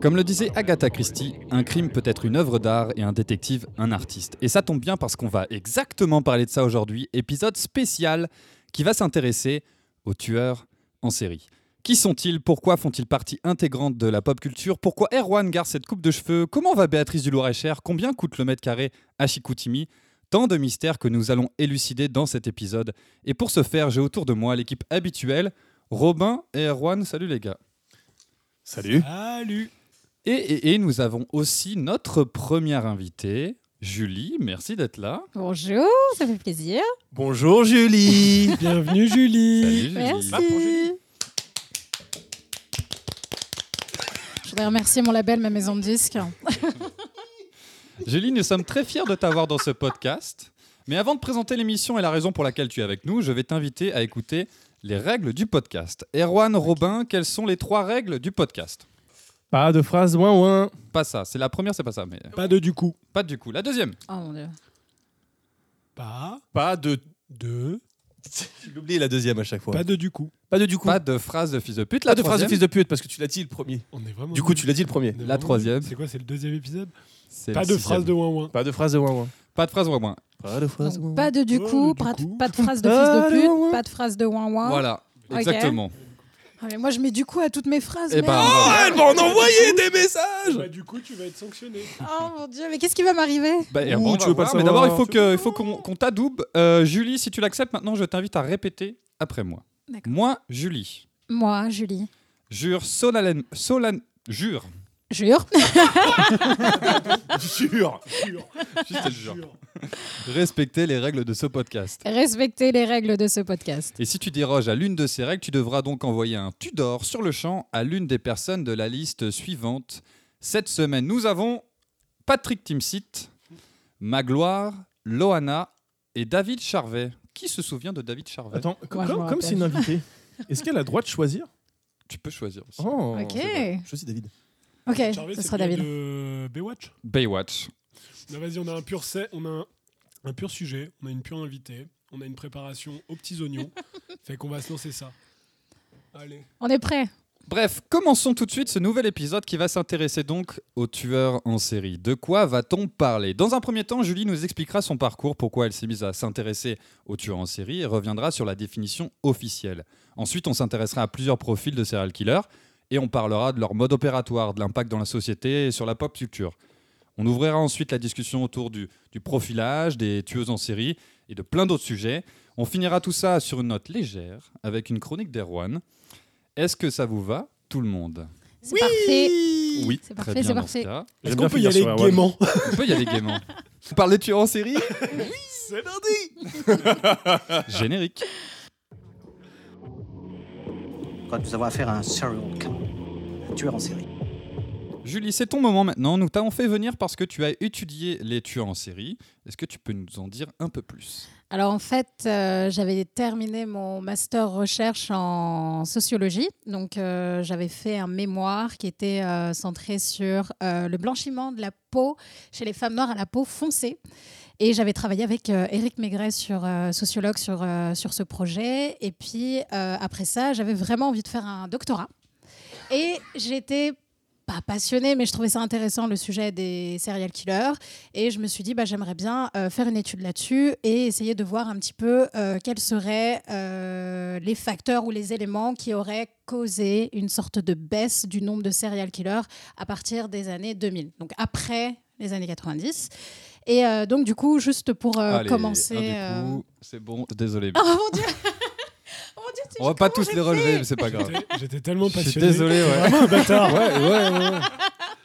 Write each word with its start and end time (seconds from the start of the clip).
Comme 0.00 0.16
le 0.16 0.24
disait 0.24 0.50
Agatha 0.56 0.88
Christie, 0.88 1.34
un 1.50 1.62
crime 1.62 1.90
peut 1.90 2.02
être 2.04 2.24
une 2.24 2.36
œuvre 2.36 2.58
d'art 2.58 2.88
et 2.96 3.02
un 3.02 3.12
détective 3.12 3.66
un 3.76 3.92
artiste. 3.92 4.38
Et 4.40 4.48
ça 4.48 4.62
tombe 4.62 4.80
bien 4.80 4.96
parce 4.96 5.14
qu'on 5.14 5.28
va 5.28 5.46
exactement 5.50 6.22
parler 6.22 6.46
de 6.46 6.50
ça 6.50 6.64
aujourd'hui, 6.64 7.10
épisode 7.12 7.58
spécial 7.58 8.28
qui 8.72 8.82
va 8.82 8.94
s'intéresser 8.94 9.62
aux 10.06 10.14
tueurs 10.14 10.66
en 11.02 11.10
série. 11.10 11.48
Qui 11.82 11.96
sont-ils? 11.96 12.40
Pourquoi 12.40 12.78
font-ils 12.78 13.06
partie 13.06 13.40
intégrante 13.44 13.98
de 13.98 14.06
la 14.06 14.22
pop 14.22 14.40
culture? 14.40 14.78
Pourquoi 14.78 15.08
Erwan 15.12 15.50
garde 15.50 15.66
cette 15.66 15.86
coupe 15.86 16.00
de 16.00 16.10
cheveux? 16.10 16.46
Comment 16.46 16.74
va 16.74 16.86
Béatrice 16.86 17.22
du 17.22 17.30
Loir-et-Cher? 17.30 17.82
Combien 17.82 18.14
coûte 18.14 18.38
le 18.38 18.46
mètre 18.46 18.62
carré 18.62 18.92
à 19.18 19.26
Chicoutimi? 19.26 19.86
Tant 20.30 20.46
de 20.46 20.56
mystères 20.56 20.98
que 20.98 21.08
nous 21.08 21.30
allons 21.32 21.48
élucider 21.58 22.06
dans 22.08 22.24
cet 22.26 22.46
épisode. 22.46 22.92
Et 23.24 23.34
pour 23.34 23.50
ce 23.50 23.62
faire, 23.64 23.90
j'ai 23.90 24.00
autour 24.00 24.24
de 24.26 24.32
moi 24.32 24.54
l'équipe 24.54 24.84
habituelle, 24.90 25.52
Robin 25.90 26.42
et 26.54 26.66
Erwan. 26.66 27.04
Salut 27.04 27.26
les 27.26 27.40
gars. 27.40 27.58
Salut. 28.62 29.02
Salut 29.02 29.70
Et, 30.24 30.30
et- 30.32 30.74
et 30.74 30.78
nous 30.78 31.00
avons 31.00 31.26
aussi 31.32 31.76
notre 31.76 32.22
première 32.22 32.86
invitée, 32.86 33.56
Julie. 33.80 34.36
Merci 34.38 34.76
d'être 34.76 34.98
là. 34.98 35.24
Bonjour, 35.34 35.88
ça 36.16 36.26
fait 36.28 36.38
plaisir. 36.38 36.80
Bonjour 37.12 37.64
Julie. 37.64 38.54
Bienvenue 38.60 39.08
Julie 39.08 39.62
Salut 39.62 39.80
Julie. 39.80 39.94
Merci. 39.94 40.30
Ah, 40.32 40.38
Julie. 40.40 40.92
Je 44.44 44.50
voudrais 44.50 44.66
remercier 44.66 45.02
mon 45.02 45.10
label, 45.12 45.40
ma 45.40 45.50
maison 45.50 45.74
de 45.74 45.80
disques. 45.80 46.18
Julie, 48.06 48.32
nous 48.32 48.42
sommes 48.42 48.64
très 48.64 48.84
fiers 48.84 49.04
de 49.08 49.14
t'avoir 49.14 49.46
dans 49.46 49.58
ce 49.58 49.70
podcast. 49.70 50.52
Mais 50.88 50.96
avant 50.96 51.14
de 51.14 51.20
présenter 51.20 51.56
l'émission 51.56 51.98
et 51.98 52.02
la 52.02 52.10
raison 52.10 52.32
pour 52.32 52.42
laquelle 52.44 52.68
tu 52.68 52.80
es 52.80 52.82
avec 52.82 53.04
nous, 53.04 53.20
je 53.20 53.30
vais 53.32 53.44
t'inviter 53.44 53.92
à 53.92 54.02
écouter 54.02 54.48
les 54.82 54.96
règles 54.96 55.32
du 55.32 55.46
podcast. 55.46 56.06
Erwan, 56.16 56.56
Robin, 56.56 57.04
quelles 57.04 57.24
sont 57.24 57.46
les 57.46 57.56
trois 57.56 57.84
règles 57.84 58.18
du 58.18 58.32
podcast? 58.32 58.86
Pas 59.50 59.72
de 59.72 59.82
phrase 59.82 60.16
ouin 60.16 60.32
ouin. 60.32 60.70
Pas 60.92 61.04
ça. 61.04 61.24
C'est 61.24 61.38
la 61.38 61.48
première, 61.48 61.74
c'est 61.74 61.82
pas 61.84 61.92
ça. 61.92 62.06
Mais 62.06 62.18
Pas 62.34 62.48
de 62.48 62.58
du 62.58 62.72
coup. 62.72 62.94
pas 63.12 63.22
du 63.22 63.36
coup. 63.38 63.52
La 63.52 63.62
deuxième. 63.62 63.92
Oh 64.08 64.14
mon 64.14 64.32
dieu. 64.32 64.48
Pas 65.94 66.40
Pas 66.52 66.76
de. 66.76 66.98
de. 67.28 67.80
J'ai 68.64 68.78
oublié 68.78 68.98
la 68.98 69.08
deuxième 69.08 69.38
à 69.38 69.44
chaque 69.44 69.62
fois. 69.62 69.72
Pas 69.74 69.84
de 69.84 69.96
du 69.96 70.10
coup. 70.10 70.30
Pas 70.48 70.58
de 70.58 70.66
du 70.66 70.78
coup. 70.78 70.86
Pas 70.86 70.98
de 70.98 71.18
phrase 71.18 71.52
de 71.52 71.60
fils 71.60 71.76
de 71.76 71.84
pute. 71.84 72.04
Pas 72.04 72.10
La 72.10 72.14
de 72.14 72.20
phrase 72.22 72.40
de 72.40 72.44
troisième. 72.46 72.50
fils 72.50 72.58
de 72.60 72.66
pute 72.66 72.88
parce 72.88 73.00
que 73.02 73.08
tu 73.08 73.20
l'as 73.20 73.26
dit 73.26 73.42
le 73.42 73.48
premier. 73.48 73.82
On 73.92 74.00
est 74.06 74.12
vraiment. 74.12 74.32
Du 74.32 74.42
coup, 74.42 74.54
tu 74.54 74.66
l'as 74.66 74.72
dit 74.72 74.82
le 74.82 74.88
premier. 74.88 75.08
on 75.16 75.18
est 75.18 75.18
La 75.20 75.24
vraiment- 75.34 75.38
troisième. 75.40 75.82
C'est 75.82 75.94
quoi 75.94 76.08
C'est 76.08 76.18
le 76.18 76.24
deuxième 76.24 76.54
épisode? 76.54 76.88
Pas 77.52 77.60
de 77.60 77.64
sixième. 77.66 77.78
phrase 77.78 78.04
de 78.04 78.12
ouin 78.12 78.28
ouin. 78.28 78.48
Pas 78.48 78.64
de 78.64 78.72
phrase 78.72 78.92
de 78.92 78.98
ouin 78.98 79.10
ouin. 79.12 79.28
Pas 79.54 79.66
de 79.66 79.70
phrase 79.70 79.88
ou 79.88 79.98
moins. 79.98 80.16
Pas 80.42 80.60
de 80.60 80.66
phrase 80.66 81.00
pas 81.16 81.30
de 81.30 81.42
du 81.42 81.58
Oh, 81.58 81.68
coup, 81.68 81.94
du 81.94 82.04
pas, 82.04 82.14
coup. 82.14 82.36
pas 82.38 82.48
de 82.48 82.56
phrase 82.56 82.80
de 82.82 82.88
Ah, 82.88 83.24
fils 83.28 83.34
de 83.34 83.40
pute, 83.42 83.50
ouin. 83.50 83.70
pas 83.70 83.82
de 83.82 83.88
phrase 83.88 84.16
de 84.16 84.24
ouin 84.26 84.46
ouin. 84.46 84.68
Voilà. 84.68 85.02
Exactement. 85.36 85.90
Ah, 86.62 86.66
mais 86.70 86.76
moi, 86.76 86.90
je 86.90 86.98
mets 86.98 87.10
du 87.10 87.24
coup 87.24 87.40
à 87.40 87.48
toutes 87.48 87.66
mes 87.66 87.80
phrases. 87.80 88.12
Et 88.12 88.20
merde. 88.20 88.26
ben, 88.26 88.42
Oh, 88.44 88.70
elle 88.86 88.94
va 88.94 89.04
en 89.04 89.16
envoyer 89.30 89.72
des 89.74 89.90
messages 89.90 90.56
Bah, 90.58 90.68
du 90.68 90.84
coup, 90.84 90.98
tu 91.00 91.14
vas 91.14 91.24
être 91.24 91.36
sanctionné. 91.38 91.80
Oh 92.02 92.24
mon 92.38 92.48
dieu, 92.48 92.64
mais 92.70 92.76
qu'est-ce 92.78 92.94
qui 92.94 93.02
va 93.02 93.12
m'arriver? 93.14 93.52
Bah, 93.72 93.82
et 93.84 93.94
Ouh, 93.96 94.06
on 94.08 94.16
tu 94.16 94.28
veux 94.28 94.34
pas 94.34 94.44
voir, 94.44 94.54
le 94.54 94.58
mais 94.60 94.64
d'abord, 94.64 94.86
il 94.86 94.92
faut 94.92 95.06
que- 95.06 95.32
il 95.32 95.38
faut 95.38 95.52
qu'on 95.52 95.76
qu'on 95.76 95.96
t'adoube. 95.96 96.42
Euh, 96.56 96.84
Julie, 96.84 97.18
si 97.18 97.30
tu 97.30 97.40
l'acceptes 97.40 97.72
maintenant, 97.72 97.94
je 97.94 98.04
t'invite 98.04 98.36
à 98.36 98.42
répéter 98.42 98.98
après 99.18 99.42
moi. 99.42 99.62
D'accord. 99.88 100.12
Moi, 100.12 100.38
Julie, 100.50 101.08
Moi, 101.30 101.68
Julie. 101.70 102.06
jure 102.50 102.84
solennellement, 102.84 103.42
solen, 103.52 104.00
jure, 104.28 104.64
Jure. 105.10 105.44
Juste 107.40 107.60
le 109.04 109.10
jure, 109.10 109.36
respecter 110.28 110.86
les 110.86 110.98
règles 110.98 111.24
de 111.24 111.34
ce 111.34 111.46
podcast. 111.46 112.00
Respecter 112.04 112.70
les 112.70 112.84
règles 112.84 113.16
de 113.16 113.26
ce 113.26 113.40
podcast. 113.40 113.94
Et 113.98 114.04
si 114.04 114.20
tu 114.20 114.30
déroges 114.30 114.68
à 114.68 114.74
l'une 114.76 114.94
de 114.94 115.08
ces 115.08 115.24
règles, 115.24 115.40
tu 115.40 115.50
devras 115.50 115.82
donc 115.82 116.04
envoyer 116.04 116.36
un 116.36 116.52
Tudor 116.58 117.04
sur 117.04 117.22
le 117.22 117.32
champ 117.32 117.68
à 117.72 117.82
l'une 117.82 118.06
des 118.06 118.18
personnes 118.18 118.62
de 118.62 118.72
la 118.72 118.88
liste 118.88 119.30
suivante. 119.32 120.02
Cette 120.40 120.68
semaine, 120.68 121.06
nous 121.06 121.26
avons 121.26 121.62
Patrick 122.24 122.62
Timsit, 122.62 123.30
Magloire, 123.98 124.72
Loana 125.04 125.72
et 126.14 126.24
David 126.24 126.60
Charvet. 126.60 127.10
Qui 127.34 127.48
se 127.48 127.62
souvient 127.62 127.92
de 127.92 128.02
David 128.02 128.28
Charvet? 128.28 128.58
Attends, 128.58 128.76
Moi, 128.92 129.06
comme, 129.28 129.40
c'est 129.40 129.54
une 129.54 129.62
invitée, 129.62 130.00
est-ce 130.48 130.62
qu'elle 130.62 130.76
a 130.76 130.80
le 130.80 130.84
droit 130.84 131.00
de 131.02 131.06
choisir? 131.06 131.46
Tu 132.08 132.18
peux 132.18 132.30
choisir 132.30 132.62
aussi. 132.68 132.80
Oh, 132.84 133.16
Ok. 133.20 133.40
Choisis 133.86 134.04
David. 134.04 134.28
Ok, 134.86 134.96
Charvet, 135.14 135.34
ce 135.34 135.42
sera 135.42 135.58
David. 135.58 135.78
de 135.80 136.48
Baywatch. 136.52 136.92
Baywatch. 137.04 137.68
Non, 138.32 138.38
vas-y, 138.38 138.58
on 138.58 138.68
a 138.68 138.74
un 138.74 138.82
pur 138.82 139.04
set, 139.04 139.28
on 139.32 139.44
a 139.44 139.48
un, 139.48 139.66
un 140.24 140.32
pur 140.32 140.50
sujet, 140.50 140.92
on 141.02 141.06
a 141.06 141.10
une 141.10 141.22
pure 141.22 141.38
invitée, 141.38 141.86
on 142.12 142.20
a 142.20 142.26
une 142.26 142.34
préparation 142.34 143.00
aux 143.08 143.16
petits 143.16 143.40
oignons. 143.42 143.70
fait 144.24 144.36
qu'on 144.36 144.48
va 144.48 144.60
se 144.60 144.70
lancer 144.72 144.92
ça. 144.92 145.12
Allez. 146.14 146.44
On 146.60 146.68
est 146.68 146.78
prêt. 146.78 147.08
Bref, 147.48 147.80
commençons 147.88 148.32
tout 148.34 148.46
de 148.46 148.50
suite 148.50 148.68
ce 148.68 148.78
nouvel 148.78 149.06
épisode 149.06 149.44
qui 149.44 149.56
va 149.56 149.66
s'intéresser 149.66 150.22
donc 150.22 150.60
aux 150.76 150.86
tueurs 150.86 151.40
en 151.44 151.58
série. 151.58 151.98
De 151.98 152.14
quoi 152.14 152.46
va-t-on 152.46 152.86
parler? 152.86 153.34
Dans 153.34 153.54
un 153.54 153.60
premier 153.60 153.82
temps, 153.82 154.02
Julie 154.04 154.24
nous 154.26 154.44
expliquera 154.44 154.82
son 154.82 154.96
parcours, 154.96 155.34
pourquoi 155.34 155.66
elle 155.66 155.72
s'est 155.72 155.88
mise 155.88 156.04
à 156.04 156.12
s'intéresser 156.12 156.78
aux 157.06 157.16
tueurs 157.16 157.38
en 157.38 157.46
série 157.46 157.80
et 157.80 157.86
reviendra 157.86 158.30
sur 158.30 158.44
la 158.44 158.54
définition 158.54 159.10
officielle. 159.24 159.84
Ensuite, 160.16 160.46
on 160.46 160.54
s'intéressera 160.54 161.02
à 161.02 161.08
plusieurs 161.08 161.38
profils 161.38 161.74
de 161.74 161.82
serial 161.82 162.12
killers 162.12 162.42
et 162.90 162.98
on 162.98 163.08
parlera 163.08 163.52
de 163.52 163.60
leur 163.60 163.74
mode 163.74 163.92
opératoire, 163.92 164.54
de 164.54 164.60
l'impact 164.60 164.90
dans 164.90 164.98
la 164.98 165.04
société 165.04 165.66
et 165.66 165.70
sur 165.70 165.86
la 165.86 165.94
pop 165.94 166.12
culture. 166.16 166.52
On 167.18 167.26
ouvrira 167.26 167.56
ensuite 167.56 167.92
la 167.92 167.98
discussion 167.98 168.42
autour 168.44 168.70
du, 168.70 168.88
du 169.12 169.20
profilage, 169.20 169.96
des 169.98 170.22
tueuses 170.22 170.50
en 170.50 170.56
série 170.56 170.96
et 171.28 171.34
de 171.34 171.42
plein 171.42 171.66
d'autres 171.66 171.84
sujets. 171.84 172.24
On 172.56 172.64
finira 172.64 173.00
tout 173.00 173.12
ça 173.12 173.40
sur 173.40 173.60
une 173.60 173.68
note 173.68 173.88
légère 173.88 174.52
avec 174.62 174.90
une 174.90 174.98
chronique 174.98 175.30
d'Erwan. 175.30 175.80
Est-ce 176.56 176.76
que 176.76 176.90
ça 176.90 177.06
vous 177.06 177.22
va, 177.22 177.48
tout 177.68 177.80
le 177.80 177.88
monde? 177.88 178.26
C'est 178.62 178.78
parfait. 178.78 179.28
Oui, 179.86 180.00
C'est 180.02 180.14
parfait, 180.14 180.42
c'est 180.42 180.54
parfait. 180.54 180.82
ce. 180.82 181.28
Est-ce 181.28 181.36
qu'on 181.36 181.48
peut 181.48 181.60
y 181.60 181.66
aller 181.66 181.84
gaiement? 181.96 182.36
On 182.72 182.76
peut 182.76 182.86
y 182.86 182.92
aller 182.92 183.06
gaiement. 183.06 183.38
On 183.90 183.94
parle 183.94 184.10
des 184.10 184.18
tueurs 184.18 184.38
en 184.40 184.46
série? 184.46 184.76
C'est 185.48 185.82
lundi 185.82 187.64
Générique. 187.68 188.22
Quand 191.30 191.38
nous 191.38 191.54
avons 191.54 191.64
affaire 191.64 191.88
à 191.88 191.98
un 191.98 192.02
serial 192.02 192.40
killer, 193.50 193.52
un 193.52 193.54
tueur 193.54 193.74
en 193.74 193.78
série. 193.78 194.06
Julie, 195.04 195.32
c'est 195.32 195.46
ton 195.46 195.60
moment 195.60 195.82
maintenant. 195.82 196.18
Nous 196.18 196.28
t'avons 196.28 196.50
fait 196.50 196.66
venir 196.66 196.96
parce 196.96 197.16
que 197.16 197.24
tu 197.24 197.44
as 197.44 197.50
étudié 197.60 198.18
les 198.22 198.42
tueurs 198.42 198.68
en 198.68 198.74
série. 198.74 199.16
Est-ce 199.46 199.56
que 199.56 199.66
tu 199.66 199.78
peux 199.78 199.92
nous 199.92 200.18
en 200.18 200.28
dire 200.28 200.46
un 200.60 200.68
peu 200.68 200.82
plus? 200.82 201.28
Alors 201.48 201.72
en 201.72 201.78
fait, 201.78 202.06
euh, 202.26 202.70
j'avais 202.70 203.04
terminé 203.06 203.66
mon 203.66 204.00
master 204.02 204.50
recherche 204.50 205.10
en 205.10 205.84
sociologie. 205.84 206.48
Donc 206.66 206.96
euh, 206.96 207.42
j'avais 207.42 207.68
fait 207.68 207.98
un 207.98 208.06
mémoire 208.06 208.76
qui 208.76 208.86
était 208.86 209.22
euh, 209.22 209.54
centré 209.54 209.98
sur 209.98 210.52
euh, 210.62 210.88
le 210.88 210.96
blanchiment 210.98 211.50
de 211.50 211.60
la 211.60 211.72
peau 211.90 212.16
chez 212.52 212.64
les 212.64 212.74
femmes 212.74 212.94
noires 212.94 213.10
à 213.10 213.14
la 213.14 213.26
peau 213.26 213.44
foncée. 213.44 213.98
Et 214.60 214.74
j'avais 214.74 214.92
travaillé 214.92 215.24
avec 215.24 215.48
euh, 215.48 215.66
Éric 215.70 215.96
Maigret, 215.96 216.30
sur, 216.30 216.66
euh, 216.66 216.92
sociologue, 216.92 217.38
sur, 217.38 217.62
euh, 217.62 217.94
sur 217.94 218.12
ce 218.12 218.22
projet. 218.22 218.98
Et 219.00 219.10
puis 219.10 219.60
euh, 219.72 219.96
après 219.98 220.26
ça, 220.26 220.52
j'avais 220.52 220.74
vraiment 220.74 221.08
envie 221.08 221.22
de 221.22 221.28
faire 221.28 221.46
un 221.46 221.66
doctorat. 221.66 222.08
Et 222.90 223.18
j'étais 223.34 223.92
pas 224.50 224.62
passionnée, 224.62 225.14
mais 225.14 225.26
je 225.26 225.32
trouvais 225.32 225.48
ça 225.48 225.60
intéressant 225.60 226.08
le 226.08 226.16
sujet 226.16 226.50
des 226.50 226.98
serial 226.98 227.30
killers. 227.30 227.72
Et 228.14 228.32
je 228.32 228.40
me 228.40 228.48
suis 228.48 228.64
dit, 228.64 228.74
bah, 228.74 228.84
j'aimerais 228.84 229.14
bien 229.14 229.48
euh, 229.56 229.70
faire 229.70 229.86
une 229.86 229.96
étude 229.96 230.20
là-dessus 230.20 230.74
et 230.82 231.06
essayer 231.06 231.36
de 231.36 231.44
voir 231.44 231.68
un 231.68 231.76
petit 231.76 231.92
peu 231.92 232.26
euh, 232.34 232.58
quels 232.62 232.80
seraient 232.80 233.42
euh, 233.48 234.40
les 234.40 234.56
facteurs 234.56 235.04
ou 235.04 235.12
les 235.12 235.32
éléments 235.32 235.74
qui 235.74 235.94
auraient 235.94 236.28
causé 236.46 237.16
une 237.16 237.28
sorte 237.28 237.60
de 237.60 237.74
baisse 237.74 238.26
du 238.26 238.42
nombre 238.42 238.64
de 238.64 238.70
serial 238.70 239.12
killers 239.12 239.42
à 239.76 239.86
partir 239.86 240.28
des 240.28 240.48
années 240.48 240.74
2000, 240.74 241.12
donc 241.20 241.30
après 241.38 241.96
les 242.18 242.32
années 242.32 242.48
90. 242.48 243.08
Et 243.66 243.84
donc, 244.08 244.24
du 244.24 244.34
coup, 244.34 244.58
juste 244.58 244.92
pour 244.94 245.18
Allez, 245.20 245.48
commencer. 245.48 246.16
C'est 246.80 246.98
bon, 246.98 247.24
désolé. 247.36 247.72
Oh 247.76 247.82
mon 247.84 248.18
dieu! 248.18 248.26
Mon 249.50 249.54
dieu, 249.54 249.62
tu 249.76 249.82
On 249.82 249.86
va 249.86 249.94
pas 249.94 250.10
tous 250.10 250.32
les 250.32 250.40
relever, 250.40 250.78
mais 250.78 250.84
c'est 250.84 250.96
pas 250.96 251.10
grave. 251.10 251.30
J'étais- 251.58 251.80
tellement 251.80 252.06
Je 252.08 252.12
suis 252.18 252.24
passionné. 252.24 252.46
désolé, 252.48 252.82
ouais. 252.82 252.88
Vraiment 252.98 253.20
un 253.22 253.26
bâtard. 253.26 253.72
Ouais, 253.74 253.92
ouais, 253.98 253.98
ouais. 254.30 254.50
ouais. 254.50 254.58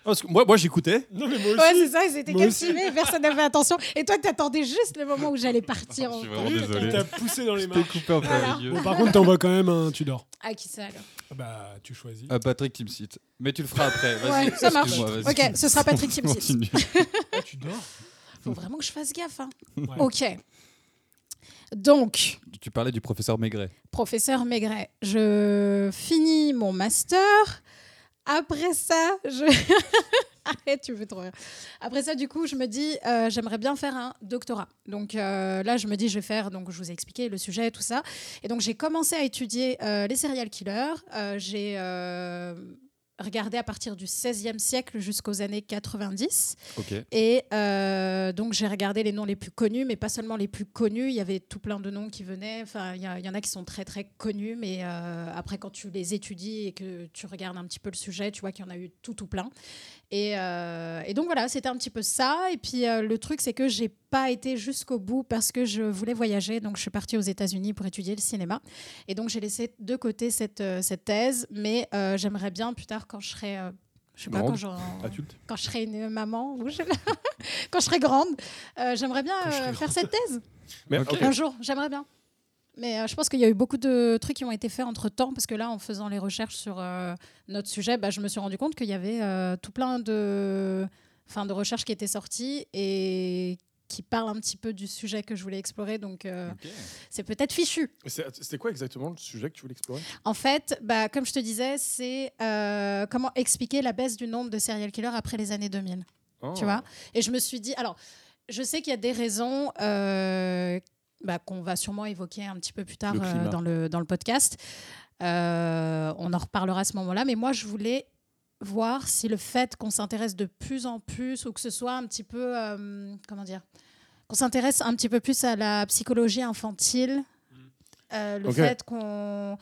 Parce 0.03 0.21
que 0.21 0.27
moi, 0.27 0.45
moi 0.45 0.55
j'écoutais. 0.57 1.07
Non, 1.11 1.27
mais 1.27 1.37
moi 1.39 1.47
aussi. 1.53 1.57
Ouais, 1.59 1.73
c'est 1.73 1.87
ça, 1.89 2.05
ils 2.05 2.17
étaient 2.17 2.31
Moi 2.31 2.43
captivés, 2.45 2.91
personne 2.93 3.21
n'avait 3.23 3.41
attention. 3.41 3.75
Et 3.95 4.05
toi, 4.05 4.17
t'attendais 4.19 4.63
juste 4.63 4.97
le 4.99 5.05
moment 5.05 5.31
où 5.31 5.35
j'allais 5.37 5.63
partir. 5.63 6.11
Je 6.13 6.19
suis 6.19 6.27
en 6.29 6.31
vraiment 6.43 6.49
désolé. 6.51 6.85
Il 6.85 6.91
t'a 6.91 7.03
poussé 7.03 7.43
dans 7.45 7.55
les 7.55 7.63
Je 7.63 7.67
mains. 7.69 7.75
t'ai 7.75 7.83
coupé 7.83 8.13
en 8.13 8.21
plein 8.21 8.37
Voilà. 8.39 8.55
milieu. 8.57 8.71
Bon, 8.73 8.83
par 8.83 8.95
contre, 8.97 9.11
t'envoies 9.13 9.37
quand 9.39 9.49
même 9.49 9.67
un 9.69 9.89
Tudor. 9.91 10.27
Ah, 10.43 10.53
qui 10.53 10.67
ça 10.69 10.83
alors 10.83 10.93
Ah 11.31 11.35
Bah, 11.35 11.75
tu 11.81 11.95
choisis. 11.95 12.27
Ah, 12.29 12.37
Patrick 12.37 12.73
Timsit. 12.73 13.09
Mais 13.39 13.51
tu 13.51 13.63
le 13.63 13.67
feras 13.67 13.87
après. 13.87 14.15
Vas-y, 14.17 14.45
Ouais, 14.45 14.53
ça 14.57 14.69
marche. 14.69 14.91
Ok, 14.99 15.51
ce 15.55 15.67
sera 15.69 15.83
Patrick 15.83 16.11
Timsit. 16.11 16.33
Continue. 16.35 16.69
Ah, 17.33 17.41
tu 17.43 17.57
dors 17.57 17.71
Faut 18.43 18.51
vraiment 18.51 18.77
que 18.77 18.83
je 18.85 18.91
fasse 18.91 19.11
gaffe. 19.11 19.39
hein. 19.39 19.49
Ouais. 19.75 19.85
Ok. 19.97 20.23
Donc, 21.75 22.39
Tu 22.61 22.71
parlais 22.71 22.91
du 22.91 23.01
professeur 23.01 23.37
Maigret. 23.37 23.69
professeur 23.91 24.45
Maigret, 24.45 24.89
je 25.01 25.89
finis 25.91 26.53
mon 26.53 26.71
master. 26.71 27.19
Après 28.25 28.73
ça, 28.73 29.17
je. 29.25 29.43
Arrête, 30.45 30.81
tu 30.81 31.07
trop 31.07 31.19
rire. 31.19 31.31
Après 31.81 32.03
ça, 32.03 32.15
du 32.15 32.27
coup, 32.29 32.47
je 32.47 32.55
me 32.55 32.67
dis, 32.67 32.95
euh, 33.05 33.29
j'aimerais 33.29 33.57
bien 33.57 33.75
faire 33.75 33.95
un 33.95 34.13
doctorat. 34.21 34.69
Donc 34.87 35.15
euh, 35.15 35.63
là, 35.63 35.75
je 35.75 35.87
me 35.87 35.97
dis, 35.97 36.07
je 36.07 36.15
vais 36.15 36.21
faire, 36.25 36.49
donc 36.49 36.71
je 36.71 36.77
vous 36.77 36.91
ai 36.91 36.93
expliqué 36.93 37.27
le 37.27 37.37
sujet, 37.37 37.71
tout 37.71 37.81
ça. 37.81 38.03
Et 38.41 38.47
donc, 38.47 38.61
j'ai 38.61 38.75
commencé 38.75 39.15
à 39.15 39.23
étudier 39.23 39.77
euh, 39.83 40.07
les 40.07 40.15
serial 40.15 40.49
killers. 40.49 40.93
J'ai 41.37 41.77
regardé 43.19 43.57
à 43.57 43.63
partir 43.63 43.95
du 43.95 44.05
XVIe 44.05 44.59
siècle 44.59 44.99
jusqu'aux 44.99 45.41
années 45.41 45.61
90. 45.61 46.55
Ok. 46.77 46.93
Et 47.11 47.43
euh, 47.53 48.33
donc, 48.33 48.53
j'ai 48.53 48.67
regardé 48.67 49.03
les 49.03 49.11
noms 49.11 49.25
les 49.25 49.35
plus 49.35 49.51
connus, 49.51 49.85
mais 49.85 49.95
pas 49.95 50.09
seulement 50.09 50.35
les 50.35 50.47
plus 50.47 50.65
connus. 50.65 51.07
Il 51.09 51.13
y 51.15 51.21
avait 51.21 51.39
tout 51.39 51.59
plein 51.59 51.79
de 51.79 51.89
noms 51.89 52.09
qui 52.09 52.23
venaient. 52.23 52.61
Enfin, 52.61 52.93
il 52.95 53.01
y, 53.01 53.05
a- 53.05 53.19
il 53.19 53.25
y 53.25 53.29
en 53.29 53.33
a 53.33 53.41
qui 53.41 53.49
sont 53.49 53.63
très, 53.63 53.85
très 53.85 54.05
connus, 54.17 54.55
mais 54.55 54.79
euh, 54.83 55.31
après, 55.33 55.57
quand 55.57 55.69
tu 55.69 55.89
les 55.89 56.13
étudies 56.13 56.67
et 56.67 56.71
que 56.73 57.05
tu 57.13 57.25
regardes 57.25 57.57
un 57.57 57.65
petit 57.65 57.79
peu 57.79 57.89
le 57.89 57.95
sujet, 57.95 58.31
tu 58.31 58.41
vois 58.41 58.51
qu'il 58.51 58.65
y 58.65 58.67
en 58.67 58.71
a 58.71 58.77
eu 58.77 58.89
tout, 59.01 59.13
tout 59.13 59.27
plein. 59.27 59.49
Et, 60.11 60.37
euh, 60.37 61.01
et 61.05 61.13
donc, 61.13 61.25
voilà, 61.25 61.47
c'était 61.47 61.67
un 61.69 61.75
petit 61.75 61.89
peu 61.89 62.01
ça. 62.01 62.47
Et 62.51 62.57
puis, 62.57 62.87
euh, 62.87 63.01
le 63.01 63.17
truc, 63.17 63.41
c'est 63.41 63.53
que 63.53 63.67
j'ai 63.67 63.89
pas 63.89 64.29
été 64.31 64.55
jusqu'au 64.57 64.99
bout 64.99 65.23
parce 65.23 65.51
que 65.51 65.65
je 65.65 65.81
voulais 65.81 66.13
voyager. 66.13 66.59
Donc, 66.59 66.77
je 66.77 66.81
suis 66.81 66.91
partie 66.91 67.17
aux 67.17 67.21
États-Unis 67.21 67.73
pour 67.73 67.85
étudier 67.85 68.15
le 68.15 68.21
cinéma. 68.21 68.61
Et 69.07 69.15
donc, 69.15 69.29
j'ai 69.29 69.39
laissé 69.39 69.73
de 69.79 69.95
côté 69.95 70.31
cette, 70.31 70.61
euh, 70.61 70.81
cette 70.81 71.05
thèse, 71.05 71.47
mais 71.51 71.87
j'aimerais 72.17 72.51
bien 72.51 72.73
plus 72.73 72.85
tard, 72.85 73.07
quand 73.07 73.19
je 73.19 73.29
serai. 73.29 73.57
je 74.15 74.23
sais 74.23 74.29
pas, 74.29 74.41
Grande. 74.41 74.57
quand 75.47 75.55
je 75.55 75.63
serai 75.63 75.83
une 75.83 76.07
maman 76.09 76.55
ou 76.55 76.69
je- 76.69 76.81
quand 77.71 77.79
je 77.79 77.85
serai 77.85 77.99
grande, 77.99 78.27
euh, 78.79 78.95
j'aimerais 78.95 79.23
bien 79.23 79.35
euh, 79.47 79.73
faire 79.73 79.91
cette 79.91 80.09
thèse 80.11 80.41
Mais 80.89 80.99
Ok. 80.99 81.13
ok. 81.13 81.21
un 81.21 81.31
jour. 81.31 81.53
J'aimerais 81.61 81.89
bien. 81.89 82.05
Mais 82.77 82.99
euh, 82.99 83.07
je 83.07 83.15
pense 83.15 83.29
qu'il 83.29 83.39
y 83.39 83.45
a 83.45 83.49
eu 83.49 83.53
beaucoup 83.53 83.77
de 83.77 84.17
trucs 84.21 84.37
qui 84.37 84.45
ont 84.45 84.51
été 84.51 84.69
faits 84.69 84.85
entre 84.85 85.09
temps 85.09 85.33
parce 85.33 85.45
que 85.45 85.55
là, 85.55 85.69
en 85.69 85.79
faisant 85.79 86.09
les 86.09 86.19
recherches 86.19 86.55
sur 86.55 86.79
euh, 86.79 87.15
notre 87.47 87.69
sujet, 87.69 87.97
bah, 87.97 88.09
je 88.09 88.21
me 88.21 88.27
suis 88.27 88.39
rendu 88.39 88.57
compte 88.57 88.75
qu'il 88.75 88.87
y 88.87 88.93
avait 88.93 89.21
euh, 89.21 89.55
tout 89.57 89.71
plein 89.71 89.99
de, 89.99 90.85
enfin, 91.29 91.45
de 91.45 91.53
recherches 91.53 91.85
qui 91.85 91.91
étaient 91.91 92.07
sorties 92.07 92.67
et 92.73 93.57
qui 93.87 94.01
parlent 94.01 94.29
un 94.29 94.39
petit 94.39 94.57
peu 94.57 94.73
du 94.73 94.87
sujet 94.87 95.21
que 95.21 95.35
je 95.35 95.43
voulais 95.43 95.59
explorer. 95.59 95.99
Donc, 95.99 96.27
c'est 97.11 97.23
peut-être 97.23 97.53
fichu. 97.53 97.91
C'était 98.07 98.57
quoi 98.57 98.71
exactement 98.71 99.11
le 99.11 99.17
sujet 99.17 99.49
que 99.49 99.55
tu 99.55 99.61
voulais 99.61 99.73
explorer? 99.73 100.01
En 100.23 100.33
fait, 100.33 100.79
bah, 100.81 101.07
comme 101.07 101.23
je 101.25 101.31
te 101.31 101.39
disais, 101.39 101.77
c'est 101.77 102.33
comment 103.11 103.31
expliquer 103.35 103.83
la 103.83 103.93
baisse 103.93 104.17
du 104.17 104.27
nombre 104.27 104.49
de 104.49 104.57
serial 104.57 104.91
killers 104.91 105.11
après 105.13 105.37
les 105.37 105.51
années 105.51 105.69
2000. 105.69 106.03
Ah. 106.41 106.53
tu 106.55 106.63
vois? 106.63 106.83
Et 107.13 107.21
je 107.21 107.31
me 107.31 107.39
suis 107.39 107.59
dit, 107.59 107.73
alors, 107.75 107.95
je 108.49 108.63
sais 108.63 108.81
qu'il 108.81 108.91
y 108.91 108.93
a 108.93 108.97
des 108.97 109.11
raisons 109.11 109.71
euh, 109.81 110.79
bah, 111.25 111.39
qu'on 111.39 111.61
va 111.61 111.75
sûrement 111.75 112.05
évoquer 112.05 112.45
un 112.45 112.55
petit 112.55 112.73
peu 112.73 112.85
plus 112.85 112.97
tard 112.97 113.13
Le 113.15 113.21
euh, 113.23 113.49
dans, 113.49 113.61
le, 113.61 113.89
dans 113.89 113.99
le 113.99 114.05
podcast. 114.05 114.57
Euh, 115.23 116.13
on 116.17 116.33
en 116.33 116.37
reparlera 116.37 116.81
à 116.81 116.83
ce 116.83 116.95
moment-là. 116.97 117.25
Mais 117.25 117.35
moi, 117.35 117.51
je 117.51 117.65
voulais 117.65 118.07
voir 118.61 119.07
si 119.07 119.27
le 119.27 119.37
fait 119.37 119.75
qu'on 119.75 119.89
s'intéresse 119.89 120.35
de 120.35 120.45
plus 120.45 120.85
en 120.85 120.99
plus, 120.99 121.45
ou 121.45 121.51
que 121.53 121.59
ce 121.59 121.69
soit 121.69 121.93
un 121.93 122.05
petit 122.05 122.23
peu, 122.23 122.57
euh, 122.57 123.13
comment 123.27 123.43
dire, 123.43 123.61
qu'on 124.27 124.35
s'intéresse 124.35 124.81
un 124.81 124.95
petit 124.95 125.09
peu 125.09 125.19
plus 125.19 125.43
à 125.43 125.55
la 125.55 125.85
psychologie 125.87 126.41
infantile, 126.41 127.23
le 128.11 128.51
fait 128.51 128.81
qu'on... 128.83 129.57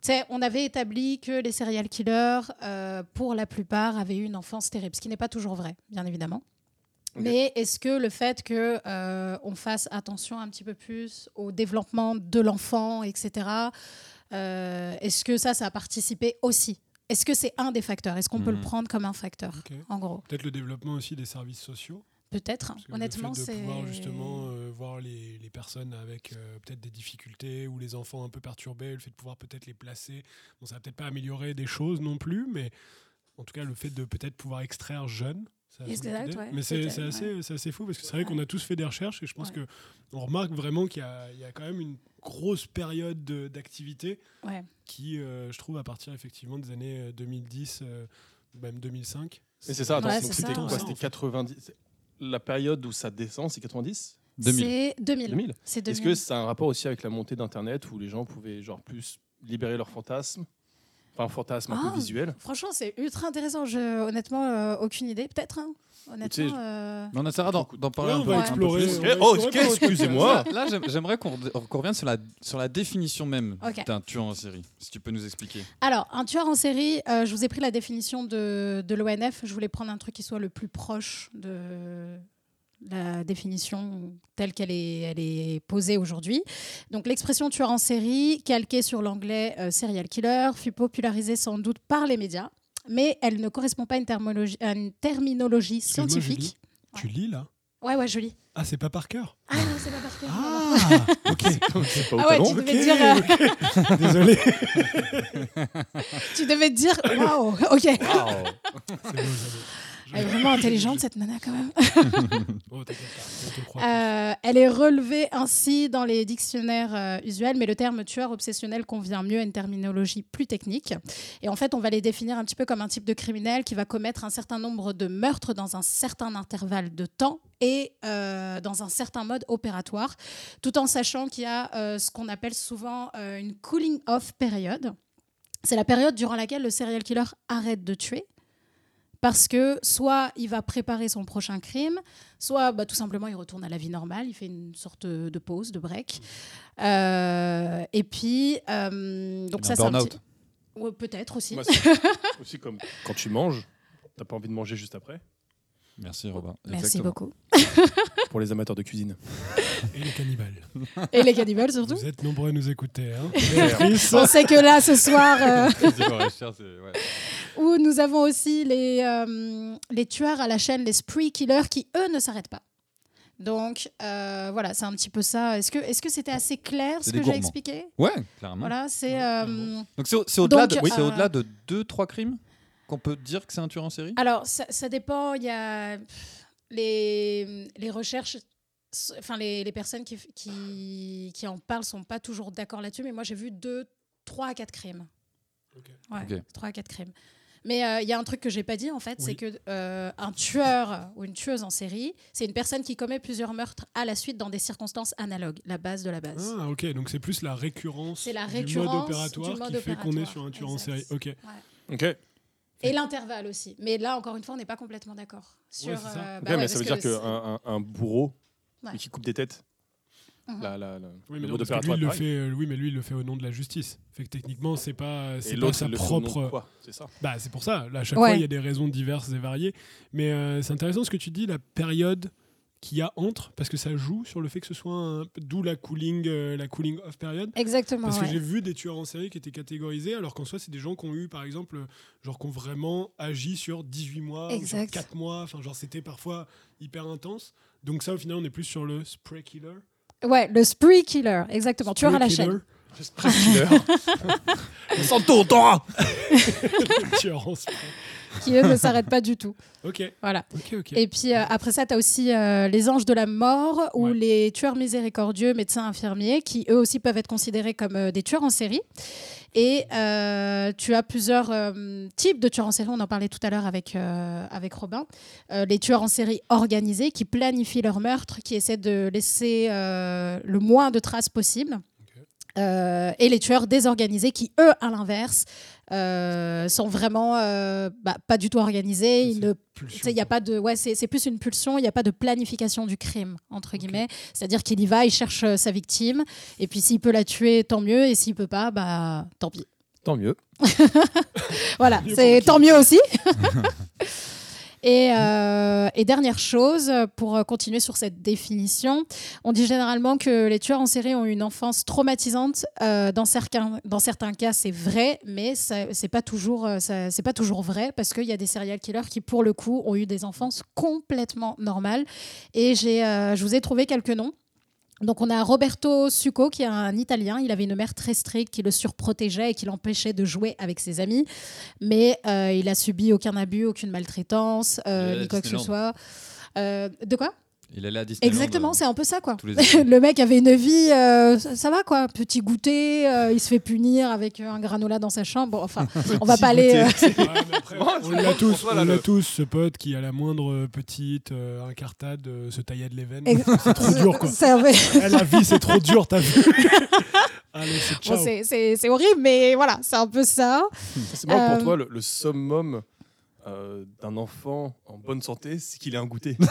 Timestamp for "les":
1.42-1.52, 25.00-25.38, 25.38-25.48, 27.78-27.94, 29.64-29.72, 57.98-58.08, 92.06-92.16, 116.04-116.24, 121.90-122.00, 158.38-158.52, 159.98-160.12, 161.24-161.34, 168.64-169.00, 169.90-170.06, 170.84-170.92, 186.70-187.68, 187.76-187.90, 189.36-189.62, 189.64-189.72, 262.66-262.88, 264.14-264.50, 275.50-275.78, 283.28-283.38, 310.46-310.58, 352.96-353.04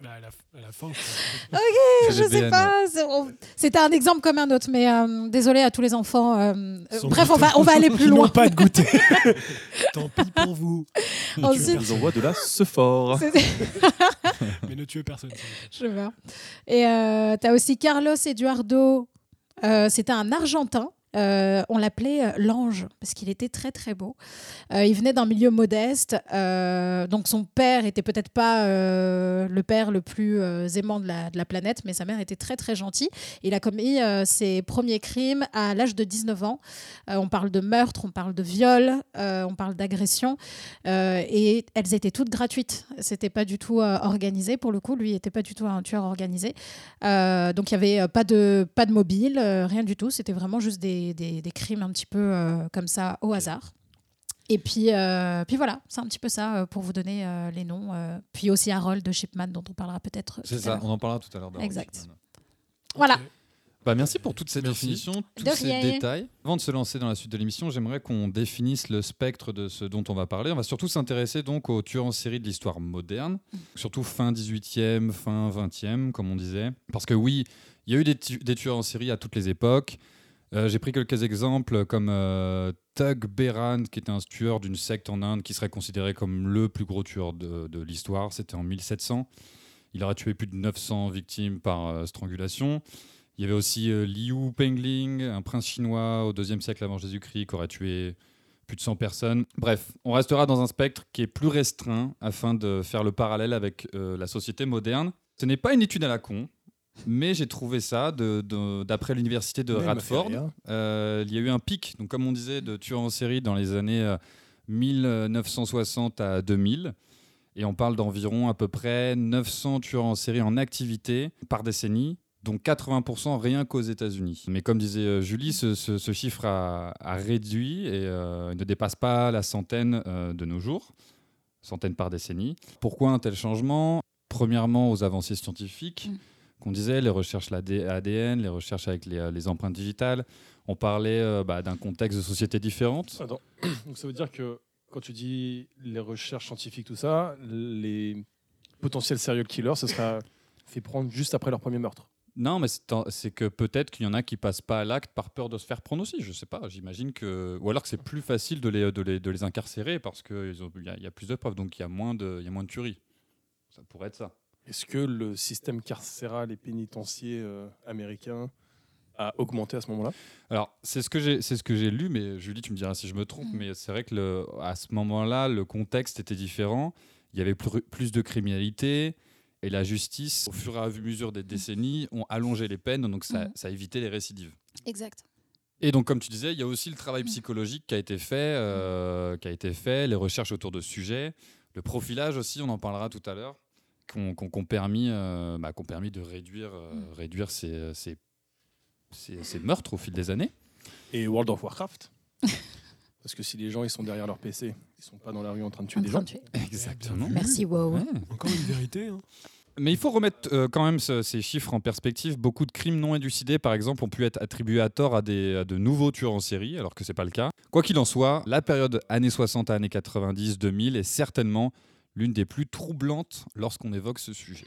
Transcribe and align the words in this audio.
Bah, 0.00 0.10
à, 0.16 0.20
la, 0.20 0.28
à 0.28 0.62
la 0.66 0.72
fin. 0.72 0.90
C'est 0.94 2.12
je 2.12 2.28
sais 2.28 2.48
pas. 2.48 2.70
C'était 3.56 3.78
un 3.78 3.90
exemple 3.90 4.20
comme 4.20 4.38
un 4.38 4.50
autre, 4.50 4.68
mais 4.70 4.88
euh, 4.90 5.28
désolé 5.28 5.60
à 5.60 5.70
tous 5.70 5.82
les 5.82 5.92
enfants. 5.92 6.38
euh, 6.38 6.54
euh, 6.92 6.98
Sans 7.00 7.08
bref, 7.08 7.28
on 7.30 7.36
va, 7.36 7.48
on 7.56 7.62
va 7.62 7.72
aller 7.74 7.90
plus 7.90 8.04
Ils 8.04 8.10
n'ont 8.10 8.16
loin. 8.18 8.28
pas 8.28 8.48
de 8.48 8.54
goûter. 8.54 8.86
Tant 9.92 10.08
pis 10.08 10.30
pour 10.30 10.54
vous. 10.54 10.86
Ensuite- 11.42 11.76
Ils 11.80 11.92
envoient 11.92 12.12
de 12.12 12.20
la 12.20 12.32
ce 12.32 12.64
fort. 12.64 13.18
C'est- 13.18 13.32
Mais 14.68 14.74
ne 14.76 14.84
tuez 14.84 15.02
personne. 15.02 15.30
s'il 15.30 15.38
vous 15.40 15.68
plaît. 15.68 15.68
Je 15.80 15.86
vois. 16.02 16.12
Et 16.66 16.86
euh, 16.86 17.36
tu 17.38 17.46
as 17.46 17.52
aussi 17.52 17.76
Carlos 17.76 18.14
Eduardo. 18.14 19.08
Euh, 19.64 19.88
C'était 19.90 20.12
un 20.12 20.30
Argentin. 20.32 20.90
Euh, 21.14 21.62
on 21.68 21.78
l'appelait 21.78 22.24
euh, 22.24 22.32
l'ange 22.38 22.86
parce 23.00 23.14
qu'il 23.14 23.28
était 23.28 23.48
très 23.48 23.72
très 23.72 23.94
beau. 23.94 24.16
Euh, 24.72 24.84
il 24.84 24.94
venait 24.94 25.12
d'un 25.12 25.26
milieu 25.26 25.50
modeste, 25.50 26.16
donc 27.10 27.28
son 27.28 27.44
père 27.44 27.84
était 27.86 28.02
peut-être 28.02 28.30
pas 28.30 28.66
le 28.66 29.62
père 29.62 29.90
le 29.90 30.00
plus 30.00 30.40
aimant 30.76 31.00
de 31.00 31.06
la, 31.06 31.44
planète, 31.44 31.82
mais 31.84 31.92
sa 31.92 32.04
mère 32.04 32.20
était 32.20 32.36
très 32.36 32.56
très 32.56 32.74
gentille. 32.74 33.08
Il 33.42 33.54
a 33.54 33.60
commis 33.60 33.98
ses 34.24 34.62
premiers 34.62 34.98
crimes 34.98 35.46
à 35.52 35.74
l'âge 35.74 35.94
de 35.94 36.04
19 36.04 36.42
ans. 36.42 36.60
On 37.08 37.28
parle 37.28 37.50
de 37.50 37.60
meurtre, 37.60 38.04
on 38.04 38.10
parle 38.10 38.34
de 38.34 38.42
viol, 38.42 39.02
on 39.16 39.54
parle 39.56 39.74
d'agression, 39.74 40.36
et 40.86 41.64
elles 41.74 41.94
étaient 41.94 42.10
toutes 42.10 42.30
gratuites. 42.30 42.86
C'était 42.98 43.30
pas 43.30 43.44
du 43.44 43.58
tout 43.58 43.80
organisé 43.80 44.56
pour 44.56 44.72
le 44.72 44.80
coup. 44.80 44.96
Lui 44.96 45.14
était 45.14 45.30
pas 45.30 45.42
du 45.42 45.54
tout 45.54 45.66
un 45.66 45.82
tueur 45.82 46.04
organisé. 46.04 46.54
Donc 47.02 47.70
il 47.70 47.72
y 47.72 47.74
avait 47.74 48.08
pas 48.08 48.24
de 48.24 48.66
pas 48.74 48.86
de 48.86 48.92
mobile, 48.92 49.38
rien 49.38 49.84
du 49.84 49.96
tout. 49.96 50.10
C'était 50.10 50.32
vraiment 50.32 50.60
juste 50.60 50.80
des, 50.80 51.03
des- 51.12 51.42
des 51.42 51.50
crimes 51.50 51.82
un 51.82 51.90
petit 51.90 52.06
peu 52.06 52.18
euh, 52.32 52.68
comme 52.72 52.86
ça 52.88 53.18
au 53.20 53.32
hasard. 53.34 53.72
Et 54.48 54.58
puis, 54.58 54.92
euh, 54.92 55.44
puis 55.46 55.56
voilà, 55.56 55.80
c'est 55.88 56.00
un 56.00 56.06
petit 56.06 56.18
peu 56.18 56.28
ça 56.28 56.56
euh, 56.58 56.66
pour 56.66 56.82
vous 56.82 56.92
donner 56.92 57.26
euh, 57.26 57.50
les 57.50 57.64
noms. 57.64 57.92
euh. 57.94 58.18
Puis 58.32 58.50
aussi 58.50 58.70
Harold 58.70 59.10
Shipman, 59.12 59.48
dont 59.48 59.64
on 59.68 59.72
parlera 59.74 60.00
peut-être. 60.00 60.40
C'est 60.44 60.58
ça, 60.58 60.78
on 60.82 60.88
en 60.90 60.98
parlera 60.98 61.18
tout 61.18 61.34
à 61.36 61.40
l'heure. 61.40 61.50
Exact. 61.60 61.94
Shipman. 61.96 62.14
Voilà. 62.94 63.18
Bah, 63.84 63.94
merci 63.94 64.18
pour 64.18 64.34
toutes 64.34 64.48
ces 64.48 64.62
Merci. 64.62 64.86
définitions, 64.86 65.22
tous 65.34 65.44
De 65.44 65.50
ces 65.50 65.66
rien. 65.70 65.82
détails. 65.82 66.26
Avant 66.42 66.56
de 66.56 66.60
se 66.62 66.70
lancer 66.70 66.98
dans 66.98 67.08
la 67.08 67.14
suite 67.14 67.30
de 67.30 67.36
l'émission, 67.36 67.68
j'aimerais 67.68 68.00
qu'on 68.00 68.28
définisse 68.28 68.88
le 68.88 69.02
spectre 69.02 69.52
de 69.52 69.68
ce 69.68 69.84
dont 69.84 70.02
on 70.08 70.14
va 70.14 70.26
parler. 70.26 70.52
On 70.52 70.56
va 70.56 70.62
surtout 70.62 70.88
s'intéresser 70.88 71.42
donc 71.42 71.68
aux 71.68 71.82
tueurs 71.82 72.06
en 72.06 72.12
série 72.12 72.40
de 72.40 72.46
l'histoire 72.46 72.80
moderne, 72.80 73.38
surtout 73.74 74.02
fin 74.02 74.32
18e, 74.32 75.12
fin 75.12 75.50
20e, 75.50 76.12
comme 76.12 76.30
on 76.30 76.36
disait. 76.36 76.70
Parce 76.94 77.04
que 77.04 77.12
oui, 77.12 77.44
il 77.86 77.92
y 77.92 77.96
a 77.96 78.00
eu 78.00 78.04
des, 78.04 78.14
tu- 78.14 78.38
des 78.38 78.54
tueurs 78.54 78.78
en 78.78 78.82
série 78.82 79.10
à 79.10 79.18
toutes 79.18 79.36
les 79.36 79.50
époques. 79.50 79.98
Euh, 80.54 80.68
J'ai 80.68 80.78
pris 80.78 80.92
quelques 80.92 81.24
exemples 81.24 81.84
comme 81.84 82.08
euh, 82.08 82.72
Tug 82.94 83.26
Beran, 83.26 83.82
qui 83.90 83.98
était 83.98 84.10
un 84.10 84.18
tueur 84.18 84.60
d'une 84.60 84.76
secte 84.76 85.10
en 85.10 85.20
Inde 85.22 85.42
qui 85.42 85.52
serait 85.52 85.68
considéré 85.68 86.14
comme 86.14 86.48
le 86.48 86.68
plus 86.68 86.84
gros 86.84 87.02
tueur 87.02 87.32
de, 87.32 87.82
l'histoire. 87.82 88.32
C'était 88.32 88.54
en 88.54 88.62
1700. 88.62 89.28
Il 89.94 90.04
aurait 90.04 90.14
tué 90.14 90.34
plus 90.34 90.46
de 90.46 90.54
900 90.54 91.08
victimes 91.08 91.60
par 91.60 91.86
euh, 91.88 92.06
strangulation. 92.06 92.82
Il 93.36 93.42
y 93.42 93.44
avait 93.46 93.54
aussi 93.54 93.90
euh, 93.90 94.06
Liu 94.06 94.52
Pengling, 94.52 95.22
un 95.22 95.42
prince 95.42 95.66
chinois 95.66 96.24
au 96.24 96.32
deuxième 96.32 96.60
siècle 96.60 96.84
avant 96.84 96.98
Jésus-Christ, 96.98 97.46
qui 97.46 97.54
aurait 97.56 97.66
tué 97.66 98.14
plus 98.68 98.76
de 98.76 98.80
100 98.80 98.94
personnes. 98.94 99.46
Bref, 99.58 99.90
on 100.04 100.12
restera 100.12 100.46
dans 100.46 100.60
un 100.60 100.68
spectre 100.68 101.02
qui 101.12 101.22
est 101.22 101.26
plus 101.26 101.48
restreint 101.48 102.14
afin 102.20 102.54
de 102.54 102.80
faire 102.82 103.02
le 103.02 103.10
parallèle 103.12 103.52
avec 103.52 103.86
la 103.92 104.26
société 104.26 104.64
moderne. 104.64 105.12
Ce 105.38 105.44
n'est 105.44 105.58
pas 105.58 105.74
une 105.74 105.82
étude 105.82 106.02
à 106.02 106.08
la 106.08 106.18
con, 106.18 106.48
mais 107.06 107.34
j'ai 107.34 107.46
trouvé 107.46 107.80
ça 107.80 108.12
de- 108.12 108.42
de- 108.46 108.82
d'après 108.84 109.14
l'université 109.14 109.64
de 109.64 109.74
Radford. 109.86 110.30
Euh, 110.68 111.24
il 111.26 111.34
y 111.34 111.38
a 111.38 111.40
eu 111.40 111.50
un 111.50 111.58
pic, 111.58 111.94
donc 111.98 112.08
comme 112.08 112.26
on 112.26 112.32
disait, 112.32 112.60
de 112.60 112.76
tueurs 112.76 113.00
en 113.00 113.10
série 113.10 113.40
dans 113.40 113.54
les 113.54 113.72
années 113.74 114.00
euh, 114.02 114.16
1960 114.68 116.20
à 116.20 116.42
2000. 116.42 116.94
Et 117.56 117.64
on 117.64 117.74
parle 117.74 117.94
d'environ 117.96 118.48
à 118.48 118.54
peu 118.54 118.66
près 118.68 119.14
900 119.16 119.80
tueurs 119.80 120.04
en 120.04 120.14
série 120.16 120.40
en 120.42 120.56
activité 120.56 121.30
par 121.48 121.62
décennie, 121.62 122.16
donc 122.42 122.62
80% 122.64 123.38
rien 123.40 123.64
qu'aux 123.64 123.80
États-Unis. 123.80 124.44
Mais 124.48 124.60
comme 124.60 124.78
disait 124.78 125.00
euh, 125.00 125.20
Julie, 125.20 125.52
ce, 125.52 125.74
ce- 125.76 125.98
ce 125.98 126.12
chiffre 126.12 126.44
a, 126.46 126.94
a 127.00 127.14
réduit 127.14 127.86
et 127.86 127.90
euh, 127.92 128.54
ne 128.54 128.64
dépasse 128.64 128.96
pas 128.96 129.30
la 129.30 129.42
centaine 129.42 130.02
euh, 130.06 130.32
de 130.32 130.44
nos 130.44 130.58
jours, 130.58 130.94
centaine 131.62 131.94
par 131.94 132.10
décennie. 132.10 132.56
Pourquoi 132.80 133.10
un 133.12 133.18
tel 133.20 133.36
changement? 133.36 134.00
Premièrement, 134.28 134.90
aux 134.90 135.04
avancées 135.04 135.36
scientifiques, 135.36 136.10
Mm. 136.10 136.16
Qu'on 136.64 136.72
disait, 136.72 137.00
les 137.02 137.10
recherches 137.10 137.52
ADN, 137.52 138.40
les 138.40 138.48
recherches 138.48 138.88
avec 138.88 139.04
les, 139.04 139.18
euh, 139.18 139.30
les 139.30 139.46
empreintes 139.48 139.74
digitales. 139.74 140.24
On 140.66 140.74
parlait 140.74 141.20
euh, 141.20 141.44
bah, 141.44 141.60
d'un 141.60 141.76
contexte 141.76 142.16
de 142.18 142.22
société 142.22 142.58
différente. 142.58 143.16
Attends. 143.20 143.40
Donc 143.86 143.98
ça 143.98 144.06
veut 144.06 144.14
dire 144.14 144.30
que 144.32 144.58
quand 144.90 145.00
tu 145.00 145.12
dis 145.12 145.68
les 145.84 146.00
recherches 146.00 146.46
scientifiques, 146.46 146.86
tout 146.86 146.96
ça, 146.96 147.36
les 147.42 148.24
potentiels 148.80 149.18
serial 149.18 149.46
killers, 149.46 149.74
ce 149.76 149.86
sera 149.86 150.20
fait 150.66 150.80
prendre 150.80 151.10
juste 151.10 151.34
après 151.34 151.50
leur 151.50 151.60
premier 151.60 151.78
meurtre. 151.78 152.08
Non, 152.36 152.58
mais 152.58 152.66
c'est 153.10 153.30
que 153.30 153.44
peut-être 153.46 153.90
qu'il 153.90 154.04
y 154.04 154.08
en 154.08 154.14
a 154.14 154.22
qui 154.22 154.36
passent 154.36 154.60
pas 154.62 154.80
à 154.80 154.84
l'acte 154.84 155.12
par 155.14 155.30
peur 155.30 155.48
de 155.48 155.56
se 155.58 155.66
faire 155.66 155.82
prendre 155.82 156.02
aussi. 156.02 156.16
Je 156.20 156.32
sais 156.32 156.46
pas. 156.46 156.62
J'imagine 156.68 157.12
que, 157.12 157.58
ou 157.60 157.70
alors 157.70 157.82
que 157.82 157.88
c'est 157.88 158.02
plus 158.02 158.22
facile 158.22 158.60
de 158.60 158.68
les, 158.70 158.90
de 158.90 159.02
les, 159.02 159.20
de 159.20 159.30
les 159.30 159.44
incarcérer 159.44 159.98
parce 160.00 160.22
qu'il 160.22 160.56
y, 160.84 160.88
a- 160.88 160.96
il 160.96 161.02
y 161.02 161.06
a 161.06 161.10
plus 161.12 161.28
de 161.28 161.34
preuves, 161.36 161.54
donc 161.54 161.78
il 161.78 161.82
y 161.82 161.84
a 161.84 161.88
moins 161.88 162.14
de, 162.14 162.38
il 162.40 162.44
y 162.44 162.48
a 162.48 162.50
moins 162.50 162.64
de 162.64 162.68
tueries. 162.68 162.98
Ça 163.68 163.82
pourrait 163.88 164.08
être 164.08 164.16
ça. 164.16 164.32
Est-ce 164.66 164.86
que 164.86 164.98
le 164.98 165.36
système 165.36 165.82
carcéral 165.82 166.50
et 166.52 166.56
pénitentiaire 166.56 167.44
euh, 167.44 167.68
américain 167.86 168.50
a 169.18 169.32
augmenté 169.38 169.76
à 169.76 169.80
ce 169.80 169.90
moment-là? 169.90 170.10
Alors 170.50 170.74
c'est 170.82 171.02
ce 171.02 171.10
que 171.10 171.20
j'ai, 171.20 171.42
c'est 171.42 171.56
ce 171.56 171.62
que 171.62 171.76
j'ai 171.76 171.90
lu, 171.90 172.08
mais 172.08 172.38
Julie, 172.40 172.62
tu 172.62 172.72
me 172.72 172.76
diras 172.76 172.94
si 172.94 173.06
je 173.06 173.14
me 173.14 173.24
trompe, 173.26 173.48
Mhm. 173.52 173.58
mais 173.58 173.74
c'est 173.74 173.92
vrai 173.92 174.04
que 174.04 174.14
le, 174.14 174.46
à 174.60 174.74
ce 174.74 174.88
moment-là, 174.94 175.48
le 175.48 175.64
contexte 175.64 176.18
était 176.20 176.34
différent. 176.34 176.94
Il 177.32 177.38
y 177.38 177.42
avait 177.42 177.54
plus, 177.54 177.82
plus 177.82 178.12
de 178.12 178.22
criminalité. 178.22 179.16
Et 179.62 179.70
la 179.70 179.82
justice, 179.82 180.46
au 180.48 180.52
fur 180.52 180.76
et 180.76 180.78
à 180.80 180.88
mesure 180.90 181.32
des 181.32 181.42
décennies, 181.42 182.06
ont 182.12 182.24
allongé 182.28 182.68
les 182.68 182.76
peines, 182.76 183.00
donc 183.10 183.24
ça, 183.24 183.46
Mhm. 183.46 183.52
ça 183.54 183.68
a 183.68 183.70
évité 183.70 183.98
les 184.00 184.08
récidives. 184.10 184.54
Exact. 184.84 185.24
Et 185.80 185.90
donc, 185.90 186.06
comme 186.06 186.18
tu 186.20 186.28
disais, 186.28 186.52
il 186.52 186.58
y 186.58 186.62
a 186.62 186.66
aussi 186.66 186.90
le 186.90 186.96
travail 186.96 187.22
Mm. 187.22 187.26
psychologique 187.26 187.84
qui 187.86 187.94
a 187.94 187.98
été 187.98 188.18
fait, 188.18 188.36
euh, 188.36 189.38
qui 189.38 189.48
a 189.48 189.50
été 189.50 189.72
fait, 189.72 190.06
les 190.06 190.14
recherches 190.16 190.52
autour 190.52 190.70
de 190.70 190.80
ce 190.82 190.88
sujet, 190.88 191.34
le 191.74 191.80
profilage 191.82 192.36
aussi, 192.36 192.60
on 192.60 192.68
en 192.68 192.78
parlera 192.78 193.08
tout 193.08 193.22
à 193.24 193.34
l'heure, 193.34 193.56
qui 194.12 194.18
ont 194.18 194.64
permis, 194.64 195.08
euh, 195.10 195.56
bah, 195.58 195.72
qu'ont 195.72 195.84
permis 195.84 196.10
de 196.10 196.20
réduire, 196.20 196.70
euh, 196.72 196.94
Mm. 196.94 197.12
réduire 197.16 197.50
ces, 197.50 197.92
ces- 197.94 198.16
ces- 199.10 199.42
ces 199.42 199.58
meurtres 199.60 199.94
au 199.94 199.96
fil 199.96 200.12
des 200.12 200.30
années. 200.30 200.52
Et 201.12 201.26
World 201.28 201.50
of 201.50 201.62
Warcraft 201.62 202.10
Parce 203.22 203.34
que 203.34 203.42
si 203.42 203.56
les 203.56 203.70
gens 203.70 203.84
ils 203.84 203.90
sont 203.90 204.02
derrière 204.02 204.26
leur 204.26 204.38
PC, 204.38 204.74
ils 204.98 205.04
sont 205.04 205.16
pas 205.16 205.32
dans 205.32 205.42
la 205.42 205.52
rue 205.52 205.62
en 205.62 205.70
train 205.70 205.82
de 205.84 205.88
tuer 205.88 206.00
En 206.00 206.02
des 206.02 206.10
train 206.10 206.18
gens. 206.18 206.24
de 206.24 206.28
tuer. 206.30 206.40
Exactement. 206.52 207.28
Merci, 207.30 207.64
wow. 207.64 207.94
Ouais. 207.94 208.00
Encore 208.30 208.50
une 208.50 208.56
vérité. 208.74 209.08
hein. 209.08 209.20
Mais 209.78 209.90
il 209.92 209.96
faut 209.96 210.10
remettre 210.10 210.50
euh, 210.52 210.68
quand 210.68 210.84
même 210.84 210.98
ce- 211.00 211.22
ces 211.22 211.40
chiffres 211.42 211.72
en 211.74 211.80
perspective. 211.80 212.36
Beaucoup 212.38 212.66
de 212.66 212.70
crimes 212.70 213.00
non 213.00 213.14
élucidés, 213.16 213.58
par 213.58 213.72
exemple, 213.72 214.04
ont 214.04 214.08
pu 214.10 214.24
être 214.24 214.40
attribués 214.42 214.80
à 214.80 214.88
tort 214.90 215.16
à, 215.16 215.22
des, 215.22 215.56
à 215.56 215.64
de 215.64 215.78
nouveaux 215.78 216.12
tueurs 216.12 216.32
en 216.32 216.38
série, 216.40 216.78
alors 216.78 216.94
que 216.94 217.02
c'est 217.02 217.14
pas 217.14 217.24
le 217.24 217.30
cas. 217.30 217.50
Quoi 217.70 217.82
qu'il 217.82 217.98
en 217.98 218.04
soit, 218.04 218.42
la 218.46 218.60
période 218.62 219.00
années 219.08 219.30
60 219.30 219.70
à 219.70 219.74
années 219.74 219.88
90, 219.88 220.58
2000 220.58 220.94
est 220.96 221.02
certainement 221.02 221.72
l'une 222.14 222.32
des 222.32 222.44
plus 222.44 222.66
troublantes 222.66 223.44
lorsqu'on 223.54 223.92
évoque 223.92 224.18
ce 224.18 224.32
sujet. 224.32 224.66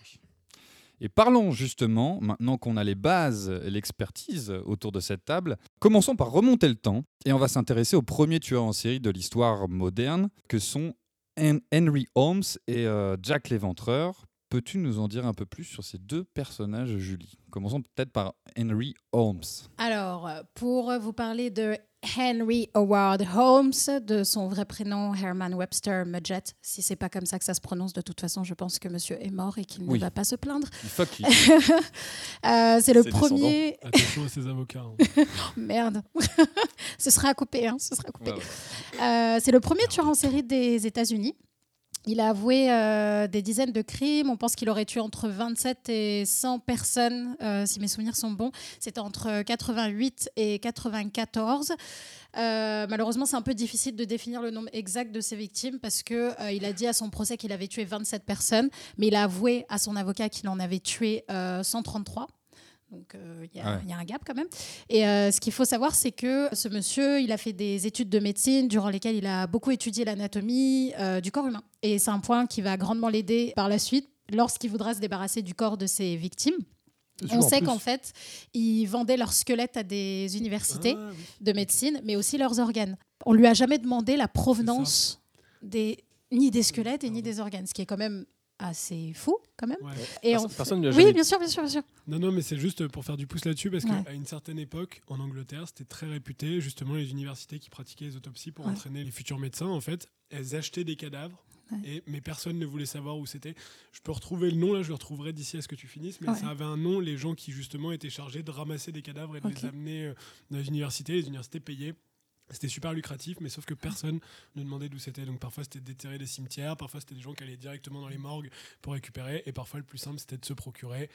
Et 0.99 1.09
parlons 1.09 1.51
justement, 1.51 2.19
maintenant 2.21 2.57
qu'on 2.57 2.75
a 2.75 2.83
les 2.83 2.95
bases 2.95 3.49
et 3.63 3.69
l'expertise 3.69 4.49
autour 4.65 4.91
de 4.91 4.99
cette 4.99 5.23
table, 5.25 5.57
commençons 5.79 6.15
par 6.15 6.31
remonter 6.31 6.67
le 6.67 6.75
temps 6.75 7.03
et 7.25 7.33
on 7.33 7.37
va 7.37 7.47
s'intéresser 7.47 7.95
aux 7.95 8.01
premiers 8.01 8.39
tueurs 8.39 8.63
en 8.63 8.73
série 8.73 8.99
de 8.99 9.11
l'histoire 9.11 9.69
moderne, 9.69 10.29
que 10.47 10.57
sont 10.57 10.95
Hen- 11.37 11.61
Henry 11.71 12.07
Holmes 12.15 12.41
et 12.67 12.87
euh, 12.87 13.15
Jack 13.21 13.49
l'Éventreur. 13.49 14.25
Peux-tu 14.49 14.77
nous 14.79 14.97
en 14.97 15.07
dire 15.07 15.27
un 15.27 15.33
peu 15.33 15.45
plus 15.45 15.65
sur 15.65 15.83
ces 15.83 15.97
deux 15.99 16.23
personnages, 16.23 16.97
Julie? 16.97 17.33
Commençons 17.51 17.81
peut-être 17.81 18.11
par 18.11 18.33
Henry 18.57 18.95
Holmes. 19.11 19.41
Alors, 19.77 20.29
pour 20.55 20.97
vous 20.99 21.13
parler 21.13 21.51
de 21.51 21.77
Henry 22.17 22.69
Howard 22.73 23.25
Holmes, 23.35 23.71
de 24.01 24.23
son 24.23 24.47
vrai 24.47 24.65
prénom 24.65 25.13
Herman 25.13 25.53
Webster 25.53 26.05
Mudgett, 26.05 26.53
si 26.61 26.81
c'est 26.81 26.95
pas 26.95 27.09
comme 27.09 27.25
ça 27.25 27.39
que 27.39 27.45
ça 27.45 27.53
se 27.53 27.61
prononce, 27.61 27.93
de 27.93 28.01
toute 28.01 28.21
façon, 28.21 28.43
je 28.43 28.53
pense 28.53 28.79
que 28.79 28.87
monsieur 28.87 29.17
est 29.23 29.31
mort 29.31 29.57
et 29.57 29.65
qu'il 29.65 29.83
Oui. 29.83 29.95
ne 29.99 30.03
va 30.03 30.11
pas 30.11 30.23
se 30.23 30.35
plaindre. 30.35 30.67
Euh, 32.45 32.79
c'est 32.81 32.93
le 32.93 33.03
premier. 33.03 33.77
Attention 33.83 34.25
à 34.25 34.29
ses 34.29 34.47
avocats. 34.47 34.83
hein. 34.83 35.23
Merde, 35.57 36.01
ce 36.97 37.09
sera 37.11 37.29
à 37.29 37.33
couper, 37.33 37.67
hein, 37.67 37.77
ce 37.79 37.95
sera 37.95 38.09
coupé. 38.11 38.31
Ouais, 38.31 38.37
ouais. 38.37 39.01
Euh, 39.01 39.39
c'est 39.43 39.51
le 39.51 39.59
premier 39.59 39.85
tueur 39.87 40.07
en 40.07 40.13
série 40.13 40.43
des 40.43 40.85
États-Unis. 40.87 41.35
Il 42.09 42.21
a 42.21 42.29
avoué 42.29 42.71
euh, 42.71 43.27
des 43.27 43.41
dizaines 43.41 43.73
de 43.73 43.81
crimes. 43.81 44.29
On 44.29 44.37
pense 44.37 44.55
qu'il 44.55 44.69
aurait 44.69 44.85
tué 44.85 45.01
entre 45.01 45.27
27 45.27 45.89
et 45.89 46.23
100 46.25 46.59
personnes, 46.59 47.35
euh, 47.41 47.65
si 47.65 47.81
mes 47.81 47.89
souvenirs 47.89 48.15
sont 48.15 48.31
bons. 48.31 48.51
C'était 48.79 49.01
entre 49.01 49.41
88 49.41 50.29
et 50.37 50.57
94. 50.59 51.73
Euh, 52.37 52.87
malheureusement, 52.89 53.25
c'est 53.25 53.35
un 53.35 53.41
peu 53.41 53.53
difficile 53.53 53.97
de 53.97 54.05
définir 54.05 54.41
le 54.41 54.51
nombre 54.51 54.69
exact 54.71 55.11
de 55.11 55.19
ses 55.19 55.35
victimes 55.35 55.79
parce 55.79 56.01
que 56.01 56.31
il 56.53 56.63
a 56.63 56.71
dit 56.71 56.87
à 56.87 56.93
son 56.93 57.09
procès 57.09 57.35
qu'il 57.35 57.51
avait 57.51 57.67
tué 57.67 57.83
27 57.83 58.23
personnes, 58.23 58.69
mais 58.97 59.07
il 59.07 59.15
a 59.15 59.23
avoué 59.23 59.65
à 59.67 59.77
son 59.77 59.97
avocat 59.97 60.29
qu'il 60.29 60.47
en 60.47 60.59
avait 60.59 60.79
tué 60.79 61.25
euh, 61.29 61.61
133. 61.61 62.27
Donc 62.91 63.15
euh, 63.15 63.45
il 63.53 63.57
y, 63.57 63.61
a- 63.61 63.63
Ah 63.65 63.75
ouais. 63.75 63.81
il 63.83 63.89
y 63.89 63.93
a 63.93 63.97
un 63.97 64.03
gap 64.05 64.21
quand 64.25 64.33
même. 64.35 64.47
Et 64.89 65.05
euh, 65.05 65.29
ce 65.31 65.39
qu'il 65.41 65.51
faut 65.51 65.65
savoir, 65.65 65.93
c'est 65.93 66.11
que 66.13 66.47
ce 66.53 66.67
monsieur, 66.69 67.19
il 67.19 67.31
a 67.33 67.37
fait 67.37 67.51
des 67.53 67.85
études 67.85 68.09
de 68.09 68.19
médecine 68.19 68.67
durant 68.67 68.89
lesquelles 68.89 69.15
il 69.17 69.25
a 69.27 69.45
beaucoup 69.47 69.71
étudié 69.71 70.05
l'anatomie 70.05 70.93
euh, 70.99 71.19
du 71.19 71.31
corps 71.31 71.47
humain. 71.47 71.63
Et 71.81 71.99
c'est 71.99 72.11
un 72.11 72.19
point 72.19 72.45
qui 72.47 72.61
va 72.61 72.77
grandement 72.77 73.09
l'aider 73.09 73.51
par 73.55 73.67
la 73.67 73.77
suite 73.79 74.09
lorsqu'il 74.31 74.69
voudra 74.71 74.93
se 74.93 74.99
débarrasser 74.99 75.41
du 75.41 75.53
corps 75.53 75.77
de 75.77 75.85
ses 75.85 76.15
victimes. 76.15 76.55
On 77.31 77.41
sait 77.41 77.61
qu'en 77.61 77.79
fait, 77.79 78.13
ils 78.53 78.85
vendaient 78.85 79.17
leurs 79.17 79.33
squelettes 79.33 79.75
à 79.75 79.81
des 79.83 80.37
universités 80.37 80.93
Ah, 80.95 81.09
oui. 81.11 81.17
de 81.41 81.51
médecine, 81.51 81.99
mais 82.03 82.15
aussi 82.15 82.37
leurs 82.37 82.59
organes. 82.59 82.95
On 83.25 83.33
lui 83.33 83.47
a 83.47 83.55
jamais 83.55 83.79
demandé 83.79 84.15
la 84.17 84.27
provenance 84.27 85.19
des 85.63 86.03
ni 86.31 86.51
des 86.51 86.61
squelettes 86.61 87.03
et 87.03 87.09
ni 87.09 87.21
des 87.23 87.39
organes, 87.39 87.65
ce 87.65 87.73
qui 87.73 87.81
est 87.81 87.85
quand 87.87 87.97
même 87.97 88.25
assez 88.59 89.13
fou, 89.13 89.37
quand 89.55 89.67
même. 89.67 89.77
Ouais. 89.81 89.93
Et 90.23 90.31
Personne- 90.31 90.49
en- 90.51 90.53
personne 90.53 90.81
ne 90.81 90.91
Oui, 90.93 91.13
bien 91.13 91.23
sûr, 91.23 91.37
bien 91.39 91.47
sûr, 91.47 91.61
bien 91.63 91.71
sûr. 91.71 91.83
Non, 92.07 92.19
non, 92.19 92.31
mais 92.31 92.41
c'est 92.41 92.57
juste 92.57 92.87
pour 92.87 93.05
faire 93.05 93.17
du 93.17 93.27
pouce 93.27 93.45
là-dessus, 93.45 93.69
parce 93.69 93.83
Ouais. 93.83 94.03
qu'à 94.03 94.13
une 94.13 94.25
certaine 94.25 94.59
époque, 94.59 95.01
en 95.07 95.19
Angleterre, 95.19 95.65
c'était 95.67 95.83
très 95.85 96.07
réputé, 96.07 96.59
justement, 96.61 96.95
les 96.95 97.11
universités 97.11 97.59
qui 97.59 97.69
pratiquaient 97.69 98.05
les 98.05 98.15
autopsies 98.15 98.51
pour 98.51 98.65
Ouais. 98.65 98.71
entraîner 98.71 99.03
les 99.03 99.11
futurs 99.11 99.39
médecins, 99.39 99.67
en 99.67 99.81
fait, 99.81 100.07
elles 100.29 100.55
achetaient 100.55 100.83
des 100.83 100.95
cadavres. 100.95 101.43
Ouais. 101.69 101.77
Et, 101.85 102.03
mais 102.07 102.21
personne 102.21 102.57
ne 102.57 102.65
voulait 102.65 102.85
savoir 102.85 103.17
où 103.17 103.25
c'était. 103.25 103.53
Je 103.91 103.99
peux 104.01 104.13
retrouver 104.13 104.49
le 104.49 104.55
nom, 104.57 104.71
là, 104.73 104.83
je 104.83 104.87
le 104.87 104.93
retrouverai 104.93 105.33
d'ici 105.33 105.57
à 105.57 105.61
ce 105.61 105.67
que 105.67 105.75
tu 105.75 105.85
finisses, 105.87 106.21
mais 106.21 106.29
Ouais. 106.29 106.35
ça 106.37 106.47
avait 106.47 106.63
un 106.63 106.77
nom, 106.77 107.01
les 107.01 107.17
gens 107.17 107.35
qui 107.35 107.51
justement 107.51 107.91
étaient 107.91 108.09
chargés 108.09 108.41
de 108.41 108.49
ramasser 108.51 108.93
des 108.93 109.01
cadavres 109.01 109.35
et 109.35 109.41
de 109.41 109.49
les 109.49 109.65
amener 109.65 110.05
euh, 110.05 110.13
dans 110.49 110.59
les 110.59 110.67
universités. 110.69 111.13
Les 111.13 111.27
universités 111.27 111.59
payaient. 111.59 111.93
C'était 112.49 112.69
super 112.69 112.93
lucratif, 112.93 113.37
mais 113.41 113.49
sauf 113.49 113.65
que 113.65 113.73
personne 113.73 114.19
ne 114.55 114.63
demandait 114.63 114.87
d'où 114.89 114.99
c'était. 114.99 115.25
Donc 115.25 115.39
parfois 115.39 115.63
c'était 115.63 115.81
déterré 115.81 116.17
des 116.17 116.25
cimetières, 116.25 116.77
parfois 116.77 116.99
c'était 117.01 117.15
des 117.15 117.21
gens 117.21 117.33
qui 117.33 117.43
allaient 117.43 117.57
directement 117.57 117.99
dans 118.01 118.07
les 118.07 118.17
morgues 118.17 118.49
pour 118.81 118.93
récupérer, 118.93 119.43
et 119.45 119.51
parfois 119.51 119.79
le 119.79 119.85
plus 119.85 119.97
simple 119.97 120.19
c'était 120.19 120.37
de 120.37 120.45
se 120.45 120.53
procurer 120.53 121.09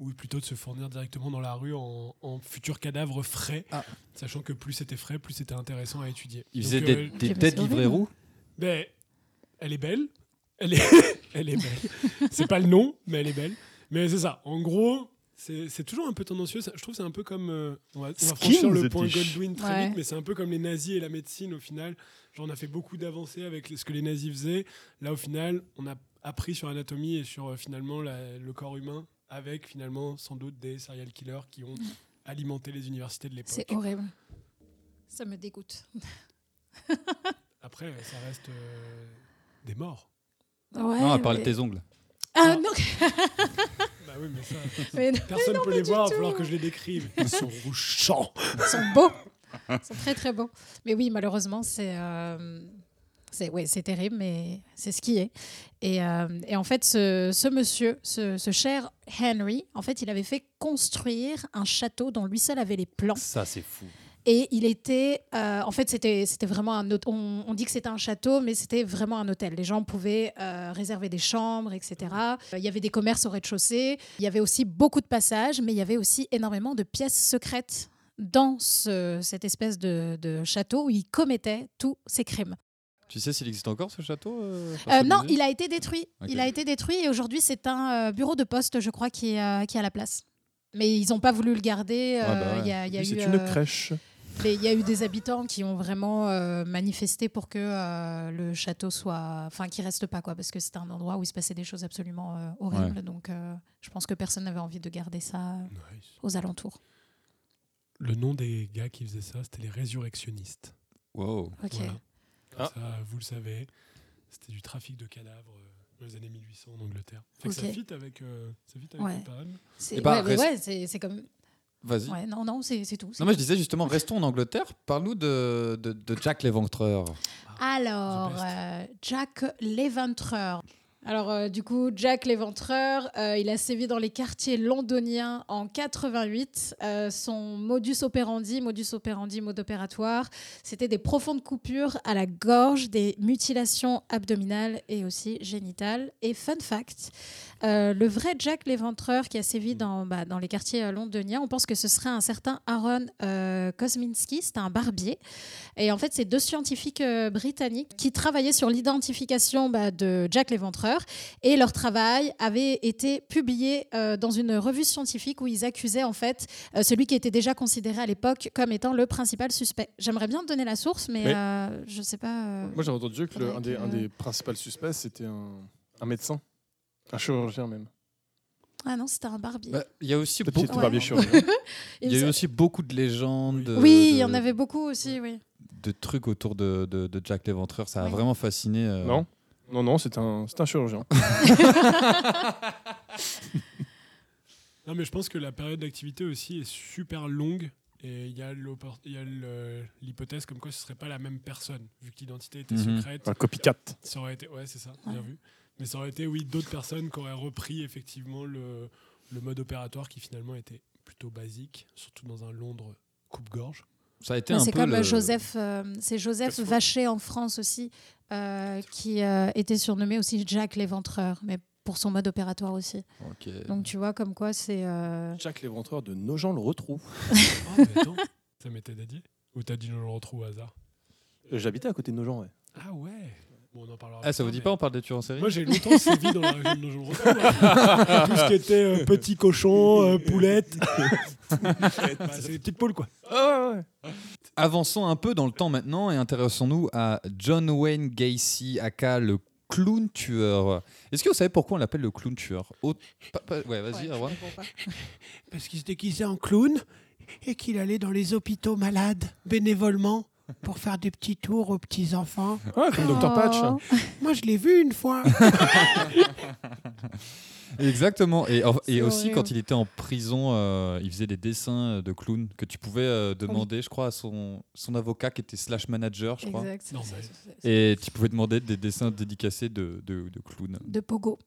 ou 0.00 0.12
plutôt 0.12 0.40
de 0.40 0.44
se 0.44 0.56
fournir 0.56 0.88
directement 0.88 1.30
dans 1.30 1.38
la 1.38 1.54
rue 1.54 1.72
en, 1.74 2.16
en 2.20 2.40
futurs 2.40 2.80
cadavres 2.80 3.22
frais, 3.22 3.64
Ah. 3.70 3.84
sachant 4.14 4.40
que 4.42 4.52
plus 4.52 4.72
c'était 4.72 4.96
frais, 4.96 5.20
plus 5.20 5.34
c'était 5.34 5.54
intéressant 5.54 6.00
à 6.00 6.08
étudier. 6.08 6.44
Il 6.52 6.62
Donc, 6.62 6.72
faisait 6.72 6.90
euh, 6.96 7.08
des, 7.18 7.32
têtes 7.34 7.56
livrées 7.60 7.86
horrible. 7.86 7.92
roux? 7.92 8.08
Ben, 8.58 8.84
elle 9.60 9.72
est 9.72 9.78
belle, 9.78 10.08
elle 10.58 10.74
est, 10.74 10.82
elle 11.34 11.48
est 11.48 11.56
belle. 11.56 12.28
C'est 12.32 12.48
pas 12.48 12.58
le 12.58 12.66
nom, 12.66 12.96
mais 13.06 13.18
elle 13.18 13.28
est 13.28 13.32
belle. 13.32 13.54
Mais 13.92 14.08
c'est 14.08 14.18
ça. 14.18 14.42
En 14.44 14.60
gros, 14.60 15.08
c'est 15.46 15.68
c'est 15.68 15.84
toujours 15.84 16.06
un 16.08 16.12
peu 16.12 16.24
tendancieux. 16.24 16.60
Je 16.62 16.70
trouve 16.80 16.92
que 16.92 16.96
c'est 16.96 17.02
un 17.02 17.10
peu 17.10 17.22
comme. 17.22 17.50
euh, 17.50 17.76
on 17.94 18.00
va, 18.00 18.08
on 18.22 18.26
va 18.26 18.34
franchir 18.34 18.70
le 18.70 18.88
point. 18.88 19.06
Goldwyn 19.06 19.54
très 19.54 19.68
Ouais. 19.68 19.86
vite, 19.88 19.96
mais 19.96 20.02
c'est 20.02 20.14
un 20.14 20.22
peu 20.22 20.34
comme 20.34 20.50
les 20.50 20.58
nazis 20.58 20.96
et 20.96 21.00
la 21.00 21.08
médecine 21.08 21.52
au 21.54 21.58
final. 21.60 21.96
Genre, 22.32 22.46
on 22.46 22.50
a 22.50 22.56
fait 22.56 22.66
beaucoup 22.66 22.96
d'avancées 22.96 23.44
avec 23.44 23.68
ce 23.68 23.84
que 23.84 23.92
les 23.92 24.02
nazis 24.02 24.30
faisaient. 24.32 24.64
Là, 25.00 25.12
au 25.12 25.16
final, 25.16 25.62
on 25.76 25.86
a 25.86 25.94
appris 26.22 26.54
sur 26.54 26.68
l'anatomie 26.68 27.16
et 27.16 27.24
sur 27.24 27.48
euh, 27.48 27.56
finalement 27.56 28.00
la- 28.00 28.38
le 28.38 28.52
corps 28.52 28.76
humain 28.76 29.06
avec 29.28 29.66
finalement 29.68 30.16
sans 30.16 30.36
doute 30.36 30.58
des 30.58 30.78
serial 30.78 31.12
killers 31.12 31.40
qui 31.50 31.62
ont 31.64 31.74
alimenté 32.24 32.72
les 32.72 32.88
universités 32.88 33.28
de 33.28 33.34
l'époque. 33.34 33.52
C'est 33.54 33.70
horrible. 33.72 34.04
Ça 35.08 35.24
me 35.24 35.36
dégoûte. 35.36 35.86
Après, 37.62 37.92
ça 38.02 38.18
reste 38.26 38.48
euh, 38.48 39.06
des 39.64 39.74
morts. 39.74 40.10
Ouais, 40.74 40.80
Non, 41.00 41.12
à 41.12 41.18
part 41.18 41.34
mais- 41.34 41.42
tes 41.42 41.58
ongles. 41.58 41.82
Ah 42.34 42.56
non, 42.56 42.70
Bah 44.06 44.12
oui, 44.20 44.28
mais 44.34 44.42
ça, 44.42 44.54
mais 44.94 45.12
non, 45.12 45.18
personne 45.28 45.54
ne 45.54 45.60
peut 45.60 45.72
les 45.74 45.82
voir, 45.82 46.06
il 46.06 46.10
va 46.10 46.16
falloir 46.16 46.34
que 46.34 46.44
je 46.44 46.50
les 46.50 46.58
décrive. 46.58 47.08
Ils 47.16 47.28
sont 47.28 47.48
rouchants. 47.64 48.32
ils 48.54 48.62
sont 48.62 48.84
beaux. 48.94 49.10
Ils 49.68 49.78
sont 49.84 49.94
très 49.94 50.14
très 50.14 50.32
beaux. 50.32 50.50
Mais 50.84 50.94
oui, 50.94 51.10
malheureusement, 51.10 51.62
c'est 51.62 51.96
euh, 51.96 52.60
c'est 53.30 53.50
ouais, 53.50 53.66
terrible, 53.66 54.16
mais 54.16 54.62
c'est 54.74 54.92
ce 54.92 55.02
qui 55.02 55.18
est. 55.18 55.30
Et, 55.82 56.02
euh, 56.02 56.28
et 56.46 56.56
en 56.56 56.64
fait, 56.64 56.84
ce, 56.84 57.30
ce 57.32 57.48
monsieur, 57.48 57.98
ce, 58.02 58.38
ce 58.38 58.50
cher 58.52 58.90
Henry, 59.20 59.66
en 59.74 59.82
fait, 59.82 60.02
il 60.02 60.10
avait 60.10 60.22
fait 60.22 60.44
construire 60.58 61.44
un 61.52 61.64
château 61.64 62.10
dont 62.10 62.26
lui 62.26 62.38
seul 62.38 62.58
avait 62.58 62.76
les 62.76 62.86
plans. 62.86 63.16
Ça, 63.16 63.44
c'est 63.44 63.62
fou. 63.64 63.86
Et 64.26 64.48
il 64.52 64.64
était, 64.64 65.20
euh, 65.34 65.60
en 65.62 65.70
fait, 65.70 65.90
c'était 65.90 66.24
vraiment 66.46 66.74
un 66.78 66.88
on, 67.06 67.44
on 67.46 67.52
dit 67.54 67.64
que 67.66 67.70
c'était 67.70 67.88
un 67.90 67.98
château, 67.98 68.40
mais 68.40 68.54
c'était 68.54 68.82
vraiment 68.82 69.18
un 69.18 69.28
hôtel. 69.28 69.54
Les 69.54 69.64
gens 69.64 69.82
pouvaient 69.82 70.32
euh, 70.40 70.72
réserver 70.72 71.10
des 71.10 71.18
chambres, 71.18 71.72
etc. 71.74 71.96
Euh, 72.52 72.58
Il 72.58 72.64
y 72.64 72.68
avait 72.68 72.80
des 72.80 72.88
commerces 72.88 73.26
au 73.26 73.30
rez-de-chaussée. 73.30 73.98
Il 74.18 74.24
y 74.24 74.26
avait 74.26 74.40
aussi 74.40 74.64
beaucoup 74.64 75.02
de 75.02 75.06
passages, 75.06 75.60
mais 75.60 75.72
il 75.72 75.76
y 75.76 75.82
avait 75.82 75.98
aussi 75.98 76.26
énormément 76.32 76.74
de 76.74 76.82
pièces 76.84 77.28
secrètes 77.28 77.90
dans 78.18 78.56
ce- 78.60 79.18
cette 79.22 79.44
espèce 79.44 79.78
de, 79.78 80.16
de 80.22 80.42
château 80.44 80.84
où 80.86 80.90
il 80.90 81.04
commettait 81.04 81.68
tous 81.78 81.98
ses 82.06 82.24
crimes. 82.24 82.56
Tu 83.08 83.20
sais 83.20 83.32
s'il 83.34 83.46
existe 83.48 83.68
encore 83.68 83.90
ce 83.90 84.00
château 84.00 84.40
euh, 84.42 84.74
Euh, 84.88 85.02
non, 85.02 85.18
il 85.28 85.42
a 85.42 85.50
été 85.50 85.68
détruit. 85.68 86.08
Il 86.26 86.40
a 86.40 86.46
été 86.48 86.64
détruit 86.64 86.96
et 87.04 87.08
aujourd'hui 87.10 87.40
c'est 87.42 87.66
un 87.66 88.08
euh, 88.08 88.12
bureau 88.12 88.36
de 88.36 88.44
poste, 88.44 88.80
je 88.80 88.88
crois, 88.90 89.10
qui 89.10 89.34
est, 89.34 89.66
qui 89.66 89.76
est 89.76 89.80
à 89.80 89.82
la 89.82 89.90
place. 89.90 90.22
Mais 90.72 90.90
ils 90.98 91.10
n'ont 91.10 91.20
pas 91.20 91.30
voulu 91.30 91.54
le 91.54 91.60
garder. 91.60 92.20
Ouais, 92.22 92.26
bah 92.26 92.62
ouais. 92.64 93.04
C'est 93.04 93.22
une 93.24 93.44
crèche. 93.44 93.92
Mais 94.42 94.54
il 94.54 94.62
y 94.62 94.68
a 94.68 94.74
eu 94.74 94.82
des 94.82 95.02
habitants 95.02 95.46
qui 95.46 95.64
ont 95.64 95.76
vraiment 95.76 96.28
euh, 96.28 96.64
manifesté 96.64 97.28
pour 97.28 97.48
que 97.48 97.58
euh, 97.58 98.30
le 98.30 98.52
château 98.54 98.90
soit, 98.90 99.44
enfin, 99.46 99.68
qu'il 99.68 99.84
reste 99.84 100.06
pas 100.06 100.20
quoi, 100.22 100.34
parce 100.34 100.50
que 100.50 100.60
c'était 100.60 100.78
un 100.78 100.90
endroit 100.90 101.16
où 101.16 101.22
il 101.22 101.26
se 101.26 101.32
passait 101.32 101.54
des 101.54 101.64
choses 101.64 101.84
absolument 101.84 102.36
euh, 102.36 102.50
horribles. 102.60 103.02
Donc, 103.02 103.30
euh, 103.30 103.54
je 103.80 103.90
pense 103.90 104.06
que 104.06 104.14
personne 104.14 104.44
n'avait 104.44 104.60
envie 104.60 104.80
de 104.80 104.90
garder 104.90 105.20
ça 105.20 105.56
aux 106.22 106.36
alentours. 106.36 106.80
Le 108.00 108.14
nom 108.16 108.34
des 108.34 108.68
gars 108.74 108.88
qui 108.88 109.04
faisaient 109.04 109.20
ça, 109.22 109.42
c'était 109.44 109.62
les 109.62 109.70
résurrectionnistes. 109.70 110.74
Wow. 111.14 111.52
Ok. 111.62 111.74
Voilà. 111.74 111.92
Ah. 112.58 112.70
Ça, 112.74 112.80
vous 113.06 113.16
le 113.18 113.22
savez, 113.22 113.66
c'était 114.30 114.52
du 114.52 114.62
trafic 114.62 114.96
de 114.96 115.06
cadavres 115.06 115.54
dans 115.98 116.06
les 116.06 116.16
années 116.16 116.28
1800 116.28 116.72
en 116.78 116.84
Angleterre. 116.84 117.22
Fait 117.38 117.48
que 117.48 117.54
Ok. 117.54 117.60
ça 117.60 117.72
fit 117.72 117.86
avec, 117.92 118.20
euh, 118.22 118.50
ça 118.66 118.80
fit 118.80 118.88
avec 118.94 119.06
Ouais. 119.06 119.24
C'est 119.78 120.04
ouais, 120.04 120.36
ouais, 120.36 120.56
c'est 120.58 120.86
c'est 120.86 120.98
comme. 120.98 121.22
Vas-y. 121.84 122.08
Ouais, 122.08 122.26
non, 122.26 122.44
non, 122.44 122.62
c'est 122.62 122.84
tout. 122.96 123.10
Non, 123.20 123.26
mais 123.26 123.32
je 123.34 123.38
disais 123.38 123.56
justement, 123.56 123.84
restons 123.84 124.16
en 124.16 124.22
Angleterre. 124.22 124.64
Parle-nous 124.86 125.14
de, 125.14 125.78
de, 125.80 125.92
de 125.92 126.16
Jack 126.20 126.42
l'Éventreur. 126.42 127.04
Alors, 127.60 128.32
euh, 128.42 128.84
Jack 129.02 129.44
l'Éventreur. 129.60 130.62
Alors, 131.06 131.30
euh, 131.30 131.48
du 131.50 131.62
coup, 131.62 131.90
Jack 131.94 132.24
l'Éventreur, 132.24 133.10
euh, 133.18 133.36
il 133.36 133.50
a 133.50 133.58
sévi 133.58 133.86
dans 133.86 133.98
les 133.98 134.08
quartiers 134.08 134.56
londoniens 134.56 135.44
en 135.48 135.68
88. 135.68 136.76
Euh, 136.82 137.10
son 137.10 137.58
modus 137.58 137.96
operandi, 138.00 138.62
modus 138.62 138.94
operandi, 138.94 139.42
mode 139.42 139.58
opératoire, 139.58 140.30
c'était 140.62 140.88
des 140.88 140.96
profondes 140.96 141.42
coupures 141.42 141.98
à 142.04 142.14
la 142.14 142.24
gorge, 142.24 142.88
des 142.88 143.16
mutilations 143.18 144.02
abdominales 144.08 144.80
et 144.88 145.04
aussi 145.04 145.36
génitales. 145.42 146.10
Et 146.22 146.32
fun 146.32 146.54
fact, 146.58 147.10
le 147.62 148.06
vrai 148.06 148.34
Jack 148.38 148.66
l'Éventreur 148.66 149.28
qui 149.28 149.38
a 149.38 149.42
sévi 149.42 149.74
dans, 149.74 150.04
bah, 150.04 150.24
dans 150.24 150.38
les 150.38 150.48
quartiers 150.48 150.90
londoniens, 150.92 151.40
on 151.40 151.48
pense 151.48 151.64
que 151.64 151.74
ce 151.74 151.88
serait 151.88 152.10
un 152.10 152.20
certain 152.20 152.60
Aaron 152.66 153.06
Kosminski, 153.78 154.40
c'était 154.42 154.60
un 154.60 154.70
barbier. 154.70 155.18
Et 155.76 155.90
en 155.90 155.98
fait, 155.98 156.12
c'est 156.12 156.26
deux 156.26 156.38
scientifiques 156.38 157.02
britanniques 157.32 157.96
qui 157.96 158.12
travaillaient 158.12 158.52
sur 158.52 158.68
l'identification 158.68 159.70
bah, 159.70 159.90
de 159.90 160.28
Jack 160.30 160.50
l'Éventreur. 160.50 160.93
Et 161.42 161.56
leur 161.56 161.72
travail 161.72 162.32
avait 162.38 162.78
été 162.82 163.20
publié 163.22 163.86
euh, 163.94 164.16
dans 164.16 164.30
une 164.30 164.56
revue 164.56 164.84
scientifique 164.84 165.40
où 165.40 165.46
ils 165.46 165.64
accusaient 165.64 166.04
en 166.04 166.12
fait 166.12 166.46
euh, 166.76 166.82
celui 166.82 167.06
qui 167.06 167.14
était 167.14 167.30
déjà 167.30 167.54
considéré 167.54 168.00
à 168.02 168.06
l'époque 168.06 168.50
comme 168.54 168.72
étant 168.72 168.92
le 168.92 169.06
principal 169.06 169.52
suspect. 169.52 169.90
J'aimerais 169.98 170.28
bien 170.28 170.42
te 170.42 170.46
donner 170.48 170.64
la 170.64 170.76
source, 170.76 171.08
mais 171.08 171.24
Mais- 171.24 171.34
euh, 171.34 171.84
je 171.86 172.02
sais 172.02 172.16
pas. 172.18 172.46
euh, 172.46 172.68
Moi, 172.74 172.84
j'ai 172.84 172.90
entendu 172.90 173.26
que 173.28 173.38
le- 173.38 173.54
un, 173.56 173.60
des, 173.60 173.74
que- 173.74 173.80
un 173.80 173.88
des 173.88 174.08
principaux 174.08 174.54
suspects, 174.54 174.92
c'était 174.92 175.24
un, 175.24 175.48
un 176.00 176.06
médecin. 176.06 176.40
Un 177.12 177.18
chirurgien 177.18 177.66
même. 177.66 177.86
Ah 178.86 178.96
non, 178.96 179.06
c'était 179.06 179.26
un 179.28 179.38
barbier. 179.38 179.72
Bah, 179.72 179.84
Il 180.02 180.08
y 180.08 180.12
a 180.12 180.18
aussi 180.18 180.44
beaucoup, 180.44 180.60
Ouais. 180.60 180.80
barbier 180.82 181.00
chirurgien. 181.00 181.30
il 182.02 182.12
y 182.12 182.16
a 182.16 182.26
eu 182.26 182.28
aussi 182.28 182.46
beaucoup 182.46 182.82
de 182.82 182.94
légendes. 182.94 183.62
de- 183.62 183.76
oui, 183.78 184.08
il 184.12 184.16
y 184.18 184.24
en 184.24 184.34
avait 184.34 184.52
beaucoup 184.52 184.80
aussi, 184.90 185.20
oui. 185.20 185.38
De 185.82 185.90
trucs 185.92 186.28
autour 186.28 186.54
de, 186.54 186.86
de, 186.90 187.06
de 187.06 187.20
Jack 187.24 187.46
l'Éventreur. 187.46 187.88
Ça 187.88 188.02
a 188.02 188.04
Oui. 188.06 188.10
vraiment 188.10 188.34
fasciné. 188.34 188.84
euh, 188.86 189.04
Non 189.04 189.26
Non, 189.72 189.82
non, 189.82 189.98
c'est 189.98 190.18
un, 190.18 190.46
c'est 190.48 190.60
un 190.60 190.64
chirurgien. 190.66 191.04
Non, 194.86 194.94
mais 194.94 195.04
je 195.06 195.10
pense 195.10 195.28
que 195.30 195.38
la 195.38 195.50
période 195.52 195.80
d'activité 195.80 196.24
aussi 196.24 196.58
est 196.60 196.64
super 196.68 197.26
longue. 197.28 197.70
Et 198.02 198.26
il 198.26 198.36
y 198.36 198.42
a 198.42 198.52
l'oppor- 198.52 198.98
il 199.06 199.12
y 199.12 199.16
a 199.16 199.24
le- 199.24 199.82
l'hypothèse 200.02 200.44
comme 200.44 200.58
quoi 200.58 200.70
ce 200.70 200.82
serait 200.82 200.94
pas 200.94 201.08
la 201.08 201.18
même 201.18 201.40
personne, 201.40 201.88
vu 202.02 202.10
que 202.10 202.18
l'identité 202.20 202.60
était 202.60 202.74
Mhm. 202.74 202.98
secrète. 202.98 203.26
Un 203.26 203.32
copycat. 203.32 203.74
Ça 204.02 204.20
aurait 204.20 204.34
été, 204.34 204.46
ouais, 204.48 204.66
c'est 204.66 204.78
ça, 204.78 204.92
bien 205.06 205.14
Ouais. 205.16 205.22
vu. 205.22 205.38
Mais 205.80 205.86
ça 205.86 205.96
aurait 205.96 206.10
été, 206.10 206.26
oui, 206.26 206.44
d'autres 206.44 206.68
personnes 206.68 207.10
qui 207.10 207.18
auraient 207.18 207.32
repris 207.32 207.82
effectivement 207.82 208.44
le, 208.44 208.90
le 209.32 209.40
mode 209.40 209.58
opératoire 209.58 210.10
qui 210.10 210.20
finalement 210.20 210.54
était 210.54 210.82
plutôt 211.06 211.30
basique, 211.30 211.86
surtout 211.94 212.26
dans 212.26 212.44
un 212.44 212.52
Londres 212.52 212.94
coupe-gorge. 213.30 213.86
Ça 214.24 214.34
a 214.34 214.38
été 214.38 214.52
Mais 214.54 214.60
un 214.60 214.64
C'est 214.64 214.72
peu 214.72 214.78
comme 214.80 214.90
le- 214.90 215.02
Joseph, 215.02 215.52
euh, 215.56 215.84
c'est 216.00 216.18
Joseph. 216.18 216.58
Vacher 216.60 217.06
en 217.06 217.18
France 217.18 217.58
aussi, 217.58 217.90
euh, 218.32 218.80
qui 218.90 219.22
euh, 219.22 219.50
était 219.54 219.76
surnommé 219.78 220.18
aussi 220.18 220.42
Jack 220.46 220.76
l'Éventreur, 220.76 221.38
mais 221.42 221.58
pour 221.84 221.98
son 221.98 222.10
mode 222.10 222.26
opératoire 222.26 222.72
aussi. 222.72 223.02
Donc 223.68 223.84
tu 223.84 223.98
vois 223.98 224.14
comme 224.14 224.32
quoi 224.32 224.52
c'est. 224.54 224.84
euh, 224.84 225.36
Jack 225.38 225.60
l'éventreur 225.60 226.02
de 226.02 226.14
Nogent 226.14 226.52
le 226.54 226.60
retrou. 226.60 226.98
Oh, 227.30 227.34
mais 227.76 228.00
attends, 228.00 228.16
ça 228.62 228.70
m'était 228.70 228.94
dédié 228.94 229.22
Ou 229.54 229.62
t'as 229.62 229.76
dit 229.76 229.88
je 229.88 229.92
le 229.94 230.06
retrouve 230.06 230.40
au 230.40 230.44
hasard? 230.44 230.74
Euh, 231.52 231.58
J'habitais 231.58 231.88
à 231.88 231.92
côté 231.92 232.10
de 232.10 232.16
Nogent, 232.16 232.40
ouais. 232.40 232.48
Ah 232.74 232.92
ouais 232.94 233.10
Bon, 233.74 233.84
on 233.88 233.92
en 233.92 233.96
parlera. 233.96 234.20
Ah, 234.22 234.32
ça 234.32 234.44
vous 234.44 234.50
dit 234.52 234.60
pas, 234.60 234.70
on 234.70 234.76
parle 234.76 234.92
des 234.92 235.02
tueurs 235.02 235.18
en 235.18 235.22
série 235.22 235.40
Moi 235.40 235.48
j'ai 235.48 235.64
longtemps 235.64 235.98
sévi 235.98 236.32
dans 236.32 236.40
la 236.40 236.52
région 236.52 236.74
de 236.76 236.80
nos 236.80 237.04
Tout 238.26 238.36
ce 238.36 238.46
qui 238.46 238.54
était 238.54 238.74
euh, 238.74 239.04
petit 239.04 239.36
cochon, 239.36 240.02
euh, 240.14 240.18
poulette. 240.18 240.78
Bah, 241.60 241.72
c'est 242.40 242.52
des 242.52 242.58
petites 242.60 242.78
poules 242.78 242.94
quoi. 242.94 243.08
Ah 243.30 243.72
ouais. 244.04 244.10
Avançons 244.56 245.06
un 245.06 245.16
peu 245.16 245.34
dans 245.34 245.46
le 245.46 245.52
temps 245.52 245.68
maintenant 245.70 246.10
et 246.12 246.16
intéressons-nous 246.16 246.88
à 246.92 247.20
John 247.36 247.68
Wayne 247.68 248.08
Gacy, 248.10 248.78
aka 248.80 249.18
le 249.18 249.38
clown 249.68 250.08
tueur. 250.10 250.82
Est-ce 251.10 251.24
que 251.24 251.28
vous 251.30 251.34
savez 251.34 251.48
pourquoi 251.48 251.76
on 251.76 251.78
l'appelle 251.80 252.02
le 252.02 252.12
clown 252.12 252.36
tueur 252.36 252.70
Au- 252.82 252.94
pa- 253.32 253.40
pa- 253.44 253.60
Ouais, 253.68 253.80
vas-y, 253.82 254.08
ouais, 254.08 254.30
parce 255.50 255.66
qu'il 255.66 255.80
se 255.80 255.84
déguisait 255.84 256.24
en 256.24 256.36
clown 256.36 256.80
et 257.46 257.54
qu'il 257.56 257.78
allait 257.78 257.98
dans 257.98 258.10
les 258.12 258.34
hôpitaux 258.34 258.76
malades 258.76 259.24
bénévolement 259.46 260.26
pour 260.62 260.78
faire 260.78 260.98
des 260.98 261.10
petits 261.10 261.36
tours 261.36 261.70
aux 261.70 261.78
petits 261.78 262.14
enfants. 262.14 262.58
Ah, 262.76 262.90
comme 262.94 263.06
Dr 263.06 263.32
Patch. 263.34 263.56
Oh. 263.62 263.78
Moi, 264.22 264.32
je 264.34 264.42
l'ai 264.42 264.56
vu 264.56 264.80
une 264.82 264.92
fois. 264.92 265.22
Exactement. 267.78 268.46
Et, 268.46 268.62
aussi, 268.62 269.00
horrible. 269.00 269.34
quand 269.34 269.50
il 269.50 269.56
était 269.56 269.74
en 269.74 269.84
prison, 269.84 270.50
euh, 270.52 271.00
il 271.02 271.10
faisait 271.10 271.26
des 271.26 271.36
dessins 271.36 272.02
de 272.02 272.12
clown 272.12 272.48
que 272.56 272.64
tu 272.64 272.78
pouvais 272.78 273.02
euh, 273.02 273.34
demander, 273.34 273.82
je 273.82 273.88
crois, 273.88 274.06
à 274.06 274.10
son, 274.10 274.62
son 274.74 274.94
avocat 274.94 275.30
qui 275.30 275.40
était 275.40 275.56
slash 275.56 275.88
manager, 275.88 276.38
je 276.38 276.46
crois. 276.46 276.60
Exact. 276.60 276.92
Non, 276.92 277.00
mais- 277.64 277.92
Et 277.92 277.96
tu 277.96 278.10
pouvais 278.10 278.28
demander 278.28 278.60
des 278.60 278.76
dessins 278.76 279.10
dédicacés 279.10 279.68
de, 279.68 280.00
de, 280.06 280.28
de 280.28 280.40
clown. 280.40 280.78
De 280.86 281.00
Pogo. 281.00 281.38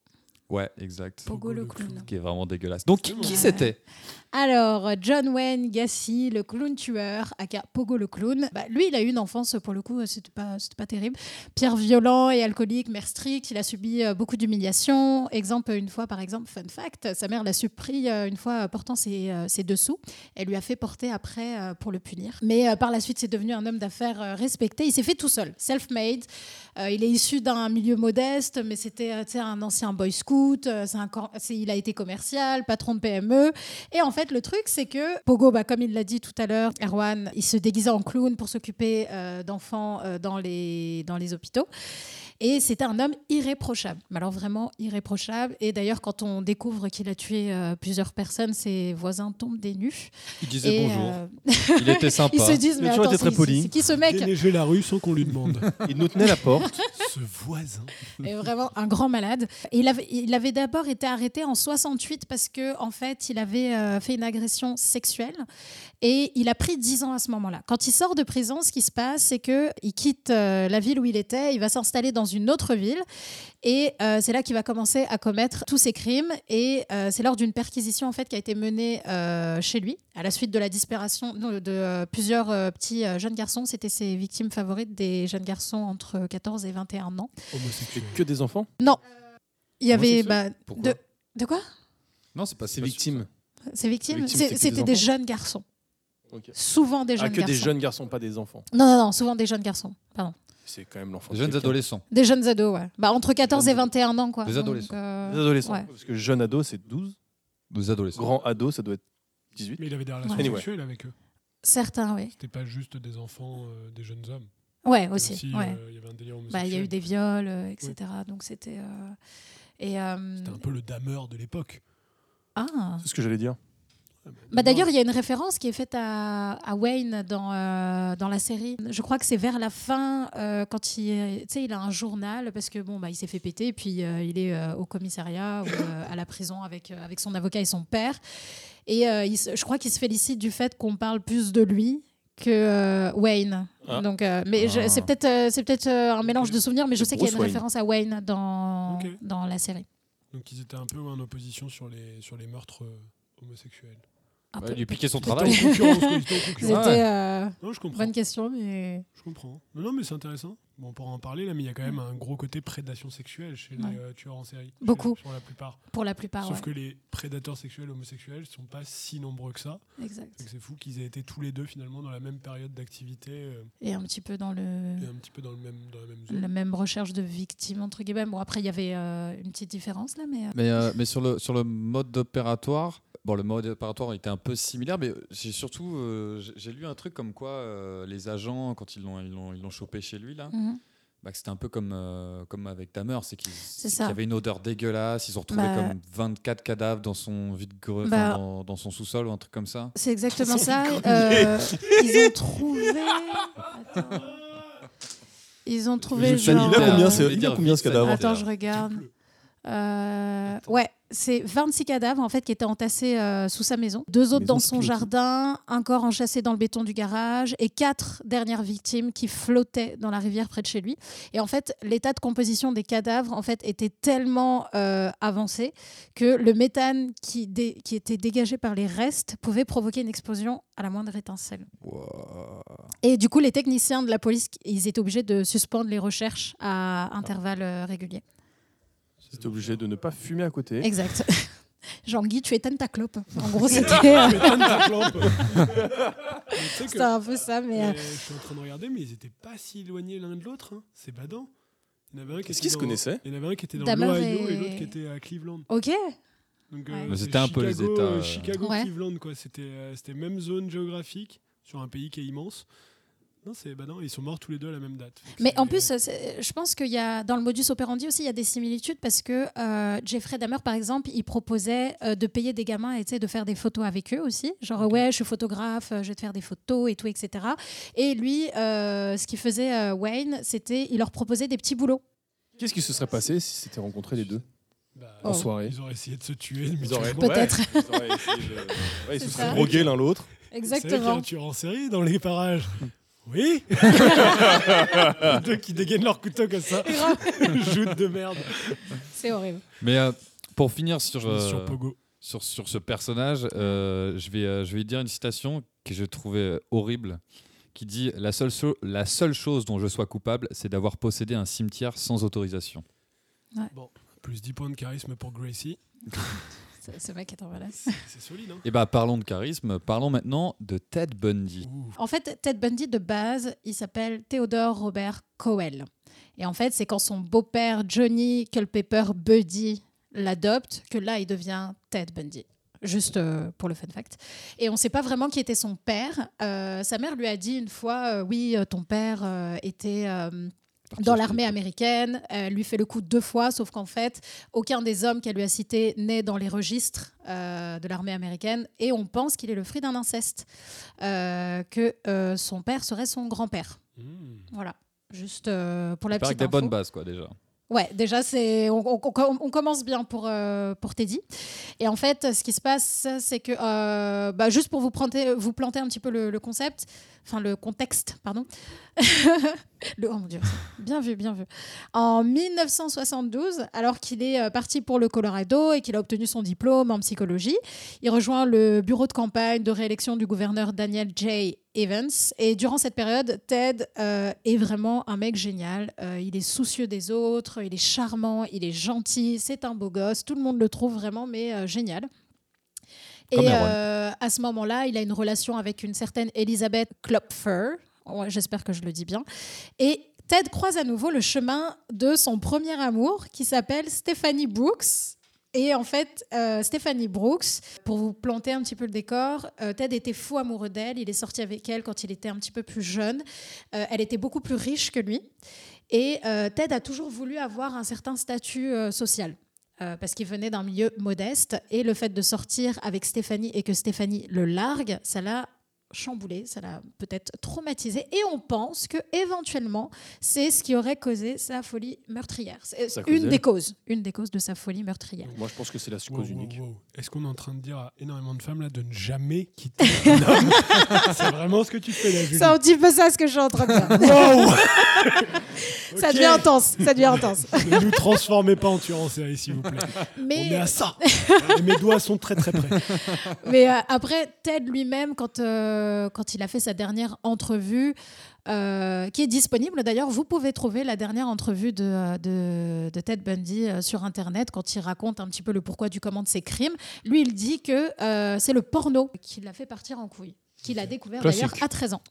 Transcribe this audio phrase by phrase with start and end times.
[0.50, 1.24] Ouais, exact.
[1.26, 2.02] Pogo le clown.
[2.06, 2.86] Qui est vraiment dégueulasse.
[2.86, 3.82] Donc, qui, c'était?
[4.32, 8.48] Alors, John Wayne Gacy, le clown tueur, aka Pogo le clown.
[8.52, 11.16] Bah, lui, il a eu une enfance, pour le coup, c'était pas, c'était pas terrible.
[11.54, 15.28] Pierre violent et alcoolique, mère stricte, il a subi euh, beaucoup d'humiliations.
[15.30, 18.68] Exemple, une fois, par exemple, fun fact, sa mère l'a surpris euh, une fois euh,
[18.68, 19.98] portant ses, ses dessous.
[20.34, 22.38] Elle lui a fait porter après pour le punir.
[22.42, 24.86] Mais par la suite, c'est devenu un homme d'affaires respecté.
[24.86, 26.24] Il s'est fait tout seul, self-made.
[26.78, 30.66] Euh, il est issu d'un milieu modeste, mais c'était euh, un ancien boy scout.
[30.66, 31.08] euh, un
[31.50, 33.52] il a été commercial, patron de PME.
[33.92, 36.46] Et en fait, le truc, c'est que Pogo, bah, comme il l'a dit tout à
[36.46, 39.06] l'heure, Erwan, il se déguisait en clown pour s'occuper
[39.46, 41.66] d'enfants dans, les, dans les hôpitaux.
[42.40, 44.00] Et c'était un homme irréprochable.
[44.10, 45.56] Mais alors vraiment irréprochable.
[45.60, 49.74] Et d'ailleurs, quand on découvre qu'il a tué euh, plusieurs personnes, ses voisins tombent des
[49.74, 50.10] nues.
[50.42, 51.02] Il disait Et, bonjour.
[51.04, 51.26] euh,
[51.80, 52.36] Il était sympa.
[52.38, 55.24] ils se disent, mais attends, c'est- qui ce mec Déneiger la rue sans qu'on lui
[55.24, 55.58] demande.
[55.88, 56.80] Il nous tenait la porte.
[57.10, 57.80] Ce voisin.
[58.22, 59.48] est vraiment un grand malade.
[59.72, 63.38] Et il avait, il avait d'abord été arrêté en 68 parce que en fait, il
[63.38, 65.34] avait euh, fait une agression sexuelle
[66.00, 67.62] et il a pris 10 ans à ce moment-là.
[67.66, 70.80] Quand il sort de prison, ce qui se passe, c'est que il quitte euh, la
[70.80, 73.02] ville où il était, il va s'installer dans une autre ville
[73.62, 76.32] Et euh, c'est là qu'il va commencer à commettre tous ces crimes.
[76.48, 79.98] Et euh, c'est lors d'une perquisition en fait qui a été menée euh, chez lui
[80.18, 83.66] à la suite de la disparition de, de, euh, plusieurs euh, petits euh, jeunes garçons.
[83.66, 87.30] C'était ses victimes favorites, des jeunes garçons entre 14 et 21 ans.
[87.70, 88.66] C'est que des enfants?
[89.80, 90.94] Il y avait bah, de,
[91.36, 91.60] de quoi?
[92.34, 93.26] Non, c'est pas pas victimes.
[93.74, 95.62] Ces victimes, c'était c'était des jeunes garçons.
[96.52, 97.52] Souvent des Ah, jeunes que garçons.
[97.52, 98.64] des jeunes garçons, pas des enfants.
[98.72, 99.94] Non, non, non, souvent des jeunes garçons.
[100.14, 100.34] Pardon.
[100.64, 101.32] C'est quand même l'enfant.
[101.32, 102.02] Des de jeunes adolescents.
[102.12, 102.90] Des jeunes ados, ouais.
[102.98, 104.44] Bah, entre 14 et Jeunes 21 ans, quoi.
[104.44, 104.94] Des Donc, adolescents.
[104.94, 105.72] euh, Des adolescents.
[105.72, 105.84] ouais.
[105.88, 107.16] Parce que jeune ado, c'est 12.
[107.70, 108.22] Des adolescents.
[108.22, 109.04] Grand ado, ça doit être
[109.56, 109.78] 18.
[109.80, 110.56] Mais il avait des relations Anyway.
[110.56, 111.12] sexuelles avec eux.
[111.62, 112.28] Certains, oui.
[112.30, 114.46] C'était pas juste des enfants, euh, des jeunes hommes.
[114.84, 115.50] Ouais, aussi.
[115.54, 115.74] Ouais.
[115.78, 116.88] euh, il y avait un délire Bah, il y a eu homosexuel.
[116.88, 117.94] des viols, euh, etc.
[118.26, 118.78] Donc c'était.
[118.78, 119.10] euh,
[119.80, 121.82] Et, euh, C'était un peu le dameur de l'époque.
[122.54, 122.98] Ah.
[123.02, 123.54] C'est ce que j'allais dire.
[124.52, 128.16] Bah, D'ailleurs, il y a une référence qui est faite à, à Wayne dans, euh,
[128.16, 128.76] dans la série.
[128.88, 131.80] Je crois que c'est vers la fin, euh, quand il, est- tu sais, il a
[131.80, 134.74] un journal, parce que bon, bah, il s'est fait péter, puis euh, il est euh,
[134.76, 138.18] au commissariat ou euh, à la prison avec, euh, avec son avocat et son père.
[138.86, 142.02] Et euh, il je crois qu'il se félicite du fait qu'on parle plus de lui
[142.36, 143.66] que euh, Wayne.
[143.88, 144.00] Ah.
[144.00, 144.88] Donc, euh, mais Ah.
[144.88, 147.28] c'est peut-être euh, c'est peut-être euh, un mélange de souvenirs, mais je sais qu'il y
[147.28, 147.48] a une Wayne.
[147.48, 149.84] référence à Wayne dans, dans la série.
[150.32, 152.84] Donc ils étaient un peu en opposition sur les, sur les meurtres
[153.42, 153.98] homosexuels.
[154.54, 154.72] Un Ouais, peu.
[154.72, 155.52] il lui piquait son travail.
[155.52, 157.98] C'était euh, Non, je comprends.
[157.98, 159.60] bonne question, mais Je comprends.
[159.74, 160.56] Non, non, mais c'est intéressant.
[160.78, 162.60] Bon, on pourra en parler là, mais il y a quand même un gros côté
[162.60, 163.90] prédation sexuelle chez Ouais.
[163.90, 164.72] les euh, tueurs en série.
[164.80, 165.16] Beaucoup.
[165.16, 165.78] Sur la plupart.
[165.90, 166.62] pour la plupart, Sauf ouais.
[166.62, 169.80] que les prédateurs sexuels homosexuels sont pas si nombreux que ça.
[170.00, 170.30] Exact.
[170.36, 173.64] C'est fou qu'ils aient été tous les deux finalement dans la même période d'activité euh,
[173.80, 174.60] Et un petit peu dans le.
[174.62, 176.40] et un petit peu dans, le même, dans la même zone.
[176.40, 178.26] la même recherche de victimes entre guillemets.
[178.26, 181.04] Bon après il y avait euh, une petite différence là, mais euh, Mais, euh, mais
[181.06, 185.12] sur, le, sur le mode opératoire, bon, le mode opératoire était un peu similaire, mais
[185.30, 189.18] j'ai surtout euh, j'ai- lu un truc comme quoi euh, les agents, quand ils l'ont
[189.20, 190.67] ils l'ont- ils l'ont chopé chez lui, là, mhm.
[191.22, 194.04] Bah, c'était un peu comme, euh, comme avec Dahmer, c'est qu'il c'est ça.
[194.04, 197.52] qu'il y avait une odeur dégueulasse, ils ont retrouvé Bah- comme 24 cadavres dans son
[197.52, 199.90] vide-grenier, enfin, Bah- dans, dans son sous-sol ou un truc comme ça.
[199.96, 200.84] c'est exactement Son ça.
[201.06, 201.58] Euh,
[202.02, 202.90] ils ont trouvé.
[203.94, 204.08] Attends.
[205.66, 206.70] Ils ont trouvé Je- Il genre.
[206.70, 208.94] a combien, euh, c'est- combien ce cadavre Attends, je regarde.
[209.66, 214.34] Euh, ouais, c'est 26 cadavres en fait qui étaient entassés euh, sous sa maison, deux
[214.34, 218.22] autres Maison dans son jardin, un corps enchâssé dans le béton du garage et quatre
[218.24, 220.96] dernières victimes qui flottaient dans la rivière près de chez lui.
[221.32, 225.72] Et en fait, l'état de composition des cadavres en fait était tellement euh, avancé
[226.14, 230.62] que le méthane qui, dé- qui était dégagé par les restes pouvait provoquer une explosion
[230.76, 231.66] à la moindre étincelle.
[231.82, 232.62] Wow.
[233.02, 236.54] Et du coup, les techniciens de la police, ils étaient obligés de suspendre les recherches
[236.60, 238.22] à intervalles euh, réguliers.
[239.30, 240.84] C'était obligé de ne pas fumer à côté.
[240.84, 241.24] Exact.
[242.06, 243.18] Jean-Guy, tu éteignes ta clope.
[243.40, 244.28] En gros, c'était euh,
[246.78, 249.12] c'était un peu ça, mais euh, mais je suis en train de regarder, mais ils
[249.12, 250.74] étaient pas si éloignés l'un de l'autre.
[250.74, 250.82] hein.
[250.94, 251.48] C'est badant.
[252.12, 253.78] Il y en avait un qui se connaissaient Il y en avait un qui était
[253.78, 254.14] dans l'Ohio
[254.48, 254.52] et...
[254.52, 255.60] et- l'autre qui était à Cleveland.
[255.68, 255.90] ok.
[256.70, 258.82] Euh, c'était un peu les Chicago, États, euh, euh, Chicago, Ouais.
[258.82, 259.34] Cleveland, quoi.
[259.34, 262.66] C'était euh, c'était même zone géographique sur un pays qui est immense.
[263.48, 265.22] Non, c'est bah non, ils sont morts tous les deux à la même date.
[265.40, 268.28] Mais en plus, je pense qu'il y a dans le modus operandi aussi, il y
[268.28, 272.52] a des similitudes parce que euh, Jeffrey Dahmer, par exemple, il proposait euh, de payer
[272.52, 274.52] des gamins et tu de faire des photos avec eux aussi.
[274.60, 277.42] Genre, ouais, je suis photographe, euh, je vais te faire des photos et tout, etc.
[277.94, 282.02] Et lui, euh, ce qu'il faisait, euh, Wayne, c'était il leur proposait des petits boulots.
[282.58, 284.42] Qu'est-ce qui se serait passé si s'étaient rencontrés les deux
[284.94, 285.32] bah, en Oh.
[285.32, 286.68] soirée Ils auraient essayé de se tuer.
[286.82, 287.14] Ils auraient-.
[287.14, 287.58] Peut-être.
[287.58, 288.54] Ouais, ils de-
[289.08, 290.26] ouais, ils se seraient drogués l'un l'autre.
[290.50, 291.16] C'est vrai qu'il y a Exactement.
[291.18, 292.66] un tueur en série dans les parages.
[293.32, 293.62] Oui
[295.44, 296.82] Deux qui dégainent leur couteau comme ça.
[297.74, 298.36] Joute de merde.
[299.12, 299.60] C'est horrible.
[299.82, 300.12] Mais euh,
[300.56, 301.96] pour finir sur, euh, sur Pogo.
[302.20, 306.04] sur, sur ce personnage, euh, je, vais, euh, je vais dire une citation que je
[306.04, 307.20] trouvais euh, horrible,
[307.74, 308.50] qui dit la seule,
[308.82, 312.82] la seule chose dont je sois coupable, c'est d'avoir possédé un cimetière sans autorisation.
[314.22, 315.78] Plus 10 points de charisme pour Gracie.
[316.98, 317.70] Ce- mec est en malade.
[317.72, 321.68] C'est solide, hein Et bah parlons de charisme, parlons maintenant de Ted Bundy.
[321.72, 321.84] Ouh.
[321.98, 325.84] En fait, Ted Bundy, de base, il s'appelle Theodore Robert Cowell.
[326.38, 331.72] Et en fait, c'est quand son beau-père Johnny Culpepper Buddy l'adopte que là, il devient
[331.90, 332.46] Ted Bundy.
[332.80, 334.18] Juste euh, pour le fun fact.
[334.58, 336.28] Et on ne sait pas vraiment qui était son père.
[336.40, 340.48] Euh, sa mère lui a dit une fois, euh, oui, ton père euh, était euh,
[341.00, 342.22] dans l'armée américaine.
[342.28, 344.20] Elle lui fait le coup deux fois, sauf qu'en fait,
[344.52, 348.68] aucun des hommes qu'elle lui a cités n'est dans les registres euh, de l'armée américaine.
[348.78, 350.46] Et on pense qu'il est le fruit d'un inceste,
[351.02, 353.78] euh, que euh, son père serait son grand-père.
[353.96, 354.02] Mmh.
[354.52, 354.74] Voilà.
[355.12, 356.50] Juste pour la Avec petite des info.
[356.50, 357.28] bonnes bases quoi déjà.
[357.70, 358.80] Ouais, déjà, c'est on,
[359.50, 361.20] commence bien pour, euh, pour Teddy.
[361.80, 365.34] Et en fait, ce qui se passe, c'est que, euh, bah, juste pour vous planter,
[365.34, 366.86] vous planter un petit peu le, le concept,
[367.26, 368.46] enfin le contexte, pardon.
[369.98, 370.40] le, oh mon Dieu,
[370.78, 371.44] bien vu, bien vu.
[371.92, 376.42] En 1972, alors qu'il est euh, parti pour le Colorado et qu'il a obtenu son
[376.42, 377.58] diplôme en psychologie,
[378.00, 381.58] il rejoint le bureau de campagne de réélection du gouverneur Daniel J.
[381.78, 382.10] Evans.
[382.38, 385.92] Et durant cette période, Ted euh, est vraiment un mec génial.
[386.00, 389.88] Euh, il est soucieux des autres, il est charmant, il est gentil, c'est un beau
[389.88, 390.24] gosse.
[390.24, 392.08] Tout le monde le trouve vraiment, mais euh, génial.
[393.32, 397.76] Comme Et à ce moment-là, il a une relation avec une certaine Elizabeth Klopfer.
[398.06, 399.22] Ouais, J'espère que je le dis bien.
[399.78, 405.17] Et Ted croise à nouveau le chemin de son premier amour qui s'appelle Stephanie Brooks.
[405.54, 409.72] Et en fait, euh, Stephanie Brooks, pour vous planter un petit peu le décor, euh,
[409.72, 410.98] Ted était fou amoureux d'elle.
[410.98, 413.22] Il est sorti avec elle quand il était un petit peu plus jeune.
[413.74, 415.22] Euh, elle était beaucoup plus riche que lui.
[415.90, 416.20] Et
[416.54, 419.34] Ted a toujours voulu avoir un certain statut social.
[419.78, 421.56] parce qu'il venait d'un milieu modeste.
[421.70, 425.48] Et le fait de sortir avec Stéphanie et que Stéphanie le largue, ça l'a
[425.92, 428.00] chamboulé, ça l'a peut-être traumatisé.
[428.12, 432.58] Et on pense que éventuellement, c'est ce qui aurait causé sa folie meurtrière.
[432.62, 433.28] C'est Ça une causait.
[433.28, 435.28] des causes, une des causes de sa folie meurtrière.
[435.38, 436.58] Moi, je pense que c'est la Wow, cause wow, unique.
[436.60, 436.74] wow.
[436.96, 439.46] Est-ce qu'on est en train de dire à énormément de femmes là de ne jamais
[439.56, 440.50] quitter un homme
[441.16, 442.38] C'est vraiment ce que tu fais là, Julie.
[442.38, 444.46] C'est un petit peu ça ce que je suis en train de.
[444.46, 444.52] Wow
[445.96, 447.46] Ça devient intense, ça devient intense.
[447.70, 449.78] Ne nous transformez pas en tueur en série, s'il vous plaît.
[450.18, 450.96] On est Mais, à ça.
[451.58, 452.68] Et mes doigts sont très très près.
[453.46, 455.77] mais euh, après, Ted lui-même, quand, euh,
[456.12, 457.94] quand il a fait sa dernière entrevue,
[458.48, 463.68] euh, qui est disponible d'ailleurs, vous pouvez trouver la dernière entrevue de, euh, Ted Bundy
[463.68, 466.40] euh, sur Internet quand il raconte un petit peu le pourquoi du comment de ses
[466.40, 466.74] crimes.
[467.04, 470.78] Lui, il dit que euh, c'est le porno qui l'a fait partir en couille, qu'il
[470.78, 472.02] a découvert d'ailleurs à 13 ans.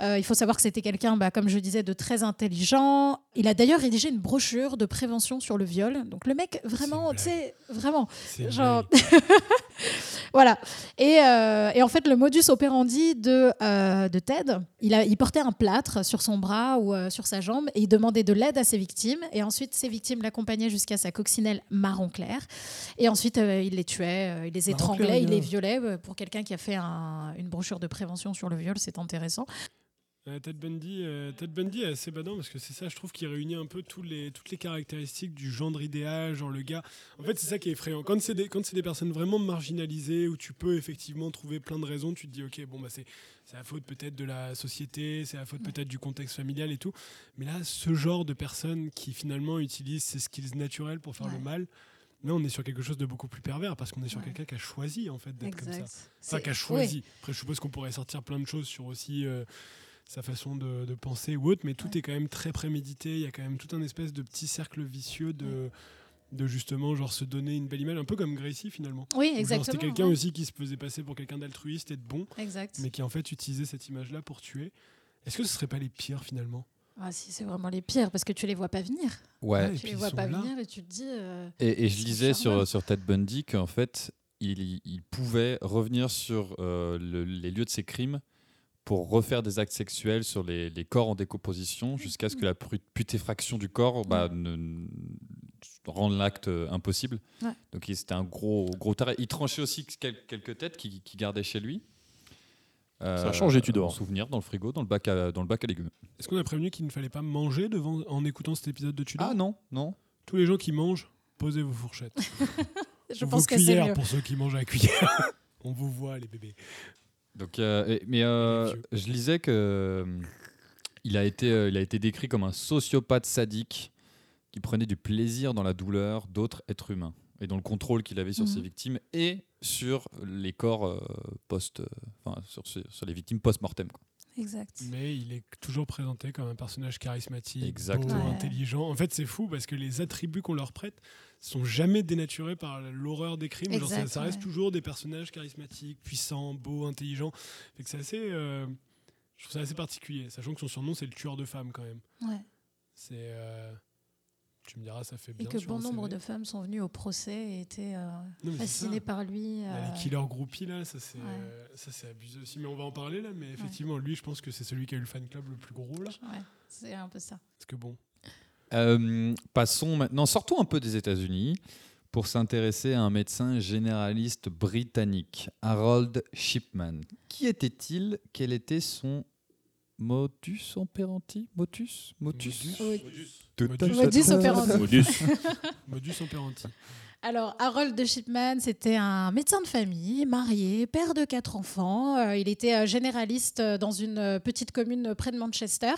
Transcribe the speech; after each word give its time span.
Euh, 0.00 0.16
il 0.18 0.24
faut 0.24 0.34
savoir 0.34 0.56
que 0.56 0.62
c'était 0.62 0.80
quelqu'un, 0.80 1.16
bah, 1.18 1.30
comme 1.30 1.48
je 1.48 1.58
disais, 1.58 1.82
de 1.82 1.92
très 1.92 2.22
intelligent. 2.22 3.20
Il 3.36 3.46
a 3.46 3.54
d'ailleurs 3.54 3.78
rédigé 3.78 4.08
une 4.08 4.18
brochure 4.18 4.76
de 4.78 4.86
prévention 4.86 5.38
sur 5.38 5.58
le 5.58 5.64
viol. 5.66 6.08
Donc 6.08 6.26
le 6.26 6.34
mec, 6.34 6.60
vraiment, 6.64 7.12
tu 7.12 7.18
sais, 7.24 7.54
vraiment, 7.68 8.08
genre. 8.48 8.84
voilà. 10.32 10.58
Et, 10.98 11.18
euh, 11.22 11.70
et 11.74 11.82
en 11.82 11.88
fait, 11.88 12.08
le 12.08 12.16
modus 12.16 12.48
operandi 12.48 13.14
de, 13.14 13.52
euh, 13.62 14.08
de 14.08 14.18
Ted, 14.18 14.56
il, 14.80 14.94
a, 14.94 15.04
il 15.04 15.16
portait 15.18 15.40
un 15.40 15.52
plâtre 15.52 16.04
sur 16.04 16.22
son 16.22 16.38
bras 16.38 16.78
ou 16.78 16.94
sur 17.10 17.26
sa 17.26 17.40
jambe 17.42 17.68
et 17.74 17.82
il 17.82 17.88
demandait 17.88 18.24
de 18.24 18.32
l'aide 18.32 18.56
à 18.56 18.64
ses 18.64 18.78
victimes. 18.78 19.20
Et 19.32 19.42
ensuite, 19.42 19.74
ses 19.74 19.88
victimes 19.88 20.22
l'accompagnaient 20.22 20.70
jusqu'à 20.70 20.96
sa 20.96 21.12
coccinelle 21.12 21.62
marron 21.70 22.08
clair. 22.08 22.40
Et 22.96 23.08
ensuite, 23.10 23.36
il 23.36 23.74
les 23.74 23.84
tuait, 23.84 24.48
il 24.48 24.54
les 24.54 24.70
étranglait, 24.70 25.22
il 25.22 25.28
les 25.28 25.40
violait. 25.40 25.78
Pour 25.98 26.16
quelqu'un 26.16 26.42
qui 26.42 26.54
a 26.54 26.58
fait 26.58 26.76
un- 26.76 27.34
une 27.38 27.49
brochure 27.50 27.78
de 27.80 27.86
prévention 27.86 28.32
sur 28.32 28.48
le 28.48 28.56
viol, 28.56 28.78
c'est 28.78 28.98
intéressant. 28.98 29.44
Euh, 30.28 30.38
Ted 30.38 30.58
Bundy, 30.58 31.00
euh, 31.02 31.32
Ted 31.32 31.50
Bundy 31.50 31.80
est 31.80 31.92
assez 31.92 32.10
badant 32.10 32.36
parce 32.36 32.50
que 32.50 32.58
c'est 32.58 32.74
ça, 32.74 32.90
je 32.90 32.94
trouve, 32.94 33.10
qui 33.10 33.26
réunit 33.26 33.54
un 33.54 33.64
peu 33.64 33.82
tous 33.82 34.02
les, 34.02 34.30
toutes 34.30 34.50
les 34.50 34.58
caractéristiques 34.58 35.32
du 35.32 35.50
gendre 35.50 35.80
idéal, 35.80 36.34
genre 36.34 36.50
le 36.50 36.60
gars. 36.60 36.82
En 37.18 37.22
fait, 37.22 37.38
c'est 37.38 37.46
ça 37.46 37.58
qui 37.58 37.70
est 37.70 37.72
effrayant. 37.72 38.02
Quand 38.02 38.20
c'est 38.20 38.34
des, 38.34 38.46
quand 38.48 38.62
c'est 38.62 38.74
des 38.76 38.82
personnes 38.82 39.12
vraiment 39.12 39.38
marginalisées, 39.38 40.28
où 40.28 40.36
tu 40.36 40.52
peux 40.52 40.76
effectivement 40.76 41.30
trouver 41.30 41.58
plein 41.58 41.78
de 41.78 41.86
raisons, 41.86 42.12
tu 42.12 42.26
te 42.28 42.32
dis, 42.32 42.42
ok, 42.44 42.66
bon, 42.66 42.78
bah, 42.78 42.88
c'est, 42.90 43.06
c'est 43.46 43.56
la 43.56 43.64
faute 43.64 43.82
peut-être 43.84 44.14
de 44.14 44.24
la 44.24 44.54
société, 44.54 45.24
c'est 45.24 45.38
la 45.38 45.46
faute 45.46 45.62
peut-être 45.62 45.88
du 45.88 45.98
contexte 45.98 46.36
familial 46.36 46.70
et 46.70 46.76
tout. 46.78 46.92
Mais 47.38 47.46
là, 47.46 47.54
ce 47.64 47.94
genre 47.94 48.26
de 48.26 48.34
personnes 48.34 48.90
qui 48.90 49.14
finalement 49.14 49.58
utilisent 49.58 50.04
ces 50.04 50.18
skills 50.18 50.54
naturels 50.54 51.00
pour 51.00 51.16
faire 51.16 51.28
Ouais. 51.28 51.32
le 51.32 51.38
mal, 51.40 51.66
là, 52.24 52.34
on 52.34 52.42
est 52.44 52.48
sur 52.48 52.62
quelque 52.64 52.82
chose 52.82 52.96
de 52.98 53.06
beaucoup 53.06 53.28
plus 53.28 53.42
pervers 53.42 53.76
parce 53.76 53.92
qu'on 53.92 54.02
est 54.02 54.08
sur 54.08 54.18
Ouais. 54.18 54.24
quelqu'un 54.26 54.44
qui 54.44 54.54
a 54.54 54.58
choisi, 54.58 55.08
en 55.10 55.18
fait, 55.18 55.36
d'être 55.36 55.56
comme 55.56 55.72
ça. 55.72 55.84
Enfin, 56.22 56.40
qui 56.40 56.48
a 56.48 56.52
oui. 56.52 56.56
choisi. 56.58 57.02
Après, 57.20 57.32
je 57.32 57.38
suppose 57.38 57.60
qu'on 57.60 57.70
pourrait 57.70 57.92
sortir 57.92 58.22
plein 58.22 58.38
de 58.40 58.46
choses 58.46 58.66
sur 58.66 58.86
aussi 58.86 59.24
euh, 59.26 59.44
sa 60.06 60.22
façon 60.22 60.56
de, 60.56 60.84
de 60.86 60.94
penser 60.94 61.36
ou 61.36 61.50
autre, 61.50 61.62
mais 61.64 61.74
tout 61.74 61.96
est 61.96 62.02
quand 62.02 62.12
même 62.12 62.28
très 62.28 62.52
prémédité. 62.52 63.14
Il 63.14 63.20
y 63.20 63.26
a 63.26 63.30
quand 63.30 63.42
même 63.42 63.58
tout 63.58 63.74
un 63.74 63.80
espèce 63.82 64.12
de 64.12 64.22
petit 64.22 64.46
cercle 64.48 64.82
vicieux 64.82 65.32
de, 65.32 65.70
de 66.32 66.46
justement 66.46 66.94
genre 66.94 67.12
se 67.12 67.24
donner 67.24 67.56
une 67.56 67.68
belle 67.68 67.80
image, 67.80 67.96
un 67.96 68.04
peu 68.04 68.16
comme 68.16 68.34
Gracie 68.34 68.70
finalement. 68.70 69.08
Oui, 69.16 69.32
exactement. 69.36 69.64
C'était 69.64 69.78
quelqu'un 69.78 70.06
ouais. 70.06 70.12
aussi 70.12 70.32
qui 70.32 70.44
se 70.44 70.52
faisait 70.52 70.76
passer 70.76 71.02
pour 71.02 71.14
quelqu'un 71.14 71.38
d'altruiste 71.38 71.90
et 71.90 71.96
de 71.96 72.02
bon, 72.02 72.26
Exact. 72.38 72.78
mais 72.80 72.90
qui 72.90 73.02
en 73.02 73.08
fait 73.08 73.30
utilisait 73.32 73.64
cette 73.64 73.88
image-là 73.88 74.20
pour 74.22 74.40
tuer. 74.40 74.72
Est-ce 75.26 75.36
que 75.36 75.44
ce 75.44 75.52
serait 75.52 75.66
pas 75.66 75.78
les 75.78 75.88
pires 75.88 76.24
finalement? 76.24 76.66
Ah, 77.02 77.12
si, 77.12 77.32
c'est 77.32 77.44
vraiment 77.44 77.68
les 77.70 77.80
pires 77.80 78.10
parce 78.10 78.24
que 78.24 78.32
tu 78.32 78.46
les 78.46 78.54
vois 78.54 78.68
pas 78.68 78.82
venir. 78.82 79.10
Ouais. 79.42 79.74
et 79.74 79.78
tu 79.78 79.86
les 79.86 79.94
vois 79.94 80.10
pas 80.10 80.26
là. 80.26 80.38
venir 80.40 80.58
et 80.58 80.66
tu 80.66 80.82
te 80.82 80.88
dis. 80.90 81.04
euh, 81.06 81.48
Et, 81.58 81.84
et 81.84 81.88
je 81.88 82.04
lisais 82.04 82.34
sur, 82.34 82.66
sur 82.66 82.82
Ted 82.84 83.02
Bundy 83.06 83.44
qu'en 83.44 83.66
fait, 83.66 84.12
il, 84.40 84.80
il 84.84 85.02
pouvait 85.02 85.58
revenir 85.62 86.10
sur 86.10 86.54
euh, 86.58 86.98
le- 86.98 87.24
les 87.24 87.50
lieux 87.50 87.64
de 87.64 87.70
ses 87.70 87.84
crimes 87.84 88.20
pour 88.84 89.08
refaire 89.08 89.42
des 89.42 89.58
actes 89.58 89.72
sexuels 89.72 90.24
sur 90.24 90.42
les, 90.42 90.68
les 90.70 90.84
corps 90.84 91.08
en 91.08 91.14
décomposition 91.14 91.96
jusqu'à 91.96 92.28
ce 92.28 92.36
que 92.36 92.44
la 92.44 92.54
putéfraction 92.54 93.56
du 93.56 93.68
corps 93.68 94.02
bah, 94.04 94.28
ne, 94.32 94.56
ne- 94.56 94.86
rende 95.86 96.16
l'acte 96.18 96.48
euh, 96.48 96.68
impossible. 96.70 97.20
Ouais. 97.42 97.52
Donc 97.72 97.84
c'était 97.94 98.14
un 98.14 98.24
gros, 98.24 98.66
gros 98.78 98.94
taré. 98.94 99.14
Il 99.18 99.26
tranchait 99.26 99.62
aussi 99.62 99.86
quel- 99.86 100.26
quelques 100.26 100.58
têtes 100.58 100.76
qu'il 100.76 101.02
qu'il 101.02 101.18
gardait 101.18 101.42
chez 101.42 101.60
lui. 101.60 101.82
Ça 103.00 103.28
a 103.28 103.32
changé, 103.32 103.60
tu 103.60 103.72
dors. 103.72 103.94
Souvenir 103.94 104.26
dans 104.28 104.36
le 104.36 104.42
frigo, 104.42 104.72
dans 104.72 104.82
le 104.82 104.86
bac 104.86 105.08
à, 105.08 105.32
dans 105.32 105.40
le 105.40 105.46
bac 105.48 105.64
à 105.64 105.66
légumes. 105.66 105.90
Est-ce 106.18 106.28
qu'on 106.28 106.36
a 106.36 106.44
prévenu 106.44 106.70
qu'il 106.70 106.84
ne 106.84 106.90
fallait 106.90 107.08
pas 107.08 107.22
manger 107.22 107.68
devant, 107.68 108.02
en 108.08 108.24
écoutant 108.24 108.54
cet 108.54 108.68
épisode 108.68 108.94
de 108.94 109.02
Tudor? 109.04 109.28
Ah 109.30 109.34
non, 109.34 109.54
non. 109.72 109.94
Tous 110.26 110.36
les 110.36 110.44
gens 110.46 110.56
qui 110.58 110.70
mangent, 110.72 111.10
posez 111.38 111.62
vos 111.62 111.72
fourchettes. 111.72 112.18
Je 113.14 113.24
Ou 113.24 113.28
pense 113.28 113.40
vos 113.42 113.46
que 113.46 113.54
c'est 113.58 113.64
cuillères 113.64 113.86
mieux. 113.88 113.94
pour 113.94 114.06
ceux 114.06 114.20
qui 114.20 114.36
mangent 114.36 114.54
à 114.54 114.58
la 114.58 114.64
cuillère. 114.64 115.32
On 115.64 115.72
vous 115.72 115.90
voit 115.90 116.18
les 116.18 116.28
bébés. 116.28 116.54
Donc, 117.34 117.58
euh, 117.58 117.98
mais 118.06 118.22
euh, 118.22 118.72
je 118.92 119.06
lisais 119.08 119.38
que 119.38 119.50
euh, 119.50 120.20
il 121.04 121.16
a 121.16 121.24
été, 121.24 121.50
euh, 121.50 121.68
il 121.68 121.76
a 121.76 121.80
été 121.80 121.98
décrit 121.98 122.28
comme 122.28 122.44
un 122.44 122.52
sociopathe 122.52 123.26
sadique 123.26 123.92
qui 124.52 124.60
prenait 124.60 124.86
du 124.86 124.96
plaisir 124.96 125.54
dans 125.54 125.62
la 125.62 125.72
douleur 125.72 126.26
d'autres 126.28 126.62
êtres 126.68 126.90
humains 126.90 127.14
et 127.40 127.46
dans 127.46 127.56
le 127.56 127.62
contrôle 127.62 128.02
qu'il 128.02 128.18
avait 128.20 128.32
sur 128.32 128.44
Mhm. 128.44 128.50
ses 128.54 128.60
victimes 128.60 128.98
et 129.12 129.44
sur 129.62 130.08
les 130.24 130.52
corps 130.52 130.86
euh, 130.86 131.00
post, 131.48 131.80
euh, 131.80 131.86
enfin 132.24 132.40
sur, 132.46 133.06
les 133.06 133.12
victimes 133.14 133.40
post-mortem. 133.40 133.88
quoi. 133.90 134.00
Exact. 134.38 134.82
Mais 134.90 135.16
il 135.16 135.32
est 135.32 135.42
toujours 135.60 135.86
présenté 135.86 136.32
comme 136.32 136.48
un 136.48 136.54
personnage 136.54 136.98
charismatique, 136.98 137.64
Exactement. 137.64 138.14
beau, 138.14 138.28
Ouais. 138.28 138.34
intelligent. 138.36 138.88
En 138.88 138.94
fait, 138.94 139.12
c'est 139.12 139.26
fou 139.26 139.48
parce 139.48 139.66
que 139.66 139.74
les 139.74 140.00
attributs 140.00 140.40
qu'on 140.40 140.54
leur 140.54 140.72
prête 140.72 141.00
sont 141.40 141.64
jamais 141.64 142.02
dénaturés 142.02 142.56
par 142.56 142.80
l'horreur 142.80 143.38
des 143.38 143.48
crimes. 143.48 143.72
Genre, 143.78 143.88
ça, 143.88 144.22
reste 144.22 144.36
ouais. 144.38 144.42
toujours 144.42 144.70
des 144.70 144.80
personnages 144.82 145.30
charismatiques, 145.30 146.00
puissants, 146.02 146.54
beaux, 146.54 146.86
intelligents. 146.86 147.32
Fait 147.76 147.82
que 147.82 147.88
c'est 147.90 147.98
assez, 147.98 148.18
euh, 148.30 148.66
je 149.36 149.44
trouve 149.44 149.52
ça 149.54 149.60
assez 149.60 149.74
particulier, 149.74 150.30
sachant 150.30 150.54
que 150.54 150.60
son 150.60 150.68
surnom 150.68 150.94
c'est 150.94 151.06
le 151.06 151.12
tueur 151.12 151.36
de 151.36 151.44
femmes 151.44 151.72
quand 151.72 151.82
même. 151.84 152.00
Ouais. 152.22 152.40
C'est, 152.94 153.14
euh, 153.16 153.72
tu 154.66 154.78
me 154.78 154.84
diras, 154.84 155.02
ça 155.04 155.16
fait 155.16 155.32
bien. 155.32 155.48
Et 155.48 155.52
que 155.52 155.58
sur 155.58 155.68
bon 155.68 155.78
un 155.78 155.82
nombre 155.82 156.04
CV. 156.04 156.14
de 156.16 156.18
femmes 156.22 156.44
sont 156.44 156.62
venues 156.62 156.80
au 156.80 156.88
procès 156.88 157.34
et 157.34 157.60
étaient 157.62 157.94
euh, 157.96 158.08
Non, 158.44 158.52
fascinées 158.52 159.00
par 159.00 159.24
lui. 159.24 159.64
Euh, 159.64 159.88
Les 159.92 159.98
killers 160.00 160.26
groupies 160.28 160.66
là, 160.66 160.84
ça 160.84 161.00
c'est, 161.00 161.18
Ouais. 161.18 161.24
euh, 161.26 161.66
ça 161.74 161.90
c'est 161.92 162.08
abusé 162.10 162.40
aussi. 162.40 162.58
Mais 162.58 162.66
on 162.66 162.76
va 162.76 162.84
en 162.84 162.92
parler 162.92 163.20
là. 163.20 163.30
Mais 163.34 163.50
effectivement, 163.50 163.98
lui, 163.98 164.14
je 164.14 164.22
pense 164.22 164.40
que 164.40 164.50
c'est 164.50 164.64
celui 164.64 164.86
qui 164.86 164.94
a 164.94 164.98
eu 164.98 165.00
le 165.00 165.06
fan 165.06 165.26
club 165.28 165.48
le 165.48 165.56
plus 165.56 165.74
gros 165.74 166.02
là. 166.02 166.10
ouais, 166.30 166.38
c'est 166.68 166.94
un 166.94 167.08
peu 167.08 167.18
ça. 167.18 167.38
Parce 167.58 167.66
que 167.66 167.76
bon, 167.76 167.96
Euh, 168.72 169.34
passons 169.52 169.96
maintenant, 169.96 170.26
sortons 170.26 170.60
un 170.60 170.64
peu 170.64 170.78
des 170.78 170.94
États-Unis 170.94 171.56
pour 172.12 172.26
s'intéresser 172.28 172.92
à 172.94 173.02
un 173.02 173.10
médecin 173.10 173.58
généraliste 173.58 174.48
britannique, 174.48 175.50
Harold 175.62 176.22
Shipman. 176.32 177.00
Qui 177.28 177.46
était-il? 177.46 178.18
Quel 178.32 178.52
était 178.52 178.80
son 178.80 179.24
modus 180.00 180.76
operandi? 180.76 181.48
Motus 181.54 182.14
Motus 182.20 182.64
Modus. 182.64 182.80
Modus. 182.80 183.48
fait. 183.56 183.94
Modus 183.94 184.30
operandi. 184.30 184.78
Modus. 184.78 185.22
Modus 185.88 186.20
operandi. 186.20 186.62
Alors, 187.22 187.54
Harold 187.58 187.94
de 187.94 188.04
Shipman, 188.06 188.60
c'était 188.60 188.96
un 188.96 189.30
médecin 189.30 189.60
de 189.60 189.66
famille, 189.66 190.24
marié, 190.24 190.86
père 190.86 191.12
de 191.12 191.26
quatre 191.26 191.54
enfants. 191.54 192.16
Euh, 192.16 192.34
il 192.34 192.48
était 192.48 192.74
euh, 192.74 192.86
généraliste 192.86 193.60
euh, 193.60 193.76
dans 193.76 193.90
une 193.90 194.40
petite 194.42 194.72
commune 194.72 195.14
près 195.14 195.30
de 195.30 195.36
Manchester 195.36 195.92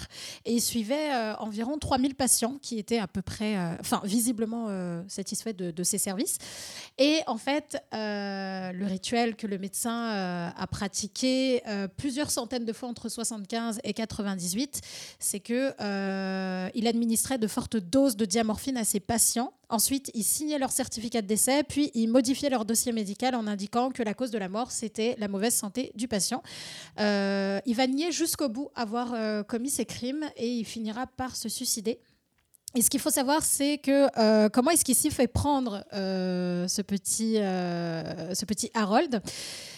et 0.44 0.54
il 0.54 0.60
suivait 0.60 1.12
environ 1.38 1.78
3000 1.78 2.16
patients 2.16 2.58
qui 2.60 2.76
étaient 2.76 2.98
à 2.98 3.06
peu 3.06 3.22
près, 3.22 3.56
enfin, 3.78 4.00
visiblement 4.04 4.68
satisfaits 5.06 5.52
de, 5.52 5.82
ses 5.82 5.98
services. 5.98 6.38
Et 6.98 7.20
en 7.26 7.36
fait, 7.36 7.80
le 7.92 8.84
rituel 8.86 9.36
que 9.36 9.46
le 9.46 9.58
médecin 9.58 10.52
a 10.56 10.66
pratiqué 10.66 11.62
plusieurs 11.96 12.30
centaines 12.30 12.64
de 12.64 12.72
fois 12.72 12.88
entre 12.88 13.08
75 13.08 13.80
et 13.84 13.92
98, 13.92 14.80
c'est 15.18 15.40
que 15.40 15.72
euh, 15.80 16.68
il 16.74 16.86
administrait 16.86 17.38
de 17.38 17.46
fortes 17.46 17.76
doses 17.76 18.16
de 18.16 18.24
diamorphine 18.24 18.76
à 18.76 18.84
ses 18.84 19.00
patients. 19.00 19.52
Ensuite, 19.72 20.10
il 20.12 20.22
signait 20.22 20.58
leur 20.58 20.70
certificat 20.70 21.22
de 21.22 21.26
décès, 21.26 21.62
puis 21.62 21.90
il 21.94 22.08
modifiait 22.08 22.50
leur 22.50 22.66
dossier 22.66 22.92
médical 22.92 23.34
en 23.34 23.46
indiquant 23.46 23.90
que 23.90 24.02
la 24.02 24.12
cause 24.12 24.30
de 24.30 24.36
la 24.36 24.50
mort, 24.50 24.70
c'était 24.70 25.16
la 25.18 25.28
mauvaise 25.28 25.54
santé 25.54 25.92
du 25.94 26.08
patient. 26.08 26.42
Euh, 27.00 27.58
il 27.64 27.74
va 27.74 27.86
nier 27.86 28.12
jusqu'au 28.12 28.50
bout 28.50 28.68
avoir 28.74 29.14
euh, 29.14 29.42
commis 29.42 29.70
ces 29.70 29.86
crimes 29.86 30.26
et 30.36 30.46
il 30.46 30.66
finira 30.66 31.06
par 31.06 31.36
se 31.36 31.48
suicider. 31.48 31.98
Et 32.74 32.82
ce 32.82 32.90
qu'il 32.90 33.00
faut 33.00 33.08
savoir, 33.08 33.42
c'est 33.42 33.78
que 33.78 34.08
euh, 34.18 34.50
comment 34.50 34.72
est-ce 34.72 34.84
qu'il 34.84 34.94
s'y 34.94 35.10
fait 35.10 35.26
prendre 35.26 35.82
ce, 35.90 36.82
petit, 36.82 37.36
ce 37.36 38.44
petit 38.44 38.70
Harold? 38.74 39.22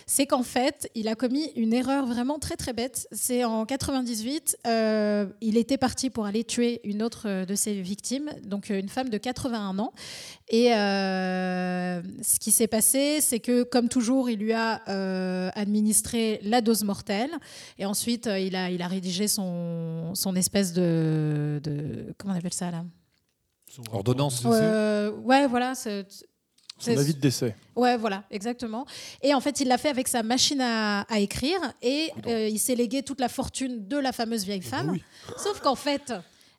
C'est 0.06 0.26
qu'en 0.26 0.42
fait, 0.42 0.90
il 0.94 1.08
a 1.08 1.14
commis 1.14 1.50
une 1.56 1.72
erreur 1.72 2.06
vraiment 2.06 2.38
très 2.38 2.56
très 2.56 2.72
bête. 2.72 3.08
C'est 3.12 3.44
en 3.44 3.64
98, 3.64 4.58
euh, 4.66 5.26
il 5.40 5.56
était 5.56 5.78
parti 5.78 6.10
pour 6.10 6.26
aller 6.26 6.44
tuer 6.44 6.80
une 6.84 7.02
autre 7.02 7.44
de 7.44 7.54
ses 7.54 7.80
victimes, 7.80 8.30
donc 8.44 8.70
euh, 8.70 8.78
une 8.78 8.88
femme 8.88 9.08
de 9.08 9.16
81 9.18 9.78
ans. 9.78 9.92
Et 10.50 10.74
euh, 10.74 12.02
ce 12.22 12.38
qui 12.38 12.50
s'est 12.50 12.66
passé, 12.66 13.20
c'est 13.20 13.40
que 13.40 13.62
comme 13.62 13.88
toujours, 13.88 14.28
il 14.28 14.38
lui 14.40 14.52
a 14.52 14.82
euh, 14.88 15.50
administré 15.54 16.38
la 16.42 16.60
dose 16.60 16.84
mortelle. 16.84 17.30
Et 17.78 17.86
ensuite, 17.86 18.26
euh, 18.26 18.38
il, 18.38 18.54
a, 18.56 18.70
il 18.70 18.82
a 18.82 18.88
rédigé 18.88 19.26
son, 19.26 20.14
son 20.14 20.36
espèce 20.36 20.72
de, 20.72 21.60
de- 21.62 22.12
Comment 22.18 22.34
on 22.34 22.36
appelle 22.38 22.52
ça 22.52 22.70
là? 22.70 22.84
Son 23.70 23.82
Ordonnance. 23.90 24.42
Euh, 24.44 25.10
Ouais, 25.24 25.46
voilà. 25.46 25.74
C'est- 26.84 26.94
Son 26.94 27.00
avis 27.00 27.14
de 27.14 27.20
décès. 27.20 27.54
Ouais, 27.76 27.96
voilà, 27.96 28.24
exactement. 28.30 28.86
Et 29.22 29.34
en 29.34 29.40
fait, 29.40 29.60
il 29.60 29.68
l'a 29.68 29.78
fait 29.78 29.88
avec 29.88 30.08
sa 30.08 30.22
machine 30.22 30.60
à, 30.60 31.02
à 31.02 31.18
écrire 31.18 31.58
et 31.82 32.10
Coudon. 32.14 32.30
euh, 32.30 32.48
il 32.48 32.58
s'est 32.58 32.74
légué 32.76 33.02
toute 33.02 33.20
la 33.20 33.28
fortune 33.28 33.86
de 33.88 33.96
la 33.96 34.12
fameuse 34.12 34.44
vieille 34.44 34.62
femme. 34.62 34.90
Oui. 34.90 35.02
Sauf 35.36 35.60
qu'en 35.60 35.74
fait, 35.74 36.12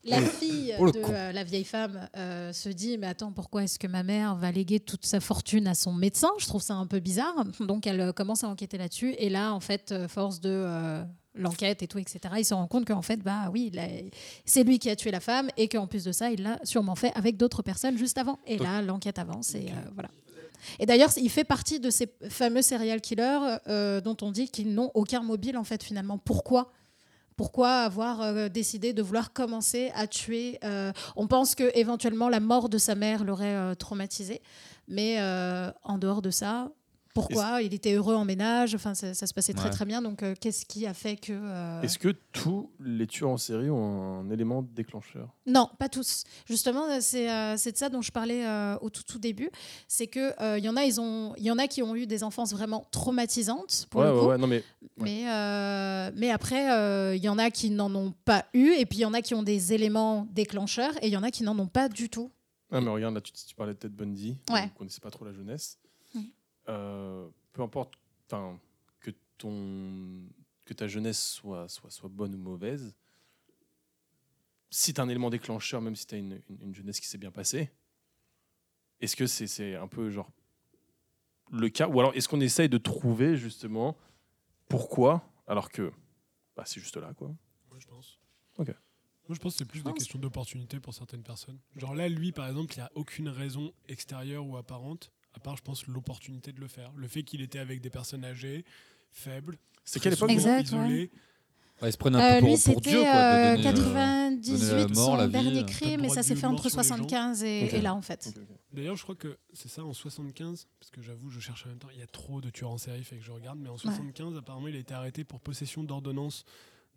la 0.03 0.21
fille 0.21 0.73
Oh, 0.78 0.86
le 0.86 0.91
de 0.91 0.99
euh, 1.03 1.32
la 1.32 1.43
vieille 1.43 1.63
femme 1.63 2.07
euh, 2.15 2.53
se 2.53 2.69
dit 2.69 2.97
Mais 2.97 3.07
attends, 3.07 3.32
pourquoi 3.32 3.63
est-ce 3.63 3.80
que 3.80 3.88
ma 3.88 4.03
mère 4.03 4.36
va 4.36 4.51
léguer 4.51 4.80
toute 4.80 5.03
sa 5.05 5.19
fortune 5.19 5.67
à 5.67 5.73
son 5.73 5.93
médecin? 5.93 6.30
Je 6.38 6.45
trouve 6.45 6.61
ça 6.61 6.76
un 6.76 6.86
peu 6.86 6.99
bizarre. 6.99 7.43
Donc 7.59 7.88
elle 7.88 8.01
euh, 8.01 8.11
commence 8.11 8.43
à 8.43 8.47
enquêter 8.49 8.78
là-dessus. 8.78 9.15
Et 9.17 9.30
là, 9.30 9.51
en 9.53 9.59
fait, 9.59 9.93
force 10.07 10.39
de. 10.41 11.03
L'enquête 11.38 11.84
et 11.84 11.88
tout, 11.88 12.00
etc. 12.00 12.20
Il 12.38 12.46
se 12.46 12.54
rend 12.54 12.68
compte 12.68 12.86
qu'en 12.86 13.02
fait, 13.02 13.18
bah 13.18 13.50
oui, 13.52 13.72
c'est 14.46 14.64
lui 14.64 14.80
qui 14.80 14.90
a 14.90 14.96
tué 14.96 15.12
la 15.12 15.20
femme 15.20 15.50
et 15.58 15.68
qu'en 15.68 15.86
plus 15.86 16.04
de 16.06 16.12
ça, 16.12 16.32
il 16.32 16.44
l'a 16.44 16.60
sûrement 16.64 16.96
fait 16.96 17.12
avec 17.16 17.36
d'autres 17.36 17.62
personnes 17.62 17.98
juste 17.98 18.18
avant. 18.18 18.40
Et 18.48 18.58
là, 18.58 18.82
l'enquête 18.82 19.20
avance 19.20 19.54
et 19.54 19.68
euh, 19.68 19.90
voilà. 19.94 20.10
Et 20.80 20.86
d'ailleurs, 20.86 21.12
il 21.18 21.30
fait 21.30 21.44
partie 21.44 21.80
de 21.80 21.90
ces 21.90 22.08
fameux 22.30 22.62
serial 22.62 23.02
killers 23.02 23.58
euh, 23.68 24.02
dont 24.02 24.18
on 24.22 24.32
dit 24.32 24.50
qu'ils 24.50 24.74
n'ont 24.74 24.92
aucun 24.94 25.22
mobile 25.22 25.58
en 25.58 25.64
fait 25.64 25.84
finalement. 25.84 26.18
Pourquoi? 26.18 26.72
Pourquoi 27.36 27.80
avoir 27.80 28.22
euh, 28.22 28.48
décidé 28.48 28.94
de 28.94 29.02
vouloir 29.02 29.34
commencer 29.34 29.92
à 29.94 30.08
tuer 30.08 30.58
euh, 30.64 30.92
On 31.16 31.28
pense 31.28 31.54
que 31.54 31.70
éventuellement 31.78 32.30
la 32.30 32.40
mort 32.40 32.70
de 32.70 32.78
sa 32.78 32.96
mère 32.96 33.24
l'aurait 33.24 33.76
traumatisé, 33.76 34.42
mais 34.88 35.20
en 35.84 35.98
dehors 35.98 36.22
de 36.22 36.30
ça, 36.30 36.72
pourquoi 37.16 37.63
Il 37.63 37.74
était 37.74 37.93
heureux 37.93 38.13
en 38.13 38.26
ménage, 38.26 38.76
enfin 38.76 38.93
ça, 38.93 39.16
ça 39.16 39.26
se 39.26 39.34
passait 39.34 39.53
très 39.53 39.66
Ouais. 39.70 39.72
très 39.72 39.86
bien. 39.86 40.03
Donc 40.03 40.22
euh, 40.22 40.36
qu'est-ce 40.39 40.66
qui 40.66 40.86
a 40.86 40.93
fait 40.93 41.16
que 41.16 41.32
euh, 41.34 41.82
Est-ce 41.82 41.97
que 41.97 42.09
tous 42.32 42.70
les 42.80 43.07
tueurs 43.07 43.32
en 43.32 43.38
série 43.38 43.72
ont 43.72 44.20
un 44.20 44.30
élément 44.30 44.61
déclencheur? 44.61 45.30
Non, 45.47 45.70
pas 45.80 45.89
tous. 45.89 46.26
Justement, 46.45 46.86
euh, 46.91 46.97
c'est 46.99 47.32
euh, 47.32 47.53
de 47.55 47.76
ça 47.78 47.89
dont 47.89 48.01
je 48.03 48.11
parlais 48.11 48.45
au 48.82 48.89
tout, 48.91 49.01
tout 49.03 49.18
début. 49.18 49.49
C'est 49.88 50.07
que 50.07 50.39
euh, 50.41 50.59
il 50.59 50.63
y 50.66 50.70
en 50.70 50.76
a, 50.76 50.84
ils 50.84 51.01
ont, 51.01 51.34
il 51.38 51.43
y 51.43 51.49
en 51.51 51.57
a 51.57 51.68
qui 51.68 51.82
ont 51.82 51.95
eu 51.95 52.05
des 52.05 52.24
enfances 52.24 52.51
vraiment 52.53 52.86
traumatisantes 52.91 53.88
pour 53.89 54.01
Ouais, 54.01 54.07
le 54.11 54.20
coup. 54.20 54.26
ouais, 54.28 54.38
non 54.38 54.47
mais 54.47 54.63
Mais, 54.97 55.24
mais 56.16 56.30
après, 56.32 57.16
il 57.16 57.24
y 57.24 57.30
en 57.30 57.38
a 57.39 57.49
qui 57.49 57.70
n'en 57.72 57.93
ont 57.95 58.13
pas 58.26 58.45
eu, 58.53 58.74
et 58.74 58.86
puis 58.86 58.99
il 58.99 59.01
y 59.01 59.05
en 59.05 59.13
a 59.13 59.22
qui 59.22 59.34
ont 59.34 59.43
des 59.43 59.74
éléments 59.74 60.28
déclencheurs, 60.32 60.93
et 61.01 61.07
il 61.07 61.13
y 61.13 61.18
en 61.18 61.24
a 61.24 61.32
qui 61.32 61.43
n'en 61.43 61.57
ont 61.57 61.68
pas 61.68 61.88
du 61.89 62.09
tout. 62.09 62.30
Ah, 62.72 62.82
mais 62.82 62.89
regarde, 62.89 63.16
là, 63.16 63.22
tu, 63.22 63.32
tu 63.32 63.55
parlais 63.55 63.74
de 63.74 63.78
Ted 63.80 63.93
Bundy. 63.95 64.38
Ouais. 64.49 64.61
On 64.61 64.63
ne 64.66 64.70
connaissait 64.78 64.99
pas 64.99 65.11
trop 65.11 65.24
la 65.24 65.32
jeunesse. 65.32 65.78
Euh, 66.70 67.28
peu 67.53 67.61
importe 67.61 67.93
enfin, 68.26 68.59
que, 68.99 69.11
ton, 69.38 70.24
que 70.66 70.74
ta 70.74 70.88
jeunesse 70.88 71.22
soit, 71.24 71.68
soit, 71.70 71.89
soit 71.91 72.09
bonne 72.09 72.34
ou 72.36 72.38
mauvaise, 72.39 72.95
si 74.70 74.93
tu 74.93 74.99
as 74.99 75.03
un 75.03 75.09
élément 75.09 75.30
déclencheur, 75.30 75.82
même 75.82 75.95
si 75.95 76.05
tu 76.07 76.16
as 76.16 76.18
une, 76.18 76.41
une- 76.49 76.61
une 76.61 76.76
jeunesse 76.76 76.99
qui 76.99 77.07
s'est 77.07 77.18
bien 77.18 77.32
passée, 77.32 77.72
est-ce 78.99 79.16
que 79.16 79.28
c'est 79.28 79.47
c'est 79.47 79.76
un 79.76 79.88
peu 79.88 80.09
genre 80.09 80.30
le 81.51 81.70
cas? 81.70 81.88
Ou 81.88 81.99
alors 81.99 82.13
est-ce 82.16 82.28
qu'on 82.28 82.41
essaye 82.41 82.70
de 82.70 82.78
trouver 82.78 83.38
justement 83.38 83.95
pourquoi 84.68 85.30
alors 85.47 85.70
que 85.70 85.91
bah, 86.55 86.63
c'est 86.66 86.80
juste 86.80 86.97
là 86.97 87.13
quoi? 87.13 87.28
Moi, 87.70 87.80
je 87.80 87.86
pense. 87.88 88.20
Ok. 88.57 88.70
Moi, 89.28 89.36
je 89.36 89.39
pense 89.39 89.53
que 89.53 89.57
c'est 89.59 89.66
plus 89.66 89.84
des 89.84 89.91
questions 89.93 90.20
d'opportunité 90.20 90.80
pour 90.80 90.93
certaines 90.93 91.24
personnes. 91.24 91.59
Genre 91.76 91.95
là, 91.95 92.07
lui, 92.09 92.32
par 92.32 92.47
exemple, 92.47 92.74
il 92.76 92.78
n'y 92.78 92.84
a 92.84 92.91
aucune 92.95 93.28
raison 93.28 93.74
extérieure 93.88 94.45
ou 94.45 94.55
apparente, 94.55 95.11
à 95.36 95.40
part, 95.40 95.58
je 95.58 95.62
pense, 95.64 95.86
l'opportunité 95.88 96.52
de 96.54 96.60
le 96.62 96.68
faire. 96.68 96.92
Le 96.96 97.08
fait 97.08 97.24
qu'il 97.24 97.42
était 97.42 97.60
avec 97.60 97.82
des 97.82 97.90
personnes 97.90 98.24
âgées, 98.26 98.64
faibles, 99.12 99.58
C'est 99.84 100.00
quelle 100.00 100.14
époque 100.14 100.32
Exact, 100.32 100.64
isolées. 100.64 101.12
Ouais, 101.82 101.90
ils 101.90 101.92
se 101.92 101.98
prennent 101.98 102.16
un 102.16 102.20
Euh, 102.38 102.40
peu 102.40 102.46
lui, 102.46 102.52
pour, 102.54 102.58
c'était 102.60 102.90
Dieu, 102.90 103.02
quoi. 103.02 103.12
de 103.12 103.18
euh, 103.18 103.56
donner, 103.58 103.68
euh, 103.68 103.72
98, 103.74 104.96
mort, 104.96 105.20
son 105.20 105.28
dernier 105.28 105.66
crime, 105.66 106.02
droit 106.04 106.16
ça 106.16 106.24
s'est 106.24 106.36
fait 106.38 106.46
entre 106.48 106.70
sur 106.70 106.80
les 106.82 106.88
gens. 106.88 106.96
75 106.96 107.44
et, 107.44 107.82
là, 107.82 107.94
en 107.94 108.02
fait. 108.02 108.34
D'ailleurs, 108.72 108.96
je 108.96 109.04
crois 109.04 109.16
que 109.16 109.38
c'est 109.54 109.68
ça 109.68 109.84
en 109.84 109.92
75, 109.92 110.68
parce 110.80 110.90
que 110.90 111.02
j'avoue, 111.02 111.30
je 111.30 111.42
cherche 111.42 111.66
en 111.66 111.70
même 111.70 111.78
temps. 111.80 111.90
Il 111.94 112.00
y 112.00 112.04
a 112.04 112.08
trop 112.08 112.40
de 112.40 112.50
tueurs 112.50 112.72
en 112.72 112.78
série, 112.78 113.04
fait 113.04 113.18
que 113.18 113.24
je 113.24 113.32
regarde. 113.32 113.60
Mais 113.60 113.68
en 113.70 113.78
75, 113.78 114.38
apparemment, 114.38 114.70
il 114.70 114.76
a 114.78 114.80
été 114.80 114.94
arrêté 114.94 115.26
pour 115.26 115.42
possession 115.42 115.84
d'ordonnances 115.84 116.46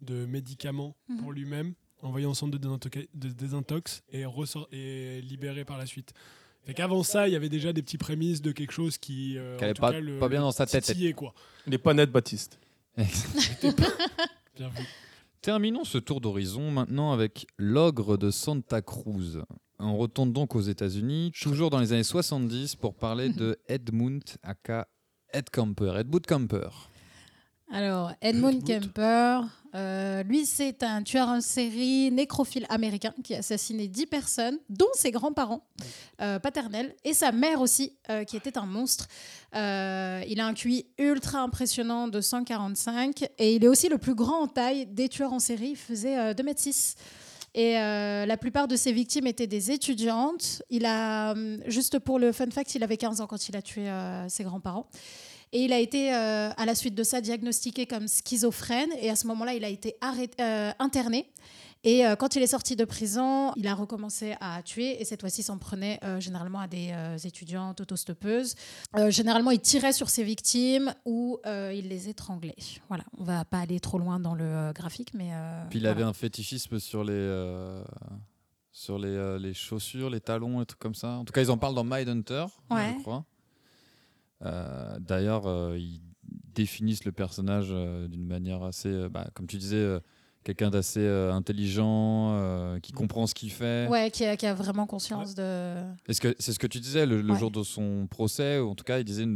de 0.00 0.26
médicaments 0.26 0.94
Mhm. 1.08 1.16
pour 1.18 1.32
lui-même, 1.32 1.74
envoyé 2.02 2.26
en 2.26 2.34
centre 2.34 2.56
de, 2.56 2.64
désintox- 2.68 3.08
de 3.14 3.28
désintox 3.30 4.02
et, 4.10 4.24
ressort- 4.26 4.68
et 4.70 5.20
libéré 5.22 5.64
par 5.64 5.76
la 5.76 5.86
suite. 5.86 6.12
Fait 6.68 6.74
qu'avant 6.74 7.02
ça, 7.02 7.26
il 7.26 7.32
y 7.32 7.34
avait 7.34 7.48
déjà 7.48 7.72
des 7.72 7.80
petits 7.80 7.96
prémices 7.96 8.42
de 8.42 8.52
quelque 8.52 8.72
chose 8.72 8.98
qui, 8.98 9.38
euh, 9.38 9.56
en 9.56 9.72
tout 9.72 9.80
pas- 9.80 9.92
cas, 9.92 10.00
le- 10.00 10.18
pas 10.18 10.28
bien 10.28 10.42
dans 10.42 10.52
sa 10.52 10.66
tête. 10.66 10.84
titillait, 10.84 11.14
quoi. 11.14 11.32
Il 11.66 11.70
n'est 11.70 11.78
pas 11.78 11.94
net 11.94 12.12
Baptiste. 12.12 12.58
Bien 14.56 14.68
vu. 14.68 14.84
Terminons 15.40 15.84
ce 15.84 15.98
tour 15.98 16.20
d'horizon 16.20 16.70
maintenant 16.70 17.12
avec 17.12 17.46
l'ogre 17.56 18.16
de 18.18 18.30
Santa 18.30 18.82
Cruz. 18.82 19.42
On 19.78 19.96
retourne 19.96 20.32
donc 20.32 20.54
aux 20.56 20.60
États-Unis, 20.60 21.32
toujours 21.40 21.70
dans 21.70 21.78
les 21.78 21.92
années 21.92 22.02
70, 22.02 22.74
pour 22.76 22.94
parler 22.94 23.28
de 23.30 23.56
Edmund 23.68 24.22
aka 24.42 24.88
Ed 25.32 25.48
Camper, 25.50 25.94
Ed 25.98 26.08
Boot 26.08 26.26
Camper. 26.26 26.68
Alors, 27.70 28.12
Edmund. 28.22 28.64
Kemper, 28.66 29.40
euh, 29.74 30.22
lui, 30.22 30.46
c'est 30.46 30.82
un 30.82 31.02
tueur 31.02 31.28
en 31.28 31.42
série 31.42 32.10
nécrophile 32.10 32.64
américain 32.70 33.12
qui 33.22 33.34
a 33.34 33.38
assassiné 33.38 33.88
10 33.88 34.06
personnes, 34.06 34.58
dont 34.70 34.88
ses 34.94 35.10
grands-parents 35.10 35.66
euh, 36.22 36.38
paternels 36.38 36.94
et 37.04 37.12
sa 37.12 37.30
mère 37.30 37.60
aussi, 37.60 37.92
euh, 38.08 38.24
qui 38.24 38.36
était 38.36 38.56
un 38.56 38.64
monstre. 38.64 39.06
Il 39.52 39.58
a 39.58 40.46
un 40.46 40.54
QI 40.54 40.86
ultra 40.98 41.40
impressionnant 41.40 42.08
de 42.08 42.20
145 42.22 43.24
et 43.38 43.56
il 43.56 43.64
est 43.64 43.68
aussi 43.68 43.90
le 43.90 43.98
plus 43.98 44.14
grand 44.14 44.42
en 44.42 44.46
taille 44.46 44.86
des 44.86 45.10
tueurs 45.10 45.34
en 45.34 45.38
série. 45.38 45.70
Il 45.70 45.76
faisait 45.76 46.18
euh, 46.18 46.32
2m6. 46.32 46.94
Et 47.54 47.72
la 47.74 48.36
plupart 48.36 48.68
de 48.68 48.76
ses 48.76 48.92
victimes 48.92 49.26
étaient 49.26 49.48
des 49.48 49.72
étudiantes. 49.72 50.62
Il 50.70 50.86
a, 50.86 51.32
hum, 51.32 51.58
juste 51.66 51.98
pour 51.98 52.20
le 52.20 52.30
fun 52.30 52.48
fact, 52.50 52.74
il 52.76 52.84
avait 52.84 52.98
15 52.98 53.20
ans 53.20 53.26
quand 53.26 53.48
il 53.48 53.56
a 53.56 53.62
tué 53.62 53.90
ses 54.28 54.44
grands-parents. 54.44 54.86
Et 55.52 55.64
il 55.64 55.72
a 55.72 55.78
été, 55.78 56.14
euh, 56.14 56.50
à 56.56 56.66
la 56.66 56.74
suite 56.74 56.94
de 56.94 57.02
ça, 57.02 57.20
diagnostiqué 57.20 57.86
comme 57.86 58.06
schizophrène. 58.08 58.90
Et 59.00 59.10
à 59.10 59.16
ce 59.16 59.26
moment-là, 59.28 59.54
il 59.54 59.64
a 59.64 59.68
été 59.68 59.96
arrêté- 60.00 60.42
euh, 60.42 60.70
interné. 60.78 61.30
Et 61.84 62.04
euh, 62.04 62.16
quand 62.16 62.34
il 62.36 62.42
est 62.42 62.48
sorti 62.48 62.74
de 62.76 62.84
prison, 62.84 63.52
il 63.56 63.66
a 63.68 63.74
recommencé 63.74 64.34
à 64.40 64.62
tuer. 64.62 65.00
Et 65.00 65.04
cette 65.04 65.20
fois-ci, 65.20 65.42
s'en 65.42 65.58
prenait 65.58 66.00
généralement 66.18 66.58
à 66.58 66.66
des 66.66 66.92
étudiantes 67.24 67.80
autostoppeuses. 67.80 68.56
Généralement, 69.08 69.52
il 69.52 69.60
tirait 69.60 69.92
sur 69.92 70.10
ses 70.10 70.24
victimes 70.24 70.92
ou 71.04 71.38
il 71.46 71.88
les 71.88 72.08
étranglait. 72.08 72.56
Voilà, 72.88 73.04
on 73.16 73.22
va 73.24 73.44
pas 73.44 73.58
aller 73.60 73.78
trop 73.78 73.98
loin 73.98 74.18
dans 74.18 74.34
le 74.34 74.72
graphique, 74.74 75.10
mais. 75.14 75.30
Puis 75.70 75.78
il 75.78 75.82
voilà. 75.82 75.90
avait 75.92 76.02
un 76.02 76.12
fétichisme 76.12 76.80
sur 76.80 77.04
les, 77.04 77.80
sur 78.72 78.98
les, 78.98 79.08
euh, 79.08 79.38
les 79.38 79.54
chaussures, 79.54 80.10
les 80.10 80.20
talons, 80.20 80.60
et 80.60 80.66
trucs 80.66 80.78
comme 80.80 80.94
ça. 80.94 81.10
En 81.10 81.24
tout 81.24 81.32
cas, 81.32 81.42
ils 81.42 81.50
en 81.50 81.58
parlent 81.58 81.74
dans 81.74 81.84
Mindhunter, 81.84 82.46
Ouais. 82.70 82.94
je 82.96 83.02
crois. 83.02 83.24
Euh, 84.44 84.98
D'ailleurs, 85.00 85.46
euh, 85.46 85.76
ils 85.78 86.00
définissent 86.54 87.04
le 87.04 87.12
personnage 87.12 87.68
euh, 87.70 88.08
d'une 88.08 88.26
manière 88.26 88.62
assez, 88.62 88.88
euh, 88.88 89.08
bah, 89.08 89.28
comme 89.34 89.46
tu 89.46 89.56
disais, 89.58 89.76
euh, 89.76 90.00
quelqu'un 90.44 90.70
d'assez 90.70 91.00
euh, 91.00 91.32
intelligent, 91.32 92.32
euh, 92.32 92.80
qui 92.80 92.92
comprend 92.92 93.26
ce 93.26 93.34
qu'il 93.34 93.50
fait. 93.50 93.86
Ouais, 93.88 94.10
qui 94.10 94.24
a, 94.24 94.36
qui 94.36 94.46
a 94.46 94.54
vraiment 94.54 94.86
conscience 94.86 95.34
de. 95.34 95.76
Est-ce 96.08 96.20
que 96.20 96.34
c'est 96.38 96.52
ce 96.52 96.58
que 96.58 96.66
tu 96.66 96.80
disais 96.80 97.06
le, 97.06 97.20
le 97.22 97.32
Ouais. 97.32 97.38
jour 97.38 97.50
de 97.50 97.62
son 97.62 98.06
procès, 98.08 98.58
ou 98.58 98.70
en 98.70 98.74
tout 98.74 98.84
cas, 98.84 98.98
il 98.98 99.04
disait 99.04 99.26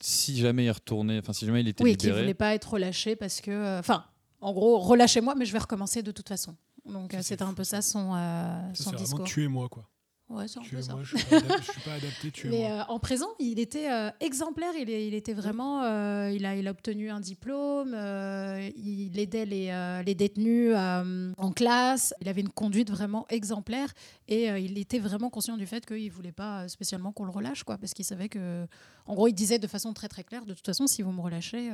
si 0.00 0.36
jamais 0.38 0.64
il 0.66 0.70
retournait, 0.70 1.18
enfin 1.18 1.32
si 1.32 1.46
jamais 1.46 1.60
il 1.60 1.68
était 1.68 1.82
Oui, 1.84 1.92
libéré. 1.92 2.20
voulait 2.20 2.34
pas 2.34 2.54
être 2.54 2.72
relâché 2.74 3.16
parce 3.16 3.40
que. 3.40 3.50
euh, 3.50 3.78
Enfin, 3.78 4.04
en 4.40 4.52
gros, 4.52 4.78
relâchez-moi, 4.78 5.34
mais 5.34 5.44
je 5.44 5.52
vais 5.52 5.58
recommencer 5.58 6.02
de 6.02 6.12
toute 6.12 6.28
façon. 6.28 6.56
Donc, 6.86 7.12
euh, 7.14 7.18
c'était 7.22 7.42
un 7.42 7.52
peu 7.52 7.62
ça 7.64 7.82
son, 7.82 8.14
euh, 8.14 8.74
Ça, 8.74 8.84
son 8.84 8.90
c'est 8.90 8.96
vraiment 8.96 9.02
discours. 9.04 9.24
tuez-moi, 9.24 9.68
quoi. 9.68 9.86
Ouais, 10.30 10.46
c'est 10.46 10.60
un 10.60 10.62
peu 10.62 10.80
ça. 10.80 10.94
Tuez-moi, 10.94 11.02
je 11.02 11.16
suis 11.16 11.26
je 11.28 11.72
suis 11.72 11.80
pas 11.80 11.94
adapté, 11.94 12.30
tuez-moi. 12.30 12.58
Mais 12.58 12.70
euh, 12.70 12.84
en 12.84 13.00
présent, 13.00 13.26
il 13.40 13.58
était 13.58 13.90
euh, 13.90 14.10
exemplaire. 14.20 14.72
Il, 14.78 15.14
était 15.14 15.34
vraiment. 15.34 15.82
euh, 15.82 16.30
il, 16.30 16.46
a, 16.46 16.54
il 16.54 16.68
a 16.68 16.70
obtenu 16.70 17.10
un 17.10 17.18
diplôme. 17.18 17.94
il 18.76 19.18
aidait 19.18 19.44
les, 19.44 20.02
les 20.06 20.14
détenus 20.14 20.74
en 20.76 21.52
classe. 21.52 22.14
Il 22.20 22.28
avait 22.28 22.42
une 22.42 22.48
conduite 22.48 22.90
vraiment 22.90 23.26
exemplaire. 23.28 23.92
Et 24.28 24.46
il 24.46 24.78
était 24.78 25.00
vraiment 25.00 25.30
conscient 25.30 25.56
du 25.56 25.66
fait 25.66 25.84
qu'il 25.84 26.06
ne 26.06 26.10
voulait 26.12 26.30
pas 26.32 26.68
spécialement 26.68 27.10
qu'on 27.10 27.24
le 27.24 27.32
relâche. 27.32 27.64
Quoi, 27.64 27.76
parce 27.76 27.92
qu'il 27.92 28.04
savait 28.04 28.28
que. 28.28 28.66
En 29.06 29.14
gros, 29.14 29.26
il 29.26 29.34
disait 29.34 29.58
de 29.58 29.66
façon 29.66 29.92
très 29.92 30.06
très 30.06 30.22
claire 30.22 30.46
de 30.46 30.54
toute 30.54 30.66
façon, 30.66 30.86
si 30.86 31.02
vous 31.02 31.10
me 31.10 31.20
relâchez. 31.20 31.70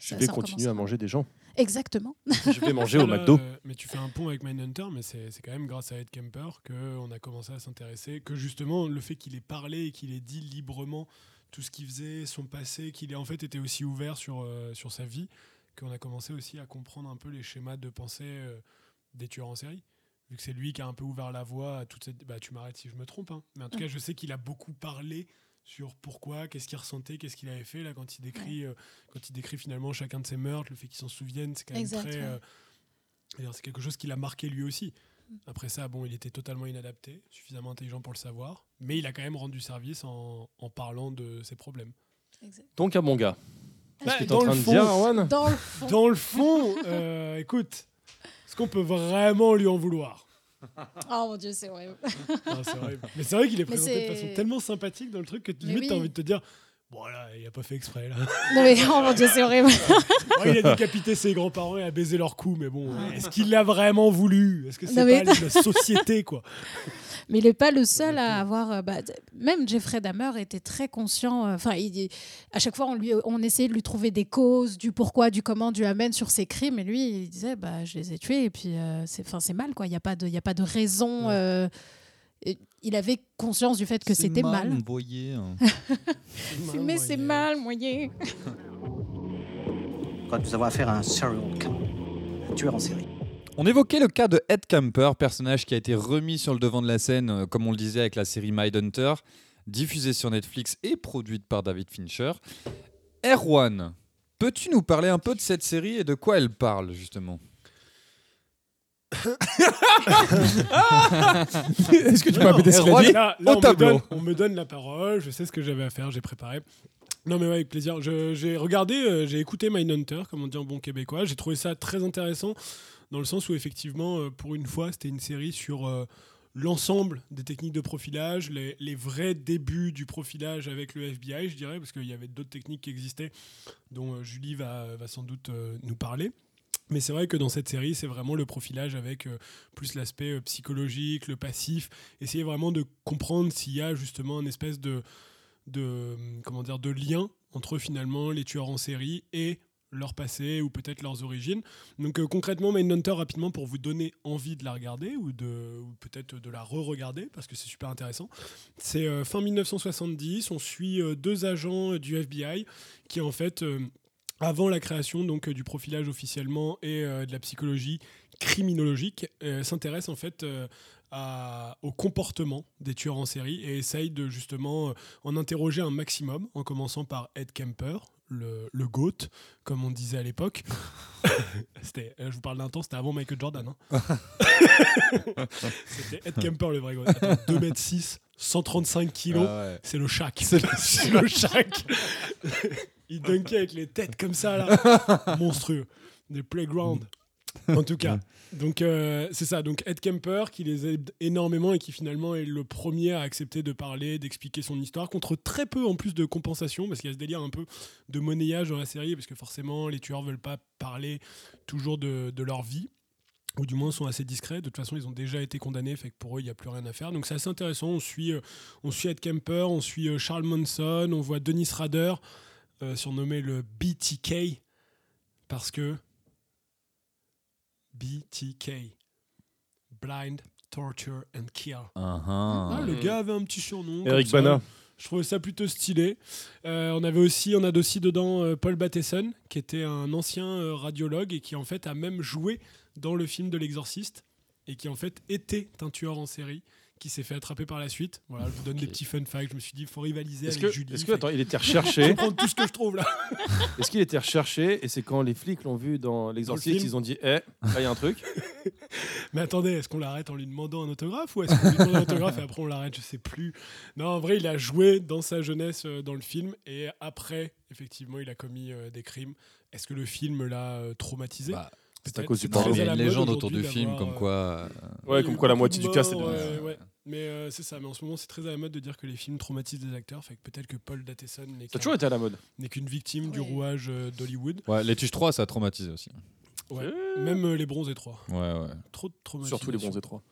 Euh, 0.00 0.06
Je 0.08 0.14
vais 0.16 0.26
continuer 0.26 0.66
à 0.68 0.74
manger 0.74 0.96
des 0.98 1.08
gens. 1.08 1.26
Exactement. 1.56 2.16
Je 2.26 2.60
vais 2.60 2.72
manger 2.72 2.98
au 2.98 3.06
Là, 3.06 3.18
McDo. 3.18 3.38
euh, 3.38 3.56
mais 3.64 3.74
tu 3.74 3.88
fais 3.88 3.98
un 3.98 4.08
pont 4.08 4.28
avec 4.28 4.42
Mindhunter, 4.42 4.86
mais 4.92 5.02
c'est 5.02 5.30
c'est 5.30 5.42
quand 5.42 5.52
même 5.52 5.66
grâce 5.66 5.92
à 5.92 5.98
Ed 5.98 6.10
Kemper 6.10 6.48
qu'on 6.66 7.10
a 7.10 7.18
commencé 7.18 7.52
à 7.52 7.58
s'intéresser, 7.58 8.20
que 8.20 8.34
justement 8.34 8.86
le 8.88 9.00
fait 9.00 9.16
qu'il 9.16 9.34
ait 9.34 9.40
parlé 9.40 9.86
et 9.86 9.92
qu'il 9.92 10.12
ait 10.12 10.20
dit 10.20 10.40
librement 10.40 11.06
tout 11.50 11.62
ce 11.62 11.70
qu'il 11.70 11.86
faisait, 11.86 12.26
son 12.26 12.44
passé, 12.44 12.92
qu'il 12.92 13.10
ait 13.12 13.16
en 13.16 13.24
fait 13.24 13.42
été 13.42 13.58
aussi 13.58 13.84
ouvert 13.84 14.16
sur, 14.16 14.42
euh, 14.42 14.72
sur 14.72 14.92
sa 14.92 15.04
vie, 15.04 15.28
qu'on 15.76 15.90
a 15.90 15.98
commencé 15.98 16.32
aussi 16.32 16.58
à 16.60 16.66
comprendre 16.66 17.08
un 17.10 17.16
peu 17.16 17.28
les 17.28 17.42
schémas 17.42 17.76
de 17.76 17.88
pensée 17.90 18.22
euh, 18.24 18.60
des 19.14 19.26
tueurs 19.26 19.48
en 19.48 19.56
série. 19.56 19.82
Vu 20.30 20.36
que 20.36 20.42
c'est 20.42 20.52
lui 20.52 20.72
qui 20.72 20.80
a 20.80 20.86
un 20.86 20.94
peu 20.94 21.02
ouvert 21.04 21.32
la 21.32 21.42
voie 21.42 21.78
à 21.78 21.86
toute 21.86 22.04
cette... 22.04 22.24
Bah, 22.24 22.38
tu 22.38 22.54
m'arrêtes 22.54 22.76
si 22.76 22.88
je 22.88 22.94
me 22.94 23.04
trompe, 23.04 23.32
hein. 23.32 23.42
mais 23.56 23.64
en 23.64 23.68
tout 23.68 23.80
cas, 23.80 23.88
je 23.88 23.98
sais 23.98 24.14
qu'il 24.14 24.30
a 24.30 24.36
beaucoup 24.36 24.72
parlé 24.72 25.26
sur 25.70 25.94
pourquoi, 26.02 26.48
qu'est-ce 26.48 26.66
qu'il 26.66 26.78
ressentait, 26.78 27.16
qu'est-ce 27.16 27.36
qu'il 27.36 27.48
avait 27.48 27.62
fait 27.62 27.84
là 27.84 27.94
quand 27.94 28.18
il 28.18 28.22
décrit, 28.22 28.64
euh, 28.64 28.74
quand 29.12 29.28
il 29.28 29.32
décrit 29.32 29.56
finalement 29.56 29.92
chacun 29.92 30.18
de 30.18 30.26
ses 30.26 30.36
meurtres, 30.36 30.68
le 30.70 30.76
fait 30.76 30.88
qu'il 30.88 30.98
s'en 30.98 31.08
souvienne, 31.08 31.54
c'est 31.54 31.62
quand 31.64 31.74
même 31.74 31.82
Exact, 31.82 32.00
très. 32.02 32.16
ouais. 32.20 32.40
euh, 33.40 33.52
c'est 33.52 33.62
quelque 33.62 33.80
chose 33.80 33.96
qui 33.96 34.08
l'a 34.08 34.16
marqué 34.16 34.48
lui 34.48 34.64
aussi. 34.64 34.92
Après 35.46 35.68
ça, 35.68 35.86
bon, 35.86 36.04
il 36.04 36.12
était 36.12 36.30
totalement 36.30 36.66
inadapté, 36.66 37.22
suffisamment 37.30 37.70
intelligent 37.70 38.00
pour 38.00 38.12
le 38.12 38.18
savoir, 38.18 38.64
mais 38.80 38.98
il 38.98 39.06
a 39.06 39.12
quand 39.12 39.22
même 39.22 39.36
rendu 39.36 39.60
service 39.60 40.02
en, 40.02 40.50
en 40.58 40.70
parlant 40.70 41.12
de 41.12 41.40
ses 41.44 41.54
problèmes. 41.54 41.92
Donc, 42.76 42.96
à 42.96 43.00
mon 43.00 43.14
gars. 43.14 43.36
Bah, 44.04 44.06
Qu'est-ce 44.06 44.14
que 44.14 44.18
tu 44.18 44.24
es 44.24 44.26
dans 44.26 44.38
en 44.38 44.40
le 44.40 44.46
train 44.46 44.56
de 44.56 44.62
fond- 44.62 45.14
dire, 45.14 45.26
Dans 45.28 45.48
le 45.48 45.56
fond. 45.56 45.86
Dans 45.86 46.08
le 46.08 46.14
fond, 46.16 46.74
euh, 46.86 47.36
écoute, 47.36 47.86
est-ce 48.46 48.56
qu'on 48.56 48.66
peut 48.66 48.80
vraiment 48.80 49.54
lui 49.54 49.68
en 49.68 49.76
vouloir 49.76 50.26
Oh 51.10 51.26
mon 51.28 51.36
Dieu, 51.36 51.52
c'est 51.52 51.68
horrible. 51.68 51.96
Non, 52.46 52.62
c'est 52.62 52.78
horrible. 52.78 53.00
Mais 53.16 53.22
c'est 53.22 53.36
vrai 53.36 53.48
qu'il 53.48 53.60
est 53.60 53.64
présenté 53.64 54.08
de 54.08 54.14
façon 54.14 54.26
tellement 54.34 54.60
sympathique 54.60 55.10
dans 55.10 55.20
le 55.20 55.26
truc 55.26 55.42
que 55.42 55.52
limite 55.52 55.80
oui. 55.80 55.88
t'as 55.88 55.94
envie 55.94 56.08
de 56.08 56.14
te 56.14 56.20
dire 56.20 56.40
bon 56.90 57.04
là 57.06 57.28
il 57.38 57.46
a 57.46 57.50
pas 57.50 57.62
fait 57.62 57.74
exprès 57.76 58.08
là. 58.08 58.16
Non, 58.54 58.62
mais, 58.62 58.76
oh 58.90 59.02
mon 59.02 59.12
Dieu, 59.12 59.28
c'est 59.32 59.42
horrible. 59.42 59.68
Ouais, 60.40 60.52
il 60.58 60.66
a 60.66 60.70
décapité 60.74 61.14
ses 61.14 61.34
grands-parents 61.34 61.76
et 61.76 61.82
a 61.82 61.90
baisé 61.90 62.16
leur 62.16 62.34
cou, 62.36 62.56
mais 62.58 62.70
bon, 62.70 62.88
est-ce 63.12 63.28
qu'il 63.28 63.50
l'a 63.50 63.62
vraiment 63.62 64.10
voulu? 64.10 64.66
Est-ce 64.68 64.78
que 64.78 64.86
c'est 64.86 65.04
mais- 65.04 65.22
pas 65.22 65.32
la 65.42 65.50
société 65.50 66.24
quoi? 66.24 66.42
Mais 67.28 67.38
il 67.38 67.44
n'est 67.44 67.52
pas 67.52 67.70
le 67.70 67.84
seul 67.84 68.16
à 68.18 68.40
avoir. 68.40 68.72
euh, 68.72 68.82
bah, 68.82 68.96
même 69.34 69.68
Jeffrey 69.68 70.00
Dahmer 70.00 70.30
était 70.40 70.58
très 70.60 70.88
conscient. 70.88 71.46
euh, 71.46 71.54
Enfin, 71.54 71.76
à 72.52 72.58
chaque 72.58 72.74
fois, 72.74 72.86
on, 72.86 72.94
lui, 72.94 73.12
on 73.24 73.40
essayait 73.42 73.68
de 73.68 73.74
lui 73.74 73.82
trouver 73.82 74.10
des 74.10 74.24
causes, 74.24 74.78
du 74.78 74.90
pourquoi, 74.92 75.30
du 75.30 75.40
comment, 75.42 75.70
du 75.70 75.84
amen 75.84 76.12
sur 76.12 76.30
ses 76.30 76.46
crimes. 76.46 76.78
Et 76.80 76.84
lui, 76.84 77.08
il 77.08 77.28
disait 77.28 77.54
bah, 77.54 77.84
Je 77.84 77.98
les 77.98 78.12
ai 78.14 78.18
tués. 78.18 78.44
Et 78.44 78.50
puis, 78.50 78.74
euh, 78.76 79.04
c'est 79.06 79.24
c'est 79.38 79.52
mal, 79.52 79.74
quoi. 79.74 79.86
Il 79.86 79.90
n'y 79.90 79.96
a, 79.96 80.00
pas 80.00 80.16
de- 80.16 80.26
il 80.26 80.36
a 80.36 80.40
pas 80.40 80.54
de 80.54 80.62
raison. 80.64 81.28
Ouais. 81.28 81.34
euh, 81.34 81.68
et 82.44 82.58
il 82.82 82.96
avait 82.96 83.18
conscience 83.36 83.78
du 83.78 83.86
fait 83.86 84.02
que 84.04 84.14
c'était 84.14 84.42
mal. 84.42 84.70
hein. 85.34 85.56
Mais 86.82 86.98
c'est 86.98 87.16
mal, 87.16 87.56
moyen. 87.58 88.08
Quoi, 90.28 90.38
nous 90.38 90.54
avons 90.54 90.64
affaire 90.64 90.88
à 90.88 90.98
un 90.98 91.02
serial 91.02 91.42
killer, 91.58 91.94
un 92.50 92.54
tueur 92.54 92.74
en 92.74 92.78
série. 92.78 93.06
On 93.56 93.66
évoquait 93.66 94.00
le 94.00 94.08
cas 94.08 94.28
de 94.28 94.40
Ed 94.48 94.64
Kemper, 94.66 95.10
personnage 95.18 95.66
qui 95.66 95.74
a 95.74 95.76
été 95.76 95.94
remis 95.94 96.38
sur 96.38 96.52
le 96.54 96.60
devant 96.60 96.80
de 96.80 96.86
la 96.88 96.98
scène, 96.98 97.30
euh, 97.30 97.46
comme 97.46 97.66
on 97.66 97.72
le 97.72 97.76
disait 97.76 98.00
avec 98.00 98.14
la 98.14 98.24
série 98.24 98.52
Mindhunter, 98.52 99.14
diffusée 99.66 100.12
sur 100.12 100.30
Netflix 100.30 100.76
et 100.82 100.96
produite 100.96 101.46
par 101.46 101.62
David 101.62 101.90
Fincher. 101.90 102.32
Erwan, 103.24 103.92
peux-tu 104.38 104.70
nous 104.70 104.82
parler 104.82 105.08
un 105.08 105.18
peu 105.18 105.34
de 105.34 105.40
cette 105.40 105.62
série 105.62 105.96
et 105.96 106.04
de 106.04 106.14
quoi 106.14 106.38
elle 106.38 106.50
parle 106.50 106.92
justement? 106.92 107.38
Est-ce 111.92 112.22
que 112.22 112.30
tu 112.30 112.38
peux 112.38 112.46
répéter 112.46 112.72
ce 112.72 113.12
là, 113.12 113.36
là, 113.40 113.52
au 113.52 113.54
on, 113.54 113.56
me 113.56 113.60
tableau. 113.60 113.86
donne, 113.88 114.00
on 114.10 114.20
me 114.20 114.34
donne 114.34 114.54
la 114.54 114.64
parole, 114.64 115.20
je 115.20 115.30
sais 115.30 115.46
ce 115.46 115.52
que 115.52 115.62
j'avais 115.62 115.82
à 115.84 115.90
faire, 115.90 116.10
j'ai 116.10 116.20
préparé. 116.20 116.60
Non 117.26 117.38
mais 117.38 117.46
ouais, 117.46 117.54
avec 117.54 117.68
plaisir. 117.68 118.00
J'ai 118.00 118.56
regardé, 118.56 118.94
euh, 118.94 119.26
j'ai 119.26 119.40
écouté 119.40 119.68
Mindhunter, 119.68 120.22
comme 120.30 120.42
on 120.42 120.48
dit 120.48 120.56
en 120.56 120.64
bon 120.64 120.78
québécois. 120.78 121.24
J'ai 121.26 121.36
trouvé 121.36 121.56
ça 121.56 121.74
très 121.74 122.02
intéressant 122.02 122.54
dans 123.10 123.18
le 123.18 123.24
sens 123.24 123.48
où 123.48 123.54
effectivement, 123.54 124.18
euh, 124.18 124.30
pour 124.30 124.54
une 124.54 124.66
fois, 124.66 124.90
c'était 124.92 125.08
une 125.08 125.20
série 125.20 125.52
sur 125.52 125.86
euh, 125.86 126.06
l'ensemble 126.54 127.20
des 127.30 127.44
techniques 127.44 127.72
de 127.72 127.82
profilage, 127.82 128.50
les, 128.50 128.74
les 128.80 128.94
vrais 128.94 129.34
débuts 129.34 129.92
du 129.92 130.06
profilage 130.06 130.68
avec 130.68 130.94
le 130.94 131.02
FBI, 131.02 131.50
je 131.50 131.56
dirais, 131.56 131.78
parce 131.78 131.92
qu'il 131.92 132.06
y 132.06 132.12
avait 132.14 132.28
d'autres 132.28 132.48
techniques 132.48 132.80
qui 132.80 132.90
existaient, 132.90 133.32
dont 133.90 134.22
Julie 134.22 134.54
va, 134.54 134.86
va 134.96 135.06
sans 135.06 135.22
doute 135.22 135.50
nous 135.82 135.96
parler. 135.96 136.32
Mais 136.90 137.00
c'est 137.00 137.12
vrai 137.12 137.26
que 137.26 137.36
dans 137.36 137.48
cette 137.48 137.68
série, 137.68 137.94
c'est 137.94 138.06
vraiment 138.06 138.34
le 138.34 138.46
profilage 138.46 138.94
avec 138.94 139.26
euh, 139.26 139.38
plus 139.74 139.94
l'aspect 139.94 140.32
euh, 140.32 140.40
psychologique, 140.40 141.28
le 141.28 141.36
passif, 141.36 141.88
essayer 142.20 142.44
vraiment 142.44 142.72
de 142.72 142.84
comprendre 143.04 143.52
s'il 143.52 143.74
y 143.74 143.80
a 143.80 143.94
justement 143.94 144.40
une 144.40 144.48
espèce 144.48 144.80
de, 144.80 145.02
euh, 145.76 146.16
comment 146.44 146.62
dire, 146.62 146.78
de 146.78 146.90
lien 146.90 147.30
entre 147.52 147.78
finalement 147.78 148.30
les 148.30 148.44
tueurs 148.44 148.68
en 148.68 148.76
série 148.76 149.24
et 149.32 149.60
leur 149.92 150.14
passé 150.14 150.60
ou 150.60 150.70
peut-être 150.70 151.02
leurs 151.02 151.24
origines. 151.24 151.62
Donc 151.98 152.20
euh, 152.20 152.26
concrètement, 152.26 152.72
Mindhunter, 152.72 153.10
rapidement, 153.10 153.50
pour 153.50 153.66
vous 153.66 153.78
donner 153.78 154.12
envie 154.22 154.56
de 154.56 154.64
la 154.64 154.72
regarder 154.72 155.16
ou, 155.16 155.30
ou 155.30 155.94
peut-être 155.98 156.36
de 156.36 156.50
la 156.50 156.62
re-regarder, 156.62 157.26
parce 157.32 157.48
que 157.48 157.56
c'est 157.56 157.68
super 157.68 157.88
intéressant. 157.88 158.28
C'est 158.76 159.06
euh, 159.06 159.24
fin 159.24 159.40
1970, 159.40 160.50
on 160.52 160.58
suit 160.58 161.00
deux 161.16 161.44
agents 161.44 161.96
du 161.96 162.16
FBI 162.16 162.66
qui 163.08 163.20
en 163.20 163.32
fait... 163.32 163.64
avant 164.40 164.68
la 164.68 164.80
création 164.80 165.22
donc 165.24 165.48
euh, 165.48 165.54
du 165.54 165.64
profilage 165.64 166.08
officiellement 166.08 166.78
et 166.82 167.04
euh, 167.04 167.26
de 167.26 167.32
la 167.32 167.38
psychologie 167.38 167.98
criminologique, 168.40 169.26
euh, 169.42 169.62
s'intéresse 169.62 170.08
en 170.08 170.16
fait 170.16 170.42
euh, 170.42 170.66
à- 171.10 171.76
au 171.82 171.92
comportement 171.92 172.64
des 172.80 172.94
tueurs 172.94 173.16
en 173.18 173.26
série 173.26 173.62
et 173.64 173.78
essaye 173.78 174.10
de 174.10 174.28
justement 174.28 174.94
en 175.24 175.36
interroger 175.36 175.82
un 175.82 175.90
maximum, 175.90 176.48
en 176.54 176.62
commençant 176.62 177.04
par 177.04 177.28
Ed 177.34 177.52
Kemper, 177.52 177.98
le, 178.28 178.68
le 178.72 178.86
GOAT, 178.88 179.26
comme 179.64 179.84
on 179.84 179.90
disait 179.90 180.16
à 180.18 180.22
l'époque. 180.22 180.62
C'était- 181.82 182.14
je 182.18 182.30
vous 182.30 182.40
parle 182.40 182.58
d'un 182.58 182.68
temps, 182.68 182.80
c'était 182.82 182.96
avant 182.96 183.12
Michael 183.12 183.38
Jordan. 183.40 183.74
hein. 183.90 184.00
c'était 185.86 186.20
Ed 186.28 186.34
Kemper 186.40 186.70
le 186.70 186.78
vrai 186.78 186.94
GOAT. 186.94 187.04
Attends, 187.08 187.32
2m6, 187.52 188.18
135 188.36 189.12
kilos. 189.12 189.44
Ah 189.46 189.64
ouais. 189.66 189.80
C'est 189.82 189.98
le 189.98 190.06
Shaq. 190.06 190.40
C'est 190.44 190.62
le 191.10 191.20
le 191.22 191.26
Shaq. 191.28 191.84
Il 193.10 193.20
dunkait 193.20 193.58
avec 193.58 193.72
les 193.72 193.86
têtes 193.86 194.16
comme 194.16 194.34
ça, 194.34 194.56
là. 194.56 195.36
Monstrueux. 195.38 195.86
Des 196.30 196.42
playgrounds. 196.42 197.04
En 197.68 197.82
tout 197.82 197.96
cas. 197.96 198.20
Donc, 198.52 198.80
euh, 198.82 199.28
c'est 199.32 199.44
ça. 199.44 199.62
Donc, 199.62 199.82
Ed 199.84 200.00
Kemper, 200.00 200.44
qui 200.52 200.62
les 200.62 200.86
aide 200.86 201.12
énormément 201.18 201.72
et 201.72 201.78
qui 201.78 201.90
finalement 201.90 202.36
est 202.36 202.44
le 202.44 202.62
premier 202.62 203.12
à 203.12 203.20
accepter 203.20 203.64
de 203.64 203.72
parler, 203.72 204.20
d'expliquer 204.20 204.62
son 204.62 204.80
histoire, 204.80 205.10
contre 205.10 205.34
très 205.34 205.66
peu 205.66 205.84
en 205.84 205.96
plus 205.96 206.14
de 206.14 206.24
compensation, 206.24 206.86
parce 206.86 207.00
qu'il 207.00 207.08
y 207.08 207.10
a 207.10 207.14
ce 207.14 207.18
délire 207.18 207.42
un 207.42 207.50
peu 207.50 207.66
de 208.08 208.20
monnayage 208.20 208.70
dans 208.70 208.78
la 208.78 208.86
série, 208.86 209.16
parce 209.16 209.26
que 209.26 209.34
forcément, 209.34 209.88
les 209.88 209.98
tueurs 209.98 210.22
veulent 210.22 210.38
pas 210.38 210.58
parler 210.78 211.18
toujours 211.66 211.98
de, 211.98 212.30
de 212.30 212.42
leur 212.44 212.62
vie 212.62 212.88
ou 213.58 213.66
du 213.66 213.74
moins 213.74 213.90
sont 213.90 214.06
assez 214.06 214.24
discrets. 214.24 214.60
De 214.60 214.66
toute 214.66 214.76
façon, 214.76 214.96
ils 214.96 215.08
ont 215.08 215.12
déjà 215.12 215.42
été 215.42 215.58
condamnés, 215.58 215.96
fait 215.96 216.10
que 216.10 216.16
pour 216.18 216.36
eux, 216.36 216.40
il 216.40 216.44
n'y 216.44 216.50
a 216.50 216.54
plus 216.54 216.68
rien 216.68 216.84
à 216.86 216.92
faire. 216.92 217.12
Donc 217.12 217.26
c'est 217.26 217.34
assez 217.34 217.48
intéressant. 217.48 217.88
On 217.88 218.00
suit, 218.00 218.32
euh, 218.32 218.40
on 218.84 218.90
suit 218.90 219.08
Ed 219.08 219.20
Kemper, 219.20 219.68
on 219.68 219.80
suit 219.80 220.08
euh, 220.08 220.18
Charles 220.18 220.44
Manson, 220.44 221.10
on 221.12 221.20
voit 221.20 221.40
Dennis 221.40 221.70
Rader, 221.72 222.14
euh, 222.82 222.96
surnommé 222.96 223.40
le 223.40 223.62
BTK, 223.62 224.60
parce 225.48 225.70
que 225.70 225.96
BTK, 227.94 228.96
Blind, 230.00 230.40
Torture 230.70 231.24
and 231.36 231.46
Kill. 231.52 231.76
Ah, 231.94 232.22
Ah, 232.26 232.78
ah. 232.78 232.82
le 232.86 232.94
gars 232.94 233.18
avait 233.18 233.32
un 233.32 233.44
petit 233.44 233.60
surnom. 233.60 234.06
Eric. 234.06 234.30
Bana. 234.30 234.60
Je 234.96 235.06
trouvais 235.06 235.24
ça 235.24 235.40
plutôt 235.40 235.66
stylé. 235.66 236.18
Euh, 236.66 236.90
on 236.92 237.02
avait 237.04 237.20
aussi, 237.20 237.54
on 237.56 237.64
a 237.64 237.76
aussi 237.76 238.00
dedans 238.00 238.44
euh, 238.44 238.54
Paul 238.54 238.76
Bateson, 238.76 239.32
qui 239.48 239.58
était 239.58 239.82
un 239.82 240.12
ancien 240.12 240.44
euh, 240.46 240.74
radiologue 240.74 241.32
et 241.32 241.40
qui 241.40 241.56
en 241.56 241.64
fait 241.64 241.86
a 241.86 241.94
même 241.94 242.20
joué 242.20 242.60
dans 242.96 243.14
le 243.14 243.26
film 243.26 243.48
de 243.48 243.56
l'Exorciste 243.56 244.24
et 244.66 244.76
qui 244.76 244.88
en 244.88 244.96
fait 244.96 245.22
était 245.30 245.70
un 245.80 245.88
tueur 245.88 246.18
en 246.18 246.26
série 246.26 246.62
qui 247.00 247.08
s'est 247.08 247.24
fait 247.24 247.34
attraper 247.34 247.66
par 247.66 247.80
la 247.80 247.88
suite. 247.88 248.22
Voilà, 248.28 248.46
je 248.46 248.52
vous 248.52 248.62
donne 248.62 248.76
des 248.76 248.86
petits 248.86 249.04
fun 249.04 249.24
facts. 249.24 249.48
Je 249.50 249.54
me 249.56 249.60
suis 249.60 249.72
dit, 249.72 249.82
il 249.82 249.88
faut 249.88 250.02
rivaliser 250.02 250.46
Est-ce 250.46 250.58
avec 250.58 250.68
que, 250.68 250.74
Julie. 250.74 250.94
est-ce 250.94 251.04
que 251.04 251.12
attends, 251.12 251.30
il 251.30 251.40
était 251.40 251.58
je 251.58 251.62
recherché 251.62 252.02
vais 252.08 252.14
prendre 252.14 252.36
tout 252.36 252.46
ce 252.46 252.54
que 252.54 252.66
je 252.66 252.72
trouve 252.72 252.94
là. 252.96 253.06
Est-ce 253.78 253.90
qu'il 253.90 254.00
était 254.00 254.18
recherché 254.18 254.84
et 254.84 254.88
c'est 254.88 255.02
quand 255.02 255.22
les 255.22 255.34
flics 255.34 255.64
l'ont 255.64 255.76
vu 255.76 255.98
dans 255.98 256.30
l'exorciste 256.30 256.76
film 256.76 256.86
ils 256.86 256.96
ont 256.96 257.00
dit 257.00 257.16
eh 257.22 257.26
là 257.26 257.42
il 257.78 257.82
y 257.82 257.84
a 257.86 257.90
un 257.90 257.94
truc 257.94 258.22
Mais 259.32 259.40
attendez, 259.40 259.72
est-ce 259.72 259.88
qu'on 259.88 259.98
l'arrête 259.98 260.28
en 260.28 260.34
lui 260.34 260.46
demandant 260.46 260.82
un 260.84 260.88
autographe 260.88 261.34
ou 261.36 261.42
est-ce 261.42 261.54
qu'on 261.54 261.70
lui 261.70 261.76
demande 261.78 261.96
un 261.96 262.02
autographe 262.02 262.38
et 262.38 262.42
après 262.42 262.62
on 262.62 262.66
l'arrête? 262.66 262.94
Je 262.96 263.00
sais 263.00 263.18
plus. 263.18 263.54
Non, 263.96 264.06
en 264.08 264.20
vrai, 264.20 264.36
il 264.36 264.46
a 264.46 264.58
joué 264.58 265.00
dans 265.00 265.22
sa 265.22 265.40
jeunesse 265.40 265.84
euh, 265.86 266.02
dans 266.02 266.14
le 266.14 266.20
film 266.20 266.54
et 266.66 266.88
après, 267.00 267.54
effectivement, 267.70 268.18
il 268.18 268.28
a 268.28 268.34
commis 268.34 268.72
euh, 268.72 268.90
des 268.90 269.02
crimes. 269.02 269.34
Est-ce 269.72 269.86
que 269.86 269.94
le 269.94 270.04
film 270.04 270.46
l'a 270.46 270.78
euh, 270.78 270.94
traumatisé? 270.94 271.52
Bah, 271.52 271.70
C'est 272.04 272.18
à 272.18 272.24
cause 272.24 272.40
du 272.40 272.48
porno. 272.48 272.74
Il 272.74 272.78
y 272.78 272.80
a 272.80 272.84
la 272.86 272.94
une 272.94 272.98
légende 273.00 273.28
autour 273.30 273.50
du 273.50 273.62
film 273.62 273.96
comme 273.96 274.10
euh, 274.10 274.12
quoi. 274.12 274.30
euh, 274.30 274.68
Ouais, 275.06 275.22
comme 275.22 275.36
quoi 275.36 275.48
la 275.48 275.54
moitié 275.54 275.82
du 275.82 275.90
cast 275.90 276.12
est 276.12 276.16
des- 276.16 276.22
ouais, 276.22 276.58
ouais. 276.60 276.78
Mais 277.06 277.18
euh, 277.18 277.50
c'est 277.50 277.62
ça, 277.62 277.80
mais 277.80 277.86
en 277.86 277.94
ce 277.94 278.04
moment 278.04 278.16
c'est 278.16 278.26
très 278.26 278.42
à 278.46 278.50
la 278.50 278.56
mode 278.56 278.72
de 278.72 278.78
dire 278.78 278.96
que 278.96 279.06
les 279.06 279.16
films 279.16 279.38
traumatisent 279.38 279.80
des 279.80 279.94
acteurs, 279.96 280.24
fait 280.24 280.36
que 280.36 280.40
peut-être 280.50 280.66
que 280.66 280.76
Paul 280.76 281.02
Dateson 281.04 281.46
n'est 281.58 281.66
toujours 281.66 281.94
été 281.94 282.06
à 282.06 282.10
la 282.10 282.18
mode 282.18 282.36
n'est 282.58 282.68
qu'une 282.68 282.86
victime 282.86 283.30
du 283.30 283.40
rouage 283.40 283.86
euh, 283.90 284.10
d'Hollywood. 284.10 284.60
Ouais, 284.68 284.84
les 284.84 284.94
Tuches 284.96 285.10
3, 285.10 285.32
ça 285.32 285.42
a 285.42 285.46
traumatisé 285.46 285.90
aussi. 285.90 286.10
Ouais. 286.70 286.90
Même 287.18 287.44
euh, 287.44 287.56
les 287.56 287.66
bronzés 287.66 287.94
3. 287.94 288.20
Ouais, 288.28 288.36
ouais. 288.36 288.68
Trop 288.92 289.08
de 289.08 289.14
traumatisation. 289.24 289.56
surtout 289.58 289.70
les 289.72 289.78
bronzés 289.78 290.00
3 290.00 290.22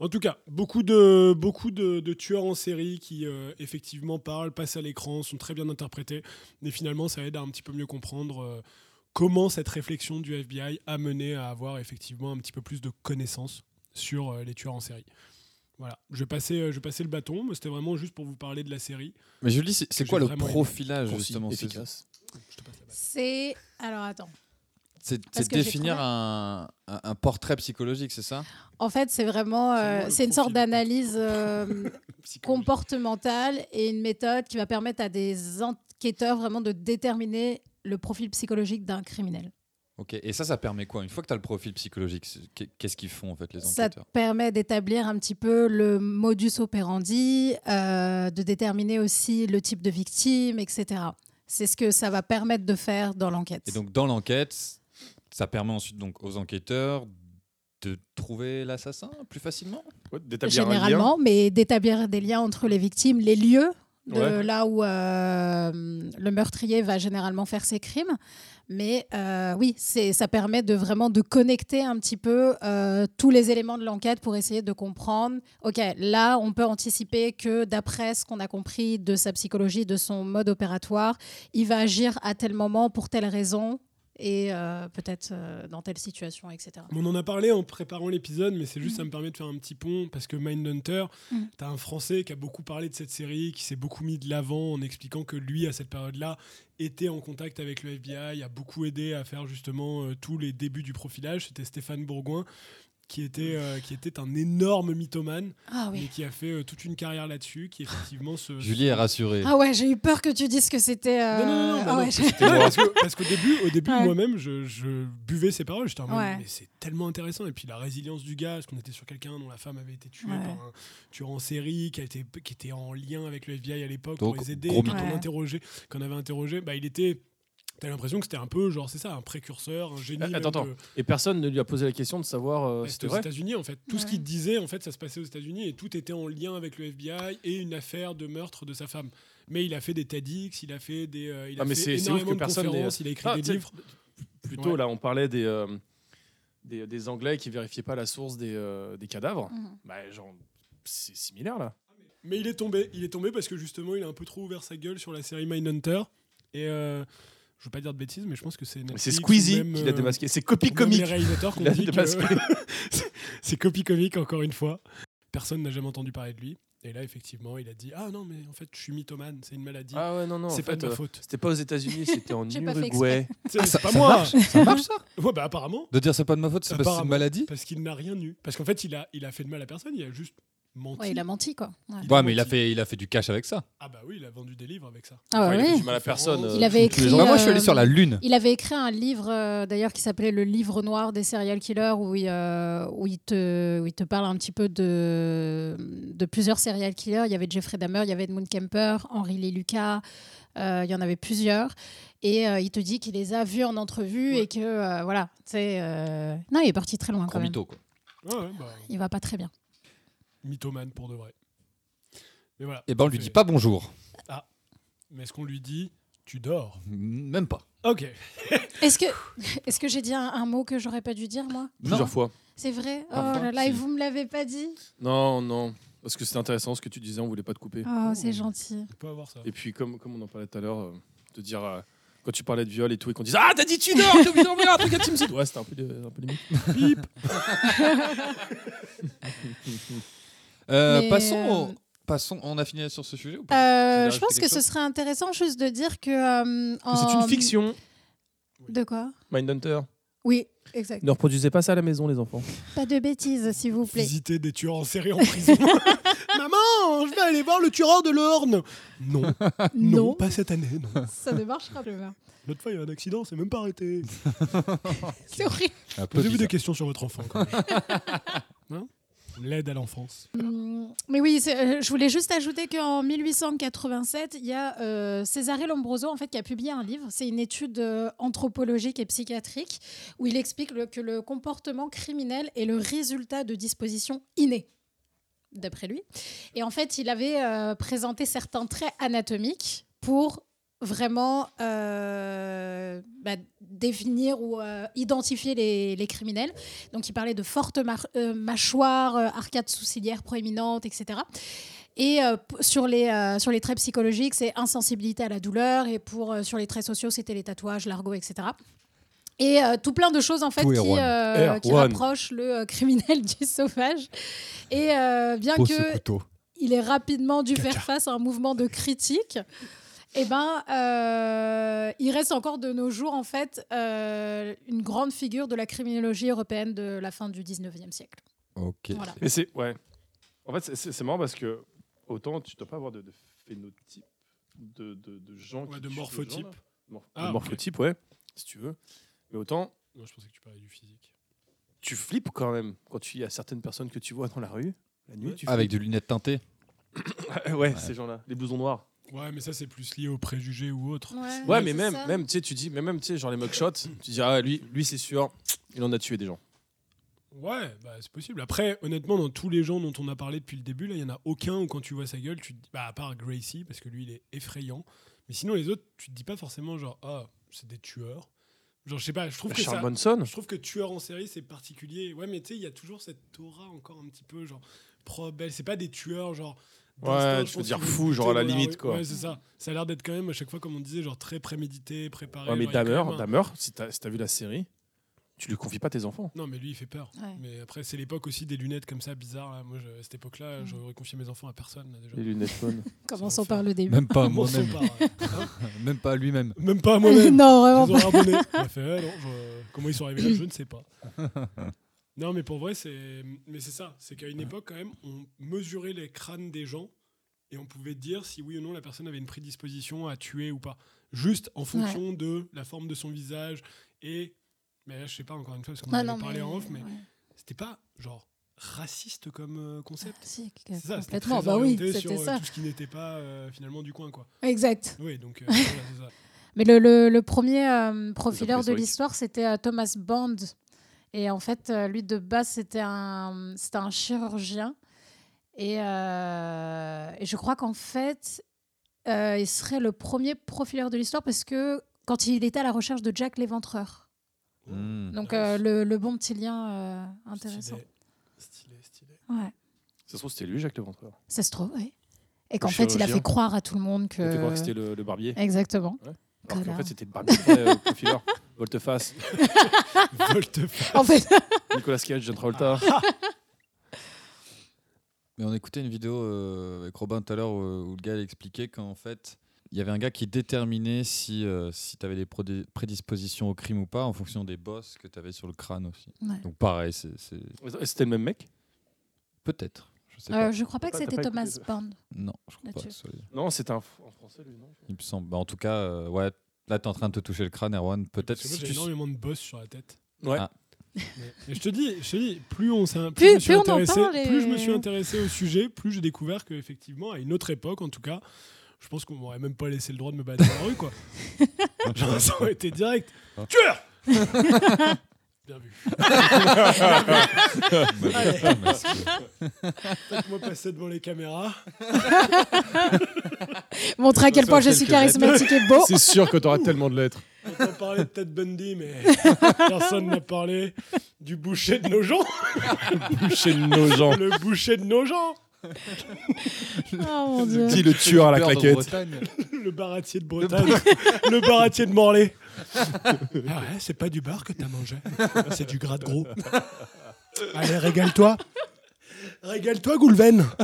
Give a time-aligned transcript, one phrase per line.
[0.00, 4.52] En tout cas, beaucoup de, beaucoup de, de tueurs en série qui euh, effectivement parlent,
[4.52, 6.22] passent à l'écran, sont très bien interprétés.
[6.62, 8.60] Mais finalement, ça aide à un petit peu mieux comprendre euh,
[9.18, 12.88] comment cette réflexion du FBI a mené à avoir effectivement un petit peu plus de
[13.02, 13.62] connaissances
[13.92, 15.04] sur euh, les tueurs en série.
[15.76, 18.24] Voilà, je vais passer, euh, je vais passer le bâton, mais c'était vraiment juste pour
[18.24, 19.12] vous parler de la série.
[19.42, 22.06] Mais Julie, c'est quoi le profilage justement c'est- efficace.
[22.86, 23.56] C'est.
[23.80, 24.30] Alors attends.
[25.02, 28.44] C'est définir trouvé- un, un- un portrait psychologique, c'est ça?
[28.78, 29.74] En fait, c'est vraiment.
[29.76, 31.90] C'est euh, c'est une sorte d'analyse euh,
[32.44, 35.60] comportementale et une méthode qui va permettre à des
[35.98, 39.50] enquêteurs vraiment de déterminer le profil psychologique d'un criminel.
[39.96, 41.02] Ok, et ça, ça permet quoi?
[41.02, 42.24] Une fois que tu as le profil psychologique,
[42.78, 44.04] qu'est-ce qu'ils font en fait les Ça te enquêteurs?
[44.12, 49.90] permet d'établir un petit peu le modus operandi, euh, de déterminer aussi le type de
[49.90, 51.00] victime, etc.
[51.48, 53.64] C'est ce que ça va permettre de faire dans l'enquête.
[53.66, 54.54] Et donc dans l'enquête,
[55.32, 57.04] ça permet ensuite donc aux enquêteurs
[57.82, 59.82] de trouver l'assassin plus facilement?
[60.12, 60.74] Ouais, d'établir un lien.
[60.74, 63.70] Généralement, mais d'établir des liens entre les victimes, les lieux
[64.08, 64.42] de Ouais.
[64.42, 65.70] là où euh,
[66.18, 68.16] le meurtrier va généralement faire ses crimes.
[68.70, 73.50] Mais euh, oui, ça permet de vraiment de connecter un petit peu euh, tous les
[73.50, 75.36] éléments de l'enquête pour essayer de comprendre.
[75.62, 79.96] Ok, là, on peut anticiper que d'après ce qu'on a compris de sa psychologie, de
[79.96, 81.16] son mode opératoire,
[81.54, 83.78] il va agir à tel moment pour telle raison
[84.18, 86.72] et euh, peut-être euh, dans telle situation, etc.
[86.94, 89.46] On en a parlé en préparant l'épisode, mais c'est juste ça me permet de faire
[89.46, 91.36] un petit pont parce que Mindhunter, Mm.
[91.56, 94.18] tu as un Français qui a beaucoup parlé de cette série, qui s'est beaucoup mis
[94.18, 96.38] de l'avant en expliquant que lui, à cette période-là,
[96.78, 100.52] était en contact avec le FBI, a beaucoup aidé à faire justement euh, tous les
[100.52, 101.46] débuts du profilage.
[101.48, 102.44] C'était Stéphane Bourgoin
[103.08, 106.08] qui était, euh, qui était un énorme mythomane, Ah mais oui.
[106.12, 108.60] qui a fait euh, toute une carrière là-dessus, qui effectivement se...
[108.60, 109.42] Julie est rassurée.
[109.46, 111.20] Ah ouais, j'ai eu peur que tu dises que c'était.
[111.22, 112.04] euh, Non, non, non, non, ah ouais,
[112.38, 114.04] parce que- parce qu'au début, au début Ouais.
[114.04, 115.88] moi-même, je, je buvais ses paroles.
[115.88, 116.36] J'étais en mode, Ouais.
[116.36, 117.46] mais c'est tellement intéressant.
[117.46, 119.94] Et puis la résilience du gars, parce qu'on était sur quelqu'un dont la femme avait
[119.94, 120.36] été tuée Ouais.
[120.38, 120.72] par un
[121.10, 124.18] tueur en série, qui, a été, qui était en lien avec le FBI à l'époque
[124.18, 124.68] pour les aider.
[124.68, 127.20] qu'on avait interrogé, bah, il était.
[127.80, 130.24] T'as l'impression que c'était un peu, genre, c'est ça, un précurseur, un génie.
[130.32, 130.66] Ah, attends, attends.
[130.66, 133.54] de- et personne ne lui a posé la question de savoir euh, C'était aux États-Unis
[133.54, 133.78] en fait.
[133.88, 136.26] Tout ce qu'il disait en fait, ça se passait aux États-Unis et tout était en
[136.26, 139.10] lien avec le FBI et une affaire de meurtre de sa femme.
[139.46, 141.76] Mais il a fait des TEDx, il a fait des, euh, il a Ah, mais
[141.76, 143.72] fait c'est- c'est ouf énormément que de conférences, il a écrit Ah, des livres.
[144.42, 144.76] plutôt Ouais.
[144.76, 145.66] là on parlait des, euh,
[146.64, 149.78] des, des anglais qui vérifiaient pas la source des, euh, des cadavres Mhm.
[149.84, 150.34] bah genre
[150.84, 151.74] c'est similaire là
[152.24, 154.42] Mais il est tombé, il est tombé parce que justement il a un peu trop
[154.42, 156.02] ouvert sa gueule sur la série Mindhunter
[156.54, 157.04] et euh,
[157.58, 159.12] je veux pas dire de bêtises, mais je pense que c'est c'est
[159.64, 160.54] même, qui l'a euh, démasqué c'est que
[161.90, 162.34] démasqué.
[163.42, 164.80] c'est- copie comique encore une fois.
[165.32, 166.56] Personne n'a jamais entendu parler de lui.
[166.84, 169.56] Et là, effectivement, il a dit Ah non, mais en fait, je suis mythomane, c'est
[169.56, 169.94] une maladie.
[169.96, 171.18] ah ouais non non c'est pas fait, de ma euh, faute.
[171.20, 174.08] c'était pas aux États-Unis c'était en Uruguay C'est c'est pas ça moi.
[174.08, 175.88] marche Ça marche ça Ouais, bah apparemment.
[175.90, 177.82] De dire c'est pas de ma faute, c'est parce que c'est une maladie Parce qu'il
[177.82, 178.36] n'a rien eu.
[178.44, 180.34] Parce qu'en fait, il a, il a fait de mal à personne, il a juste
[180.78, 181.00] menti.
[181.00, 181.70] Ouais, il a menti, quoi.
[181.90, 181.98] Ouais.
[182.02, 183.64] Il mais il a fait, il a fait du cash avec ça.
[183.80, 185.16] Ah bah oui, il a vendu des livres avec ça.
[185.34, 187.06] Ah Enfin, ouais, il a fait du mal à personne Il euh, avait tous les
[187.06, 187.18] écrit, gens.
[187.18, 188.18] Bah, moi, je suis allé euh, sur la Lune.
[188.22, 191.94] Il avait écrit un livre euh, d'ailleurs qui s'appelait Le livre noir des serial killers
[191.98, 196.26] où il, euh, où il, te, où il te parle un petit peu de, de
[196.26, 197.24] plusieurs serial killers.
[197.26, 200.00] Il y avait Jeffrey Dahmer, il y avait Edmund Kemper, Henry Lee Lucas,
[200.58, 201.70] euh, il y en avait plusieurs.
[202.22, 204.40] Et euh, il te dit qu'il les a vus en entrevue Ouais.
[204.42, 205.28] et que euh, voilà.
[205.44, 207.48] c'est, euh, Non, il est parti très loin quand même.
[207.48, 207.78] mytho, quoi.
[208.24, 209.50] Ouais, ouais, bah, Il va pas très bien.
[210.44, 211.32] Mythomane pour de vrai.
[212.58, 212.82] Mais voilà.
[212.88, 213.92] Et ben, on lui Fait- dit pas bonjour.
[215.10, 215.90] Mais est-ce qu'on lui dit
[216.26, 216.80] Tu dors?
[216.86, 217.60] Même pas.
[217.84, 218.04] Ok.
[218.82, 219.06] Est-ce que,
[219.66, 221.68] est-ce que j'ai dit un, un mot que j'aurais pas dû dire moi?
[221.80, 222.06] Plusieurs Non.
[222.06, 223.06] fois C'est vrai?
[223.08, 224.68] Oh Parfois, là là, et vous me l'avez pas dit?
[225.00, 227.82] Non non parce que c'était intéressant ce que tu disais on voulait pas te couper
[227.86, 228.86] Oh, c'est gentil.
[228.90, 229.40] On peut avoir ça.
[229.44, 230.92] et puis comme comme on en parlait tout à l'heure euh,
[231.34, 231.80] de dire euh,
[232.22, 234.12] quand tu parlais de viol et tout et qu'on disait ah t'as dit tu dors
[234.22, 236.40] t'as oublié d'envoyer un truc à Team ouais c'était un peu de- un peu limite
[236.74, 237.00] Bip
[240.70, 241.74] Euh, Mais, passons, euh, au-
[242.06, 242.38] passons.
[242.42, 244.06] On a fini sur ce sujet ou pas?
[244.06, 246.10] Euh, je pense que ce serait intéressant juste de dire que.
[246.10, 247.74] euh, c'est une fiction
[248.68, 249.10] De quoi?
[249.30, 249.80] Mindhunter
[250.24, 251.02] Oui, exact.
[251.02, 252.42] ne reproduisez pas ça à la maison les enfants
[252.74, 254.02] Pas de bêtises, s'il vous plaît.
[254.02, 255.54] Visiter des tueurs en série en prison.
[256.38, 258.62] Maman, je vais aller voir le tueur de l'Orne.
[259.00, 259.22] Non,
[259.74, 260.14] non, Non.
[260.14, 260.68] pas cette année.
[260.94, 261.04] Non.
[261.12, 261.92] Ça ne marchera plus.
[261.94, 262.14] hein.
[262.46, 264.02] L'autre fois, il y a un accident, c'est même pas arrêté.
[265.26, 265.74] C'est horrible.
[266.10, 267.22] Posez-vous des questions sur votre enfant.
[267.28, 267.62] quand même.
[269.42, 270.28] L'aide à l'enfance.
[270.38, 275.66] Hum, Mais oui, euh, je voulais juste ajouter qu'en 1887, il y a euh, Cesare
[275.66, 277.06] Lombroso en fait, qui a publié un livre.
[277.10, 279.80] C'est une étude euh, anthropologique et psychiatrique
[280.18, 284.68] où il explique que le comportement criminel est le résultat de dispositions innées,
[285.52, 286.02] d'après lui.
[286.54, 290.42] Et en fait, il avait euh, présenté certains traits anatomiques pour
[290.80, 296.52] vraiment euh, bah, définir ou euh, identifier les, les criminels.
[296.92, 301.20] Donc, il parlait de fortes euh, mâchoires, euh, arcades sourcilières proéminentes, etc.
[302.00, 302.20] Et
[302.60, 303.10] sur, les,
[303.40, 305.88] sur les traits psychologiques, c'est insensibilité à la douleur.
[305.88, 308.50] Et pour, sur les traits sociaux, c'était les tatouages, l'argot, etc.
[309.40, 310.70] Et tout plein de choses en fait Tout
[311.60, 314.10] qui, rapprochent le criminel du sauvage.
[314.70, 314.90] Et
[315.40, 315.98] bien Pose que
[316.60, 317.70] il ait rapidement dû Caca.
[317.72, 319.40] faire face à un mouvement de critique.
[320.14, 325.48] Eh ben, euh, il reste encore de nos jours en fait euh, une grande figure
[325.48, 328.22] de la criminologie européenne de la fin du 19e siècle.
[328.54, 328.90] Ok.
[328.92, 329.14] Voilà.
[329.20, 329.74] Mais c'est ouais.
[330.46, 331.62] En fait, c'est- marrant parce que
[332.06, 333.12] autant tu dois pas avoir de, de
[333.46, 334.04] phénotype
[334.56, 336.40] de, de, de gens Ouais, qui de morphotype.
[336.46, 336.56] gens-là.
[336.88, 337.94] Mor- Ah, morphotype, ouais,
[338.34, 338.74] si tu veux.
[339.30, 341.14] Mais autant Non, je pensais que tu parlais du physique.
[341.82, 344.48] tu flippes quand même quand tu y a certaines personnes que tu vois dans la
[344.48, 344.74] rue
[345.08, 345.28] la nuit.
[345.28, 345.34] Ouais.
[345.34, 346.40] Tu Avec des lunettes teintées.
[347.52, 348.86] ouais, ces gens-là, les blousons noirs.
[349.12, 351.14] Ouais, mais ça, c'est plus lié aux préjugés ou autres.
[351.46, 353.72] Ouais, mais même, même, tu sais, tu dis, mais même, tu sais, genre les mugshots,
[353.72, 355.30] tu dis, ah, lui, lui, c'est sûr,
[355.74, 356.38] il en a tué des gens.
[357.32, 358.40] Ouais, bah, c'est possible.
[358.40, 361.00] Après, honnêtement, dans tous les gens dont on a parlé depuis le début, là, il
[361.00, 362.92] y en a aucun où quand tu vois sa gueule, tu te dis, bah, à
[362.92, 364.84] part Gracie, parce que lui, il est effrayant.
[365.28, 368.28] Mais sinon, les autres, tu te dis pas forcément, genre, ah, c'est des tueurs.
[368.86, 369.82] Genre, je sais pas, je trouve que Charles ça.
[370.16, 372.14] Manson, Je trouve que tueur en série, c'est particulier.
[372.14, 374.62] Ouais, mais tu sais, il y a toujours cette aura encore un petit peu, genre,
[375.04, 375.52] pro-belle.
[375.52, 376.56] C'est pas des tueurs, genre.
[377.02, 378.94] Ouais, je peux dire fou, genre à la limite, quoi.
[378.96, 379.40] Ouais, c'est ça.
[379.58, 382.10] Ça a l'air d'être quand même, à chaque fois, comme on disait, genre très prémédité,
[382.10, 382.50] préparé.
[382.50, 384.66] ouais, mais un- Dahmer, si t'as si t'as vu la série,
[385.36, 386.32] tu lui confies pas tes enfants.
[386.34, 387.12] Non, mais lui, il fait peur.
[387.22, 387.36] Ouais.
[387.40, 389.52] Mais après, c'est l'époque aussi des lunettes comme ça, bizarres.
[389.52, 389.62] là.
[389.62, 390.66] Moi, je- à cette époque-là, Mm.
[390.66, 392.16] j'aurais confié mes enfants à personne, là, déjà.
[392.16, 392.82] Les lunettes jaunes.
[393.06, 393.90] Commençons par le début.
[393.92, 394.68] Même pas à moi-même.
[394.76, 395.46] Hein
[395.84, 396.52] Même pas à lui-même.
[396.58, 397.36] Même pas à moi-même.
[397.36, 398.10] non, Ils vraiment ont pas.
[398.10, 398.38] rien donné.
[398.54, 400.82] Il a fait, ah, non, je- comment ils sont arrivés là, je ne sais pas.
[402.18, 403.94] Non, mais pour vrai, c'est mais c'est ça.
[403.98, 406.90] C'est qu'à une époque, quand même, on mesurait les crânes des gens
[407.50, 410.50] et on pouvait dire si oui ou non la personne avait une prédisposition à tuer
[410.50, 410.76] ou pas.
[411.12, 413.62] Juste en fonction de la forme de son visage
[414.02, 414.34] et.
[414.86, 416.56] Mais là, je sais pas, encore une fois, parce qu'on en non, parlé mais- en
[416.56, 416.90] off, mais ouais.
[417.36, 420.16] c'était pas genre raciste comme euh, concept.
[420.20, 421.36] Ah, si, C'est ça, complètement.
[421.42, 422.38] très Bah oui, c'était euh, ça.
[422.38, 424.26] tout ce qui n'était pas euh, finalement du coin, quoi.
[424.42, 424.96] Exact.
[424.98, 426.10] Oui, donc euh, voilà, c'est ça.
[426.56, 427.62] Mais le, le- le premier
[428.16, 430.36] profileur de l'histoire, c'était Thomas Bond.
[431.18, 434.76] Et en fait, euh, lui, de base, c'était un, c'était un chirurgien.
[435.56, 438.44] Et, euh, et je crois qu'en fait,
[439.08, 442.70] euh, il serait le premier profileur de l'histoire parce que quand il était à la
[442.70, 444.08] recherche de Jack l'Éventreur.
[444.66, 445.10] Hmm.
[445.10, 447.78] Donc, euh, le, le bon petit lien euh, intéressant.
[448.36, 449.18] Stylé, stylé, stylé.
[449.28, 449.52] Ouais.
[450.06, 451.20] Ça se trouve, c'était lui, Jacques Léventreur.
[451.26, 451.92] Ça se trouve, oui.
[452.50, 454.22] Et qu'en fait, il a fait croire à tout le monde que.
[454.22, 455.34] On fait croire que c'était le, le barbier.
[455.36, 455.98] Exactement.
[456.50, 456.76] Alors qu'en Connard.
[456.78, 457.24] fait, c'était le vrai,
[457.68, 458.22] euh, profileur.
[458.56, 459.14] Volte-face.
[460.32, 460.94] Volte-face.
[460.94, 461.26] En fait,
[461.76, 462.78] Nicolas Cage, John Travolta.
[465.36, 467.60] Mais on écoutait une vidéo euh, avec Robin tout à l'heure où,
[467.92, 469.38] où le gars expliquait qu'en fait,
[469.70, 473.54] il y avait un gars qui déterminait si, euh, si tu avais des prédispositions au
[473.54, 476.10] crime ou pas en fonction des bosses que tu avais sur le crâne aussi.
[476.22, 476.40] Ouais.
[476.40, 477.10] Donc pareil, c'est
[477.84, 478.48] C'était le même mec?
[479.44, 479.87] Peut-être.
[480.18, 480.52] Je sais euh, pas.
[480.52, 481.90] je crois pas que c'était Thomas Bond.
[482.14, 482.80] Non, je crois pas.
[482.80, 482.88] là-dessus.
[482.88, 483.24] que ce soit lui.
[483.32, 485.28] Non, c'était un, en français, lui, non Il me semble.
[485.28, 486.30] Bah, en tout cas, euh, ouais,
[486.66, 488.06] là, tu es en train de te toucher le crâne, Erwan.
[488.08, 489.98] Peut-être si j'ai énormément de boss sur la tête.
[490.22, 490.36] Ouais.
[490.38, 490.50] Ah.
[490.96, 493.56] Mais, je te dis, je te dis, plus on s'in- Plus- je me suis plus
[493.56, 496.44] on en intéressé, parle et- plus je me suis intéressé au sujet, plus j'ai découvert
[496.44, 498.20] que effectivement, à une autre époque, en tout cas,
[498.80, 500.74] je pense qu'on m'aurait même pas laissé le droit de me battre dans la rue,
[500.74, 500.90] quoi.
[501.94, 503.12] Genre, ça aurait été direct.
[503.48, 503.78] Tueur
[505.48, 505.70] Bien vu.
[510.10, 511.54] Faites-moi passer devant les caméras.
[513.98, 515.82] Montrer à quel point je suis charismatique et beau.
[515.86, 517.22] C'est sûr que t'auras tellement de lettres.
[517.46, 518.92] On entend parler de Ted Bundy, mais
[519.68, 520.74] personne n'a parlé
[521.18, 522.26] du boucher de nos gens.
[523.34, 524.14] Chez nos gens.
[524.16, 525.34] Le boucher de nos gens.
[525.64, 527.68] Oh mon dieu.
[527.68, 528.94] Qui le tueur à la de claquette.
[529.50, 530.74] Le baratier de Bretagne.
[531.30, 532.34] Le baratier de Morlaix.
[533.48, 534.96] Ah ouais, c'est pas du bar que t'as mangé.
[535.52, 536.26] C'est du gras de gros.
[537.54, 538.36] Allez, régale-toi.
[539.42, 540.44] Régale-toi, Goulven.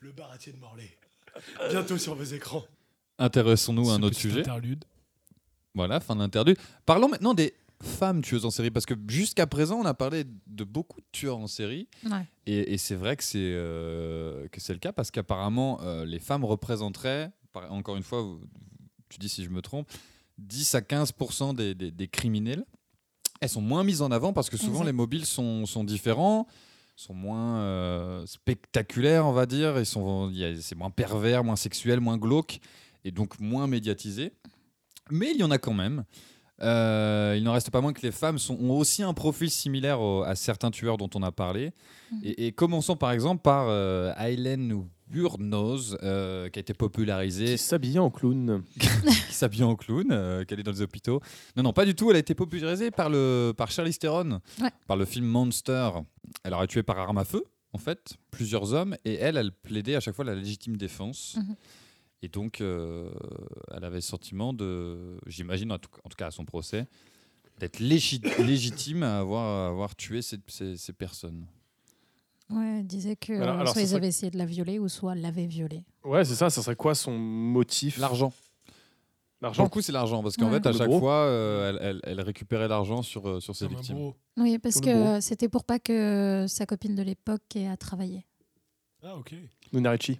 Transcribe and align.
Le 0.00 0.12
baratier 0.12 0.52
de 0.52 0.58
Morlaix. 0.58 0.96
Bientôt 1.70 1.98
sur 1.98 2.14
vos 2.14 2.24
écrans. 2.24 2.64
Intéressons-nous 3.18 3.90
à 3.90 3.94
un 3.94 4.02
autre 4.02 4.16
sujet. 4.16 4.40
Interlude. 4.40 4.84
Voilà, 5.74 6.00
fin 6.00 6.16
d'interlude. 6.16 6.58
Parlons 6.86 7.08
maintenant 7.08 7.34
des 7.34 7.54
femme 7.80 8.22
tueuse 8.22 8.44
en 8.44 8.50
série 8.50 8.72
Parce 8.72 8.86
que 8.86 8.94
jusqu'à 9.08 9.46
présent, 9.46 9.76
on 9.78 9.84
a 9.84 9.94
parlé 9.94 10.24
de 10.48 10.64
beaucoup 10.64 11.00
de 11.00 11.06
tueurs 11.12 11.38
en 11.38 11.46
série. 11.46 11.88
Ouais. 12.04 12.26
Et, 12.46 12.74
et 12.74 12.78
c'est 12.78 12.96
vrai 12.96 13.16
que 13.16 13.22
c'est 13.22 13.38
euh, 13.38 14.48
que 14.48 14.60
c'est 14.60 14.72
le 14.72 14.78
cas 14.80 14.92
parce 14.92 15.10
qu'apparemment, 15.12 15.80
euh, 15.82 16.04
les 16.04 16.18
femmes 16.18 16.44
représenteraient, 16.44 17.30
par- 17.52 17.72
encore 17.72 17.96
une 17.96 18.02
fois, 18.02 18.22
vous- 18.22 18.40
tu 19.08 19.18
dis 19.18 19.28
si 19.28 19.44
je 19.44 19.50
me 19.50 19.62
trompe, 19.62 19.88
10 20.38 20.74
à 20.74 20.80
15 20.82 21.12
des, 21.56 21.74
des- 21.74 21.90
des 21.90 22.08
criminels. 22.08 22.64
Elles 23.40 23.48
sont 23.48 23.60
moins 23.60 23.84
mises 23.84 24.02
en 24.02 24.10
avant 24.10 24.32
parce 24.32 24.50
que 24.50 24.56
souvent 24.56 24.82
les 24.84 24.92
mobiles 24.92 25.24
sont, 25.26 25.64
sont 25.66 25.84
différents, 25.84 26.46
sont 26.96 27.14
moins 27.14 27.58
euh, 27.60 28.26
spectaculaires, 28.26 29.26
on 29.26 29.32
va 29.32 29.46
dire. 29.46 29.74
C'est 29.84 30.74
moins 30.76 30.90
pervers, 30.90 31.44
moins 31.44 31.56
sexuel, 31.56 32.00
moins 32.00 32.18
glauque 32.18 32.58
et 33.04 33.10
donc 33.12 33.38
moins 33.38 33.66
médiatisé. 33.68 34.32
Mais 35.10 35.30
il 35.32 35.36
y 35.38 35.44
en 35.44 35.50
a 35.52 35.58
quand 35.58 35.72
même. 35.74 36.04
Euh, 36.60 37.34
il 37.38 37.44
n'en 37.44 37.52
reste 37.52 37.70
pas 37.70 37.80
moins 37.80 37.92
que 37.92 38.02
les 38.02 38.10
femmes 38.10 38.38
sont, 38.38 38.54
ont 38.60 38.76
aussi 38.76 39.04
un 39.04 39.14
profil 39.14 39.48
similaire 39.50 40.00
au- 40.00 40.22
à 40.24 40.34
certains 40.34 40.72
tueurs 40.72 40.96
dont 40.96 41.08
on 41.14 41.22
a 41.22 41.30
parlé. 41.30 41.70
Et, 42.24 42.46
et 42.48 42.52
commençons 42.52 42.96
par 42.96 43.12
exemple 43.12 43.42
par 43.42 43.66
euh, 43.68 44.12
Aileen 44.16 44.66
Wuornos, 45.14 45.96
euh, 46.02 46.48
qui 46.48 46.58
a 46.58 46.60
été 46.60 46.74
popularisée, 46.74 47.52
Qui 47.52 47.58
s'habillait 47.58 47.98
en 47.98 48.10
clown. 48.10 48.62
qui 48.78 49.34
s'habille 49.34 49.62
en 49.64 49.74
clown, 49.76 50.06
euh, 50.10 50.44
qu'elle 50.44 50.60
est 50.60 50.62
dans 50.62 50.72
les 50.72 50.82
hôpitaux. 50.82 51.20
Non, 51.56 51.62
non, 51.62 51.72
pas 51.72 51.84
du 51.84 51.94
tout. 51.94 52.10
Elle 52.10 52.16
a 52.16 52.20
été 52.20 52.34
popularisée 52.34 52.90
par, 52.90 53.08
le, 53.10 53.52
par 53.56 53.70
Charlize 53.70 53.98
Theron, 53.98 54.40
Ouais. 54.60 54.70
par 54.86 54.96
le 54.96 55.04
film 55.04 55.26
Monster. 55.26 55.90
Elle 56.44 56.54
aurait 56.54 56.66
tué 56.66 56.82
par 56.82 56.98
arme 56.98 57.18
à 57.18 57.24
feu, 57.24 57.44
en 57.72 57.78
fait, 57.78 58.16
plusieurs 58.30 58.72
hommes. 58.74 58.96
Et 59.04 59.14
elle, 59.14 59.36
elle 59.36 59.52
plaidait 59.52 59.94
à 59.96 60.00
chaque 60.00 60.14
fois 60.14 60.24
la 60.24 60.34
légitime 60.34 60.76
défense. 60.76 61.36
Mhm. 61.36 61.54
Et 62.22 62.28
donc, 62.28 62.60
euh, 62.60 63.08
elle 63.74 63.84
avait 63.84 63.96
le 63.96 64.00
sentiment 64.00 64.52
de, 64.52 65.18
j'imagine, 65.26 65.70
en 65.72 65.78
tout, 65.78 65.88
en 66.04 66.08
tout 66.08 66.16
cas 66.16 66.26
à 66.26 66.30
son 66.32 66.44
procès, 66.44 66.86
d'être 67.60 67.78
légi- 67.80 68.20
légitime 68.44 69.02
à 69.04 69.18
avoir, 69.20 69.44
à 69.66 69.68
avoir 69.68 69.94
tué 69.96 70.20
ces, 70.22 70.38
ces- 70.48 70.76
ces 70.76 70.92
personnes. 70.92 71.46
Ouais, 72.50 72.78
elle 72.78 72.86
disait 72.86 73.16
que 73.16 73.32
Alors- 73.34 73.58
alors, 73.60 73.72
soit 73.72 73.82
ils 73.82 73.88
serait- 73.88 73.96
avaient 73.98 74.08
essayé 74.08 74.30
de 74.30 74.38
la 74.38 74.46
violer 74.46 74.78
ou 74.78 74.88
soit 74.88 75.14
l'avaient 75.14 75.46
violée. 75.46 75.84
Ouais, 76.04 76.24
c'est 76.24 76.34
ça. 76.34 76.48
Ça 76.50 76.62
serait 76.62 76.76
quoi 76.76 76.94
son 76.94 77.12
motif? 77.12 77.98
L'argent. 77.98 78.30
Pour 78.30 78.72
L'argent. 79.42 79.62
le 79.64 79.68
coup, 79.68 79.80
c'est 79.82 79.92
l'argent, 79.92 80.22
parce 80.22 80.36
qu'en 80.36 80.46
Ouais. 80.50 80.54
fait, 80.60 80.66
à 80.66 80.72
chaque 80.72 80.90
fois, 80.98 81.14
euh, 81.26 81.68
elle, 81.70 81.78
elle- 81.82 82.00
elle 82.04 82.20
récupérait 82.22 82.66
l'argent 82.66 83.02
sur, 83.02 83.28
euh, 83.28 83.40
sur 83.40 83.54
ses 83.54 83.68
victimes. 83.68 84.12
Oui, 84.36 84.58
parce 84.58 84.76
Pour 84.76 84.82
que 84.84 85.20
c'était 85.20 85.48
pour 85.48 85.62
pas 85.64 85.78
que 85.78 86.46
sa 86.48 86.66
copine 86.66 86.94
de 86.96 87.02
l'époque 87.02 87.54
ait 87.54 87.68
à 87.68 87.76
travailler. 87.76 88.24
Ah, 89.04 89.14
ok. 89.16 89.34
Nunarichi. 89.72 90.18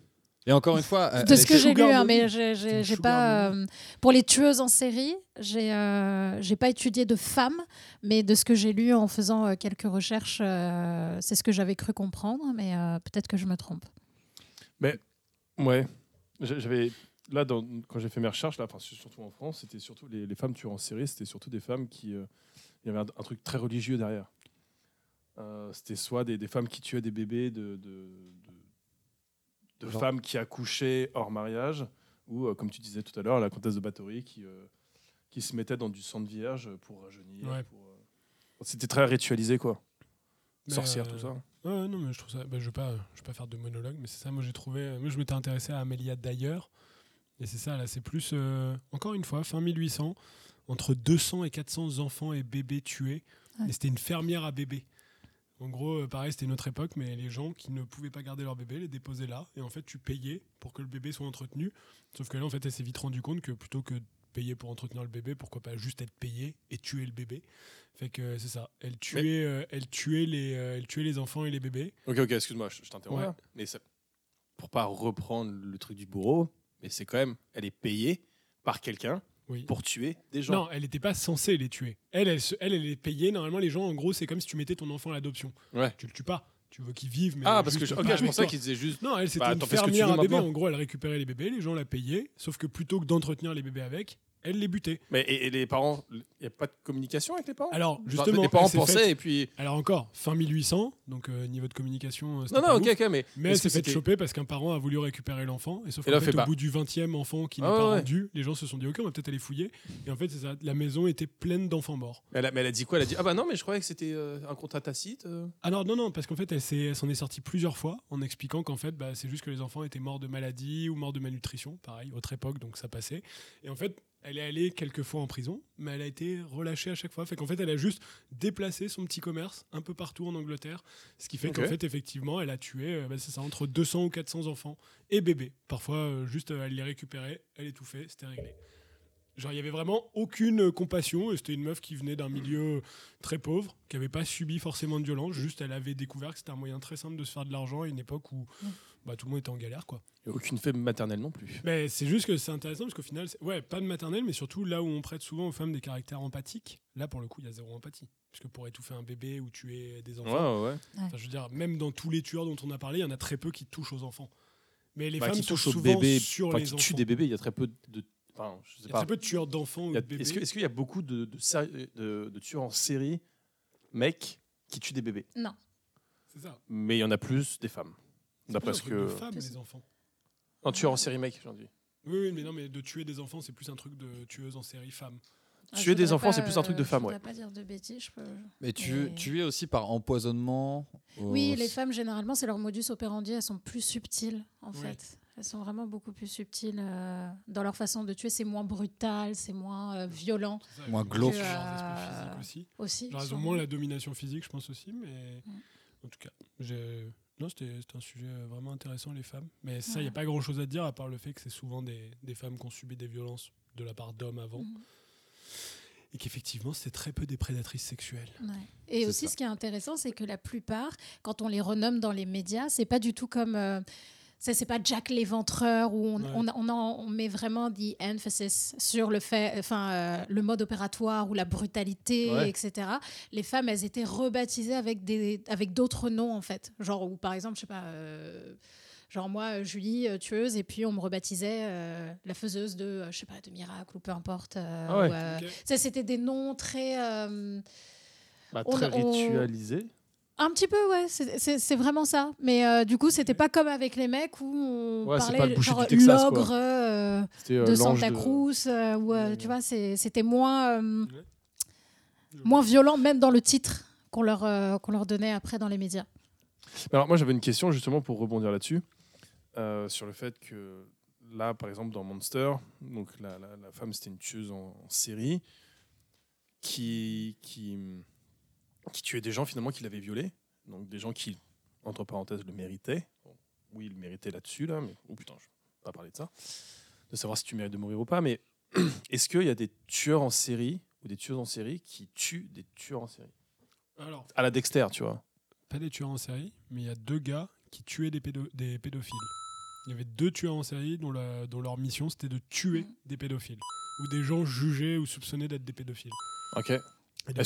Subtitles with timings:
[0.48, 2.54] Et encore une fois, elle- de ce que j'ai lu, hein, mais j'ai-
[2.96, 3.50] pas.
[3.52, 3.66] euh,
[4.00, 7.60] pour les tueuses en série, j'ai euh, j'ai pas étudié de femmes,
[8.02, 11.52] mais de ce que j'ai lu en faisant euh, quelques recherches, euh, c'est ce que
[11.52, 13.84] j'avais cru comprendre, mais euh, peut-être que je me trompe.
[15.58, 15.86] Ouais.
[16.40, 16.92] J'a- J'avais
[17.30, 20.24] là dans- quand j'ai fait mes recherches là, enfin surtout en France, c'était surtout les,
[20.26, 22.24] les femmes tueurs en série, c'était surtout des femmes qui euh,
[22.84, 24.30] il y avait un, un truc très religieux derrière.
[25.38, 28.47] Euh, c'était soit des, des femmes qui tuaient des bébés de, de, de-
[29.80, 31.86] de Genre- femmes qui accouchaient hors mariage,
[32.26, 34.66] ou euh, comme tu disais tout à l'heure, la comtesse de Bathory qui, euh,
[35.30, 37.46] qui se mettait dans du sang de vierge pour rajeunir.
[37.48, 37.62] Ouais.
[37.64, 37.96] pour, euh,
[38.62, 39.80] C'était très ritualisé quoi.
[40.66, 41.28] Mais, Sorcière, euh, tout ça.
[41.64, 42.44] Ouais, non, mais je trouve ça.
[42.44, 44.30] bah, je vais pas, je vais pas faire de monologue, mais c'est ça.
[44.30, 44.98] Moi, j'ai trouvé.
[44.98, 46.70] Moi, je m'étais intéressé à Amélia d'ailleurs,
[47.40, 47.76] et c'est ça.
[47.76, 48.30] Là, c'est plus.
[48.34, 50.14] euh, encore une fois, fin 1800,
[50.68, 53.24] entre 200 et 400 enfants et bébés tués.
[53.58, 53.68] Ouais.
[53.68, 54.84] Et c'était une fermière à bébés.
[55.60, 58.22] En gros, euh, pareil, c'était une autre époque, mais les gens qui ne pouvaient pas
[58.22, 61.10] garder leur bébé les déposaient là, et en fait, tu payais pour que le bébé
[61.12, 61.72] soit entretenu.
[62.16, 64.54] Sauf que là, en fait, elle s'est vite rendu compte que plutôt que de payer
[64.54, 67.42] pour entretenir le bébé, pourquoi pas juste être payé et tuer le bébé?
[67.94, 68.70] Fait que euh, c'est ça.
[68.80, 71.92] Elle tuait, euh, elle tuait les, euh, elle tuait les enfants et les bébés.
[72.06, 73.26] Ok, ok, excuse-moi, je, je t'interromps.
[73.26, 73.32] Ouais.
[73.56, 73.80] Mais ça-
[74.56, 76.52] pour pas reprendre le truc du bourreau,
[76.82, 78.22] mais c'est quand même, elle est payée
[78.62, 79.62] par quelqu'un Oui.
[79.64, 80.52] pour tuer des gens.
[80.52, 81.96] Non, elle n'était pas censée les tuer.
[82.12, 83.30] Elle, elle, elle, elle est payée.
[83.32, 85.52] Normalement, les gens, en gros, c'est comme si tu mettais ton enfant à l'adoption.
[85.72, 85.92] Ouais.
[85.96, 86.46] Tu le tues pas.
[86.70, 88.46] Tu veux qu'il vive, mais ah, parce que je, ok, pas je pensais toi.
[88.46, 89.00] qu'il disait juste.
[89.00, 90.34] Non, elle, c'était Bah, une fermière à bébés.
[90.34, 92.30] En gros, elle récupérait les bébés, les gens la payaient.
[92.36, 94.18] Sauf que plutôt que d'entretenir les bébés avec,
[94.50, 95.00] elle les butait.
[95.10, 97.70] Mais et, et les parents, il n'y a pas de communication avec les parents?
[97.70, 99.48] Alors, justement, les parents pensaient faite- et puis.
[99.56, 102.42] Alors encore, fin 1800, donc euh, niveau de communication.
[102.42, 102.92] euh, Non, non, ok, ouf.
[103.00, 103.24] ok, mais.
[103.36, 105.82] Mais elle s'est que fait c'était- choper parce qu'un parent a voulu récupérer l'enfant.
[105.86, 106.44] Et sauf qu'en fait, au pas.
[106.46, 108.86] bout du 20e enfant qui n'est Ah pas ouais, rendu, les gens se sont dit
[108.86, 109.70] Ok, on va peut-être aller fouiller.
[110.06, 110.54] Et en fait, ça.
[110.62, 112.22] La maison était pleine d'enfants morts.
[112.32, 112.98] Mais elle, a, mais elle a dit quoi?
[112.98, 115.26] Elle a dit Ah bah non, mais je croyais que c'était euh, un contrat tacite.
[115.26, 115.46] euh.
[115.62, 118.62] Ah non, non, non, parce qu'en fait, elle s'en est sortie plusieurs fois en expliquant
[118.62, 121.20] qu'en fait, bah, c'est juste que les enfants étaient morts de maladie ou morts de
[121.20, 123.22] malnutrition, pareil, autre époque, donc ça passait.
[123.64, 126.90] Et en fait, elle est allée quelques fois en prison, mais elle a été relâchée
[126.90, 127.24] à chaque fois.
[127.24, 128.02] Fait qu'en fait, elle a juste
[128.32, 130.82] déplacé son petit commerce un peu partout en Angleterre,
[131.18, 134.06] ce qui fait qu'en fait, effectivement, elle a tué, euh, bah, c'est ça, entre 200
[134.06, 134.76] ou 400 enfants
[135.10, 135.52] et bébés.
[135.68, 138.54] Parfois, euh, juste, euh, elle les récupérait, elle étouffait, c'était réglé.
[139.36, 141.30] Genre, il y avait vraiment aucune compassion.
[141.32, 142.82] et C'était une meuf qui venait d'un milieu
[143.22, 145.32] très pauvre, qui n'avait pas subi forcément de violence.
[145.32, 147.82] Juste, elle avait découvert que c'était un moyen très simple de se faire de l'argent
[147.82, 148.46] à une époque où
[149.06, 150.02] bah, tout le monde était en galère, quoi.
[150.26, 151.60] Et aucune femme maternelle non plus.
[151.64, 154.64] Mais c'est juste que c'est intéressant parce qu'au final, ouais, pas de maternelle, mais surtout
[154.64, 156.80] là où on prête souvent aux femmes des caractères empathiques.
[156.96, 158.08] Là, pour le coup, il y a zéro empathie.
[158.30, 160.76] Puisque pour étouffer un bébé ou tuer des enfants, Ouais, ouais.
[160.98, 163.04] enfin, je veux dire, même dans tous les tueurs dont on a parlé, il y
[163.04, 164.28] en a très peu qui touchent aux enfants.
[164.96, 166.76] Mais les Bah, femmes qui sont touchent aux souvent bébés, sur les qui enfants.
[166.82, 168.04] tuent des bébés, il y a très peu de.
[168.34, 168.98] Enfin, je sais Il y a pas.
[168.98, 170.20] très peu de tueurs d'enfants de bébés.
[170.22, 173.20] Est-ce que- qu'il y a beaucoup de, de, séri- de- de tueurs en série,
[173.92, 174.38] mecs,
[174.68, 175.26] qui tuent des bébés?
[175.34, 175.54] Non.
[176.26, 176.58] C'est ça.
[176.68, 177.94] Mais il y en a plus des femmes.
[178.48, 179.02] C'est D'après plus ce un truc que.
[179.04, 179.82] de femmes, les enfants.
[180.64, 181.68] Non, tueurs en série, mec, j'en dis.
[182.06, 184.56] Oui, oui, mais non, mais de tuer des enfants, c'est plus un truc de tueuse
[184.56, 185.18] en série femme.
[185.70, 187.12] Ah, Tuer je des enfants, c'est plus un truc de euh, femme, Je ouais.
[187.14, 188.04] voudrais pas dire de bêtises.
[188.04, 188.24] Je peux...
[188.62, 190.86] Mais tu, Mais- tu es aussi par empoisonnement.
[191.18, 193.32] Oui, les femmes, généralement, c'est leur modus operandi.
[193.32, 194.78] Elles sont plus subtiles, en Oui.
[194.80, 195.18] fait.
[195.36, 198.30] Elles sont vraiment beaucoup plus subtiles euh, dans leur façon de tuer.
[198.30, 201.34] C'est moins brutal, c'est moins euh, violent C'est ça, Moins glauque.
[201.34, 202.66] euh, aussi.
[202.78, 203.10] aussi.
[203.10, 205.50] Genre, ils ont moins la domination physique, je pense aussi, mais Mm.
[206.06, 206.30] en tout cas,
[206.60, 209.48] j'ai- non, c'était un sujet euh, vraiment intéressant, les femmes.
[209.62, 211.40] Mais ça, il n'y a pas grand chose à dire à part le fait que
[211.40, 214.58] c'est souvent des, des femmes qui ont subi des violences de la part d'hommes avant.
[214.60, 214.78] Mhm.
[216.14, 218.30] et qu'effectivement, c'était très peu des prédatrices sexuelles.
[218.42, 218.48] Ouais.
[218.88, 219.32] Et C'est aussi, ça.
[219.32, 220.90] ce qui est intéressant, c'est que la plupart,
[221.22, 223.54] quand on les renomme dans les médias, c'est pas du tout comme.
[223.54, 223.80] euh,
[224.38, 226.30] ça, c'est pas Jack l'éventreur où on, Ouais.
[226.34, 230.62] on, on en- on met vraiment the emphasis sur le fait, enfin, euh, le mode
[230.62, 232.48] opératoire ou la brutalité, Ouais.
[232.48, 232.88] etc.
[233.32, 237.32] Les femmes, elles étaient rebaptisées avec des, avec d'autres noms en fait, genre ou par
[237.32, 237.82] exemple, je sais pas.
[237.84, 238.54] euh,
[239.10, 242.84] Genre moi, euh, Julie, euh, tueuse, et puis on me rebaptisait euh, la faiseuse de,
[242.84, 244.58] euh, je sais pas, de miracle ou peu importe.
[244.58, 245.08] euh, Ah ouais.
[245.08, 245.44] ou, euh, Ok.
[245.64, 247.58] ça, c'était des noms très, euh,
[248.52, 249.86] Bah, On- très on- ritualisé.
[250.38, 252.32] Un petit peu, ouais, c'est- vraiment ça.
[252.40, 255.84] Mais euh, du coup, c'était pas comme avec les mecs où on Ouais, parlait genre
[255.90, 259.36] l'ogre euh, euh, de Santa de- Cruz, ou euh, Ouais.
[259.36, 260.80] tu vois, c'était moins,
[262.44, 266.04] moins violent, même dans le titre qu'on leur, qu'on leur donnait après dans les médias.
[266.92, 268.80] Alors moi j'avais une question justement pour rebondir là-dessus,
[269.88, 270.84] sur le fait que
[271.34, 274.88] là par exemple dans Monster, donc la, la- la femme c'était une tueuse en, en
[274.88, 275.40] série
[276.60, 277.78] qui, qui,
[278.88, 280.32] qui tuait des gens finalement qui l'avaient violé,
[280.66, 281.38] donc des gens qui,
[281.84, 283.06] entre parenthèses, le méritaient.
[283.24, 283.36] Bon,
[283.72, 286.30] oui, il le méritait là-dessus, là, mais oh putain, je vais pas parler de ça,
[287.10, 288.40] de savoir si tu mérites de mourir ou pas, mais
[289.10, 292.48] est-ce qu'il y a des tueurs en série ou des tueuses en série qui tuent
[292.52, 293.32] des tueurs en série?
[293.98, 295.22] Alors, À la Dexter, tu vois.
[295.68, 298.48] pas des tueurs en série, mais il y a deux gars qui tuaient des, pédo-
[298.54, 299.12] des pédophiles.
[299.86, 302.82] Il y avait deux tueurs en série dont, la- dont leur mission c'était de tuer
[302.82, 302.94] Mm.
[303.06, 303.58] des pédophiles
[304.00, 306.12] ou des gens jugés ou soupçonnés d'être des pédophiles.
[306.56, 306.70] Ok.
[306.70, 306.80] Et
[307.36, 307.42] je-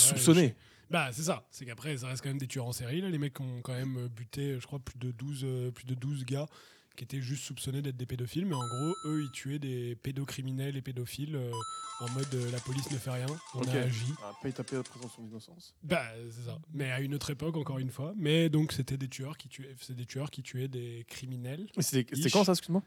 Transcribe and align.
Bah, 0.90 1.10
c'est 1.12 1.22
ça. 1.22 1.46
C'est 1.50 1.64
qu'après, 1.64 1.96
ça 1.96 2.08
reste 2.08 2.22
quand 2.22 2.28
même 2.30 2.38
des 2.38 2.46
tueurs 2.48 2.66
en 2.66 2.72
série. 2.72 3.00
Là. 3.00 3.08
Les 3.08 3.18
mecs 3.18 3.38
ont 3.40 3.60
quand 3.62 3.72
même 3.74 3.96
euh, 3.96 4.08
buté, 4.08 4.58
je 4.60 4.66
crois, 4.66 4.78
plus 4.78 4.98
de 4.98 5.10
12, 5.10 5.40
euh, 5.44 5.70
plus 5.70 5.86
de 5.86 5.94
12 5.94 6.24
gars 6.24 6.46
qui 6.96 7.04
étaient 7.04 7.22
juste 7.22 7.44
soupçonnés 7.44 7.80
d'être 7.80 7.96
des 7.96 8.04
pédophiles. 8.04 8.44
Mais 8.44 8.54
en 8.54 8.66
gros, 8.66 8.94
eux, 9.06 9.22
ils 9.22 9.30
tuaient 9.32 9.58
des 9.58 9.96
pédocriminels 9.96 10.76
et 10.76 10.82
pédophiles 10.82 11.36
euh, 11.36 11.50
en 12.00 12.10
mode 12.10 12.34
euh, 12.34 12.50
la 12.50 12.58
police 12.60 12.90
ne 12.90 12.98
fait 12.98 13.10
rien, 13.10 13.26
on 13.54 13.60
Ok. 13.60 13.68
a 13.68 13.80
agi. 13.82 14.12
Ah, 14.22 14.32
paye 14.42 14.52
ta 14.52 14.62
paix 14.64 14.76
la 14.76 14.82
présomption 14.82 15.22
d'innocence. 15.22 15.74
Bah, 15.82 16.04
c'est 16.30 16.44
ça. 16.46 16.58
Mais 16.74 16.90
à 16.90 17.00
une 17.00 17.14
autre 17.14 17.30
époque, 17.30 17.56
encore 17.56 17.78
une 17.78 17.90
fois. 17.90 18.12
Mais 18.16 18.50
donc, 18.50 18.72
c'était 18.72 18.98
des 18.98 19.08
tueurs 19.08 19.38
qui 19.38 19.48
tuaient, 19.48 19.74
c'est 19.80 19.96
des 19.96 20.04
tueurs 20.04 20.30
qui 20.30 20.42
tuaient 20.42 20.68
des 20.68 21.06
criminels. 21.08 21.66
C'était 21.78 22.06
c'était 22.14 22.26
Ish. 22.28 22.32
quand 22.32 22.44
ça, 22.44 22.52
excuse-moi? 22.52 22.82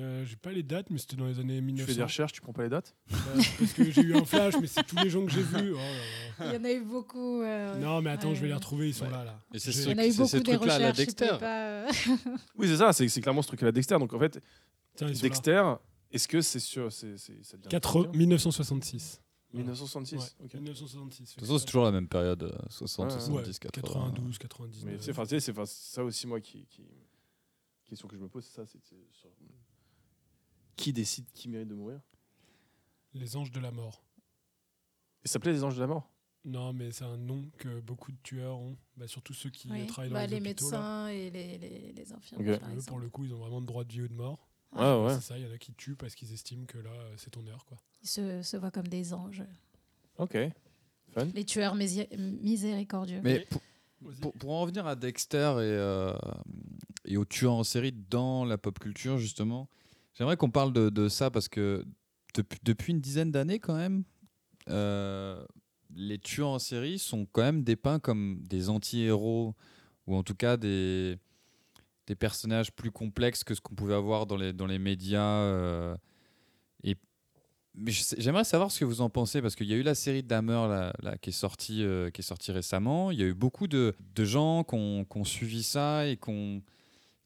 Euh, 0.00 0.24
J'ai 0.24 0.36
pas 0.36 0.52
les 0.52 0.62
dates, 0.62 0.90
mais 0.90 0.98
c'était 0.98 1.16
dans 1.16 1.26
les 1.26 1.40
années 1.40 1.56
Tu 1.56 1.62
1900. 1.62 1.86
fais 1.88 1.94
des 1.96 2.02
recherches, 2.04 2.32
tu 2.32 2.40
prends 2.40 2.52
pas 2.52 2.62
les 2.62 2.68
dates 2.68 2.94
Bah, 3.10 3.16
parce 3.58 3.72
que 3.72 3.90
j'ai 3.90 4.02
eu 4.02 4.14
un 4.16 4.24
flash, 4.24 4.54
mais 4.60 4.66
c'est 4.68 4.84
tous 4.84 4.96
les 5.02 5.10
gens 5.10 5.24
que 5.26 5.32
j'ai 5.32 5.42
vus. 5.42 5.74
Oh. 5.74 6.42
Il 6.44 6.52
y 6.52 6.56
en 6.56 6.64
a 6.64 6.72
eu 6.72 6.82
beaucoup. 6.84 7.42
euh, 7.42 7.76
Non, 7.78 8.00
mais 8.00 8.10
attends, 8.10 8.32
je 8.34 8.40
vais 8.40 8.46
les 8.48 8.54
retrouver, 8.54 8.88
ils 8.88 8.94
sont 8.94 9.06
Ouais. 9.06 9.10
là, 9.10 9.24
là. 9.24 9.40
Et 9.52 9.58
c'est 9.58 9.72
ce- 9.72 9.88
Il 9.88 9.90
y 9.90 9.94
en 9.94 9.98
a 9.98 10.06
eu 10.06 10.10
C'est 10.12 10.16
beaucoup 10.18 10.28
ce 10.30 10.36
des 10.36 10.42
truc-là 10.44 10.74
à 10.74 10.78
la 10.78 10.92
Dexter. 10.92 11.36
pas, 11.40 11.64
euh, 11.66 11.88
Oui, 12.56 12.68
c'est 12.68 12.76
ça, 12.76 12.92
c'est 12.92 13.08
c'est 13.08 13.20
clairement 13.20 13.42
ce 13.42 13.48
truc 13.48 13.62
à 13.62 13.66
la 13.66 13.72
Dexter. 13.72 13.98
Donc 13.98 14.12
en 14.14 14.18
fait, 14.20 14.40
Tiens. 14.94 15.10
Dexter, 15.10 15.62
est-ce 16.12 16.28
que 16.28 16.40
c'est 16.42 16.60
sûr 16.60 16.92
c'est, 16.92 17.16
c'est, 17.18 17.42
ça 17.44 17.56
devient 17.56 17.68
Quatre- 17.68 18.02
bien 18.08 18.18
1966. 18.20 19.20
1966 19.52 20.16
Ouais, 20.16 20.44
ok. 20.44 20.54
1966. 20.54 21.22
De 21.22 21.28
toute 21.32 21.40
façon, 21.40 21.58
c'est 21.58 21.64
toujours 21.66 21.84
la 21.84 21.90
même 21.92 22.06
période, 22.06 22.42
euh, 22.44 22.52
60, 22.68 23.06
Ouais, 23.06 23.12
70, 23.18 23.54
Ouais, 23.56 23.58
80. 23.70 23.82
92, 24.12 24.38
99. 24.38 24.84
Mais 24.84 24.98
tu 24.98 25.04
sais, 25.04 25.10
enfin, 25.10 25.22
tu 25.24 25.30
sais, 25.30 25.40
c'est 25.40 25.54
ça 25.66 26.04
aussi, 26.04 26.26
moi, 26.26 26.40
qui, 26.40 26.66
qui. 26.66 26.82
Question 27.86 28.06
que 28.06 28.14
je 28.16 28.20
me 28.20 28.28
pose, 28.28 28.44
c'est 28.44 28.54
ça 28.54 28.66
c'est, 28.66 28.78
c'est 28.84 28.96
sur- 29.12 29.30
Qui 30.78 30.92
décide 30.92 31.26
qui 31.34 31.48
mérite 31.48 31.68
de 31.68 31.74
mourir? 31.74 32.00
Les 33.14 33.36
anges 33.36 33.50
de 33.50 33.60
la 33.60 33.70
mort. 33.72 34.02
Et 35.24 35.28
ça 35.28 35.32
s'appelait 35.34 35.52
Les 35.52 35.64
Anges 35.64 35.74
de 35.74 35.80
la 35.80 35.88
Mort? 35.88 36.08
Non, 36.44 36.72
mais 36.72 36.92
c'est 36.92 37.04
un 37.04 37.16
nom 37.16 37.50
que 37.58 37.80
beaucoup 37.80 38.12
de 38.12 38.16
tueurs 38.22 38.56
ont. 38.56 38.76
Bah, 38.96 39.08
surtout 39.08 39.34
ceux 39.34 39.50
qui 39.50 39.68
oui. 39.70 39.86
travaillent 39.88 40.08
dans 40.10 40.14
Bah, 40.14 40.26
les, 40.26 40.38
les 40.40 40.50
hôpitaux. 40.50 40.70
là. 40.70 40.78
médecins 40.78 41.08
et 41.08 41.30
les, 41.30 41.58
les, 41.58 41.92
les 41.92 42.12
infirmiers. 42.12 42.52
Eux, 42.52 42.82
pour 42.86 43.00
le 43.00 43.08
coup, 43.10 43.24
ils 43.24 43.34
ont 43.34 43.38
vraiment 43.38 43.58
le 43.60 43.66
droit 43.66 43.82
de 43.84 43.92
vie 43.92 44.02
ou 44.02 44.08
de 44.08 44.14
mort. 44.14 44.48
Ouais, 44.72 45.04
ouais. 45.04 45.14
C'est 45.14 45.20
ça, 45.22 45.38
il 45.38 45.44
y 45.44 45.50
en 45.50 45.52
a 45.52 45.58
qui 45.58 45.72
tuent 45.74 45.96
parce 45.96 46.14
qu'ils 46.14 46.32
estiment 46.32 46.64
que 46.66 46.78
là, 46.78 46.90
euh, 46.90 47.14
c'est 47.16 47.30
ton 47.30 47.44
heure. 47.48 47.64
Quoi. 47.66 47.78
Ils 48.02 48.08
se, 48.08 48.42
se 48.42 48.56
voient 48.56 48.70
comme 48.70 48.86
des 48.88 49.12
anges. 49.12 49.42
Ok. 50.18 50.36
Fun. 51.10 51.24
Les 51.34 51.44
tueurs 51.44 51.74
miséricordieux. 51.74 53.20
Mais 53.24 53.46
pour- 54.20 54.32
pour 54.34 54.50
en 54.52 54.60
revenir 54.60 54.86
à 54.86 54.94
Dexter 54.94 55.36
et, 55.56 55.60
euh, 55.62 56.12
et 57.04 57.16
aux 57.16 57.24
tueurs 57.24 57.54
en 57.54 57.64
série 57.64 57.92
dans 57.92 58.44
la 58.44 58.56
pop 58.58 58.78
culture, 58.78 59.18
justement, 59.18 59.68
j'aimerais 60.18 60.36
qu'on 60.36 60.50
parle 60.50 60.72
de, 60.72 61.08
ça 61.08 61.30
parce 61.30 61.48
que 61.48 61.84
depuis, 62.64 62.92
une 62.92 63.00
dizaine 63.00 63.30
d'années, 63.30 63.58
quand 63.58 63.76
même, 63.76 64.04
euh, 64.68 65.42
les 65.94 66.18
tueurs 66.18 66.48
en 66.48 66.58
série 66.58 66.98
sont 66.98 67.26
quand 67.26 67.42
même 67.42 67.62
dépeints 67.62 68.00
comme 68.00 68.42
des 68.46 68.68
anti-héros 68.68 69.54
ou 70.06 70.16
en 70.16 70.22
tout 70.22 70.34
cas 70.34 70.56
des, 70.56 71.18
personnages 72.18 72.72
plus 72.72 72.90
complexes 72.90 73.44
que 73.44 73.54
ce 73.54 73.60
qu'on 73.60 73.74
pouvait 73.74 73.94
avoir 73.94 74.26
dans 74.26 74.36
les, 74.36 74.52
dans 74.52 74.66
les 74.66 74.78
médias. 74.78 75.42
euh, 75.42 75.96
et 76.82 76.96
j'aimerais 77.86 78.44
savoir 78.44 78.70
ce 78.70 78.80
que 78.80 78.84
vous 78.84 79.02
en 79.02 79.10
pensez 79.10 79.40
parce 79.40 79.54
qu'il 79.54 79.66
y 79.66 79.74
a 79.74 79.76
eu 79.76 79.82
la 79.82 79.94
série 79.94 80.22
Dahmer 80.22 80.92
là, 81.02 81.18
qui, 81.18 81.30
est 81.30 81.32
sortie, 81.32 81.82
euh, 81.84 82.10
qui 82.10 82.22
est 82.22 82.24
sortie 82.24 82.50
récemment. 82.50 83.10
Il 83.10 83.20
y 83.20 83.22
a 83.22 83.26
eu 83.26 83.34
beaucoup 83.34 83.68
de, 83.68 83.94
de 84.14 84.24
gens 84.24 84.64
qui 84.64 84.74
ont, 84.74 85.04
qui 85.04 85.18
ont 85.18 85.24
suivi 85.24 85.62
ça 85.62 86.06
et 86.06 86.16
qui 86.16 86.30
ont- 86.30 86.62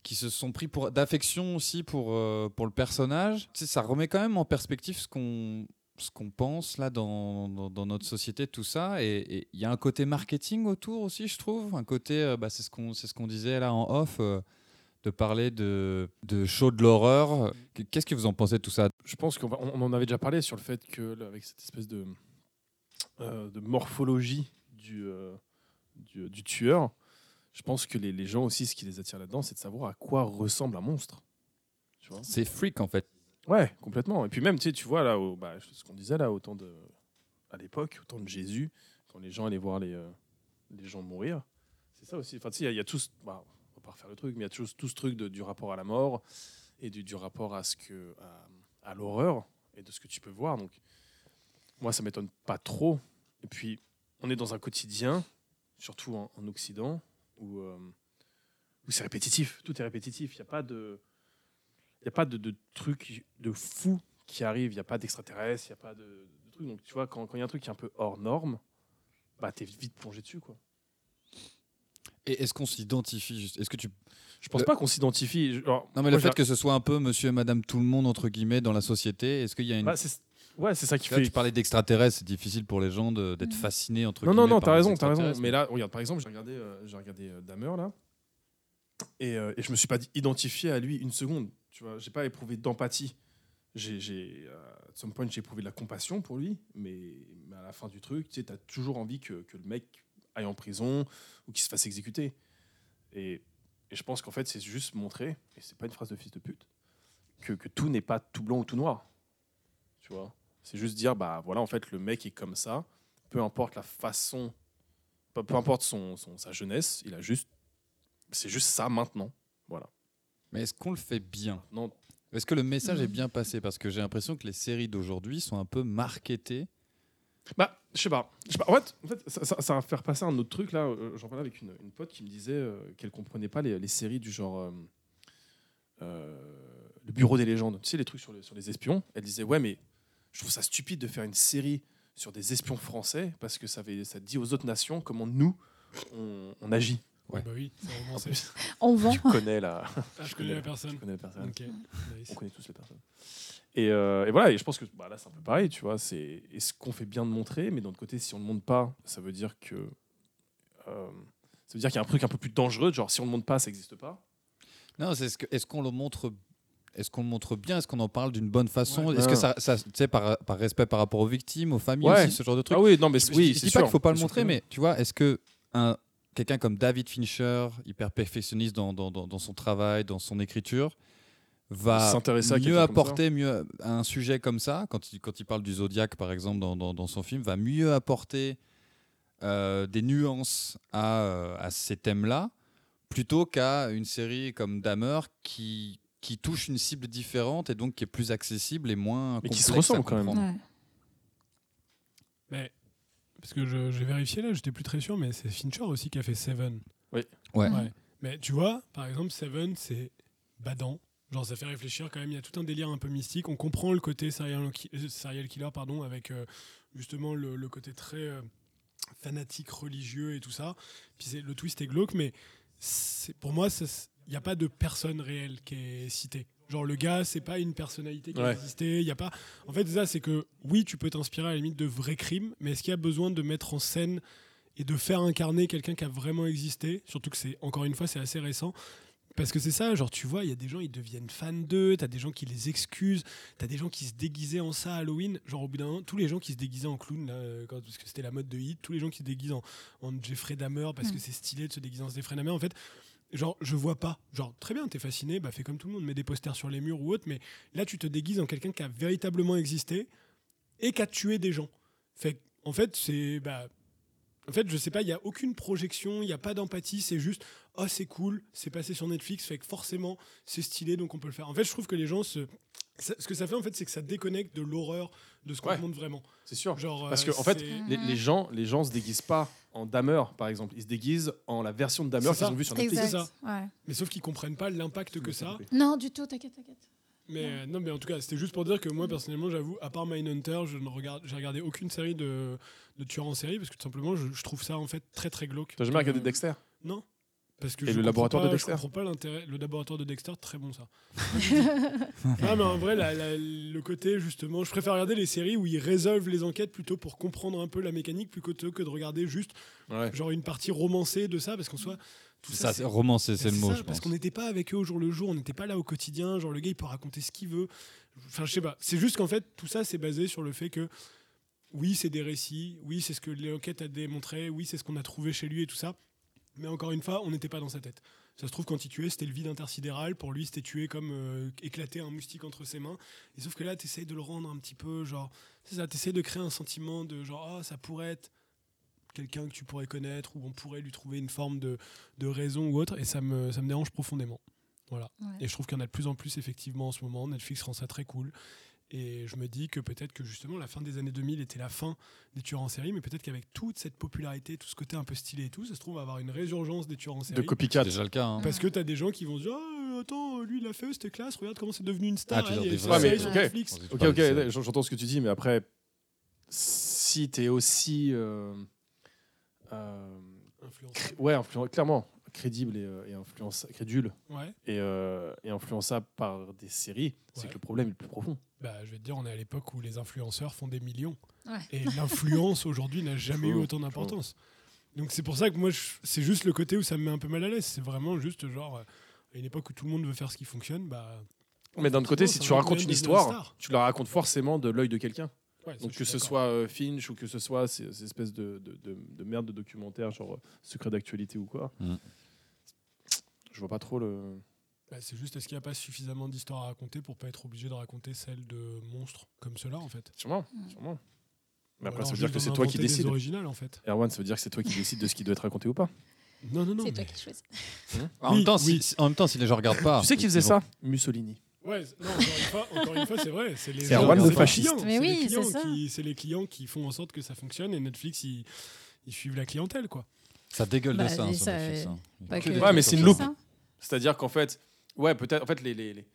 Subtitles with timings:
[0.03, 3.49] qui se sont pris pour d'affection aussi pour, euh, pour le personnage.
[3.55, 5.67] Ça remet quand même en perspective ce qu'on
[5.99, 9.03] ce qu'on pense là dans, dans, notre société, tout ça.
[9.05, 11.75] Et il y a un côté marketing autour aussi, je trouve.
[11.75, 14.41] Un côté, euh, bah, c'est ce qu'on ce qu'on disait là en off, euh,
[15.05, 17.53] de parler de, de show de l'horreur.
[17.91, 18.89] Qu'est-ce que vous en pensez de tout ça?
[19.05, 22.07] Je pense qu'on en avait déjà parlé sur le fait que, avec cette espèce de,
[23.19, 25.07] de morphologie du,
[26.15, 26.91] du tueur,
[27.53, 29.91] je pense que les, les gens aussi, ce qui les attire là-dedans, c'est de savoir
[29.91, 31.23] à quoi ressemble un monstre.
[32.23, 33.07] C'est freak en fait.
[33.47, 34.25] Ouais, complètement.
[34.25, 36.55] Et puis même, tu sais, tu vois, là, au- bah, ce qu'on disait là, autant
[36.55, 36.73] de,
[37.51, 38.71] à l'époque, autant de Jésus,
[39.09, 40.11] quand les gens allaient voir les, euh,
[40.71, 41.43] les gens mourir,
[41.95, 42.37] c'est ça aussi.
[42.37, 43.45] Enfin, tu sais, il y y, a tout, ce- bah,
[43.77, 45.29] on va pas refaire le truc, mais il y a tout, tout ce truc de-
[45.29, 46.23] du rapport à la mort
[46.81, 48.15] et du, du rapport à ce que,
[48.83, 49.45] à, à l'horreur
[49.77, 50.57] et de ce que tu peux voir.
[50.57, 50.71] Donc,
[51.81, 52.99] moi, ça m'étonne pas trop.
[53.43, 53.81] Et puis,
[54.21, 55.25] on est dans un quotidien,
[55.79, 57.01] surtout en, en Occident,
[57.43, 57.77] où, euh,
[58.89, 59.61] où c'est répétitif.
[59.65, 60.35] Tout est répétitif.
[60.35, 60.99] Il n'y a pas de
[62.03, 65.67] n'y a pas de, de truc de fou qui arrive, il n'y a pas d'extraterrestre,
[65.69, 66.67] il n'y a pas de, de truc.
[66.67, 68.59] Donc, tu vois, quand il y a un truc qui est un peu hors norme,
[69.41, 70.57] bah, t'es vite plongé dessus, quoi.
[72.27, 73.89] Et est-ce qu'on s'identifie Est-ce que tu
[74.41, 75.61] Je pense Le- pas qu'on s'identifie.
[75.67, 77.85] non mais moi, le fait que ce soit un peu Monsieur et Madame tout le
[77.85, 79.97] monde entre guillemets dans la société, est-ce qu'il y a une bah,
[80.59, 81.25] ouais, c'est ça qui Là, fait.
[81.25, 83.61] tu parlais d'extraterrestres, c'est difficile pour les gens de- d'être Mhm.
[83.61, 85.33] fascinés entre Non, non, non, t'as raison, t'as raison.
[85.41, 87.93] Mais là, regarde, par exemple, j'ai regardé, euh, j'ai regardé euh, Dahmer, là,
[89.21, 91.51] et, euh, et je me suis pas identifié à lui une seconde.
[91.71, 93.17] Tu vois, j'ai pas éprouvé d'empathie
[93.75, 97.15] j'ai, j'ai, euh, à some point, j'ai éprouvé de la compassion pour lui, mais,
[97.47, 100.05] mais à la fin du truc, tu sais, as toujours envie que, que le mec
[100.35, 101.07] aille en prison
[101.49, 102.35] ou qu'il se fasse exécuter.
[103.15, 103.43] Et,
[103.91, 106.31] et je pense qu'en fait, c'est juste montrer, et c'est pas une phrase de fils
[106.31, 106.67] de pute,
[107.41, 109.11] que, que tout n'est pas tout blanc ou tout noir.
[110.03, 110.35] Tu vois?
[110.63, 112.85] C'est juste dire, bah voilà, en fait, le mec est comme ça,
[113.31, 114.53] peu importe la façon,
[115.35, 117.49] peu, peu importe son, son- sa jeunesse, il a juste.
[118.31, 119.31] C'est juste ça maintenant.
[119.69, 119.89] Voilà.
[120.53, 121.63] Mais est-ce qu'on le fait bien?
[121.73, 121.91] Non,
[122.33, 123.61] Est-ce que le message est bien passé?
[123.61, 126.67] Parce que j'ai l'impression que les séries d'aujourd'hui sont un peu marketées.
[127.59, 128.31] Bah, je sais pas.
[128.69, 130.87] En fait, en fait ça, ça- ça va faire passer un autre truc là.
[130.87, 133.79] Euh, J'en parlais avec une, une pote qui me disait euh, qu'elle comprenait pas les,
[133.79, 134.71] les séries du genre euh,
[136.03, 136.41] euh,
[137.05, 137.81] le Bureau des légendes.
[137.83, 139.03] Tu sais les trucs sur, le- sur les espions?
[139.15, 139.79] Elle disait ouais mais
[140.33, 141.83] je trouve ça stupide de faire une série
[142.15, 145.57] sur des espions français parce que ça, fait, ça dit aux autres nations comment nous
[146.15, 147.01] on, on agit.
[147.29, 147.41] Ouais.
[147.43, 148.19] Bah oui, vraiment
[148.81, 149.13] On vend.
[149.13, 149.85] tu connais la,
[150.19, 150.91] Ah, je connais la personne.
[150.91, 151.47] tu connais la personne.
[152.19, 152.29] Nice.
[152.31, 152.99] On connaît tous les personnes.
[153.75, 155.81] Et, euh, et voilà, et je pense que bah, là, c'est un peu pareil, tu
[155.81, 155.97] vois.
[155.97, 158.65] C'est est-ce qu'on fait bien de montrer, mais d'un autre côté, si on ne montre
[158.65, 159.77] pas, ça veut dire que
[160.89, 161.11] euh,
[161.67, 163.27] ça veut dire qu'il y a un truc un peu plus dangereux, genre si on
[163.27, 164.23] ne montre pas, ça n'existe pas.
[164.99, 166.35] Non, c'est ce que- est-ce qu'on le montre
[166.95, 167.79] est-ce qu'on le montre bien?
[167.79, 169.07] Est-ce qu'on en parle d'une bonne façon?
[169.07, 169.17] Ouais.
[169.17, 169.37] Est-ce que Ouais.
[169.37, 172.25] ça, ça- tu sais, par, par respect par rapport aux victimes, aux familles Ouais.
[172.27, 172.77] aussi, ce genre de truc?
[172.79, 174.63] Ah oui, non, mais Je- oui, je, dis pas qu'il faut pas le montrer, mais
[174.69, 175.41] tu vois, est-ce que
[175.75, 175.97] un
[176.35, 180.97] quelqu'un comme David Fincher, hyper perfectionniste dans, dans, dans- dans son travail, dans son écriture,
[181.69, 185.63] va à mieux apporter mieux à un sujet comme ça, quand il, quand il parle
[185.63, 188.57] du zodiaque par exemple dans, dans- dans son film, va mieux apporter
[189.43, 192.51] euh, des nuances à, euh, à ces thèmes-là,
[193.09, 198.05] plutôt qu'à une série comme Dahmer qui, qui touche une cible différente et donc qui
[198.05, 200.29] est plus accessible et moins Mais qui se ressemble quand même.
[200.29, 200.55] Ouais.
[202.51, 202.71] Mais,
[203.41, 206.23] parce que j'ai vérifié là, j'étais plus très sûr, mais c'est Fincher aussi qui a
[206.23, 206.81] fait Seven.
[207.13, 207.27] Ouais.
[207.55, 207.69] Ouais.
[208.23, 210.11] Mais tu vois, par exemple, Seven, c'est
[210.61, 211.01] badant.
[211.33, 212.31] Genre, ça fait réfléchir quand même.
[212.31, 213.49] Il y a tout un délire un peu mystique.
[213.49, 216.45] On comprend le côté serial, euh, serial killer, pardon, avec euh,
[216.95, 218.43] justement le, le côté très euh,
[219.23, 220.77] fanatique, religieux et tout ça.
[221.19, 222.33] Puis c'est- le twist est glauque, mais
[222.79, 223.87] c'est- pour moi, ça
[224.27, 226.47] il n'y a pas de personne réelle qui est citée.
[226.69, 229.01] Genre, le gars, c'est pas une personnalité qui a existé.
[229.01, 229.31] Il y a pas.
[229.67, 232.55] En fait, ça, c'est que oui, tu peux t'inspirer à la limite de vrais crimes,
[232.61, 234.21] mais est-ce qu'il y a besoin de mettre en scène
[234.79, 237.03] et de faire incarner quelqu'un qui a vraiment existé?
[237.05, 238.73] Surtout que c'est, encore une fois, c'est assez récent.
[239.35, 241.55] Parce que c'est ça, genre tu vois, il y a des gens, ils deviennent fans
[241.55, 243.25] d'eux, t'as des gens qui les excusent,
[243.57, 245.41] t'as des gens qui se déguisaient en ça à Halloween.
[245.47, 247.65] Genre au bout d'un moment, tous les gens qui se déguisaient en clown, là, euh,
[247.67, 249.63] quand- parce que c'était la mode de hit, tous les gens qui se déguisent en,
[250.03, 251.21] en Jeffrey Dahmer parce que Mm.
[251.21, 252.51] c'est stylé de se déguiser en Jeffrey Dahmer.
[252.51, 252.75] En fait,
[253.33, 254.19] genre je vois pas.
[254.33, 256.69] Genre très bien, t'es fasciné, bah fais comme tout le monde, mets des posters sur
[256.71, 257.41] les murs ou autre, mais
[257.75, 260.09] là tu te déguises en quelqu'un qui a véritablement existé
[260.81, 261.69] et qui a tué des gens.
[262.65, 263.41] En fait, c'est.
[263.41, 263.67] Bah,
[264.49, 267.01] en fait, je sais pas, il n'y a aucune projection, il n'y a pas d'empathie,
[267.01, 267.45] c'est juste,
[267.77, 271.29] oh, c'est cool, c'est passé sur Netflix, fait que forcément, c'est stylé, donc on peut
[271.29, 271.49] le faire.
[271.49, 272.47] En fait, je trouve que les gens se.
[272.99, 275.11] ça- ce que ça fait, en fait, c'est que ça déconnecte de l'horreur
[275.47, 275.77] de ce qu'on Ouais.
[275.77, 276.23] te montre vraiment.
[276.45, 276.77] C'est sûr.
[276.79, 279.87] Genre, Parce euh, que en fait, les, les gens, les gens se déguisent pas en
[279.87, 280.75] Dahmer, par exemple.
[280.77, 282.51] Ils se déguisent en la version de Dahmer qu'ils ça.
[282.51, 283.11] ont vue sur Netflix.
[283.11, 283.17] c'est.
[283.47, 283.67] Ouais.
[283.89, 285.51] Mais sauf qu'ils comprennent pas l'impact que ça.
[285.53, 285.59] a.
[285.75, 286.89] Non, du tout, t'inquiète, t'inquiète.
[287.29, 289.79] Mais euh, non, mais en tout cas, c'était juste pour dire que moi, personnellement, j'avoue,
[289.81, 292.59] à part Mindhunter, je ne regarde, j'ai regardé aucune série de,
[292.99, 295.31] de tueurs en série parce que tout simplement, je, je trouve ça en fait très
[295.31, 295.75] très glauque.
[295.77, 296.53] T'as jamais regardé Euh, Dexter?
[296.85, 297.03] Non.
[297.61, 298.73] Parce que Et je le comprends laboratoire de pas- Dexter?
[298.73, 299.47] Je comprends pas l'intérêt.
[299.47, 300.89] Le laboratoire de Dexter, très bon ça.
[302.43, 305.65] ah, mais en vrai, la- la- le côté justement, je préfère regarder les séries où
[305.67, 309.27] ils résolvent les enquêtes plutôt pour comprendre un peu la mécanique plutôt que de regarder
[309.27, 309.53] juste
[309.91, 310.13] Ouais.
[310.15, 311.99] genre une partie romancée de ça parce qu'en soit
[312.43, 314.75] tout ça, ça, c'est romancé, c'est le mot, ça, je parce qu'on n'était pas avec
[314.75, 316.41] eux au jour le jour, on n'était pas là au quotidien.
[316.41, 317.69] Genre, le gars, il peut raconter ce qu'il veut.
[318.27, 318.77] Enfin, je sais pas.
[318.81, 320.89] C'est juste qu'en fait, tout ça, c'est basé sur le fait que,
[321.73, 322.79] oui, c'est des récits.
[322.83, 324.51] Oui, c'est ce que l'enquête a démontré.
[324.51, 325.95] Oui, c'est ce qu'on a trouvé chez lui et tout ça.
[326.57, 328.03] Mais encore une fois, on n'était pas dans sa tête.
[328.37, 330.17] Ça se trouve, quand il tuait, c'était le vide intersidéral.
[330.17, 332.99] Pour lui, c'était tuer comme euh, éclater un moustique entre ses mains.
[333.37, 335.31] Et sauf que là, tu essayes de le rendre un petit peu, genre,
[335.65, 338.31] c'est ça, tu essayes de créer un sentiment de genre, ah, ça pourrait être
[339.15, 341.79] quelqu'un que tu pourrais connaître, ou on pourrait lui trouver une forme de,
[342.19, 342.99] de raison ou autre.
[342.99, 344.41] Et ça me, ça me dérange profondément.
[344.91, 345.11] Voilà.
[345.21, 345.27] Ouais.
[345.41, 347.27] Et je trouve qu'il y en a de plus en plus, effectivement, en ce moment.
[347.29, 348.33] Netflix rend ça très cool.
[348.95, 351.71] Et je me dis que peut-être que justement la fin des années 2000 était la
[351.71, 351.97] fin
[352.35, 355.15] des tueurs en série, mais peut-être qu'avec toute cette popularité, tout ce côté un peu
[355.15, 357.47] stylé et tout, ça se trouve, avoir une résurgence des tueurs en De série.
[357.47, 357.85] copycat.
[357.85, 358.27] C'est déjà le cas.
[358.27, 358.41] hein.
[358.43, 360.93] Parce que t'as des gens qui vont se dire Ah, Attends, lui il l'a fait,
[360.93, 362.41] c'était classe, regarde comment c'est devenu une star.
[362.41, 363.17] Ah, tu hein, a des vrais- mais.
[363.35, 363.79] Netflix.
[363.93, 365.67] Ok, ok, de- j'entends ce que tu dis, mais après,
[366.49, 368.11] si t'es aussi.
[368.13, 368.53] euh,
[369.73, 370.19] euh,
[370.65, 370.93] Influence.
[370.93, 376.07] cré- ouais, influen- clairement, crédible et, euh, et influence, crédule Ouais, et, euh, et influençable
[376.17, 378.39] par des séries, c'est que le problème est plus profond.
[378.61, 381.17] bah, je vais te dire, on est à l'époque où les influenceurs font des millions.
[381.47, 381.59] Ouais.
[381.73, 384.35] Et l'influence aujourd'hui n'a jamais eu autant d'importance.
[384.97, 385.71] Donc c'est pour ça que moi,
[386.03, 387.65] c'est juste le côté où ça me met un peu mal à l'aise.
[387.67, 390.45] C'est vraiment juste genre, à une époque où tout le monde veut faire ce qui
[390.45, 391.19] fonctionne, bah,
[391.79, 394.89] Mais d'un autre côté, si tu racontes une histoire, tu la racontes forcément de l'œil
[394.91, 395.31] de quelqu'un.
[395.67, 398.59] Ouais, Donc que ce soit euh, Finch ou que ce soit ces, ces espèces de,
[398.65, 401.73] de, de, de merde de documentaire, genre euh, secret d'actualité ou quoi.
[401.79, 401.95] Mm.
[403.53, 404.41] Je vois pas trop le.
[404.91, 407.45] Bah, c'est juste, est-ce qu'il n'y a pas suffisamment d'histoires à raconter pour pas être
[407.47, 410.11] obligé de raconter celle de monstres comme cela en fait?
[410.17, 410.69] Sûrement, Mm.
[410.71, 410.99] sûrement.
[411.81, 413.07] Mais après, ça veut dire que c'est toi qui décides.
[413.07, 413.83] originales en fait.
[413.87, 415.69] Erwan, ça veut dire que c'est toi qui décides de ce qui doit être raconté
[415.69, 415.89] ou pas?
[416.51, 416.85] Non, non, non.
[416.87, 417.43] C'est toi qui choisis.
[418.21, 418.83] En, même Oui, temps, si, oui.
[418.83, 420.01] si- en même temps, si les gens regardent pas.
[420.01, 420.61] tu sais qui faisait ça?
[420.83, 421.41] Mussolini.
[421.65, 423.55] Ouais, non, encore une fois, encore une fois, c'est vrai.
[423.57, 424.69] C'est les gens- les fasciste.
[424.69, 425.61] clients, Mais c'est oui, les c'est clients ça.
[425.63, 428.45] qui- C'est les clients qui font en sorte que ça fonctionne et Netflix, ils,
[429.07, 430.05] ils suivent la clientèle, quoi.
[430.49, 431.99] Ça dégueule Bah, de ça, hein, ça, Netflix, euh, hein.
[432.29, 433.23] Pas Que Ouais, mais c'est une loupe.
[433.79, 434.61] C'est-à-dire qu'en fait,
[434.97, 436.07] ouais, peut-être, en fait, les, les, les,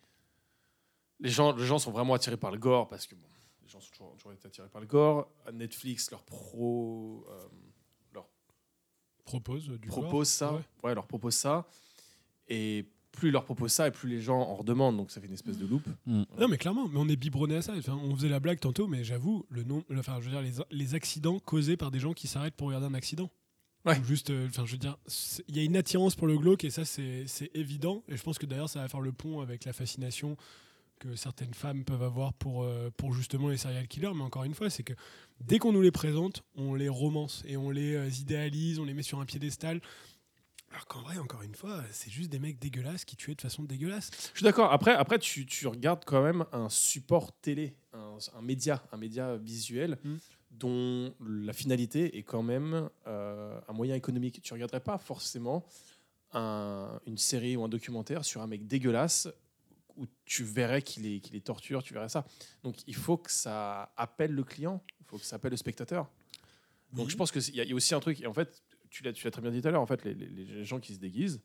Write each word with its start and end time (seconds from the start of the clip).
les 1.20 1.30
gens, 1.30 1.54
les 1.56 1.66
gens 1.66 1.78
sont 1.78 1.90
vraiment 1.90 2.14
attirés 2.14 2.36
par 2.36 2.50
le 2.52 2.58
gore 2.58 2.88
parce 2.88 3.06
que 3.06 3.14
bon, 3.14 3.26
les 3.62 3.68
gens 3.68 3.80
sont 3.80 3.90
toujours, 3.90 4.14
toujours 4.16 4.32
été 4.32 4.46
attirés 4.46 4.68
par 4.68 4.80
le 4.80 4.86
gore. 4.86 5.30
Netflix 5.52 6.10
leur 6.10 6.22
pro, 6.24 7.26
euh, 7.30 7.46
leur 8.14 8.28
Propose 9.24 9.68
euh, 9.70 9.78
du 9.78 9.88
propose 9.88 10.10
gore. 10.12 10.26
ça, 10.26 10.52
Ouais. 10.52 10.60
ouais. 10.84 10.94
leur 10.94 11.06
propose 11.06 11.34
ça, 11.34 11.66
et 12.48 12.86
plus 13.18 13.28
ils 13.28 13.32
leur 13.32 13.44
proposent 13.44 13.72
ça, 13.72 13.88
et 13.88 13.90
plus 13.90 14.08
les 14.08 14.20
gens 14.20 14.38
en 14.40 14.54
redemandent. 14.56 14.96
Donc 14.96 15.10
ça 15.10 15.20
fait 15.20 15.26
une 15.26 15.34
espèce 15.34 15.58
de 15.58 15.66
loupe. 15.66 15.86
Non, 16.06 16.48
mais 16.48 16.56
clairement, 16.58 16.88
mais 16.88 16.98
on 16.98 17.08
est 17.08 17.16
biberonné 17.16 17.56
à 17.56 17.62
ça. 17.62 17.74
Enfin, 17.76 17.98
on 18.02 18.14
faisait 18.16 18.28
la 18.28 18.40
blague 18.40 18.60
tantôt, 18.60 18.86
mais 18.86 19.04
j'avoue, 19.04 19.44
le 19.50 19.62
nom, 19.64 19.84
le- 19.88 19.98
enfin, 19.98 20.18
je 20.20 20.26
veux 20.28 20.30
dire, 20.30 20.42
les, 20.42 20.52
les 20.70 20.94
accidents 20.94 21.38
causés 21.38 21.76
par 21.76 21.90
des 21.90 21.98
gens 22.00 22.12
qui 22.12 22.26
s'arrêtent 22.28 22.54
pour 22.54 22.68
regarder 22.68 22.86
un 22.86 22.94
accident. 22.94 23.30
Ouais. 23.84 24.00
Juste, 24.04 24.30
euh, 24.30 24.48
enfin, 24.48 24.66
je 24.66 24.72
veux 24.72 24.78
dire, 24.78 24.96
il 25.48 25.56
y 25.56 25.60
a 25.60 25.62
une 25.62 25.76
attirance 25.76 26.14
pour 26.16 26.26
le 26.26 26.36
glauque 26.36 26.64
et 26.64 26.70
ça, 26.70 26.84
c'est 26.84 27.24
c'est 27.26 27.50
évident. 27.54 28.02
Et 28.08 28.16
je 28.16 28.22
pense 28.22 28.38
que 28.38 28.46
d'ailleurs, 28.46 28.68
ça 28.68 28.80
va 28.80 28.88
faire 28.88 29.00
le 29.00 29.12
pont 29.12 29.40
avec 29.40 29.64
la 29.64 29.72
fascination 29.72 30.36
que 30.98 31.14
certaines 31.14 31.54
femmes 31.54 31.84
peuvent 31.84 32.02
avoir 32.02 32.32
pour, 32.32 32.64
euh, 32.64 32.90
pour 32.96 33.14
justement 33.14 33.48
les 33.48 33.56
serial 33.56 33.86
killers. 33.86 34.10
Mais 34.16 34.22
encore 34.24 34.42
une 34.42 34.54
fois, 34.54 34.68
c'est 34.68 34.82
que 34.82 34.94
dès 35.40 35.58
qu'on 35.60 35.72
nous 35.72 35.80
les 35.80 35.92
présente, 35.92 36.42
on 36.56 36.74
les 36.74 36.88
romance 36.88 37.44
et 37.46 37.56
on 37.56 37.70
les 37.70 37.94
euh, 37.94 38.08
idéalise, 38.20 38.80
on 38.80 38.84
les 38.84 38.94
met 38.94 39.04
sur 39.04 39.20
un 39.20 39.24
piédestal. 39.24 39.80
Alors 40.70 40.86
qu'en 40.86 41.00
vrai, 41.02 41.16
encore 41.18 41.42
une 41.42 41.54
fois, 41.54 41.82
c'est 41.92 42.10
juste 42.10 42.30
des 42.30 42.38
mecs 42.38 42.58
dégueulasses 42.58 43.04
qui 43.04 43.16
tuaient 43.16 43.34
de 43.34 43.40
façon 43.40 43.62
dégueulasse. 43.62 44.10
Je 44.34 44.38
suis 44.38 44.44
d'accord. 44.44 44.70
Après, 44.72 44.92
après 44.92 45.18
tu, 45.18 45.46
tu 45.46 45.66
regardes 45.66 46.04
quand 46.04 46.22
même 46.22 46.44
un 46.52 46.68
support 46.68 47.32
télé, 47.40 47.74
un, 47.94 48.18
un 48.36 48.42
média, 48.42 48.82
un 48.92 48.96
média 48.98 49.36
visuel 49.36 49.98
Mm. 50.04 50.16
dont 50.50 51.14
la 51.26 51.52
finalité 51.52 52.18
est 52.18 52.22
quand 52.22 52.42
même 52.42 52.88
euh, 53.06 53.58
un 53.66 53.72
moyen 53.72 53.94
économique. 53.94 54.40
Tu 54.42 54.52
regarderais 54.52 54.80
pas 54.80 54.98
forcément 54.98 55.64
un- 56.32 57.00
une 57.06 57.16
série 57.18 57.56
ou 57.56 57.64
un 57.64 57.68
documentaire 57.68 58.24
sur 58.24 58.42
un 58.42 58.46
mec 58.46 58.66
dégueulasse 58.66 59.28
où 59.96 60.06
tu 60.26 60.44
verrais 60.44 60.82
qu'il 60.82 61.06
est, 61.06 61.20
qu'il 61.20 61.34
est 61.34 61.40
torture, 61.44 61.82
tu 61.82 61.94
verrais 61.94 62.08
ça. 62.10 62.24
Donc 62.62 62.76
il 62.86 62.94
faut 62.94 63.16
que 63.16 63.32
ça 63.32 63.90
appelle 63.96 64.32
le 64.32 64.44
client, 64.44 64.82
il 65.00 65.06
faut 65.06 65.16
que 65.18 65.24
ça 65.24 65.36
appelle 65.36 65.50
le 65.52 65.56
spectateur. 65.56 66.08
Donc 66.92 67.08
je 67.10 67.16
pense 67.16 67.32
qu'il 67.32 67.42
y, 67.54 67.58
y 67.68 67.72
a 67.72 67.74
aussi 67.74 67.94
un 67.94 68.00
truc, 68.00 68.20
et 68.20 68.26
en 68.26 68.32
fait, 68.32 68.62
tu 68.90 69.02
l'as 69.02 69.12
tu 69.12 69.24
l'as 69.24 69.30
très 69.30 69.42
bien 69.42 69.50
dit 69.50 69.60
tout 69.62 69.68
à 69.68 69.70
l'heure, 69.70 69.82
en 69.82 69.86
fait, 69.86 70.04
les, 70.04 70.64
gens 70.64 70.80
qui 70.80 70.94
se 70.94 70.98
déguisent, 70.98 71.40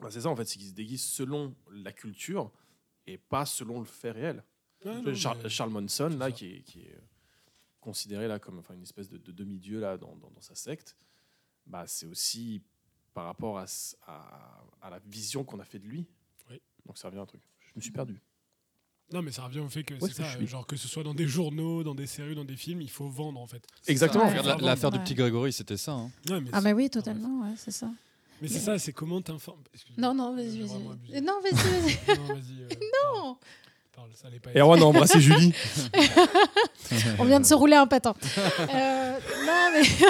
bah, 0.00 0.10
c'est 0.10 0.20
ça 0.22 0.28
en 0.28 0.36
fait, 0.36 0.44
c'est 0.44 0.58
qu'ils 0.58 0.68
se 0.68 0.74
déguisent 0.74 1.04
selon 1.04 1.54
la 1.70 1.92
culture 1.92 2.50
et 3.06 3.18
pas 3.18 3.44
selon 3.46 3.78
le 3.80 3.86
fait 3.86 4.10
réel. 4.10 4.44
Ouais, 4.84 5.00
non, 5.02 5.14
Char- 5.14 5.36
mais- 5.42 5.48
Charles 5.48 5.70
Manson, 5.70 6.08
c'est 6.10 6.16
là, 6.18 6.30
qui 6.30 6.46
est, 6.46 6.62
qui 6.62 6.82
est, 6.82 6.94
euh, 6.94 7.00
considéré 7.80 8.28
là 8.28 8.38
comme 8.38 8.58
enfin, 8.58 8.74
une 8.74 8.82
espèce 8.82 9.08
de, 9.08 9.18
de 9.18 9.32
demi-dieu 9.32 9.80
là 9.80 9.96
dans, 9.96 10.14
dans- 10.16 10.30
dans 10.30 10.40
sa 10.40 10.54
secte, 10.54 10.96
bah, 11.66 11.86
c'est 11.86 12.06
aussi 12.06 12.62
par 13.14 13.24
rapport 13.24 13.58
à, 13.58 13.64
s- 13.64 13.96
à- 14.06 14.62
à 14.80 14.90
la 14.90 14.98
vision 15.00 15.42
qu'on 15.44 15.58
a 15.58 15.64
fait 15.64 15.78
de 15.78 15.86
lui. 15.86 16.06
Oui. 16.50 16.60
Donc 16.86 16.96
ça 16.98 17.08
revient 17.08 17.18
à 17.18 17.22
un 17.22 17.26
truc. 17.26 17.42
Je 17.60 17.72
me 17.76 17.80
suis 17.80 17.90
perdu. 17.90 18.20
Non, 19.12 19.22
mais 19.22 19.30
ça 19.32 19.42
revient 19.44 19.60
au 19.60 19.68
fait 19.70 19.84
que 19.84 19.94
c'est 20.00 20.12
ça, 20.22 20.30
suis 20.36 20.46
genre 20.46 20.66
que 20.66 20.76
ce 20.76 20.86
soit 20.86 21.02
dans 21.02 21.14
des 21.14 21.26
journaux, 21.26 21.82
dans 21.82 21.94
des 21.94 22.06
séries, 22.06 22.34
dans 22.34 22.44
des 22.44 22.56
films, 22.56 22.82
il 22.82 22.90
faut 22.90 23.08
vendre 23.08 23.40
en 23.40 23.46
fait. 23.46 23.62
Exactement. 23.86 24.26
Ouais. 24.28 24.42
L'affaire 24.60 24.90
du 24.90 24.98
petit 24.98 25.14
Grégory, 25.14 25.52
c'était 25.52 25.78
ça. 25.78 25.92
hein. 25.92 26.10
Ouais, 26.28 26.40
mais 26.40 26.50
Ah, 26.52 26.60
mais 26.60 26.72
oui, 26.74 26.90
totalement, 26.90 27.42
ouais, 27.44 27.54
c'est 27.56 27.70
ça. 27.70 27.88
mais 28.42 28.48
c'est 28.48 28.58
ça, 28.60 28.78
c'est 28.78 28.92
comment 28.92 29.20
t'informes. 29.22 29.60
Non, 29.96 30.12
non, 30.12 30.34
vas-y, 30.34 30.60
vas-y. 30.60 31.22
Non, 31.22 31.40
vas-y, 31.40 31.52
vas-y. 31.54 32.18
Non, 32.18 32.24
vas-y. 32.26 32.62
euh, 32.62 32.68
Non. 33.14 33.36
Parle, 33.96 34.10
parle, 34.10 34.10
ça 34.14 34.28
pas. 34.42 34.50
Erwan 34.58 34.80
a 34.80 34.84
embrassé 34.84 35.20
Julie. 35.20 35.52
On 37.18 37.24
vient 37.24 37.40
de 37.40 37.46
se 37.46 37.54
rouler 37.54 37.76
un 37.76 37.86
patin. 37.86 38.14
Euh, 38.60 39.07
non, 39.72 39.78
mais 39.80 40.06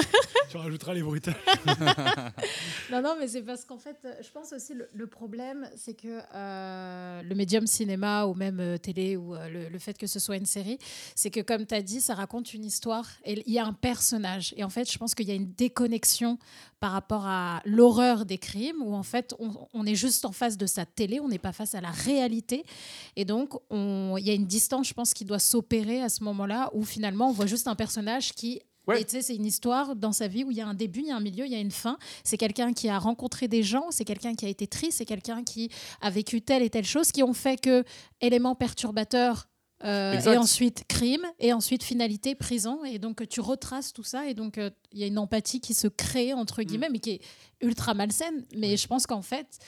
Tu 0.49 0.57
rajouteras 0.57 0.93
les 0.93 1.01
bruitages. 1.03 1.35
Non, 2.91 3.03
non, 3.03 3.15
mais 3.19 3.27
c'est 3.27 3.43
parce 3.43 3.65
qu'en 3.65 3.77
fait, 3.77 3.97
je 4.21 4.29
pense 4.31 4.51
aussi 4.51 4.73
le, 4.73 4.87
le 4.93 5.05
problème, 5.05 5.69
c'est 5.75 5.93
que 5.93 6.21
euh, 6.33 7.21
le 7.21 7.35
médium 7.35 7.67
cinéma 7.67 8.25
ou 8.25 8.33
même 8.33 8.59
euh, 8.59 8.77
télé 8.79 9.15
ou 9.15 9.35
euh, 9.35 9.47
le, 9.47 9.69
le 9.69 9.79
fait 9.79 9.95
que 9.95 10.07
ce 10.07 10.17
soit 10.19 10.37
une 10.37 10.47
série, 10.47 10.79
c'est 11.13 11.29
que 11.29 11.39
comme 11.41 11.67
tu 11.67 11.75
as 11.75 11.83
dit, 11.83 12.01
ça 12.01 12.15
raconte 12.15 12.53
une 12.55 12.65
histoire 12.65 13.05
et 13.25 13.43
il 13.45 13.53
y 13.53 13.59
a 13.59 13.65
un 13.65 13.73
personnage. 13.73 14.55
Et 14.57 14.63
en 14.63 14.69
fait, 14.69 14.91
je 14.91 14.97
pense 14.97 15.13
qu'il 15.13 15.27
y 15.27 15.31
a 15.31 15.35
une 15.35 15.51
déconnexion 15.53 16.39
par 16.79 16.91
rapport 16.93 17.27
à 17.27 17.61
l'horreur 17.65 18.25
des 18.25 18.39
crimes 18.39 18.81
où 18.81 18.95
en 18.95 19.03
fait, 19.03 19.35
on, 19.37 19.51
on 19.73 19.85
est 19.85 19.95
juste 19.95 20.25
en 20.25 20.31
face 20.31 20.57
de 20.57 20.65
sa 20.65 20.85
télé, 20.87 21.19
on 21.19 21.27
n'est 21.27 21.37
pas 21.37 21.51
face 21.51 21.75
à 21.75 21.81
la 21.81 21.91
réalité. 21.91 22.63
Et 23.15 23.25
donc, 23.25 23.53
on- 23.69 24.15
il 24.17 24.25
y 24.25 24.31
a 24.31 24.33
une 24.33 24.47
distance, 24.47 24.87
je 24.87 24.93
pense, 24.95 25.13
qui 25.13 25.25
doit 25.25 25.37
s'opérer 25.39 26.01
à 26.01 26.09
ce 26.09 26.23
moment-là 26.23 26.71
où 26.73 26.83
finalement, 26.83 27.29
on 27.29 27.33
voit 27.33 27.45
juste 27.45 27.67
un 27.67 27.75
personnage 27.75 28.33
qui 28.33 28.61
Ouais. 28.87 29.01
Et 29.01 29.05
tu 29.05 29.11
sais, 29.11 29.21
c'est 29.21 29.35
une 29.35 29.45
histoire 29.45 29.95
dans 29.95 30.11
sa 30.11 30.27
vie 30.27 30.43
où 30.43 30.51
il 30.51 30.57
y 30.57 30.61
a 30.61 30.67
un 30.67 30.73
début, 30.73 31.01
il 31.01 31.07
y 31.07 31.11
a 31.11 31.15
un 31.15 31.21
milieu, 31.21 31.45
il 31.45 31.51
y 31.51 31.55
a 31.55 31.59
une 31.59 31.71
fin. 31.71 31.97
C'est 32.23 32.37
quelqu'un 32.37 32.73
qui 32.73 32.89
a 32.89 32.97
rencontré 32.97 33.47
des 33.47 33.61
gens, 33.61 33.91
c'est 33.91 34.05
quelqu'un 34.05 34.33
qui 34.33 34.45
a 34.45 34.49
été 34.49 34.67
triste, 34.67 34.97
c'est 34.97 35.05
quelqu'un 35.05 35.43
qui 35.43 35.69
a 36.01 36.09
vécu 36.09 36.41
telle 36.41 36.63
et 36.63 36.69
telle 36.69 36.85
chose 36.85 37.11
qui 37.11 37.21
ont 37.21 37.33
fait 37.33 37.61
que 37.61 37.83
éléments 38.21 38.55
perturbateurs 38.55 39.47
euh, 39.85 40.19
et 40.19 40.37
ensuite 40.37 40.83
crime 40.89 41.25
et 41.39 41.53
ensuite 41.53 41.83
finalité 41.83 42.35
prison. 42.35 42.83
Et 42.83 42.99
donc 42.99 43.27
tu 43.29 43.41
retraces 43.41 43.93
tout 43.93 44.03
ça 44.03 44.27
et 44.27 44.33
donc 44.33 44.57
euh, 44.57 44.69
il 44.91 44.99
y 44.99 45.03
a 45.03 45.07
une 45.07 45.19
empathie 45.19 45.61
qui 45.61 45.73
se 45.73 45.87
crée 45.87 46.33
entre 46.33 46.63
guillemets 46.63 46.89
mais 46.91 46.99
qui 46.99 47.11
est 47.11 47.21
ultra 47.61 47.93
malsaine. 47.93 48.45
Mais 48.57 48.75
je 48.75 48.87
pense 48.87 49.07
qu'en 49.07 49.21
fait 49.21 49.59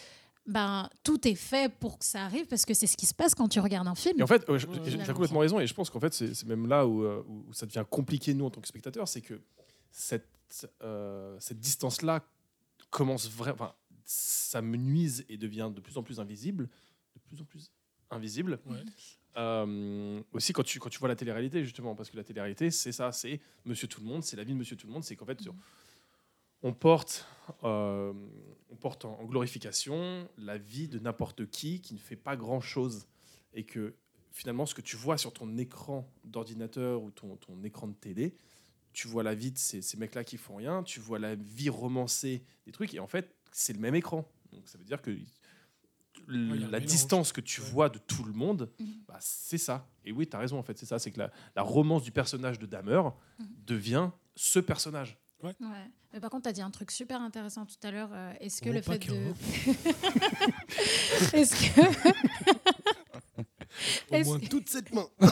ben 0.47 0.89
tout 1.03 1.27
est 1.27 1.35
fait 1.35 1.71
pour 1.79 1.99
que 1.99 2.05
ça 2.05 2.23
arrive 2.25 2.47
parce 2.47 2.65
que 2.65 2.73
c'est 2.73 2.87
ce 2.87 2.97
qui 2.97 3.05
se 3.05 3.13
passe 3.13 3.35
quand 3.35 3.47
tu 3.47 3.59
regardes 3.59 3.87
un 3.87 3.95
film 3.95 4.19
Et 4.19 4.23
en 4.23 4.27
fait, 4.27 4.43
euh, 4.49 4.53
Ouais, 4.53 4.59
j'ai- 4.59 4.67
ouais, 4.67 4.79
j'ai 5.05 5.13
complètement 5.13 5.39
raison, 5.39 5.59
et 5.59 5.67
je 5.67 5.73
pense 5.73 5.89
qu'en 5.89 5.99
fait, 5.99 6.13
c'est 6.13 6.45
même 6.45 6.67
là 6.67 6.87
où, 6.87 7.03
euh, 7.03 7.23
où- 7.27 7.53
ça 7.53 7.65
devient 7.65 7.85
compliqué, 7.89 8.33
nous, 8.33 8.45
en 8.45 8.49
tant 8.49 8.59
que 8.61 8.67
spectateurs, 8.67 9.07
c'est 9.07 9.21
que 9.21 9.39
cette, 9.91 10.27
euh, 10.81 11.37
cette 11.39 11.59
distance-là 11.59 12.23
commence 12.89 13.29
vraiment. 13.29 13.53
Enfin, 13.53 13.73
ça 14.03 14.61
me 14.61 14.77
nuise 14.77 15.23
et 15.29 15.37
devient 15.37 15.71
de 15.73 15.79
plus 15.79 15.97
en 15.97 16.03
plus 16.03 16.19
invisible. 16.19 16.67
De 17.15 17.19
plus 17.29 17.41
en 17.41 17.45
plus 17.45 17.71
invisible. 18.09 18.59
Ouais. 18.65 18.75
Euh, 19.37 20.21
aussi, 20.33 20.51
quand 20.51 20.63
tu, 20.63 20.79
quand 20.79 20.89
tu 20.89 20.99
vois 20.99 21.07
la 21.07 21.15
télé-réalité, 21.15 21.63
justement, 21.63 21.95
parce 21.95 22.09
que 22.09 22.17
la 22.17 22.23
télé-réalité, 22.23 22.69
c'est 22.71 22.91
ça, 22.91 23.11
c'est 23.13 23.39
Monsieur 23.63 23.87
Tout 23.87 24.01
le 24.01 24.07
Monde, 24.07 24.23
c'est 24.23 24.35
la 24.35 24.43
vie 24.43 24.53
de 24.53 24.57
Monsieur 24.57 24.75
Tout 24.75 24.87
le 24.87 24.93
Monde, 24.93 25.03
c'est 25.05 25.15
qu'en 25.15 25.25
fait, 25.25 25.39
sur- 25.39 25.55
on 26.63 26.73
porte, 26.73 27.25
euh, 27.63 28.13
on 28.69 28.75
porte 28.75 29.05
en, 29.05 29.19
en 29.19 29.25
glorification 29.25 30.27
la 30.37 30.57
vie 30.57 30.87
de 30.87 30.99
n'importe 30.99 31.49
qui 31.49 31.81
qui 31.81 31.93
ne 31.93 31.99
fait 31.99 32.15
pas 32.15 32.35
grand-chose. 32.35 33.07
Et 33.53 33.63
que 33.65 33.95
finalement, 34.31 34.65
ce 34.65 34.73
que 34.73 34.81
tu 34.81 34.95
vois 34.95 35.17
sur 35.17 35.33
ton 35.33 35.57
écran 35.57 36.07
d'ordinateur 36.23 37.01
ou 37.03 37.11
ton, 37.11 37.35
ton 37.35 37.61
écran 37.63 37.87
de 37.87 37.93
télé, 37.95 38.35
tu 38.93 39.07
vois 39.07 39.23
la 39.23 39.35
vie 39.35 39.51
de 39.51 39.57
ces, 39.57 39.81
ces 39.81 39.97
mecs-là 39.97 40.23
qui 40.23 40.37
font 40.37 40.55
rien, 40.55 40.83
tu 40.83 40.99
vois 40.99 41.19
la 41.19 41.35
vie 41.35 41.69
romancée 41.69 42.43
des 42.65 42.71
trucs, 42.71 42.93
et 42.93 42.99
en 42.99 43.07
fait, 43.07 43.35
c'est 43.51 43.73
le 43.73 43.79
même 43.79 43.95
écran. 43.95 44.25
Donc 44.53 44.67
ça 44.69 44.77
veut 44.77 44.83
dire 44.85 45.01
que 45.01 45.11
la 46.27 46.37
mélange. 46.55 46.85
distance 46.85 47.31
que 47.33 47.41
tu 47.41 47.61
Ouais. 47.61 47.67
vois 47.69 47.89
de 47.89 47.97
tout 47.99 48.23
le 48.23 48.33
monde, 48.33 48.69
Mhm. 48.79 48.87
bah, 49.07 49.17
c'est 49.19 49.57
ça. 49.57 49.89
Et 50.05 50.11
oui, 50.11 50.27
tu 50.27 50.35
as 50.35 50.39
raison, 50.39 50.57
en 50.57 50.63
fait, 50.63 50.77
c'est 50.77 50.85
ça. 50.85 50.99
C'est 50.99 51.11
que 51.11 51.19
la, 51.19 51.31
la 51.55 51.61
romance 51.61 52.03
du 52.03 52.11
personnage 52.11 52.59
de 52.59 52.65
Dahmer 52.65 53.01
Mhm. 53.39 53.45
devient 53.65 54.09
ce 54.35 54.59
personnage. 54.59 55.17
Ouais. 55.43 55.53
Mais 56.13 56.19
par 56.19 56.29
contre, 56.29 56.43
tu 56.43 56.49
as 56.49 56.53
dit 56.53 56.61
un 56.61 56.69
truc 56.71 56.91
super 56.91 57.21
intéressant 57.21 57.65
tout 57.65 57.87
à 57.87 57.91
l'heure. 57.91 58.09
euh, 58.13 58.33
Est-ce 58.41 58.61
que 58.61 58.69
Oh, 58.69 58.73
le 58.73 58.81
fait 58.81 58.99
de. 58.99 59.13
Est-ce 61.37 61.55
que. 61.55 61.81
Au 64.11 64.15
Est-ce- 64.15 64.27
moins 64.29 64.39
toute 64.39 64.69
cette 64.69 64.93
main. 64.93 65.07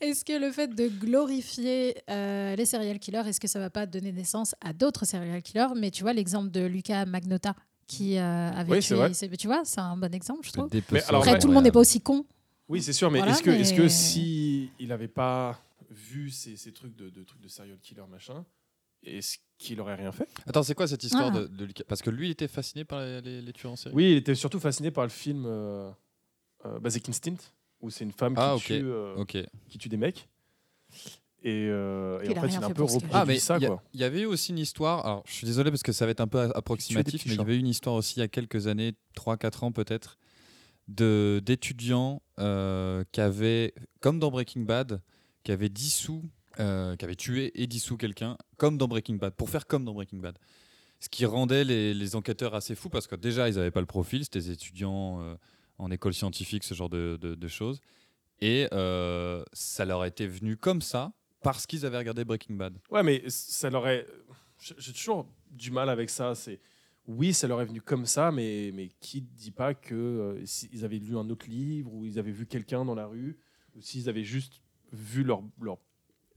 Est-ce 0.00 0.24
que 0.24 0.38
le 0.38 0.52
fait 0.52 0.68
de 0.74 0.88
glorifier 0.88 1.96
euh, 2.10 2.54
les 2.56 2.66
serial 2.66 2.98
killers, 2.98 3.22
est-ce 3.26 3.40
que 3.40 3.48
ça 3.48 3.58
va 3.58 3.70
pas 3.70 3.86
donner 3.86 4.12
naissance 4.12 4.54
à 4.60 4.72
d'autres 4.72 5.04
serial 5.06 5.42
killers? 5.42 5.68
Mais 5.76 5.90
tu 5.90 6.02
vois 6.02 6.12
l'exemple 6.12 6.50
de 6.50 6.64
Lucas 6.66 7.06
Magnota 7.06 7.54
qui 7.86 8.18
euh, 8.18 8.50
avait 8.52 8.72
Oui, 8.72 8.80
tué. 8.80 8.96
Tu 9.38 9.46
vois, 9.46 9.62
c'est 9.64 9.80
un 9.80 9.96
bon 9.96 10.12
exemple, 10.12 10.46
je 10.46 10.52
trouve. 10.52 10.68
Mais 10.92 11.02
alors, 11.08 11.22
Après, 11.22 11.32
ouais. 11.32 11.38
tout 11.38 11.48
le 11.48 11.54
monde 11.54 11.64
n'est 11.64 11.72
pas 11.72 11.80
aussi 11.80 12.00
con. 12.00 12.24
Oui, 12.68 12.82
c'est 12.82 12.92
sûr, 12.92 13.10
mais 13.10 13.18
Voilà, 13.20 13.32
est-ce 13.32 13.42
que, 13.42 13.50
est-ce 13.50 13.72
que 13.74 13.82
mais- 13.82 13.88
si 13.88 14.70
il 14.78 14.88
n'avait 14.88 15.08
pas 15.08 15.58
vu 15.90 16.30
ces, 16.30 16.56
ces 16.56 16.72
trucs 16.72 16.94
de, 16.96 17.10
de 17.10 17.22
trucs 17.24 17.40
de 17.40 17.48
serial 17.48 17.78
killer 17.80 18.04
machin, 18.10 18.44
est-ce 19.02 19.38
qu'il 19.58 19.80
aurait 19.80 19.94
rien 19.94 20.12
fait? 20.12 20.28
Attends, 20.46 20.62
c'est 20.62 20.74
quoi 20.74 20.86
cette 20.88 21.04
histoire 21.04 21.30
Ah. 21.34 21.46
de, 21.46 21.66
Parce 21.88 22.02
que 22.02 22.10
lui, 22.10 22.28
il 22.28 22.30
était 22.32 22.48
fasciné 22.48 22.84
par 22.84 23.00
les, 23.00 23.20
les- 23.20 23.42
les 23.42 23.52
tueurs 23.52 23.72
en 23.72 23.76
série. 23.76 23.94
Oui, 23.94 24.10
il 24.12 24.16
était 24.16 24.34
surtout 24.34 24.58
fasciné 24.60 24.90
par 24.90 25.04
le 25.04 25.10
film 25.10 25.44
euh, 25.46 25.90
euh, 26.64 26.78
Basic 26.80 27.08
Instinct, 27.08 27.36
où 27.80 27.90
c'est 27.90 28.04
une 28.04 28.12
femme 28.12 28.34
Ah, 28.36 28.56
qui, 28.58 28.72
ok. 28.74 28.78
tue, 28.80 28.86
euh, 28.86 29.24
qui 29.68 29.78
tue 29.78 29.88
des 29.88 29.96
mecs. 29.96 30.28
Et, 31.42 31.68
euh, 31.68 32.20
et 32.22 32.28
en 32.28 32.32
a 32.32 32.34
fait, 32.40 32.46
rien 32.46 32.58
il 32.60 32.62
a 32.62 32.66
un 32.66 32.68
fait 32.68 32.74
peu 32.74 32.82
reproduit 32.82 33.10
Ah, 33.12 33.24
mais 33.24 33.38
ça. 33.38 33.56
il 33.58 33.62
y, 33.62 33.66
a- 33.66 33.68
Quoi. 33.68 33.82
il 33.92 34.00
y 34.00 34.04
avait 34.04 34.22
eu 34.22 34.26
aussi 34.26 34.50
une 34.52 34.58
histoire. 34.58 35.04
Alors, 35.06 35.22
je 35.26 35.32
suis 35.34 35.46
désolé 35.46 35.70
parce 35.70 35.82
que 35.82 35.92
ça 35.92 36.04
va 36.06 36.10
être 36.10 36.20
un 36.20 36.26
peu 36.26 36.40
a- 36.40 36.50
approximatif, 36.56 37.24
mais 37.26 37.34
il 37.34 37.38
y 37.38 37.40
avait 37.40 37.56
eu 37.56 37.60
une 37.60 37.66
histoire 37.68 37.94
aussi 37.94 38.16
il 38.16 38.20
y 38.20 38.22
a 38.22 38.28
quelques 38.28 38.66
années, 38.66 38.94
3-4 39.14 39.62
ans 39.64 39.70
peut-être, 39.72 40.18
de 40.88 41.40
d'étudiants 41.44 42.22
euh, 42.38 43.04
qui 43.12 43.20
avaient, 43.20 43.74
comme 44.00 44.18
dans 44.18 44.30
Breaking 44.30 44.62
Bad, 44.62 45.00
qui 45.46 45.52
avaient 45.52 45.68
dissous, 45.68 46.24
euh, 46.58 46.96
qui 46.96 47.04
avaient 47.04 47.14
tué 47.14 47.52
et 47.54 47.68
dissous 47.68 47.96
quelqu'un, 47.96 48.36
comme 48.56 48.76
dans 48.76 48.88
Breaking 48.88 49.14
Bad, 49.14 49.32
pour 49.32 49.48
faire 49.48 49.68
comme 49.68 49.84
dans 49.84 49.94
Breaking 49.94 50.18
Bad. 50.18 50.36
Ce 50.98 51.08
qui 51.08 51.24
rendait 51.24 51.62
les, 51.62 52.16
enquêteurs 52.16 52.56
assez 52.56 52.74
fous 52.74 52.88
parce 52.88 53.06
que 53.06 53.14
déjà, 53.14 53.48
ils 53.48 53.54
n'avaient 53.54 53.70
pas 53.70 53.80
le 53.80 53.86
profil, 53.86 54.24
c'était 54.24 54.40
des 54.40 54.50
étudiants 54.50 55.20
euh, 55.20 55.36
en 55.78 55.92
école 55.92 56.14
scientifique, 56.14 56.64
ce 56.64 56.74
genre 56.74 56.88
de, 56.88 57.46
choses. 57.46 57.80
Et 58.40 58.66
euh, 58.72 59.44
ça 59.52 59.84
leur 59.84 60.04
était 60.04 60.26
venu 60.26 60.56
comme 60.56 60.82
ça 60.82 61.12
parce 61.42 61.64
qu'ils 61.64 61.86
avaient 61.86 61.98
regardé 61.98 62.24
Breaking 62.24 62.56
Bad. 62.56 62.76
Ouais, 62.90 63.04
mais 63.04 63.22
ça 63.28 63.70
leur 63.70 63.86
est. 63.86 64.04
J'ai 64.58 64.92
toujours 64.92 65.28
du 65.48 65.70
mal 65.70 65.88
avec 65.88 66.10
ça. 66.10 66.34
C'est 66.34 66.60
oui, 67.06 67.32
ça 67.32 67.46
leur 67.46 67.60
est 67.60 67.66
venu 67.66 67.80
comme 67.80 68.04
ça, 68.04 68.32
mais 68.32 68.72
mais 68.74 68.88
qui 68.98 69.20
dit 69.22 69.52
pas 69.52 69.74
que 69.74 69.94
euh, 69.94 70.84
avaient 70.84 70.98
lu 70.98 71.16
un 71.16 71.30
autre 71.30 71.46
livre 71.48 71.94
ou 71.94 72.04
ils 72.04 72.18
avaient 72.18 72.32
vu 72.32 72.46
quelqu'un 72.46 72.84
dans 72.84 72.96
la 72.96 73.06
rue 73.06 73.38
ou 73.76 73.80
s'ils 73.80 74.08
avaient 74.08 74.24
juste 74.24 74.60
vu 74.92 75.24
leur 75.24 75.42
leur 75.60 75.78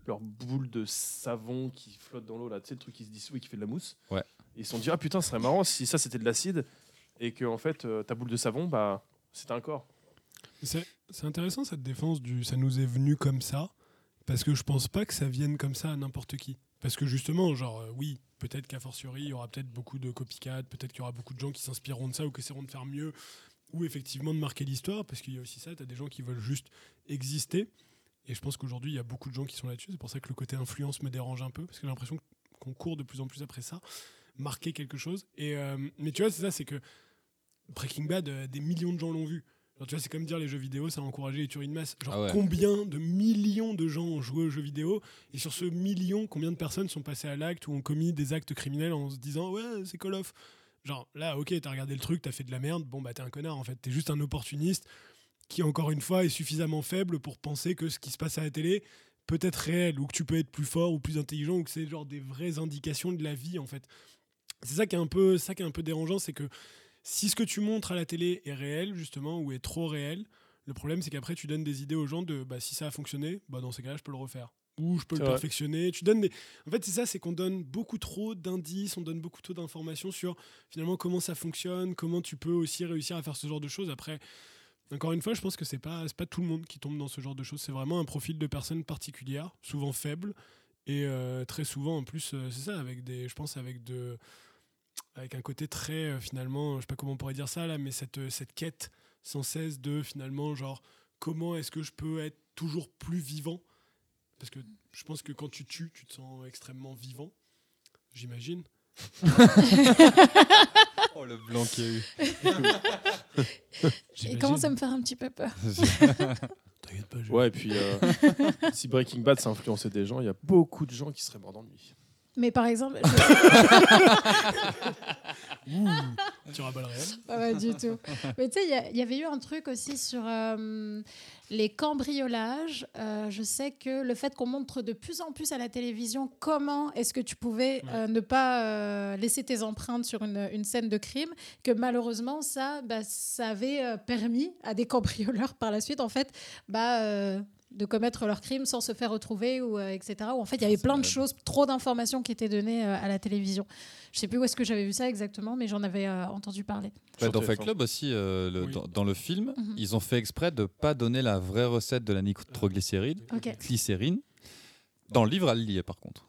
leur 0.07 0.19
boule 0.19 0.69
de 0.69 0.85
savon 0.85 1.69
qui 1.69 1.97
flotte 1.99 2.25
dans 2.25 2.37
l'eau 2.37 2.49
là, 2.49 2.59
tu 2.59 2.69
sais 2.69 2.73
le 2.73 2.79
truc 2.79 2.95
qui 2.95 3.05
se 3.05 3.11
dissout 3.11 3.35
et 3.35 3.39
qui 3.39 3.47
fait 3.47 3.57
de 3.57 3.61
la 3.61 3.67
mousse. 3.67 3.95
Ouais. 4.09 4.23
Ils 4.55 4.65
se 4.65 4.71
sont 4.71 4.79
dit 4.79 4.89
ah 4.89 4.97
putain, 4.97 5.21
ce 5.21 5.29
serait 5.29 5.39
marrant 5.39 5.63
si 5.63 5.85
ça 5.85 5.97
c'était 5.97 6.19
de 6.19 6.25
l'acide 6.25 6.65
et 7.19 7.31
que 7.31 7.45
en 7.45 7.57
fait 7.57 7.85
euh, 7.85 8.03
ta 8.03 8.15
boule 8.15 8.29
de 8.29 8.37
savon 8.37 8.67
bah 8.67 9.05
c'était 9.33 9.53
un 9.53 9.61
corps. 9.61 9.87
C'est 10.63 10.87
c'est 11.09 11.25
intéressant 11.25 11.63
cette 11.63 11.83
défense 11.83 12.21
du 12.21 12.43
ça 12.43 12.55
nous 12.55 12.79
est 12.79 12.85
venu 12.85 13.15
comme 13.15 13.41
ça, 13.41 13.71
parce 14.25 14.43
que 14.43 14.53
je 14.53 14.63
pense 14.63 14.87
pas 14.87 15.05
que 15.05 15.13
ça 15.13 15.27
vienne 15.27 15.57
comme 15.57 15.75
ça 15.75 15.91
à 15.91 15.95
n'importe 15.95 16.37
qui. 16.37 16.57
Parce 16.79 16.95
que 16.95 17.05
justement, 17.05 17.53
genre, 17.55 17.81
euh, 17.81 17.91
oui, 17.97 18.19
peut-être 18.37 18.67
qu'à 18.67 18.79
fortiori, 18.79 19.23
il 19.23 19.29
y 19.29 19.33
aura 19.33 19.47
peut-être 19.47 19.69
beaucoup 19.69 19.99
de 19.99 20.11
copycat, 20.11 20.63
peut-être 20.63 20.91
qu'il 20.91 20.99
y 20.99 21.01
aura 21.01 21.11
beaucoup 21.11 21.33
de 21.33 21.39
gens 21.39 21.51
qui 21.51 21.61
s'inspireront 21.61 22.07
de 22.07 22.15
ça 22.15 22.25
ou 22.25 22.31
qui 22.31 22.39
essaieront 22.39 22.63
de 22.63 22.71
faire 22.71 22.85
mieux, 22.85 23.11
ou 23.73 23.83
effectivement 23.83 24.33
de 24.33 24.39
marquer 24.39 24.65
l'histoire, 24.65 25.05
parce 25.05 25.21
qu'il 25.21 25.35
y 25.35 25.37
a 25.37 25.41
aussi 25.41 25.59
ça, 25.59 25.75
tu 25.75 25.83
as 25.83 25.85
des 25.85 25.95
gens 25.95 26.07
qui 26.07 26.21
veulent 26.21 26.39
juste 26.39 26.67
exister. 27.07 27.67
Et 28.27 28.33
je 28.35 28.41
pense 28.41 28.57
qu'aujourd'hui, 28.57 28.91
il 28.91 28.95
y 28.95 28.99
a 28.99 29.03
beaucoup 29.03 29.29
de 29.29 29.33
gens 29.35 29.45
qui 29.45 29.55
sont 29.55 29.67
là-dessus. 29.67 29.91
C'est 29.91 29.97
pour 29.97 30.09
ça 30.09 30.19
que 30.19 30.29
le 30.29 30.35
côté 30.35 30.55
influence 30.55 31.01
me 31.01 31.09
dérange 31.09 31.41
un 31.41 31.49
peu, 31.49 31.65
parce 31.65 31.79
que 31.79 31.83
j'ai 31.87 31.89
l'impression 31.89 32.17
qu'on 32.59 32.73
court 32.73 32.95
de 32.97 33.03
plus 33.03 33.21
en 33.21 33.27
plus 33.27 33.41
après 33.41 33.61
ça, 33.61 33.79
marquer 34.37 34.73
quelque 34.73 34.97
chose. 34.97 35.25
Et, 35.37 35.55
euh, 35.55 35.77
mais 35.97 36.11
tu 36.11 36.21
vois, 36.21 36.31
c'est 36.31 36.41
ça, 36.41 36.51
c'est 36.51 36.65
que 36.65 36.79
Breaking 37.69 38.05
Bad, 38.05 38.27
euh, 38.29 38.47
des 38.47 38.59
millions 38.59 38.93
de 38.93 38.99
gens 38.99 39.11
l'ont 39.11 39.25
vu. 39.25 39.43
Genre, 39.77 39.87
tu 39.87 39.95
vois, 39.95 40.01
c'est 40.01 40.09
comme 40.09 40.25
dire 40.25 40.37
les 40.39 40.47
jeux 40.49 40.57
vidéo, 40.57 40.89
ça 40.89 40.99
a 41.01 41.03
encouragé 41.03 41.37
les 41.39 41.47
tueries 41.47 41.69
de 41.69 41.73
masse. 41.73 41.95
Genre, 42.03 42.13
Ah 42.13 42.21
ouais. 42.23 42.29
combien 42.33 42.85
de 42.85 42.97
millions 42.97 43.73
de 43.73 43.87
gens 43.87 44.03
ont 44.05 44.21
joué 44.21 44.43
aux 44.45 44.49
jeux 44.49 44.61
vidéo? 44.61 45.01
Et 45.33 45.37
sur 45.37 45.53
ce 45.53 45.65
million, 45.65 46.27
combien 46.27 46.51
de 46.51 46.57
personnes 46.57 46.89
sont 46.89 47.01
passées 47.01 47.29
à 47.29 47.37
l'acte 47.37 47.67
ou 47.67 47.73
ont 47.73 47.81
commis 47.81 48.11
des 48.11 48.33
actes 48.33 48.53
criminels 48.53 48.91
en 48.93 49.09
se 49.09 49.17
disant 49.17 49.51
Ouais, 49.51 49.85
c'est 49.85 49.97
Call 49.97 50.15
of? 50.15 50.33
Genre, 50.83 51.07
là, 51.15 51.37
ok, 51.37 51.53
t'as 51.61 51.71
regardé 51.71 51.93
le 51.93 51.99
truc, 51.99 52.21
t'as 52.21 52.31
fait 52.31 52.43
de 52.43 52.51
la 52.51 52.59
merde, 52.59 52.83
bon, 52.83 53.01
bah, 53.01 53.13
t'es 53.13 53.21
un 53.21 53.29
connard 53.29 53.57
en 53.57 53.63
fait. 53.63 53.75
T'es 53.75 53.91
juste 53.91 54.09
un 54.09 54.19
opportuniste 54.19 54.85
qui, 55.49 55.63
encore 55.63 55.91
une 55.91 56.01
fois, 56.01 56.23
est 56.23 56.29
suffisamment 56.29 56.81
faible 56.81 57.19
pour 57.19 57.37
penser 57.37 57.75
que 57.75 57.89
ce 57.89 57.99
qui 57.99 58.11
se 58.11 58.17
passe 58.17 58.37
à 58.37 58.43
la 58.43 58.51
télé 58.51 58.83
peut 59.27 59.39
être 59.41 59.57
réel 59.57 59.99
ou 59.99 60.07
que 60.07 60.15
tu 60.15 60.23
peux 60.23 60.37
être 60.37 60.51
plus 60.51 60.65
fort 60.65 60.93
ou 60.93 60.99
plus 60.99 61.17
intelligent 61.17 61.57
ou 61.57 61.63
que 61.63 61.71
c'est 61.71 61.85
genre 61.85 62.05
des 62.05 62.19
vraies 62.19 62.57
indications 62.57 63.11
de 63.11 63.23
la 63.23 63.35
vie 63.35 63.59
en 63.59 63.65
fait. 63.65 63.83
C'est 64.63 64.75
ça 64.75 64.87
qui 64.87 64.95
est 64.95 64.99
un 64.99 65.07
peu, 65.07 65.37
ça 65.37 65.55
qui 65.55 65.63
est 65.63 65.65
un 65.65 65.71
peu 65.71 65.83
dérangeant, 65.83 66.19
c'est 66.19 66.33
que 66.33 66.49
si 67.03 67.29
ce 67.29 67.35
que 67.35 67.43
tu 67.43 67.59
montres 67.59 67.91
à 67.91 67.95
la 67.95 68.05
télé 68.05 68.41
est 68.45 68.53
réel, 68.53 68.93
justement, 68.93 69.39
ou 69.39 69.51
est 69.51 69.59
trop 69.59 69.87
réel, 69.87 70.25
le 70.65 70.73
problème, 70.73 71.01
c'est 71.01 71.09
qu'après, 71.09 71.33
tu 71.33 71.47
donnes 71.47 71.63
des 71.63 71.81
idées 71.81 71.95
aux 71.95 72.05
gens 72.05 72.21
de 72.21 72.43
bah, 72.43 72.59
si 72.59 72.75
ça 72.75 72.87
a 72.87 72.91
fonctionné, 72.91 73.41
bah, 73.49 73.61
dans 73.61 73.71
ces 73.71 73.81
cas-là, 73.81 73.97
je 73.97 74.03
peux 74.03 74.11
le 74.11 74.17
refaire. 74.17 74.53
Ou 74.77 74.99
je 74.99 75.05
peux 75.05 75.15
le 75.17 75.23
vrai. 75.23 75.31
perfectionner. 75.31 75.91
Tu 75.91 76.03
donnes 76.03 76.21
des... 76.21 76.31
En 76.67 76.71
fait, 76.71 76.85
c'est 76.85 76.91
ça, 76.91 77.05
c'est 77.05 77.19
qu'on 77.19 77.31
donne 77.31 77.63
beaucoup 77.63 77.97
trop 77.97 78.35
d'indices, 78.35 78.95
on 78.95 79.01
donne 79.01 79.19
beaucoup 79.19 79.41
trop 79.41 79.53
d'informations 79.53 80.11
sur 80.11 80.35
finalement 80.69 80.95
comment 80.95 81.19
ça 81.19 81.35
fonctionne, 81.35 81.95
comment 81.95 82.21
tu 82.21 82.37
peux 82.37 82.51
aussi 82.51 82.85
réussir 82.85 83.17
à 83.17 83.23
faire 83.23 83.35
ce 83.35 83.47
genre 83.47 83.59
de 83.59 83.67
choses. 83.67 83.89
Après, 83.89 84.19
encore 84.91 85.11
une 85.11 85.21
fois, 85.21 85.33
je 85.33 85.41
pense 85.41 85.55
que 85.55 85.65
c'est 85.65 85.77
pas, 85.77 86.05
pas 86.17 86.25
tout 86.25 86.41
le 86.41 86.47
monde 86.47 86.65
qui 86.65 86.79
tombe 86.79 86.97
dans 86.97 87.07
ce 87.07 87.21
genre 87.21 87.35
de 87.35 87.43
choses. 87.43 87.61
C'est 87.61 87.71
vraiment 87.71 87.99
un 87.99 88.05
profil 88.05 88.39
de 88.39 88.47
personne 88.47 88.83
particulière, 88.83 89.55
souvent 89.61 89.91
faible, 89.93 90.33
et 90.87 91.05
euh, 91.05 91.45
très 91.45 91.63
souvent, 91.63 91.97
en 91.97 92.03
plus, 92.03 92.33
euh, 92.33 92.49
c'est 92.49 92.71
ça, 92.71 92.79
avec 92.79 93.03
des, 93.03 93.27
je 93.27 93.35
pense, 93.35 93.57
avec 93.57 93.83
de 93.83 94.17
avec 95.15 95.35
un 95.35 95.41
côté 95.41 95.67
très 95.67 95.93
euh, 95.93 96.19
finalement, 96.19 96.77
je 96.77 96.81
sais 96.81 96.87
pas 96.87 96.95
comment 96.95 97.13
on 97.13 97.17
pourrait 97.17 97.33
dire 97.33 97.47
ça 97.47 97.67
là, 97.67 97.77
mais 97.77 97.91
cette, 97.91 98.29
cette 98.29 98.53
quête 98.53 98.91
sans 99.21 99.43
cesse 99.43 99.79
de 99.79 100.01
finalement 100.01 100.55
genre 100.55 100.81
comment 101.19 101.55
est-ce 101.55 101.71
que 101.71 101.83
je 101.83 101.91
peux 101.91 102.19
être 102.23 102.37
toujours 102.55 102.89
plus 102.89 103.19
vivant? 103.19 103.61
Parce 104.39 104.49
que 104.49 104.59
je 104.91 105.03
pense 105.03 105.21
que 105.21 105.31
quand 105.31 105.49
tu 105.49 105.65
tues, 105.65 105.91
tu 105.93 106.05
te 106.05 106.13
sens 106.13 106.45
extrêmement 106.47 106.93
vivant, 106.93 107.31
j'imagine. 108.13 108.63
Oh, 111.21 111.25
le 111.25 111.35
blanc 111.37 111.65
qu'il 111.65 111.83
y 111.83 111.87
a 111.87 111.91
eu. 111.91 112.03
Il 114.23 114.39
commence 114.39 114.63
à 114.63 114.69
me 114.69 114.75
faire 114.77 114.89
un 114.89 115.01
petit 115.01 115.15
peu 115.17 115.29
peur. 115.29 115.51
T'inquiète 116.81 117.07
pas, 117.09 117.17
je- 117.21 117.31
Ouais, 117.31 117.47
et 117.47 117.51
puis 117.51 117.71
euh, 117.73 117.97
si 118.73 118.87
Breaking 118.87 119.19
Bad 119.19 119.39
ça 119.39 119.49
influençait 119.49 119.89
des 119.89 120.05
gens, 120.05 120.21
il 120.21 120.25
y 120.27 120.29
a 120.29 120.35
beaucoup 120.43 120.85
de 120.85 120.91
gens 120.91 121.11
qui 121.11 121.23
seraient 121.23 121.39
morts 121.39 121.51
d'ennui. 121.53 121.95
Mais 122.39 122.51
par 122.51 122.65
exemple, 122.65 122.99
je- 125.67 126.51
tu 126.53 126.61
rabats 126.61 126.81
le 126.81 126.87
réel. 126.87 127.07
pas 127.27 127.37
mal 127.37 127.57
du 127.57 127.73
tout. 127.75 127.97
Mais 128.37 128.49
tu 128.49 128.59
sais, 128.59 128.89
il 128.91 128.97
y 128.97 129.01
avait 129.01 129.17
eu 129.19 129.25
un 129.25 129.37
truc 129.37 129.67
aussi 129.67 129.97
sur 129.97 130.21
euh, 130.25 131.01
les 131.49 131.69
cambriolages. 131.69 132.87
Euh, 132.97 133.29
je 133.29 133.43
sais 133.43 133.71
que 133.71 134.01
le 134.03 134.15
fait 134.15 134.33
qu'on 134.35 134.47
montre 134.47 134.81
de 134.81 134.93
plus 134.93 135.21
en 135.21 135.31
plus 135.31 135.51
à 135.51 135.57
la 135.57 135.69
télévision 135.69 136.31
comment 136.39 136.91
est-ce 136.93 137.13
que 137.13 137.19
tu 137.21 137.35
pouvais 137.35 137.83
euh, 137.93 138.07
ne 138.07 138.19
pas 138.19 139.15
laisser 139.17 139.43
tes 139.43 139.61
empreintes 139.61 140.05
sur 140.05 140.23
une, 140.23 140.49
une 140.53 140.63
scène 140.63 140.89
de 140.89 140.97
crime, 140.97 141.29
que 141.63 141.71
malheureusement, 141.71 142.41
ça, 142.41 142.81
bah, 142.83 143.01
ça 143.03 143.49
avait 143.49 143.97
permis 144.07 144.53
à 144.63 144.73
des 144.73 144.85
cambrioleurs 144.85 145.53
par 145.55 145.71
la 145.71 145.81
suite, 145.81 145.99
en 145.99 146.09
fait, 146.09 146.31
bah, 146.67 147.35
de 147.71 147.85
commettre 147.85 148.25
leurs 148.25 148.41
crimes 148.41 148.65
sans 148.65 148.81
se 148.81 148.93
faire 148.93 149.11
retrouver, 149.11 149.61
ou, 149.61 149.77
euh, 149.77 149.89
etc. 149.89 150.15
Où 150.35 150.41
en 150.41 150.45
fait, 150.45 150.55
il 150.57 150.63
y 150.63 150.65
avait 150.65 150.77
plein 150.77 150.97
de 150.97 151.05
choses, 151.05 151.35
trop 151.45 151.65
d'informations 151.67 152.23
qui 152.23 152.31
étaient 152.31 152.49
données 152.49 152.83
euh, 152.85 152.95
à 152.99 153.07
la 153.07 153.19
télévision. 153.19 153.65
Je 154.11 154.19
sais 154.19 154.27
plus 154.27 154.39
où 154.39 154.43
est-ce 154.43 154.55
que 154.55 154.63
j'avais 154.63 154.85
vu 154.85 154.91
ça 154.93 155.07
exactement, 155.07 155.55
mais 155.55 155.67
j'en 155.67 155.83
avais 155.83 156.07
euh, 156.07 156.25
entendu 156.27 156.63
parler. 156.63 156.91
Bah, 157.21 157.29
dans 157.29 157.41
Fight 157.41 157.59
TF1. 157.59 157.63
Club 157.63 157.81
aussi, 157.81 158.11
euh, 158.11 158.49
le- 158.49 158.63
Oui. 158.65 158.71
dans, 158.73 158.87
dans 158.87 159.03
le 159.03 159.13
film, 159.13 159.53
Mhm. 159.55 159.75
ils 159.77 159.95
ont 159.95 159.99
fait 159.99 160.17
exprès 160.17 160.51
de 160.51 160.65
pas 160.65 160.93
donner 160.95 161.21
la 161.21 161.37
vraie 161.37 161.65
recette 161.65 162.03
de 162.03 162.13
la 162.13 162.21
nitroglycérine, 162.23 163.19
Ok. 163.33 163.55
glycérine. 163.67 164.19
Dans 165.11 165.23
le 165.23 165.29
livre, 165.29 165.49
elle 165.51 165.69
y 165.69 165.77
est 165.77 165.83
par 165.83 165.97
contre. 165.99 166.25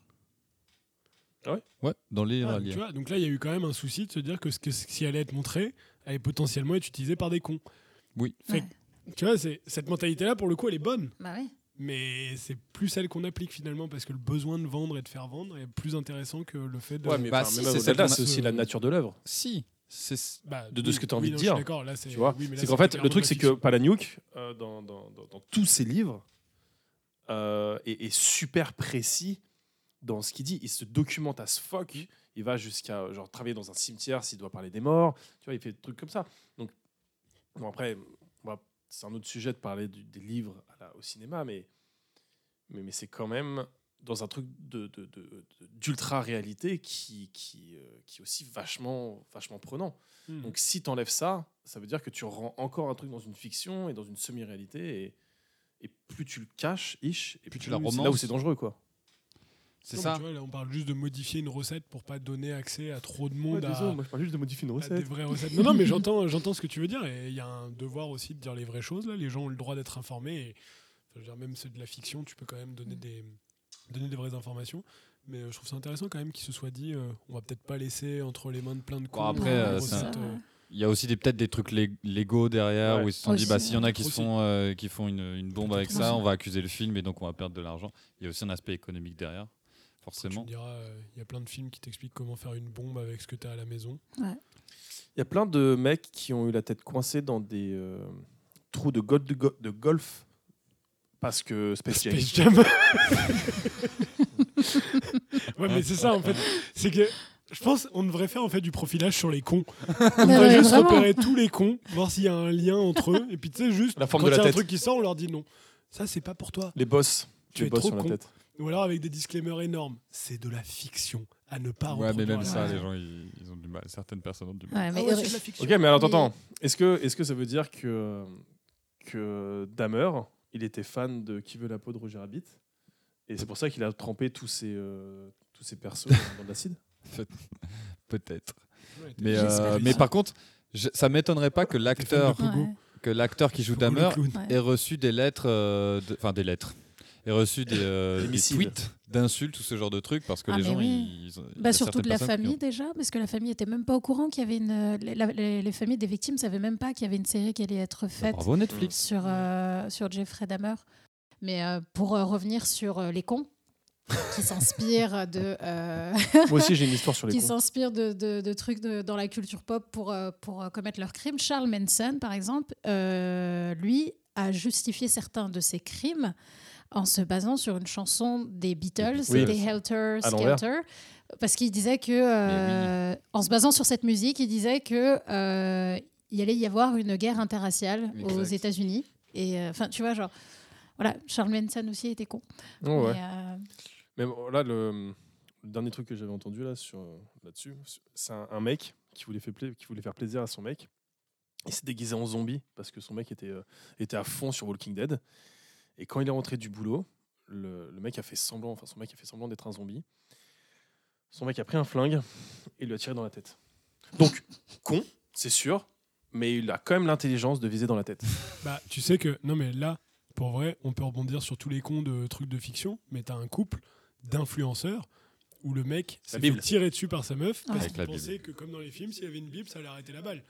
Ah 1.46 1.52
ouais 1.54 1.62
Ouais, 1.82 1.94
dans 2.10 2.24
le 2.24 2.30
livre, 2.34 2.58
Ah, 2.58 2.60
tu 2.60 2.76
vois, 2.76 2.92
donc 2.92 3.08
là, 3.08 3.16
il 3.16 3.22
y 3.22 3.24
a 3.24 3.28
eu 3.28 3.38
quand 3.38 3.50
même 3.50 3.64
un 3.64 3.72
souci 3.72 4.06
de 4.06 4.12
se 4.12 4.20
dire 4.20 4.38
que 4.38 4.50
ce, 4.50 4.58
que 4.58 4.70
ce 4.70 4.86
qui 4.86 5.06
allait 5.06 5.20
être 5.22 5.32
montré 5.32 5.74
allait 6.04 6.18
potentiellement 6.18 6.74
être 6.74 6.86
utilisé 6.86 7.16
par 7.16 7.30
des 7.30 7.40
cons. 7.40 7.60
Oui. 8.16 8.34
Fait 8.46 8.54
Ouais. 8.60 8.64
Tu 9.16 9.24
vois, 9.24 9.36
c'est- 9.38 9.60
cette 9.66 9.88
mentalité-là, 9.88 10.36
pour 10.36 10.48
le 10.48 10.56
coup, 10.56 10.68
elle 10.68 10.74
est 10.74 10.78
bonne. 10.78 11.10
Bah 11.20 11.34
oui. 11.38 11.50
Mais 11.78 12.36
c'est 12.36 12.58
plus 12.72 12.88
celle 12.88 13.08
qu'on 13.08 13.24
applique 13.24 13.52
finalement 13.52 13.88
parce 13.88 14.04
que 14.04 14.12
le 14.12 14.18
besoin 14.18 14.58
de 14.58 14.66
vendre 14.66 14.98
et 14.98 15.02
de 15.02 15.08
faire 15.08 15.26
vendre 15.28 15.56
est 15.56 15.66
plus 15.66 15.96
intéressant 15.96 16.44
que 16.44 16.58
le 16.58 16.78
fait 16.78 16.98
de. 16.98 17.08
Ouais, 17.08 17.16
mais 17.16 17.30
Bah, 17.30 17.40
enfin, 17.40 17.50
si, 17.50 17.56
même 17.56 17.64
c'est 17.64 17.70
au-delà 17.70 17.80
celle 17.84 17.94
de 17.94 17.98
là, 17.98 18.04
qu'on 18.06 18.12
a- 18.12 18.16
c'est 18.16 18.22
aussi 18.22 18.40
la 18.42 18.52
nature 18.52 18.80
de 18.80 18.88
l'œuvre. 18.90 19.16
Si, 19.24 19.64
c'est 19.88 20.40
Bah, 20.44 20.70
de- 20.70 20.82
de 20.82 20.86
oui, 20.88 20.94
ce 20.94 21.00
que 21.00 21.06
t'as 21.06 21.16
oui, 21.16 21.20
envie 21.20 21.30
de 21.30 21.34
non, 21.36 21.40
dire. 21.40 21.52
je 21.52 21.56
suis 21.56 21.64
D'accord, 21.64 21.84
là, 21.84 21.96
c'est. 21.96 22.10
Tu 22.10 22.16
vois 22.16 22.34
oui, 22.38 22.50
c'est 22.54 22.66
qu'en 22.66 22.76
fait, 22.76 22.96
le 23.02 23.08
truc, 23.08 23.24
c'est 23.24 23.36
que. 23.36 23.54
Palahniuk, 23.54 24.18
euh, 24.36 24.52
dans, 24.52 24.82
dans, 24.82 25.10
dans, 25.10 25.26
dans 25.26 25.40
tous 25.50 25.64
ses 25.64 25.84
livres, 25.86 26.22
euh, 27.30 27.78
est, 27.86 28.02
est 28.04 28.12
super 28.14 28.72
précis 28.74 29.40
dans 30.02 30.20
ce 30.22 30.32
qu'il 30.34 30.44
dit. 30.44 30.58
Il 30.62 30.68
se 30.68 30.84
documente 30.84 31.40
à 31.40 31.46
ce 31.46 31.60
fuck. 31.60 31.96
Il 32.36 32.44
va 32.44 32.56
jusqu'à 32.58 33.10
genre 33.12 33.30
travailler 33.30 33.54
dans 33.54 33.70
un 33.70 33.74
cimetière 33.74 34.22
s'il 34.24 34.38
doit 34.38 34.50
parler 34.50 34.70
des 34.70 34.80
morts. 34.80 35.14
Tu 35.40 35.46
vois, 35.46 35.54
il 35.54 35.60
fait 35.60 35.72
des 35.72 35.78
trucs 35.78 35.96
comme 35.98 36.08
ça. 36.08 36.26
Donc, 36.58 36.70
bon, 37.58 37.68
après, 37.68 37.96
c'est 38.90 39.06
un 39.06 39.14
autre 39.14 39.26
sujet 39.26 39.52
de 39.54 39.58
parler 39.58 39.88
du- 39.88 40.04
des 40.04 40.20
livres 40.20 40.62
à 40.68 40.76
la- 40.80 40.96
au 40.96 41.00
cinéma, 41.02 41.44
mais, 41.44 41.66
mais, 42.68 42.82
mais 42.82 42.92
c'est 42.92 43.06
quand 43.06 43.26
même 43.26 43.66
dans 44.02 44.22
un 44.24 44.28
truc 44.28 44.46
de, 44.58 44.86
de- 44.88 45.06
de- 45.06 45.24
de- 45.60 45.66
d'ultra-réalité 45.74 46.78
qui, 46.78 47.28
qui, 47.32 47.76
euh, 47.76 47.82
qui 48.06 48.20
est 48.20 48.22
aussi 48.22 48.44
vachement, 48.44 49.26
vachement 49.32 49.58
prenant. 49.58 49.96
Hmm. 50.28 50.40
Donc 50.42 50.58
si 50.58 50.82
tu 50.82 50.88
enlèves 50.90 51.08
ça, 51.10 51.46
ça 51.64 51.80
veut 51.80 51.86
dire 51.86 52.02
que 52.02 52.10
tu 52.10 52.24
rends 52.24 52.54
encore 52.56 52.88
un 52.90 52.94
truc 52.94 53.10
dans 53.10 53.18
une 53.18 53.34
fiction 53.34 53.88
et 53.88 53.94
dans 53.94 54.04
une 54.04 54.16
semi-réalité. 54.16 55.02
Et, 55.04 55.14
et 55.82 55.88
plus 56.08 56.24
tu 56.24 56.40
le 56.40 56.46
caches, 56.56 56.96
ish, 57.02 57.38
et 57.44 57.50
plus 57.50 57.58
tu 57.58 57.70
la 57.70 57.76
c'est 57.76 57.82
là 57.82 57.88
où 57.88 57.90
romances. 58.04 58.20
c'est 58.20 58.26
dangereux. 58.26 58.54
quoi. 58.56 58.78
C'est 59.82 59.96
ça. 59.96 60.10
mais 60.12 60.16
Tu 60.16 60.22
vois, 60.22 60.32
là, 60.32 60.42
on 60.42 60.48
parle 60.48 60.70
juste 60.72 60.86
de 60.88 60.92
modifier 60.92 61.40
une 61.40 61.48
recette 61.48 61.84
pour 61.88 62.02
pas 62.02 62.18
donner 62.18 62.52
accès 62.52 62.90
à 62.92 63.00
trop 63.00 63.28
de 63.28 63.34
monde 63.34 63.64
à, 63.64 63.68
désolé, 63.70 63.94
moi 63.94 64.04
je 64.04 64.08
parle 64.10 64.22
juste 64.22 64.32
de 64.32 64.38
modifier 64.38 64.68
une 64.68 64.74
à 64.76 64.80
des 64.80 64.94
recette. 64.94 65.08
vraies 65.08 65.24
recettes. 65.24 65.52
Non, 65.54 65.62
non, 65.62 65.74
mais 65.74 65.86
j'entends, 65.86 66.26
j'entends 66.28 66.54
ce 66.54 66.60
que 66.60 66.66
tu 66.66 66.80
veux 66.80 66.88
dire 66.88 67.04
et 67.06 67.28
il 67.28 67.34
y 67.34 67.40
a 67.40 67.46
un 67.46 67.70
devoir 67.70 68.08
aussi 68.10 68.34
de 68.34 68.40
dire 68.40 68.54
les 68.54 68.64
vraies 68.64 68.82
choses. 68.82 69.06
Là, 69.06 69.16
les 69.16 69.28
gens 69.30 69.42
ont 69.42 69.48
le 69.48 69.56
droit 69.56 69.74
d'être 69.74 69.98
informés. 69.98 70.36
Et, 70.36 70.54
enfin, 71.10 71.14
je 71.16 71.18
veux 71.20 71.24
dire, 71.26 71.36
même 71.36 71.56
ceux 71.56 71.68
de 71.70 71.78
la 71.78 71.86
fiction, 71.86 72.24
tu 72.24 72.36
peux 72.36 72.46
quand 72.46 72.56
même 72.56 72.74
donner 72.74 72.96
des, 72.96 73.24
donner 73.92 74.08
des 74.08 74.16
vraies 74.16 74.34
informations. 74.34 74.84
Mais 75.28 75.38
euh, 75.38 75.50
je 75.50 75.56
trouve 75.56 75.68
ça 75.68 75.76
intéressant 75.76 76.08
quand 76.08 76.18
même 76.18 76.32
qu'il 76.32 76.44
se 76.44 76.52
soit 76.52 76.70
dit, 76.70 76.92
euh, 76.94 77.08
on 77.28 77.34
va 77.34 77.40
peut-être 77.42 77.62
pas 77.62 77.76
laisser 77.76 78.22
entre 78.22 78.50
les 78.50 78.62
mains 78.62 78.74
de 78.74 78.80
plein 78.82 79.00
de 79.00 79.06
cons. 79.06 79.22
après, 79.22 79.50
euh, 79.50 79.66
euh, 79.72 79.76
recette, 79.76 80.18
Il 80.70 80.78
y 80.78 80.84
a 80.84 80.88
aussi 80.88 81.06
des- 81.06 81.16
peut-être 81.16 81.36
des 81.36 81.48
trucs 81.48 81.72
lég- 81.72 81.96
légaux 82.04 82.48
derrière 82.48 82.96
Ouais. 82.98 83.04
où 83.04 83.08
ils 83.08 83.12
se 83.12 83.20
sont 83.22 83.34
dit 83.34 83.44
bah 83.46 83.58
s'il 83.58 83.74
y 83.74 83.76
en 83.76 83.82
a 83.84 83.92
qui 83.92 84.02
se 84.04 84.10
font 84.10 84.38
euh, 84.40 84.72
qui 84.74 84.88
font 84.88 85.08
une, 85.08 85.34
une 85.36 85.52
bombe 85.52 85.74
avec 85.74 85.90
ça, 85.90 86.12
aussi. 86.12 86.20
on 86.20 86.22
va 86.22 86.30
accuser 86.32 86.62
le 86.62 86.68
film 86.68 86.96
et 86.96 87.02
donc 87.02 87.20
on 87.22 87.26
va 87.26 87.32
perdre 87.32 87.54
de 87.54 87.60
l'argent. 87.60 87.92
Il 88.20 88.24
y 88.24 88.26
a 88.26 88.30
aussi 88.30 88.44
un 88.44 88.50
aspect 88.50 88.72
économique 88.72 89.16
derrière, 89.16 89.46
forcément. 90.02 90.44
euh, 90.50 91.00
il 91.14 91.18
y 91.18 91.22
a 91.22 91.24
plein 91.24 91.40
de 91.40 91.48
films 91.48 91.70
qui 91.70 91.80
t'expliquent 91.80 92.14
comment 92.14 92.36
faire 92.36 92.54
une 92.54 92.68
bombe 92.70 92.98
avec 92.98 93.20
ce 93.20 93.26
que 93.26 93.36
tu 93.36 93.46
as 93.46 93.52
à 93.52 93.56
la 93.56 93.64
maison. 93.64 93.98
Il 94.18 95.18
y 95.18 95.20
a 95.20 95.24
plein 95.24 95.46
de 95.46 95.74
mecs 95.78 96.10
qui 96.12 96.32
ont 96.32 96.48
eu 96.48 96.52
la 96.52 96.62
tête 96.62 96.82
coincée 96.82 97.22
dans 97.22 97.40
des 97.40 97.72
euh, 97.72 97.98
trous 98.72 98.92
de, 98.92 99.00
gol- 99.00 99.24
de, 99.24 99.34
go- 99.34 99.56
de 99.60 99.70
golf 99.70 100.26
parce 101.20 101.42
que 101.42 101.74
Space 101.74 102.02
Jam. 102.04 102.12
Space 102.18 102.34
Jam. 102.34 102.54
ouais, 105.58 105.68
mais 105.68 105.82
c'est 105.82 105.96
ça 105.96 106.14
en 106.14 106.22
fait. 106.22 106.34
C'est 106.74 106.90
que 106.90 107.06
je 107.52 107.62
pense 107.64 107.88
on 107.92 108.02
devrait 108.04 108.28
faire 108.28 108.42
en 108.44 108.48
fait 108.48 108.60
du 108.60 108.70
profilage 108.70 109.16
sur 109.16 109.30
les 109.30 109.42
cons. 109.42 109.64
On 109.88 109.92
devrait 110.26 110.38
ouais, 110.38 110.58
juste 110.58 110.70
vraiment. 110.70 110.88
repérer 110.88 111.14
tous 111.14 111.34
les 111.34 111.48
cons, 111.48 111.78
voir 111.90 112.10
s'il 112.10 112.24
y 112.24 112.28
a 112.28 112.34
un 112.34 112.50
lien 112.50 112.76
entre 112.76 113.12
eux, 113.12 113.26
et 113.30 113.36
puis 113.36 113.50
tu 113.50 113.64
sais 113.64 113.72
juste 113.72 113.98
La 113.98 114.06
forme 114.06 114.22
quand 114.24 114.28
il 114.30 114.34
y 114.34 114.38
a 114.38 114.40
un 114.40 114.44
tête. 114.44 114.54
truc 114.54 114.66
qui 114.66 114.78
sort, 114.78 114.96
on 114.96 115.00
leur 115.00 115.14
dit 115.14 115.26
non. 115.28 115.44
Ça 115.90 116.06
c'est 116.06 116.20
pas 116.20 116.34
pour 116.34 116.52
toi. 116.52 116.72
Les 116.76 116.84
boss. 116.84 117.28
Tu 117.52 117.62
les 117.62 117.66
es 117.66 117.70
boss 117.70 117.80
trop 117.80 117.88
sur 117.88 117.96
la 117.96 118.04
tête. 118.04 118.28
Ou 118.58 118.68
alors 118.68 118.82
avec 118.82 119.00
des 119.00 119.08
disclaimers 119.08 119.60
énormes. 119.62 119.98
C'est 120.10 120.38
de 120.40 120.48
la 120.50 120.62
fiction 120.62 121.26
à 121.48 121.58
ne 121.58 121.70
pas 121.70 121.94
Ouais, 121.94 122.12
mais 122.12 122.26
même 122.26 122.42
ça, 122.44 122.66
les 122.66 122.78
gens 122.78 122.92
ils, 122.92 123.30
ils 123.40 123.50
ont 123.52 123.56
du 123.56 123.68
mal. 123.68 123.82
Certaines 123.86 124.20
personnes 124.20 124.48
ont 124.50 124.54
du 124.54 124.66
mal. 124.66 124.88
Ouais, 124.88 124.92
mais 124.92 125.00
Ah 125.00 125.16
ouais, 125.16 125.22
c'est 125.22 125.28
de 125.28 125.32
la 125.32 125.40
fiction. 125.40 125.64
Ok, 125.64 125.70
mais 125.70 125.86
alors 125.86 126.00
Mais- 126.00 126.06
attends, 126.06 126.34
est-ce 126.60 126.76
que, 126.76 127.00
est 127.02 127.14
que 127.16 127.24
ça 127.24 127.34
veut 127.34 127.46
dire 127.46 127.70
que, 127.70 128.24
que 129.06 129.66
Dahmer, 129.72 130.10
il 130.52 130.62
était 130.62 130.82
fan 130.82 131.24
de 131.24 131.40
Qui 131.40 131.56
veut 131.58 131.68
la 131.68 131.78
peau 131.78 131.92
de 131.92 131.98
Roger 131.98 132.18
Rabbit 132.18 132.42
Et 133.28 133.36
c'est 133.38 133.46
pour 133.46 133.56
ça 133.56 133.70
qu'il 133.70 133.82
a 133.84 133.92
trempé 133.92 134.30
tous 134.30 134.46
ses, 134.48 134.74
euh, 134.74 135.30
tous 135.52 135.64
ses 135.64 135.76
persos 135.76 136.06
dans 136.38 136.44
de 136.44 136.48
l'acide? 136.48 136.74
Peut-être. 138.08 138.54
Ouais, 139.02 139.14
Mais, 139.20 139.36
euh, 139.38 139.78
mais 139.80 139.94
par 139.94 140.10
contre, 140.10 140.34
je- 140.74 140.88
ça 140.92 141.08
m'étonnerait 141.08 141.50
pas 141.50 141.66
que 141.66 141.78
l'acteur 141.78 142.36
que 143.02 143.08
l'acteur 143.08 143.50
qui 143.50 143.62
joue 143.62 143.76
Dahmer 143.76 144.10
ait 144.50 144.58
reçu 144.58 144.98
des 144.98 145.10
lettres, 145.12 145.44
euh, 145.46 146.02
de- 146.02 146.14
enfin 146.20 146.34
des 146.34 146.44
lettres, 146.44 146.74
reçu 147.32 147.64
des, 147.64 147.76
euh, 147.78 148.26
Des 148.26 148.40
tweets 148.40 148.90
d'insultes 149.08 149.58
ou 149.58 149.62
ce 149.62 149.76
genre 149.76 149.90
de 149.90 150.00
trucs 150.00 150.24
parce 150.26 150.42
que 150.42 150.50
Ah, 150.52 150.56
les 150.58 150.62
gens 150.62 150.76
oui. 150.76 150.86
ils, 150.86 151.26
ils 151.56 151.62
Bah, 151.62 151.70
a 151.70 151.72
surtout 151.72 152.00
de 152.00 152.08
la 152.08 152.18
famille 152.18 152.54
ont- 152.54 152.58
déjà, 152.58 152.84
parce 152.94 153.10
que 153.10 153.18
la 153.18 153.26
famille 153.26 153.50
était 153.50 153.66
même 153.66 153.84
pas 153.84 153.94
au 153.96 154.00
courant 154.00 154.28
qu'il 154.28 154.42
y 154.42 154.46
avait 154.46 154.56
une. 154.58 154.96
Les, 155.00 155.14
la- 155.14 155.26
les- 155.26 155.62
les 155.62 155.72
familles 155.72 155.98
des 155.98 156.06
victimes 156.06 156.38
savaient 156.38 156.58
même 156.58 156.78
pas 156.78 156.94
qu'il 156.94 157.04
y 157.04 157.08
avait 157.08 157.16
une 157.16 157.26
série 157.26 157.52
qui 157.54 157.62
allait 157.62 157.76
être 157.76 158.06
faite 158.08 158.36
Netflix. 158.46 158.96
sur, 158.96 159.22
euh, 159.26 159.88
sur 159.90 160.10
Jeffrey 160.10 160.46
Dahmer. 160.46 160.74
Mais 161.42 161.64
euh, 161.64 161.80
pour 161.94 162.14
euh, 162.16 162.24
revenir 162.24 162.66
sur 162.66 162.98
euh, 162.98 163.10
les 163.12 163.22
cons, 163.22 163.46
qui 164.36 164.42
s'inspirent 164.42 165.26
de. 165.28 165.56
euh, 165.62 166.12
Moi 166.48 166.58
aussi, 166.60 166.74
j'ai 166.76 166.84
une 166.84 166.92
histoire 166.92 167.16
sur 167.16 167.26
les 167.26 167.32
qui 167.34 167.40
cons. 167.40 167.46
s'inspirent 167.46 167.92
de, 167.92 168.12
de- 168.12 168.40
de 168.40 168.52
trucs 168.52 168.80
de- 168.80 169.02
dans 169.02 169.16
la 169.16 169.26
culture 169.28 169.62
pop 169.62 169.86
pour, 169.90 170.10
euh, 170.12 170.30
pour 170.40 170.70
commettre 170.72 171.00
leurs 171.00 171.12
crimes. 171.12 171.38
Charles 171.38 171.68
Manson, 171.68 172.18
par 172.20 172.32
exemple, 172.32 172.74
euh, 172.86 173.74
lui 173.76 174.12
a 174.36 174.52
justifié 174.52 175.08
certains 175.08 175.48
de 175.48 175.60
ses 175.60 175.80
crimes 175.80 176.34
en 176.92 177.04
se 177.04 177.20
basant 177.20 177.56
sur 177.56 177.76
une 177.76 177.86
chanson 177.86 178.46
des 178.48 178.74
Beatles, 178.74 179.20
Oui. 179.30 179.44
des 179.44 179.58
Helter. 179.58 180.18
Skelter, 180.22 180.80
parce 181.38 181.54
qu'il 181.54 181.70
disait 181.70 181.98
que, 181.98 182.12
euh, 182.12 183.14
en 183.32 183.42
se 183.42 183.48
basant 183.48 183.70
sur 183.70 183.86
cette 183.86 184.02
musique, 184.02 184.38
il 184.40 184.48
disait 184.48 184.80
que 184.80 185.18
euh, 185.30 185.98
il 186.30 186.40
allait 186.40 186.56
y 186.56 186.66
avoir 186.66 186.96
une 186.96 187.16
guerre 187.16 187.38
interraciale 187.38 188.12
aux. 188.24 188.42
États-Unis. 188.42 189.12
Et 189.34 189.60
euh, 189.60 189.70
enfin, 189.70 189.88
tu 189.88 190.02
vois, 190.02 190.14
genre, 190.14 190.30
voilà, 190.96 191.16
Charles 191.26 191.50
Manson 191.50 191.86
aussi 191.88 192.08
était 192.08 192.26
con. 192.26 192.42
Oh, 192.84 193.06
ouais. 193.06 193.14
Mais, 194.16 194.24
là, 194.52 194.62
le, 194.64 195.14
le 195.62 195.70
dernier 195.70 195.90
truc 195.90 196.08
que 196.08 196.16
j'avais 196.16 196.32
entendu 196.32 196.64
là 196.64 196.74
sur 196.74 196.98
là-dessus, 197.44 197.76
c'est 198.14 198.32
un, 198.32 198.48
un 198.50 198.60
mec 198.60 198.94
qui 199.14 199.24
voulait, 199.24 199.40
qui 199.40 199.86
voulait 199.86 200.02
faire 200.02 200.14
plaisir 200.14 200.42
à 200.42 200.46
son 200.48 200.62
mec. 200.62 200.88
Il 201.66 201.72
s'est 201.72 201.84
déguisé 201.84 202.14
en 202.14 202.26
zombie 202.26 202.60
parce 202.74 202.90
que 202.90 203.00
son 203.00 203.14
mec 203.14 203.30
était, 203.30 203.52
était 203.98 204.16
à 204.16 204.24
fond 204.24 204.50
sur 204.50 204.66
Walking 204.66 204.94
Dead. 204.94 205.20
Et 206.00 206.06
quand 206.06 206.20
il 206.20 206.26
est 206.26 206.32
rentré 206.32 206.56
du 206.56 206.70
boulot, 206.70 207.06
le, 207.46 207.90
le 207.90 208.00
mec 208.00 208.18
a 208.18 208.22
fait 208.22 208.34
semblant, 208.34 208.70
enfin 208.72 208.86
son 208.86 208.98
mec 208.98 209.12
a 209.12 209.16
fait 209.16 209.26
semblant 209.26 209.48
d'être 209.48 209.66
un 209.66 209.72
zombie. 209.72 210.02
Son 211.30 211.44
mec 211.44 211.58
a 211.58 211.64
pris 211.64 211.76
un 211.76 211.84
flingue 211.84 212.20
et 212.78 212.86
lui 212.86 212.94
a 212.94 212.98
tiré 212.98 213.14
dans 213.14 213.22
la 213.22 213.30
tête. 213.30 213.58
Donc 214.18 214.42
con, 214.82 215.04
c'est 215.34 215.50
sûr, 215.50 215.86
mais 216.32 216.56
il 216.56 216.70
a 216.70 216.78
quand 216.78 216.94
même 216.94 217.06
l'intelligence 217.06 217.60
de 217.60 217.68
viser 217.68 217.86
dans 217.86 217.96
la 217.96 218.04
tête. 218.04 218.22
Bah, 218.64 218.80
tu 218.88 219.02
sais 219.02 219.18
que, 219.18 219.38
non 219.44 219.56
mais 219.56 219.72
là, 219.72 220.00
pour 220.34 220.50
vrai, 220.52 220.78
on 220.84 220.92
peut 220.94 221.04
rebondir 221.04 221.42
sur 221.42 221.58
tous 221.58 221.68
les 221.68 221.82
cons 221.82 222.02
de 222.02 222.26
trucs 222.26 222.48
de 222.48 222.58
fiction, 222.58 222.98
mais 223.10 223.22
t'as 223.22 223.36
un 223.36 223.46
couple 223.46 223.80
d'influenceurs 224.24 225.06
où 225.62 225.74
le 225.74 225.84
mec 225.84 226.20
s'est 226.24 226.40
fait 226.40 226.56
tirer 226.60 226.88
dessus 226.88 227.08
par 227.08 227.26
sa 227.26 227.34
meuf 227.36 227.62
parce 227.66 227.80
Avec 227.80 227.92
qu'il 227.92 228.06
pensait 228.06 228.38
que 228.38 228.52
comme 228.52 228.70
dans 228.70 228.78
les 228.78 228.90
films, 228.90 229.12
s'il 229.12 229.24
y 229.24 229.26
avait 229.26 229.38
une 229.38 229.50
Bible, 229.50 229.68
ça 229.68 229.80
allait 229.80 229.88
arrêter 229.88 230.12
la 230.14 230.22
balle. 230.22 230.42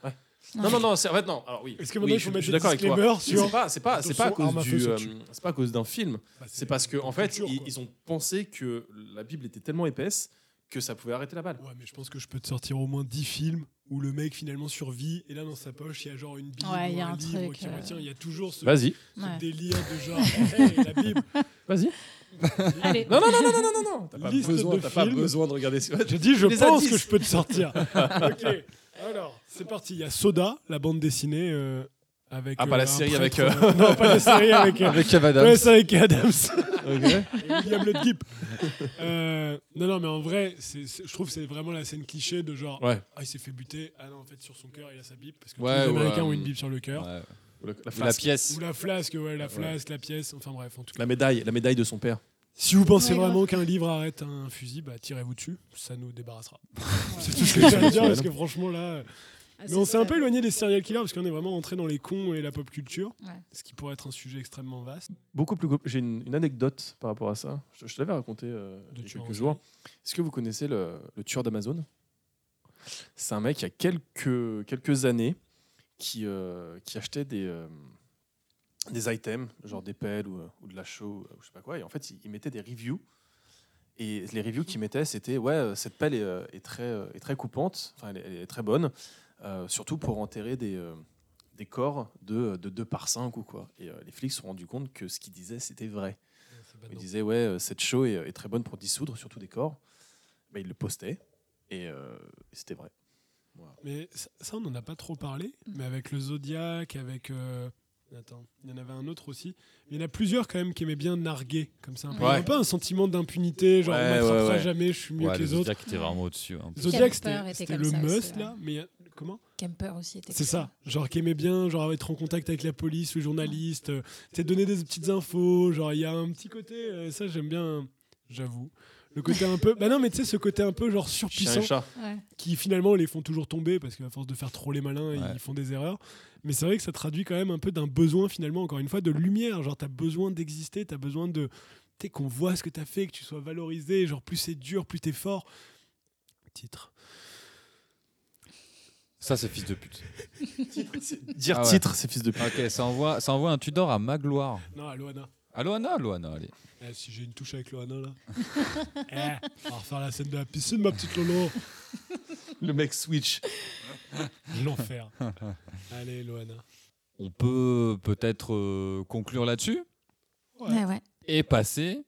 Non, 0.55 0.71
non, 0.71 0.81
non, 0.81 0.97
c'est 0.97 1.09
en 1.09 1.15
fait, 1.15 1.27
non. 1.27 1.45
Alors 1.47 1.63
oui. 1.63 1.77
Est-ce 1.79 1.93
que 1.93 1.99
Oui, 1.99 2.05
maintenant 2.13 2.17
il 2.17 2.19
je- 2.19 2.25
faut 2.25 2.31
je 2.31 2.35
mettre 2.35 2.43
suis 2.45 2.53
des 2.53 2.59
d'accord 2.59 2.71
avec 2.71 2.81
toi. 2.81 3.21
sur... 3.21 3.45
C'est 3.45 3.51
pas, 3.51 3.69
c'est 3.69 3.81
pas, 3.81 4.03
c'est 4.03 4.15
pas 4.15 4.27
à 4.27 4.31
cause 4.31 4.55
du, 4.65 4.87
euh, 4.89 4.97
c'est 5.31 5.43
pas 5.43 5.51
à 5.51 5.53
cause 5.53 5.71
d'un 5.73 5.85
film. 5.85 6.19
Bah, 6.41 6.47
C'est 6.49 6.67
parce 6.67 6.87
que 6.87 6.97
en 6.97 7.13
fait, 7.13 7.29
culture, 7.29 7.49
ils, 7.67 7.79
ont 7.79 7.89
pensé 8.07 8.47
que 8.47 8.87
la 9.15 9.23
Bible 9.23 9.47
était 9.47 9.61
tellement 9.61 9.87
épaisse 9.87 10.31
que 10.71 10.81
ça 10.81 10.95
pouvait 10.95 11.15
arrêter 11.15 11.37
la 11.37 11.43
balle. 11.43 11.59
Ouais, 11.63 11.73
mais 11.79 11.85
je 11.87 11.93
pense 11.93 12.09
que 12.11 12.19
je 12.19 12.27
peux 12.29 12.41
te 12.41 12.49
sortir 12.49 12.79
au 12.79 12.87
moins 12.87 13.05
10 13.05 13.25
films 13.25 13.65
où 13.91 14.01
le 14.01 14.13
mec 14.13 14.35
finalement 14.35 14.69
survit 14.69 15.25
et 15.29 15.35
là 15.35 15.45
dans 15.45 15.57
sa 15.57 15.73
poche 15.73 16.05
il 16.05 16.09
y 16.09 16.11
a 16.13 16.17
genre 16.17 16.39
une 16.39 16.51
Bible 16.51 16.69
Ouais, 16.73 16.91
il 16.93 16.95
ou 16.95 16.99
y 16.99 17.01
a 17.01 17.09
un, 17.09 17.13
un 17.13 17.17
livre 17.17 17.43
truc, 17.45 17.53
qui 17.59 17.67
euh, 17.67 17.77
retient. 17.77 17.97
Il 17.99 18.05
y 18.07 18.09
a 18.11 18.15
toujours 18.15 18.55
ce, 18.55 18.65
Vas-y. 18.65 18.95
ce 19.17 19.21
Ouais. 19.21 19.39
délire 19.41 19.77
de 19.77 20.01
genre 20.05 20.19
hey, 20.59 20.85
la 20.95 21.03
Bible. 21.03 21.23
Vas-y. 21.69 21.91
Allez. 22.83 23.07
Non, 23.11 23.21
non, 23.21 23.27
non, 23.33 23.43
non, 23.43 23.53
non, 23.53 23.73
non, 23.83 23.83
non. 24.01 24.09
T'as 24.09 24.19
pas, 24.19 24.31
Liste 24.31 24.49
besoin, 24.49 24.77
de 24.77 24.81
t'as 24.81 24.91
pas 24.91 25.07
besoin 25.07 25.47
de 25.49 25.53
regarder 25.53 25.81
Je 25.81 26.17
dis 26.17 26.37
je 26.37 26.47
Les 26.47 26.57
pense 26.57 26.79
indices. 26.79 26.91
que 26.91 26.97
je 26.99 27.07
peux 27.09 27.19
te 27.19 27.25
sortir. 27.25 27.73
ok. 27.95 28.65
Alors 29.11 29.39
c'est 29.47 29.67
parti. 29.67 29.95
Il 29.95 30.01
y 30.01 30.05
a 30.05 30.11
Soda, 30.11 30.57
la 30.69 30.79
bande 30.79 31.01
dessinée 31.01 31.51
euh, 31.53 31.85
avec. 32.31 32.57
Ah, 32.61 32.67
pas 32.67 32.77
la 32.77 32.85
un 32.85 32.87
série 32.87 33.11
prêtre, 33.13 33.41
avec, 33.41 33.63
euh, 33.63 33.73
non, 33.75 33.95
pas 33.95 34.09
la 34.09 34.21
série 34.21 34.53
avec. 34.53 34.81
euh, 34.81 34.89
Avec 34.89 35.07
Kev 35.09 35.25
Adams. 35.27 35.45
Ouais, 35.45 35.57
c'est 35.57 35.71
avec 35.71 35.93
Adams. 35.95 36.31
Ok. 36.81 37.05
Et 37.05 37.53
William 37.53 37.85
Ludgip. 37.85 38.25
Euh, 39.01 39.59
non, 39.77 39.87
non, 39.87 40.01
mais 40.01 40.09
en 40.09 40.21
vrai, 40.21 40.55
c'est- 40.59 40.87
c'est- 40.87 41.07
je 41.07 41.13
trouve 41.13 41.27
que 41.27 41.33
c'est 41.33 41.45
vraiment 41.45 41.73
la 41.73 41.85
scène 41.85 42.05
cliché 42.07 42.43
de 42.43 42.55
genre, 42.55 42.83
Ouais. 42.83 42.99
ah, 43.17 43.21
il 43.21 43.27
s'est 43.27 43.39
fait 43.39 43.51
buter. 43.53 43.93
Ah 43.99 44.09
non, 44.09 44.17
en 44.21 44.25
fait, 44.25 44.41
sur 44.41 44.57
son 44.57 44.69
cœur, 44.69 44.89
il 44.93 44.99
a 44.99 45.03
sa 45.03 45.15
Bible. 45.15 45.37
Parce 45.39 45.53
que 45.53 45.61
Ouais, 45.61 45.85
tous 45.87 45.93
les 45.93 45.99
Américains 46.01 46.23
ont 46.23 46.31
euh, 46.31 46.35
une 46.35 46.43
Bible 46.43 46.57
sur 46.57 46.71
le 46.71 46.81
cœur. 46.81 47.05
Ouais. 47.05 47.21
Ou 47.63 47.67
La, 47.67 47.73
la 47.75 47.79
Ou 47.79 47.83
la 47.85 47.91
flasque. 47.93 48.21
pièce. 48.21 48.55
Ou 48.57 48.61
la 48.61 48.73
flasque, 48.73 49.15
ouais, 49.15 49.37
la 49.37 49.49
flasque, 49.51 49.91
la 49.91 49.99
pièce. 49.99 50.33
Enfin 50.35 50.53
bref, 50.53 50.79
en 50.79 50.83
tout 50.83 50.95
cas. 50.95 50.99
La 50.99 51.07
médaille, 51.07 51.43
la 51.45 51.53
médaille 51.53 51.77
de 51.77 51.85
son 51.85 51.99
père. 51.99 52.19
Si 52.63 52.75
vous 52.75 52.85
pensez 52.85 53.15
Ouais, 53.15 53.21
vraiment 53.21 53.47
qu'un 53.47 53.65
livre 53.65 53.89
arrête 53.89 54.21
un 54.21 54.51
fusil, 54.51 54.83
bah 54.83 54.99
tirez-vous 54.99 55.35
dessus. 55.35 55.57
Ça 55.75 55.97
nous 55.97 56.13
débarrassera. 56.13 56.61
c'est 57.19 57.35
tout 57.35 57.47
ce 57.47 57.55
que 57.55 57.61
j'ai 57.67 57.77
à 57.77 57.91
dire 57.91 58.03
parce 58.03 58.21
que 58.21 58.31
franchement 58.31 58.69
là. 58.69 59.03
Ah, 59.59 59.65
Mais 59.67 59.77
on 59.77 59.87
s'est 59.87 59.97
un 59.97 60.05
peu 60.05 60.19
éloigné 60.19 60.43
des 60.43 60.51
serial 60.51 60.83
killers 60.83 60.99
parce 60.99 61.15
qu'on 61.15 61.25
est 61.25 61.31
vraiment 61.31 61.57
entré 61.57 61.75
dans 61.75 61.87
les 61.87 61.99
cons 61.99 62.35
et 62.35 62.43
la 62.43 62.53
pop 62.53 62.69
culture. 62.69 63.15
Ouais. 63.23 63.33
Ce 63.51 63.63
qui 63.63 63.73
pourrait 63.73 63.95
être 63.95 64.09
un 64.09 64.11
sujet 64.11 64.39
extrêmement 64.41 64.83
vaste. 64.83 65.11
Beaucoup 65.33 65.57
plus. 65.57 65.69
J'ai 65.87 66.01
une, 66.01 66.23
une 66.27 66.35
anecdote 66.35 66.99
par 67.01 67.13
rapport 67.13 67.31
à 67.31 67.35
ça. 67.35 67.63
Je, 67.73 67.87
je 67.87 67.95
te 67.95 68.03
l'avais 68.03 68.13
raconté 68.13 68.45
euh, 68.45 68.79
il 68.95 69.05
y 69.05 69.07
a 69.07 69.09
quelques 69.09 69.33
jours. 69.33 69.59
Est-ce 70.05 70.15
que 70.15 70.21
vous 70.21 70.31
connaissez 70.31 70.69
le, 70.69 71.01
le 71.17 71.25
tueur 71.25 71.43
d'Amazon? 71.43 71.83
C'est 73.17 73.35
un 73.35 73.41
mec 73.41 73.59
il 73.61 73.63
y 73.63 73.67
a 73.67 73.71
quelques, 73.71 74.67
quelques 74.67 75.07
années 75.07 75.35
qui, 75.97 76.27
euh, 76.27 76.79
qui 76.85 76.99
achetait 76.99 77.25
des, 77.25 77.47
euh, 77.47 77.67
des 78.91 79.13
items, 79.13 79.51
genre 79.65 79.83
des 79.83 79.95
pelles 79.95 80.27
ou, 80.27 80.41
euh, 80.41 80.49
ou 80.63 80.69
de 80.69 80.75
la 80.77 80.85
chaux, 80.85 81.27
ou 81.37 81.41
je 81.43 81.47
sais 81.47 81.53
pas 81.53 81.63
quoi. 81.63 81.79
Et 81.79 81.83
en 81.83 81.89
fait, 81.89 82.11
il, 82.11 82.19
il 82.25 82.31
mettait 82.31 82.51
des 82.51 82.61
reviews. 82.61 83.01
Et 83.99 84.25
les 84.33 84.41
reviews 84.43 84.65
qu'il 84.65 84.81
mettait, 84.81 85.05
c'était 85.05 85.37
Ouais, 85.37 85.53
euh, 85.53 85.75
cette 85.75 85.99
pelle 85.99 86.15
est, 86.15 86.23
euh, 86.23 86.47
est 86.53 86.65
très, 86.65 86.83
euh, 86.85 87.07
est 87.13 87.21
très 87.21 87.37
coupante, 87.37 87.93
enfin, 87.97 88.09
elle, 88.11 88.17
est- 88.17 88.21
elle 88.25 88.37
est 88.37 88.47
très 88.47 88.63
bonne, 88.63 88.91
euh, 89.43 89.69
surtout 89.69 89.99
pour 89.99 90.19
enterrer 90.19 90.57
des. 90.57 90.75
euh, 90.77 90.95
des 91.57 91.67
corps 91.67 92.11
de, 92.23 92.57
de 92.57 92.71
2 92.71 92.87
par 92.87 93.07
5 93.11 93.37
ou 93.37 93.43
quoi. 93.43 93.69
Et 93.79 93.91
euh, 93.91 94.01
les 94.07 94.13
flics 94.13 94.33
se 94.33 94.41
sont 94.41 94.47
rendus 94.47 94.67
compte 94.67 94.91
que 94.95 95.09
ce 95.09 95.21
qu'il 95.21 95.35
disait, 95.35 95.59
c'était 95.59 95.89
vrai. 95.89 96.17
Il 96.91 96.97
disait, 96.97 97.21
ouais, 97.21 97.35
euh, 97.35 97.59
cette 97.59 97.81
show 97.83 98.07
est, 98.07 98.15
est 98.15 98.33
très 98.33 98.49
bonne 98.49 98.63
pour 98.65 98.79
dissoudre, 98.79 99.19
surtout 99.19 99.39
des 99.39 99.47
corps. 99.49 99.79
Bah, 100.53 100.61
il 100.61 100.67
le 100.69 100.73
postait, 100.73 101.21
et, 101.69 101.87
euh, 101.87 102.17
c'était 102.55 102.73
vrai. 102.73 102.89
Voilà. 103.57 103.75
Mais 103.85 104.09
ça, 104.15 104.31
ça, 104.41 104.57
on 104.57 104.61
n'en 104.61 104.75
a 104.75 104.81
pas 104.81 104.97
trop 104.97 105.17
parlé. 105.17 105.53
Mais 105.67 105.85
avec 105.85 106.13
le 106.13 106.19
Zodiac, 106.21 106.97
avec. 106.97 107.29
euh, 107.31 107.69
Attends, 108.19 108.45
il 108.65 108.71
y 108.71 108.73
en 108.73 108.77
avait 108.77 108.93
un 108.93 109.07
autre 109.07 109.29
aussi. 109.29 109.55
Il 109.89 109.97
y 109.97 110.01
en 110.01 110.05
a 110.05 110.09
plusieurs 110.09 110.49
quand 110.49 110.59
même 110.59 110.75
qui 110.75 110.83
aimaient 110.83 110.97
bien 110.97 111.17
narguer 111.17 111.71
comme 111.81 111.97
ça. 111.97 112.09
Un 112.09 112.13
peu. 112.15 112.19
Il 112.19 112.23
y 112.23 112.27
a 112.27 112.31
Ouais. 112.31 112.37
un 112.39 112.43
peu 112.43 112.55
un 112.57 112.65
sentiment 112.65 113.07
d'impunité, 113.07 113.85
genre 113.85 113.95
Ouais, 113.95 114.01
on 114.01 114.11
m'attrapera 114.11 114.45
ouais, 114.47 114.51
ouais. 114.55 114.61
jamais, 114.61 114.89
je 114.93 114.99
suis 114.99 115.15
mieux 115.15 115.27
Ouais, 115.29 115.35
que 115.35 115.39
le 115.39 115.45
les 115.45 115.53
autres. 115.55 115.67
Zodiac 115.67 115.87
était 115.87 115.97
vraiment 115.97 116.23
au-dessus. 116.23 116.57
hein. 116.57 116.73
Zodiac, 116.77 117.15
c'était 117.15 117.77
le 117.77 117.91
must 118.03 118.37
là. 118.37 118.57
Mais 118.61 118.73
il 118.73 118.75
y 118.77 118.79
a- 118.81 118.89
comment? 119.15 119.39
Kemper 119.57 119.95
aussi 119.97 120.19
était 120.19 120.33
C'est 120.33 120.45
ça, 120.45 120.73
genre 120.87 121.09
qui 121.09 121.21
aimait 121.21 121.35
bien 121.35 121.69
genre 121.69 121.93
être 121.93 122.11
en 122.11 122.15
contact 122.15 122.49
avec 122.49 122.63
la 122.65 122.73
police, 122.73 123.15
le 123.15 123.21
journaliste, 123.21 123.91
euh, 123.91 124.03
donner 124.39 124.67
des 124.67 124.77
petites 124.77 125.09
infos, 125.09 125.71
genre 125.73 125.93
il 125.93 126.01
y 126.01 126.05
a 126.05 126.13
un 126.13 126.33
petit 126.33 126.49
côté, 126.49 126.75
euh, 126.75 127.11
ça 127.13 127.27
j'aime 127.29 127.49
bien, 127.49 127.87
j'avoue. 128.29 128.71
Le 129.17 129.23
côté 129.23 129.45
un 129.45 129.59
peu, 129.59 129.75
bah 129.75 129.89
non 129.89 129.99
mais 129.99 130.09
tu 130.09 130.19
sais 130.19 130.25
ce 130.25 130.37
côté 130.37 130.63
un 130.63 130.73
peu 130.73 130.89
genre 130.91 131.09
surpuissant. 131.09 131.83
Ouais. 132.01 132.17
qui 132.37 132.55
finalement 132.55 132.95
les 132.95 133.09
font 133.09 133.23
toujours 133.23 133.49
tomber 133.49 133.81
parce 133.81 133.97
qu'à 133.97 134.09
force 134.09 134.27
de 134.29 134.35
faire 134.35 134.53
trop 134.53 134.71
les 134.71 134.81
malins 134.81 135.09
Ouais. 135.19 135.19
ils 135.35 135.39
font 135.41 135.53
des 135.55 135.73
erreurs. 135.73 135.99
Mais 136.45 136.53
c'est 136.53 136.65
vrai 136.65 136.77
que 136.77 136.83
ça 136.83 136.93
traduit 136.93 137.25
quand 137.25 137.35
même 137.35 137.51
un 137.51 137.59
peu 137.59 137.73
d'un 137.73 137.89
besoin 137.89 138.29
finalement 138.29 138.63
encore 138.63 138.79
une 138.79 138.89
fois 138.89 139.01
de 139.01 139.11
lumière, 139.11 139.63
genre 139.65 139.77
t'as 139.77 139.89
besoin 139.89 140.31
d'exister, 140.31 140.85
t'as 140.87 140.97
besoin 140.97 141.27
de 141.29 141.49
tu 141.99 142.07
sais, 142.07 142.09
qu'on 142.11 142.29
voit 142.29 142.55
ce 142.57 142.63
que 142.63 142.71
tu 142.71 142.79
as 142.81 142.87
fait, 142.87 143.09
que 143.09 143.13
tu 143.13 143.25
sois 143.25 143.41
valorisé. 143.41 144.07
Genre, 144.07 144.23
plus 144.23 144.37
c'est 144.39 144.55
dur, 144.55 144.87
plus 144.87 145.01
t'es 145.01 145.13
fort. 145.13 145.45
Titre. 146.55 146.93
Ça, 149.19 149.37
c'est 149.37 149.49
fils 149.49 149.67
de 149.67 149.75
pute. 149.75 150.03
Dire 151.37 151.57
Ah 151.59 151.63
ouais. 151.63 151.69
titre, 151.69 151.95
c'est 151.95 152.11
fils 152.11 152.23
de 152.23 152.31
pute. 152.31 152.41
Ok, 152.43 152.71
ça 152.71 152.85
envoie, 152.85 153.21
ça 153.21 153.35
envoie 153.35 153.51
un 153.51 153.59
Tudor 153.59 153.91
à 153.91 153.99
Magloire. 153.99 154.59
Non, 154.77 154.89
à 154.89 154.97
Loana. 154.97 155.29
À 155.53 155.63
Loana, 155.65 155.99
Loana, 155.99 156.33
allez. 156.33 156.51
Eh, 156.83 156.95
si 156.95 157.11
j'ai 157.11 157.25
une 157.25 157.33
touche 157.33 157.55
avec 157.55 157.73
Loana, 157.73 157.95
là. 157.97 158.09
eh, 159.43 159.47
on 159.67 159.71
va 159.71 159.77
refaire 159.77 160.01
la 160.01 160.11
scène 160.13 160.29
de 160.29 160.37
la 160.37 160.45
piscine, 160.45 160.81
ma 160.81 160.93
petite 160.93 161.15
Lolo. 161.17 161.51
Le 162.63 162.73
mec 162.73 162.95
switch. 162.95 163.41
L'enfer. 164.65 165.11
Allez, 165.93 166.23
Loana. 166.23 166.55
On 167.19 167.31
peut 167.31 167.99
peut-être 168.03 168.55
euh, 168.55 169.05
conclure 169.09 169.45
là-dessus 169.45 169.83
Ouais, 170.59 170.85
ouais. 170.85 171.01
et 171.27 171.43
passer 171.43 172.03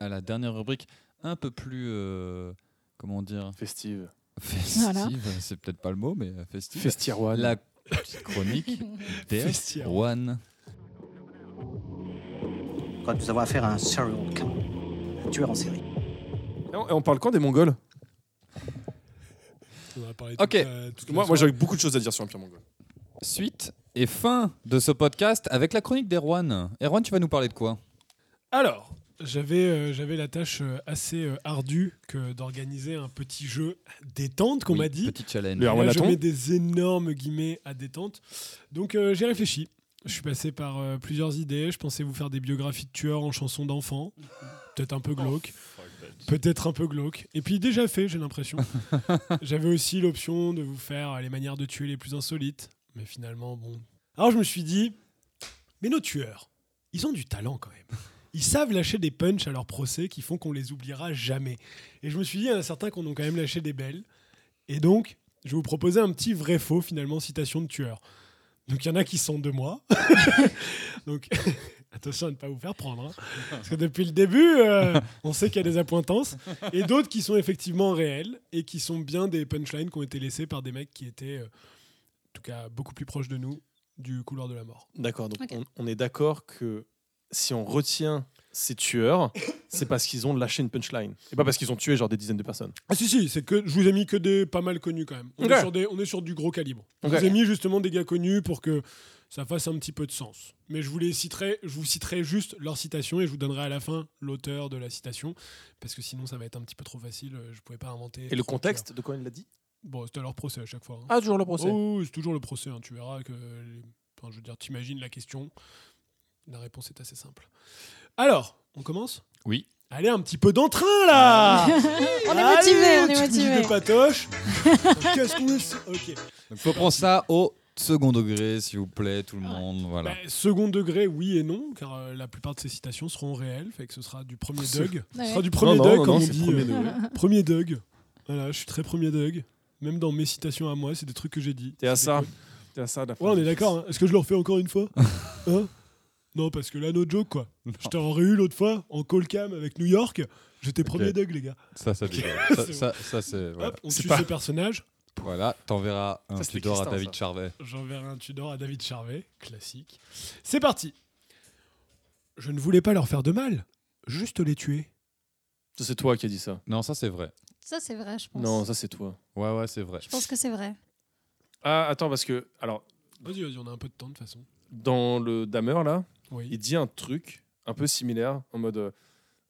à 0.00 0.08
la 0.08 0.20
dernière 0.20 0.54
rubrique 0.54 0.88
un 1.22 1.36
peu 1.36 1.50
plus, 1.50 1.88
euh, 1.90 2.52
comment 2.96 3.22
dire, 3.22 3.50
Festive. 3.56 4.10
festive. 4.40 4.82
Voilà. 4.82 5.08
C'est 5.40 5.56
peut-être 5.56 5.80
pas 5.80 5.90
le 5.90 5.96
mot, 5.96 6.14
mais 6.14 6.28
euh, 6.28 6.44
festive. 6.50 6.82
Festiroine. 6.82 7.40
La 7.40 7.56
petite 7.56 8.22
chronique 8.22 8.82
des. 9.28 9.44
One. 9.86 10.38
Crois 13.08 13.16
que 13.16 13.22
nous 13.22 13.30
avons 13.30 13.40
affaire 13.40 13.64
à 13.64 13.72
un 13.72 13.78
serial 13.78 14.14
killer. 14.34 14.50
Un 15.26 15.30
tueur 15.30 15.48
en 15.48 15.54
série. 15.54 15.80
Et 16.70 16.76
on, 16.76 16.88
et 16.90 16.92
on 16.92 17.00
parle 17.00 17.18
quand 17.18 17.30
des 17.30 17.38
Mongols? 17.38 17.74
On 19.98 20.10
a 20.10 20.12
parlé 20.12 20.34
Ok. 20.38 20.50
toute 20.50 20.52
la- 20.52 20.90
toute 20.90 21.08
la 21.08 21.14
Moi, 21.14 21.22
moi 21.22 21.24
soirée. 21.24 21.38
j'aurais 21.38 21.52
beaucoup 21.52 21.74
de 21.74 21.80
choses 21.80 21.96
à 21.96 22.00
dire 22.00 22.12
sur 22.12 22.22
l'Empire 22.24 22.38
mongol. 22.38 22.60
Suite 23.22 23.72
et 23.94 24.04
fin 24.04 24.52
de 24.66 24.78
ce 24.78 24.92
podcast 24.92 25.48
avec 25.50 25.72
la 25.72 25.80
chronique 25.80 26.06
d'Erwan. 26.06 26.68
Erwan, 26.82 27.02
tu 27.02 27.10
vas 27.10 27.18
nous 27.18 27.28
parler 27.28 27.48
de 27.48 27.54
quoi? 27.54 27.78
Alors, 28.52 28.92
j'avais 29.20 29.56
euh, 29.64 29.92
j'avais 29.94 30.16
la 30.18 30.28
tâche 30.28 30.60
euh, 30.60 30.76
assez 30.86 31.24
euh, 31.24 31.36
ardue 31.44 31.94
que 32.08 32.34
d'organiser 32.34 32.96
un 32.96 33.08
petit 33.08 33.46
jeu 33.46 33.78
détente 34.16 34.64
qu'on 34.64 34.74
Oui, 34.74 34.80
m'a 34.80 34.88
dit. 34.90 35.06
Petit 35.10 35.24
challenge. 35.26 35.56
Le 35.56 35.66
Et 35.66 35.86
là, 35.86 35.92
je 35.92 36.00
mets 36.00 36.16
des 36.16 36.52
énormes 36.52 37.14
guillemets 37.14 37.58
à 37.64 37.72
détente. 37.72 38.20
Donc 38.70 38.94
euh, 38.94 39.14
j'ai 39.14 39.24
réfléchi. 39.24 39.70
Je 40.04 40.12
suis 40.12 40.22
passé 40.22 40.52
par 40.52 40.78
euh, 40.78 40.96
plusieurs 40.96 41.36
idées. 41.36 41.70
Je 41.72 41.78
pensais 41.78 42.02
vous 42.02 42.14
faire 42.14 42.30
des 42.30 42.40
biographies 42.40 42.86
de 42.86 42.92
tueurs 42.92 43.24
en 43.24 43.32
chansons 43.32 43.66
d'enfants. 43.66 44.12
Peut-être 44.76 44.92
un 44.92 45.00
peu 45.00 45.14
glauque. 45.14 45.52
Peut-être 46.26 46.68
un 46.68 46.72
peu 46.72 46.86
glauque. 46.86 47.26
Et 47.34 47.42
puis 47.42 47.58
déjà 47.58 47.88
fait, 47.88 48.08
j'ai 48.08 48.18
l'impression. 48.18 48.58
J'avais 49.42 49.68
aussi 49.68 50.00
l'option 50.00 50.54
de 50.54 50.62
vous 50.62 50.76
faire 50.76 51.20
les 51.20 51.28
manières 51.28 51.56
de 51.56 51.64
tuer 51.64 51.88
les 51.88 51.96
plus 51.96 52.14
insolites. 52.14 52.70
Mais 52.94 53.04
finalement, 53.04 53.56
bon. 53.56 53.80
Alors 54.16 54.30
je 54.30 54.38
me 54.38 54.44
suis 54.44 54.62
dit, 54.62 54.92
mais 55.82 55.88
nos 55.88 56.00
tueurs, 56.00 56.50
ils 56.92 57.06
ont 57.06 57.12
du 57.12 57.24
talent 57.24 57.58
quand 57.58 57.70
même. 57.70 57.98
Ils 58.34 58.42
savent 58.42 58.72
lâcher 58.72 58.98
des 58.98 59.10
punchs 59.10 59.46
à 59.46 59.52
leur 59.52 59.66
procès 59.66 60.08
qui 60.08 60.22
font 60.22 60.38
qu'on 60.38 60.52
les 60.52 60.70
oubliera 60.70 61.12
jamais. 61.12 61.56
Et 62.02 62.10
je 62.10 62.18
me 62.18 62.24
suis 62.24 62.38
dit, 62.38 62.44
il 62.44 62.50
y 62.50 62.52
en 62.52 62.58
a 62.58 62.62
certains 62.62 62.90
qui 62.90 62.98
en 62.98 63.06
ont 63.06 63.14
quand 63.14 63.24
même 63.24 63.36
lâché 63.36 63.60
des 63.60 63.72
belles. 63.72 64.04
Et 64.68 64.80
donc, 64.80 65.16
je 65.44 65.50
vais 65.50 65.56
vous 65.56 65.62
proposer 65.62 66.00
un 66.00 66.12
petit 66.12 66.34
vrai-faux, 66.34 66.82
finalement, 66.82 67.20
citation 67.20 67.60
de 67.60 67.66
tueur. 67.66 68.00
Donc, 68.68 68.84
il 68.84 68.88
y 68.88 68.90
en 68.90 68.96
a 68.96 69.04
qui 69.04 69.18
sont 69.18 69.38
de 69.38 69.50
moi. 69.50 69.80
donc, 71.06 71.28
attention 71.92 72.26
à 72.26 72.30
ne 72.30 72.36
pas 72.36 72.48
vous 72.48 72.58
faire 72.58 72.74
prendre. 72.74 73.06
hein. 73.06 73.22
Parce 73.50 73.68
que 73.68 73.74
depuis 73.74 74.04
le 74.04 74.12
début, 74.12 74.56
euh, 74.60 75.00
on 75.24 75.32
sait 75.32 75.48
qu'il 75.48 75.56
y 75.56 75.66
a 75.66 75.70
des 75.70 75.78
appointances. 75.78 76.36
Et 76.72 76.82
d'autres 76.82 77.08
qui 77.08 77.22
sont 77.22 77.36
effectivement 77.36 77.92
réels 77.92 78.40
et 78.52 78.64
qui 78.64 78.78
sont 78.80 78.98
bien 78.98 79.26
des 79.28 79.46
punchlines 79.46 79.90
qui 79.90 79.98
ont 79.98 80.02
été 80.02 80.20
laissés 80.20 80.46
par 80.46 80.62
des 80.62 80.72
mecs 80.72 80.90
qui 80.92 81.06
étaient, 81.06 81.38
euh, 81.38 81.44
en 81.46 82.30
tout 82.34 82.42
cas, 82.42 82.68
beaucoup 82.68 82.94
plus 82.94 83.06
proches 83.06 83.28
de 83.28 83.36
nous 83.36 83.60
du 83.96 84.22
couloir 84.22 84.48
de 84.48 84.54
la 84.54 84.64
mort. 84.64 84.88
D'accord, 84.96 85.28
donc 85.28 85.40
on 85.76 85.86
est 85.86 85.96
d'accord 85.96 86.46
que 86.46 86.86
si 87.32 87.52
on 87.52 87.64
retient 87.64 88.26
ces 88.50 88.74
tueurs, 88.74 89.32
c'est 89.68 89.86
parce 89.86 90.06
qu'ils 90.06 90.26
ont 90.26 90.34
lâché 90.34 90.62
une 90.62 90.70
punchline. 90.70 91.14
Et 91.32 91.36
pas 91.36 91.44
parce 91.44 91.56
qu'ils 91.58 91.70
ont 91.70 91.76
tué 91.76 91.96
genre 91.96 92.08
des 92.08 92.16
dizaines 92.16 92.36
de 92.36 92.42
personnes. 92.42 92.72
Ah 92.88 92.94
si 92.94 93.08
si, 93.08 93.28
c'est 93.28 93.44
que 93.44 93.62
je 93.66 93.72
vous 93.72 93.86
ai 93.86 93.92
mis 93.92 94.06
que 94.06 94.16
des 94.16 94.46
pas 94.46 94.62
mal 94.62 94.80
connus 94.80 95.04
quand 95.06 95.16
même. 95.16 95.30
On, 95.38 95.48
est, 95.48 95.60
sur 95.60 95.70
des, 95.72 95.86
on 95.88 95.98
est 95.98 96.06
sur 96.06 96.22
du 96.22 96.34
gros 96.34 96.50
calibre. 96.50 96.84
Ok. 97.02 97.12
Je 97.12 97.16
vous 97.18 97.24
ai 97.24 97.30
mis 97.30 97.44
justement 97.44 97.80
des 97.80 97.90
gars 97.90 98.04
connus 98.04 98.42
pour 98.42 98.60
que 98.60 98.82
ça 99.28 99.44
fasse 99.44 99.68
un 99.68 99.76
petit 99.78 99.92
peu 99.92 100.06
de 100.06 100.12
sens. 100.12 100.54
Mais 100.70 100.80
je 100.80 100.88
vous 100.88 100.98
les 100.98 101.12
citerai, 101.12 101.58
je 101.62 101.68
vous 101.68 101.84
citerai 101.84 102.24
juste 102.24 102.56
leur 102.58 102.78
citation 102.78 103.20
et 103.20 103.26
je 103.26 103.30
vous 103.30 103.36
donnerai 103.36 103.60
à 103.62 103.68
la 103.68 103.80
fin 103.80 104.08
l'auteur 104.20 104.70
de 104.70 104.78
la 104.78 104.88
citation 104.88 105.34
parce 105.80 105.94
que 105.94 106.00
sinon 106.00 106.26
ça 106.26 106.38
va 106.38 106.46
être 106.46 106.56
un 106.56 106.62
petit 106.62 106.74
peu 106.74 106.84
trop 106.84 106.98
facile. 106.98 107.38
Je 107.52 107.60
pouvais 107.60 107.78
pas 107.78 107.88
inventer. 107.90 108.28
Et 108.30 108.36
le 108.36 108.42
contexte 108.42 108.92
de 108.94 109.00
quoi 109.02 109.16
il 109.16 109.22
l'a 109.22 109.30
dit? 109.30 109.46
Bon, 109.84 110.06
c'était 110.06 110.20
leur 110.20 110.34
procès 110.34 110.60
à 110.62 110.66
chaque 110.66 110.84
fois. 110.84 110.98
hein. 111.02 111.06
Ah, 111.10 111.20
toujours 111.20 111.38
le 111.38 111.44
procès. 111.44 111.68
Oh, 111.70 112.00
c'est 112.02 112.10
toujours 112.10 112.32
le 112.32 112.40
procès. 112.40 112.70
hein. 112.70 112.80
Tu 112.82 112.94
verras 112.94 113.22
que, 113.22 113.32
les- 113.32 113.82
enfin, 114.18 114.30
je 114.32 114.36
veux 114.36 114.42
dire, 114.42 114.56
t'imagines 114.56 114.98
la 114.98 115.08
question. 115.10 115.50
La 116.50 116.58
réponse 116.58 116.88
est 116.90 117.00
assez 117.00 117.14
simple. 117.14 117.48
Alors, 118.20 118.58
on 118.74 118.82
commence? 118.82 119.22
Oui. 119.46 119.64
Allez, 119.92 120.08
un 120.08 120.18
petit 120.18 120.38
peu 120.38 120.52
d'entrain 120.52 120.84
là 121.06 121.64
On 122.28 122.36
est 122.36 122.56
motivé, 122.56 122.98
on 123.04 123.06
est 123.06 123.20
motivé. 123.20 123.62
de 123.62 123.66
patoche. 123.68 124.28
Qu'est-ce 125.14 125.36
qu'on 125.36 125.46
est 125.46 125.76
Ok. 125.86 126.14
Donc, 126.50 126.58
faut 126.58 126.72
prendre 126.72 126.92
ça 126.92 127.24
au 127.28 127.54
second 127.76 128.10
degré, 128.10 128.60
s'il 128.60 128.80
vous 128.80 128.88
plaît, 128.88 129.22
tout 129.22 129.36
le 129.36 129.42
monde. 129.42 129.86
Voilà. 129.88 130.10
Bah, 130.10 130.16
second 130.26 130.66
degré, 130.68 131.06
oui 131.06 131.38
et 131.38 131.44
non, 131.44 131.72
car 131.78 131.94
euh, 131.94 132.14
la 132.14 132.26
plupart 132.26 132.56
de 132.56 132.60
ces 132.60 132.68
citations 132.68 133.08
seront 133.08 133.34
réelles, 133.34 133.68
fait 133.70 133.86
que 133.86 133.94
ce 133.94 134.02
sera 134.02 134.24
du 134.24 134.36
premier 134.36 134.66
Doug. 134.74 135.04
Ce 135.16 135.24
sera 135.24 135.40
du 135.40 135.50
premier 135.50 135.76
non, 135.76 135.84
Doug, 135.84 135.98
non, 135.98 136.04
comme 136.04 136.14
non, 136.14 136.16
on 136.16 136.20
c'est 136.26 136.32
dit. 136.32 136.42
premier 136.42 136.62
euh, 136.62 136.64
degré. 136.64 136.90
premier 137.14 137.42
Doug. 137.44 137.78
Voilà, 138.26 138.48
je 138.50 138.56
suis 138.56 138.66
très 138.66 138.82
premier 138.82 139.12
Doug. 139.12 139.44
Même 139.80 140.00
dans 140.00 140.10
mes 140.10 140.26
citations 140.26 140.68
à 140.68 140.74
moi, 140.74 140.96
c'est 140.96 141.06
des 141.06 141.14
trucs 141.14 141.30
que 141.32 141.40
j'ai 141.40 141.54
dit. 141.54 141.76
T'es 141.78 141.86
à 141.86 141.94
C'est 141.94 142.06
ça. 142.06 142.22
T'es 142.74 142.80
à 142.80 142.88
ça, 142.88 143.06
la 143.06 143.12
Ouais, 143.14 143.30
on 143.30 143.38
est 143.38 143.44
d'accord. 143.44 143.78
hein. 143.78 143.84
Est-ce 143.88 144.00
que 144.00 144.08
je 144.08 144.12
le 144.12 144.18
refais 144.18 144.34
encore 144.34 144.58
une 144.58 144.68
fois? 144.68 144.88
Hein 145.46 145.62
Non, 146.38 146.50
parce 146.50 146.70
que 146.70 146.78
là, 146.78 146.92
no 146.92 147.04
joke, 147.08 147.28
quoi. 147.30 147.48
Je 147.66 147.88
t'aurais 147.88 148.22
eu 148.22 148.36
l'autre 148.36 148.54
fois 148.56 148.84
en 148.90 149.02
call 149.02 149.26
cam 149.26 149.52
avec 149.52 149.78
New 149.78 149.86
York. 149.86 150.22
J'étais 150.62 150.84
premier 150.84 151.12
Doug, 151.12 151.30
les 151.32 151.42
gars. 151.42 151.56
Ça, 151.74 151.94
ça, 151.94 152.06
dégueule. 152.06 152.38
ça, 152.54 152.66
C'est 152.66 152.72
ça, 152.72 152.92
ça, 152.92 153.22
c'est. 153.22 153.50
Voilà, 153.52 153.68
Hop, 153.68 153.80
on 153.82 153.88
pas- 153.88 154.18
ce 154.18 154.22
personnage. 154.22 154.84
Voilà, 155.20 155.56
t'enverras 155.66 156.20
un 156.28 156.40
Tudor 156.40 156.80
à 156.80 156.84
David 156.84 157.08
ça. 157.08 157.12
Charvet. 157.12 157.52
J'enverrai 157.60 158.06
un 158.06 158.16
Tudor 158.16 158.52
à 158.52 158.56
David 158.56 158.80
Charvet. 158.82 159.26
Classique. 159.40 159.98
C'est 160.44 160.60
parti. 160.60 160.94
Je 162.36 162.52
ne 162.52 162.60
voulais 162.60 162.80
pas 162.80 162.92
leur 162.92 163.08
faire 163.08 163.24
de 163.24 163.32
mal, 163.32 163.64
juste 164.06 164.38
les 164.38 164.54
tuer. 164.54 164.88
Ça, 165.76 165.84
c'est 165.84 165.96
toi 165.96 166.16
qui 166.16 166.26
as 166.26 166.28
dit 166.28 166.38
ça. 166.38 166.60
Non, 166.68 166.82
ça, 166.82 166.94
c'est 166.94 167.08
vrai. 167.08 167.32
Ça, 167.60 167.80
c'est 167.80 167.96
vrai, 167.96 168.16
je 168.18 168.28
pense. 168.28 168.42
Non, 168.42 168.64
ça, 168.64 168.74
c'est 168.74 168.86
toi. 168.88 169.18
Ouais, 169.34 169.52
ouais, 169.58 169.66
c'est 169.66 169.82
vrai. 169.82 169.98
Je 170.02 170.08
pense 170.08 170.28
que 170.28 170.36
c'est 170.36 170.50
vrai. 170.50 170.76
Ah, 171.62 171.88
attends, 171.88 172.08
parce 172.08 172.24
que, 172.24 172.46
alors, 172.60 172.84
Vas-y, 173.20 173.42
vas-y, 173.42 173.58
on 173.58 173.66
a 173.66 173.72
un 173.72 173.76
peu 173.76 173.88
de 173.88 173.92
temps 173.94 174.06
de 174.06 174.12
toute 174.12 174.18
façon. 174.24 174.38
dans 174.70 175.18
le 175.18 175.44
Damer, 175.46 175.82
là, 175.84 176.04
Oui. 176.30 176.48
il 176.50 176.58
dit 176.58 176.76
un 176.76 176.86
truc 176.86 177.42
un 177.66 177.74
peu 177.74 177.86
similaire, 177.86 178.42
en 178.52 178.58
mode 178.58 178.76
euh, 178.76 178.90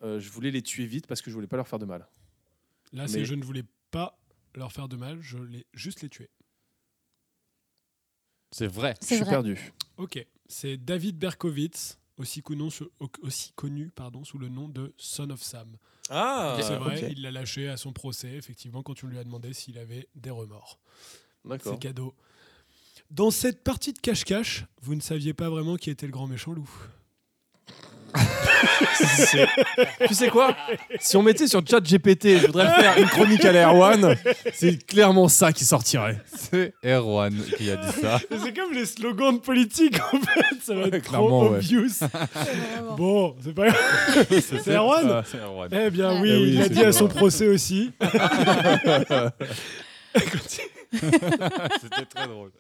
euh, 0.03 0.21
je 0.21 0.31
voulais 0.31 0.51
les 0.51 0.63
tuer 0.63 0.87
vite 0.87 1.07
parce 1.07 1.21
que 1.23 1.31
je 1.31 1.35
voulais 1.35 1.47
pas 1.47 1.57
leur 1.57 1.69
faire 1.69 1.79
de 1.79 1.85
mal. 1.87 2.07
Là, 2.93 3.07
c'est 3.09 3.25
je 3.25 3.35
ne 3.35 3.45
voulais 3.45 3.65
pas 3.91 4.19
leur 4.55 4.73
faire 4.73 4.89
de 4.89 4.97
mal, 4.97 5.21
je 5.21 5.37
voulais 5.37 5.67
juste 5.75 6.03
les 6.03 6.09
tuer. 6.09 6.31
C'est 8.51 8.67
vrai. 8.67 8.95
Je 9.01 9.07
C'est 9.07 9.15
suis 9.17 9.25
vrai. 9.25 9.31
perdu. 9.33 9.73
Ok. 9.99 10.25
C'est 10.47 10.77
David 10.79 11.19
Berkowitz, 11.19 11.99
aussi 12.17 12.43
connu, 12.43 12.71
sous- 12.71 12.91
aussi 13.23 13.53
connu 13.53 13.91
pardon, 13.91 14.25
sous 14.25 14.39
le 14.39 14.49
nom 14.49 14.69
de 14.69 14.95
Son 14.97 15.29
of 15.31 15.43
Sam. 15.43 15.77
Ah, 16.11 16.59
c'est 16.63 16.77
vrai, 16.77 17.13
il 17.13 17.21
l'a 17.21 17.31
lâché 17.31 17.69
à 17.69 17.77
son 17.77 17.93
procès, 17.93 18.33
effectivement, 18.33 18.83
quand 18.83 19.05
on 19.05 19.09
lui 19.09 19.19
a 19.19 19.25
demandé 19.25 19.53
s'il 19.53 19.79
avait 19.79 20.09
des 20.15 20.31
remords. 20.31 20.81
D'accord. 21.45 21.75
C'est 21.75 21.79
cadeau. 21.79 22.15
Dans 23.11 23.31
cette 23.31 23.65
partie 23.65 23.93
de 23.93 23.99
cache-cache, 23.99 24.65
vous 24.83 24.95
ne 24.95 25.01
saviez 25.01 25.33
pas 25.33 25.49
vraiment 25.49 25.77
qui 25.77 25.91
était 25.91 26.07
le 26.07 26.13
grand 26.13 26.27
méchant 26.27 26.53
loup. 26.53 26.69
C'est- 28.95 29.47
tu 30.09 30.15
sais 30.15 30.29
quoi? 30.29 30.57
Si 30.99 31.17
on 31.17 31.23
mettait 31.23 31.47
sur 31.47 31.63
chat 31.67 31.81
GPT, 31.81 32.39
je 32.39 32.47
voudrais 32.47 32.67
faire 32.81 32.99
une 32.99 33.07
chronique 33.09 33.45
à 33.45 33.53
l'Air 33.53 33.75
One, 33.75 34.17
c'est 34.53 34.85
clairement 34.87 35.29
ça 35.29 35.53
qui 35.53 35.65
sortirait. 35.65 36.21
C'est 36.35 36.75
Erwan 36.85 37.35
qui 37.57 37.71
a 37.71 37.77
dit 37.77 37.93
ça. 38.01 38.19
C'est 38.31 38.55
comme 38.57 38.73
les 38.73 38.87
slogans 38.87 39.35
de 39.35 39.41
politique, 39.41 39.97
en 40.13 40.19
fait. 40.21 40.57
Ça 40.63 40.75
va 40.75 40.83
Ouais, 40.83 40.89
être 40.97 41.05
trop 41.05 41.11
clairement, 41.29 41.43
ouais. 41.51 41.57
obvious. 41.59 41.91
Vraiment. 42.01 42.95
Bon, 42.97 43.37
c'est 43.45 43.55
pas 43.55 43.69
grave. 43.69 44.27
C'est 44.41 44.75
Erwan? 44.75 45.11
Ah, 45.11 45.23
C'est 45.31 45.39
Erwan. 45.39 45.69
Eh 45.73 45.91
bien, 45.91 46.21
oui, 46.21 46.31
Eh 46.33 46.37
oui, 46.37 46.49
il 46.49 46.57
l'a 46.59 46.65
c'est 46.65 46.71
dit 46.71 46.85
à 46.85 46.93
son 46.93 47.09
procès 47.09 47.47
aussi. 47.47 47.93
C'était 51.81 52.05
très 52.15 52.27
drôle. 52.27 52.51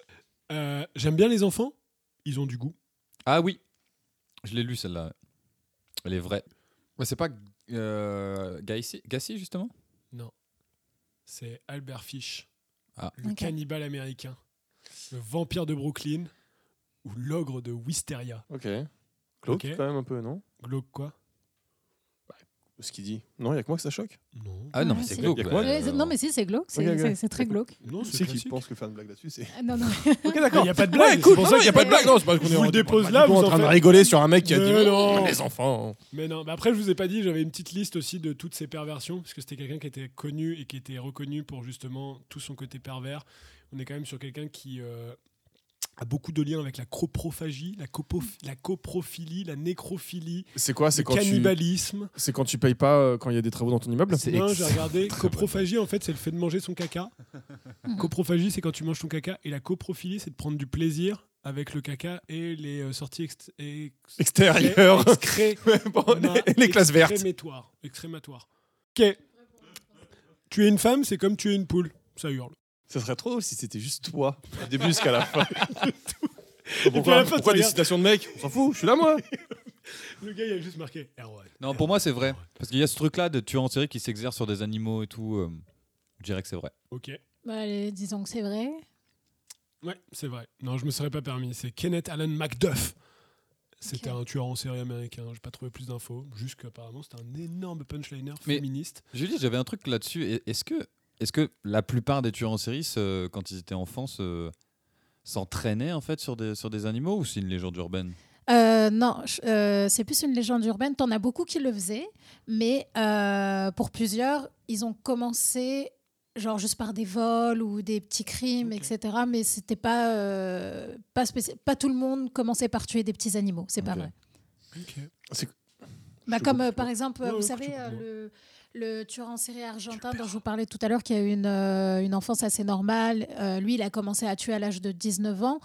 Euh, 0.52 0.86
J'aime 0.94 1.16
bien 1.16 1.28
les 1.28 1.42
enfants. 1.42 1.72
Ils 2.24 2.40
ont 2.40 2.46
du 2.46 2.56
goût. 2.58 2.74
Ah 3.26 3.40
oui, 3.40 3.60
je 4.44 4.54
l'ai 4.54 4.62
lu 4.62 4.76
celle-là. 4.76 5.12
Elle 6.04 6.14
est 6.14 6.18
vraie. 6.20 6.44
Ouais, 6.98 7.04
c'est 7.04 7.16
pas 7.16 7.28
euh, 7.70 8.60
Gacy, 8.62 9.02
Gacy, 9.06 9.38
justement? 9.38 9.68
Non. 10.12 10.30
C'est 11.24 11.60
Albert 11.68 12.02
Fish. 12.02 12.48
Ah. 12.96 13.12
Le 13.16 13.34
cannibale 13.34 13.82
américain. 13.82 14.36
Le 15.12 15.18
vampire 15.18 15.66
de 15.66 15.74
Brooklyn. 15.74 16.24
Ou 17.04 17.12
l'ogre 17.16 17.60
de 17.60 17.72
Wisteria. 17.72 18.44
Ok. 18.48 18.66
Glauque 19.42 19.64
Ok. 19.64 19.76
quand 19.76 19.86
même 19.86 19.96
un 19.96 20.02
peu, 20.02 20.20
non? 20.20 20.42
Glauque 20.62 20.90
quoi? 20.90 21.12
Ce 22.80 22.92
qu'il 22.92 23.04
dit. 23.04 23.20
Non, 23.38 23.52
il 23.52 23.56
y 23.56 23.58
a 23.58 23.62
que 23.62 23.68
moi 23.68 23.76
que 23.76 23.82
ça 23.82 23.90
choque. 23.90 24.18
Non. 24.44 24.52
Ah 24.72 24.84
non, 24.84 24.94
mais 24.94 25.02
c'est 25.02 25.16
glauque. 25.20 25.38
Y 25.38 25.40
a 25.40 25.44
ouais. 25.44 25.50
quoi 25.50 25.60
Ouais, 25.62 25.80
c'est- 25.82 25.92
non, 25.92 26.06
mais 26.06 26.16
si, 26.16 26.32
c'est 26.32 26.46
glauque. 26.46 26.66
C'est 26.68 26.86
Ok, 26.86 26.92
ok. 26.94 26.98
c'est- 27.00 27.14
c'est 27.16 27.28
très 27.28 27.44
glauque. 27.46 27.76
Non, 27.90 28.04
c'est 28.04 28.18
qui 28.18 28.24
classique. 28.32 28.48
pense 28.48 28.66
que 28.66 28.74
faire 28.74 28.88
une 28.88 28.94
blague 28.94 29.08
là-dessus, 29.08 29.30
c'est. 29.30 29.46
Ah, 29.58 29.62
Non, 29.62 29.76
non. 29.76 29.86
Ok, 30.24 30.34
d'accord. 30.34 30.60
Il 30.60 30.64
n'y 30.64 30.68
a 30.70 30.74
pas 30.74 30.86
de 30.86 30.92
blague. 30.92 31.18
Ouais, 31.18 31.22
c'est 31.24 31.34
pour 31.34 31.36
Non, 31.44 31.44
ça 31.44 31.50
non, 31.50 31.56
il 31.58 31.62
n'y 31.64 31.68
a 31.68 31.72
pas 31.72 31.84
de 31.84 31.88
blague. 31.88 32.06
Non, 32.06 32.18
c'est 32.18 32.24
pas 32.24 32.38
qu'on 32.38 32.44
est 32.46 32.54
vous 32.54 32.62
le 32.64 32.70
dépose 32.70 33.10
là, 33.10 33.26
vous 33.26 33.34
en 33.34 33.38
en 33.38 33.42
train 33.44 33.58
de 33.58 33.62
faites- 33.62 33.70
rigoler 33.72 34.04
sur 34.04 34.20
un 34.20 34.28
mec 34.28 34.44
qui 34.44 34.54
a 34.54 34.58
dit 34.58 34.72
Mais 34.72 34.84
non. 34.84 35.24
les 35.24 35.40
enfants. 35.40 35.96
Mais 36.12 36.28
non, 36.28 36.44
mais 36.44 36.52
après, 36.52 36.70
je 36.70 36.74
vous 36.76 36.90
ai 36.90 36.94
pas 36.94 37.08
dit, 37.08 37.22
j'avais 37.22 37.42
une 37.42 37.50
petite 37.50 37.72
liste 37.72 37.96
aussi 37.96 38.20
de 38.20 38.32
toutes 38.32 38.54
ces 38.54 38.66
perversions, 38.66 39.20
parce 39.20 39.34
que 39.34 39.40
c'était 39.40 39.56
quelqu'un 39.56 39.78
qui 39.78 39.86
était 39.88 40.08
connu 40.14 40.54
et 40.58 40.64
qui 40.64 40.76
était 40.76 40.98
reconnu 40.98 41.42
pour 41.42 41.64
justement 41.64 42.18
tout 42.28 42.40
son 42.40 42.54
côté 42.54 42.78
pervers. 42.78 43.24
On 43.72 43.78
est 43.78 43.84
quand 43.84 43.94
même 43.94 44.06
sur 44.06 44.18
quelqu'un 44.18 44.48
qui 44.48 44.80
euh, 44.80 45.12
a 46.00 46.04
beaucoup 46.04 46.30
de 46.32 46.42
liens 46.42 46.60
avec 46.60 46.76
la 46.76 46.84
coprophagie, 46.84 47.76
la, 47.78 47.86
coprophilie, 48.56 49.44
la 49.44 49.56
nécrophilie, 49.56 50.44
C'est 50.56 50.72
quoi 50.72 50.90
C'est 50.90 51.02
le 51.02 51.06
quand 51.06 51.14
tu. 51.16 51.20
cannibalisme. 51.24 52.08
C'est 52.16 52.32
quand 52.32 52.44
tu 52.44 52.56
payes 52.56 52.74
pas 52.76 52.96
euh, 52.98 53.18
quand 53.18 53.30
il 53.30 53.34
y 53.34 53.38
a 53.38 53.42
des 53.42 53.50
travaux 53.50 53.70
dans 53.72 53.80
ton 53.80 53.90
immeuble 53.90 54.16
C'est 54.16 54.30
Non, 54.32 54.46
ex- 54.48 54.58
j'ai 54.58 54.64
regardé. 54.64 55.08
Coprophagie, 55.20 55.76
en 55.78 55.86
fait, 55.86 56.04
c'est 56.04 56.12
le 56.12 56.18
fait 56.18 56.30
de 56.30 56.36
manger 56.38 56.60
son 56.60 56.74
caca. 56.74 57.10
Coprophagie, 57.98 58.50
c'est 58.50 58.60
quand 58.60 58.70
tu 58.72 58.84
manges 58.84 59.00
ton 59.00 59.08
caca. 59.08 59.38
Et 59.44 59.50
la 59.50 59.60
coprophilie, 59.60 60.20
c'est 60.20 60.30
de 60.30 60.36
prendre 60.36 60.56
du 60.56 60.66
plaisir 60.66 61.26
avec 61.42 61.74
le 61.74 61.80
caca 61.80 62.22
et 62.28 62.54
les 62.56 62.80
euh, 62.80 62.92
sorties 62.92 63.24
ext- 63.24 63.50
ex- 63.58 63.92
Extérieur. 64.18 65.02
excré- 65.04 65.58
Bon, 65.92 66.04
les, 66.20 66.54
les 66.56 66.68
classes 66.68 66.90
vertes. 66.92 67.12
Excrématoire. 67.12 67.72
Excrématoire. 67.82 68.48
Ok. 68.98 69.16
Tuer 70.50 70.68
une 70.68 70.78
femme, 70.78 71.04
c'est 71.04 71.18
comme 71.18 71.36
tuer 71.36 71.54
une 71.54 71.66
poule. 71.66 71.90
Ça 72.16 72.30
hurle. 72.30 72.52
Ça 72.88 73.00
serait 73.00 73.16
trop 73.16 73.30
drôle 73.30 73.42
si 73.42 73.54
c'était 73.54 73.78
juste 73.80 74.10
toi, 74.10 74.40
du 74.64 74.68
début 74.70 74.86
jusqu'à 74.86 75.12
la 75.12 75.24
fin. 75.26 75.40
à 76.86 76.90
pourquoi 76.90 77.16
la 77.16 77.24
fin, 77.24 77.36
pourquoi 77.36 77.52
tu 77.52 77.58
des 77.58 77.64
regardes- 77.64 77.70
citations 77.70 77.98
de 77.98 78.02
mecs? 78.02 78.28
On 78.36 78.38
s'en 78.40 78.48
fout, 78.48 78.72
je 78.72 78.78
suis 78.78 78.86
là 78.86 78.96
moi. 78.96 79.16
Le 80.22 80.32
gars, 80.32 80.44
il 80.44 80.52
a 80.52 80.58
juste 80.60 80.76
marqué 80.76 81.10
Erwan. 81.18 81.46
Non, 81.60 81.74
pour 81.74 81.88
moi, 81.88 81.98
c'est 82.00 82.10
vrai. 82.10 82.34
Parce 82.58 82.68
qu'il 82.70 82.78
y 82.78 82.82
a 82.82 82.86
ce 82.86 82.94
truc-là 82.96 83.28
de 83.30 83.40
tueur 83.40 83.62
en 83.62 83.68
série 83.68 83.88
qui 83.88 84.00
s'exerce 84.00 84.36
sur 84.36 84.46
des 84.46 84.60
animaux 84.62 85.02
et 85.02 85.06
tout. 85.06 85.36
euh, 85.36 85.50
je 86.18 86.24
dirais 86.24 86.42
que 86.42 86.48
c'est 86.48 86.56
vrai. 86.56 86.70
Ok. 86.90 87.10
Bah, 87.46 87.60
allez, 87.60 87.90
disons 87.92 88.22
que 88.22 88.28
c'est 88.28 88.42
vrai. 88.42 88.68
Ouais, 89.82 89.98
c'est 90.12 90.26
vrai. 90.26 90.46
Non, 90.60 90.76
je 90.76 90.84
me 90.84 90.90
serais 90.90 91.08
pas 91.08 91.22
permis. 91.22 91.54
C'est 91.54 91.70
Kenneth 91.70 92.08
Allen 92.10 92.34
MacDuff. 92.34 92.94
C'était 93.80 94.10
un 94.10 94.24
tueur 94.24 94.44
en 94.44 94.56
série 94.56 94.80
américain. 94.80 95.22
J'ai 95.32 95.38
pas 95.40 95.50
trouvé 95.52 95.70
plus 95.70 95.86
d'infos. 95.86 96.26
Juste 96.36 96.56
qu'apparemment, 96.56 97.02
c'était 97.02 97.22
un 97.22 97.34
énorme 97.40 97.84
punchliner 97.84 98.32
Mais- 98.46 98.56
féministe. 98.56 99.02
Julie, 99.14 99.38
j'avais 99.40 99.56
un 99.56 99.64
truc 99.64 99.86
là-dessus. 99.86 100.40
Est-ce 100.46 100.64
que, 100.64 100.74
est 101.20 101.30
que 101.32 101.50
la 101.64 101.82
plupart 101.82 102.22
des 102.22 102.32
tueurs 102.32 102.52
en 102.52 102.58
série, 102.58 102.84
se- 102.84 103.26
quand 103.28 103.50
ils 103.50 103.58
étaient 103.58 103.74
enfants, 103.74 104.06
se- 104.06 104.50
s'entraînaient 105.24 105.92
en 105.92 106.00
fait 106.00 106.20
sur 106.20 106.36
des, 106.36 106.54
sur 106.54 106.70
des 106.70 106.86
animaux 106.86 107.18
ou 107.18 107.24
c'est 107.24 107.40
une 107.40 107.48
légende 107.48 107.76
urbaine? 107.76 108.12
Euh, 108.50 108.88
non, 108.88 109.16
euh, 109.44 109.88
c'est 109.90 110.04
plus 110.04 110.22
une 110.22 110.32
légende 110.32 110.64
urbaine. 110.64 110.94
T'en 110.94 111.10
as 111.10 111.18
beaucoup 111.18 111.44
qui 111.44 111.58
le 111.58 111.70
faisaient, 111.72 112.08
mais 112.46 112.88
euh, 112.96 113.70
pour 113.72 113.90
plusieurs, 113.90 114.48
ils 114.68 114.84
ont 114.86 114.94
commencé 114.94 115.90
genre 116.34 116.58
juste 116.58 116.76
par 116.76 116.94
des 116.94 117.04
vols 117.04 117.60
ou 117.62 117.82
des 117.82 118.00
petits 118.00 118.24
crimes, 118.24 118.72
etc. 118.72 118.98
Mais 119.28 119.42
c'était 119.42 119.76
pas 119.76 120.14
euh, 120.14 120.96
pas 121.12 121.24
Pas 121.64 121.76
tout 121.76 121.88
le 121.88 121.94
monde 121.94 122.32
commençait 122.32 122.68
par 122.68 122.86
tuer 122.86 123.02
des 123.02 123.12
petits 123.12 123.36
animaux. 123.36 123.66
C'est 123.68 123.82
pas 123.82 123.96
vrai. 123.96 124.12
Ok. 124.76 124.94
Bah, 126.26 126.38
comme 126.40 126.60
euh, 126.60 126.72
par 126.72 126.88
exemple, 126.88 127.28
vous 127.28 127.42
savez, 127.42 127.68
euh, 127.72 127.90
le, 127.90 128.32
le 128.74 129.02
tueur 129.04 129.28
en 129.28 129.36
série 129.36 129.62
argentin 129.64 130.10
dont 130.16 130.24
je 130.24 130.32
vous 130.32 130.40
parlais 130.40 130.66
tout 130.66 130.78
à 130.82 130.88
l'heure, 130.88 131.02
qui 131.02 131.14
a 131.14 131.20
eu 131.20 131.32
une, 131.32 131.46
euh, 131.46 132.00
une 132.02 132.14
enfance 132.14 132.42
assez 132.42 132.64
normale, 132.64 133.26
euh, 133.40 133.58
lui, 133.60 133.74
il 133.74 133.82
a 133.82 133.90
commencé 133.90 134.26
à 134.26 134.36
tuer 134.36 134.52
à 134.52 134.58
l'âge 134.58 134.80
de 134.80 134.92
19 134.92 135.42
ans. 135.42 135.58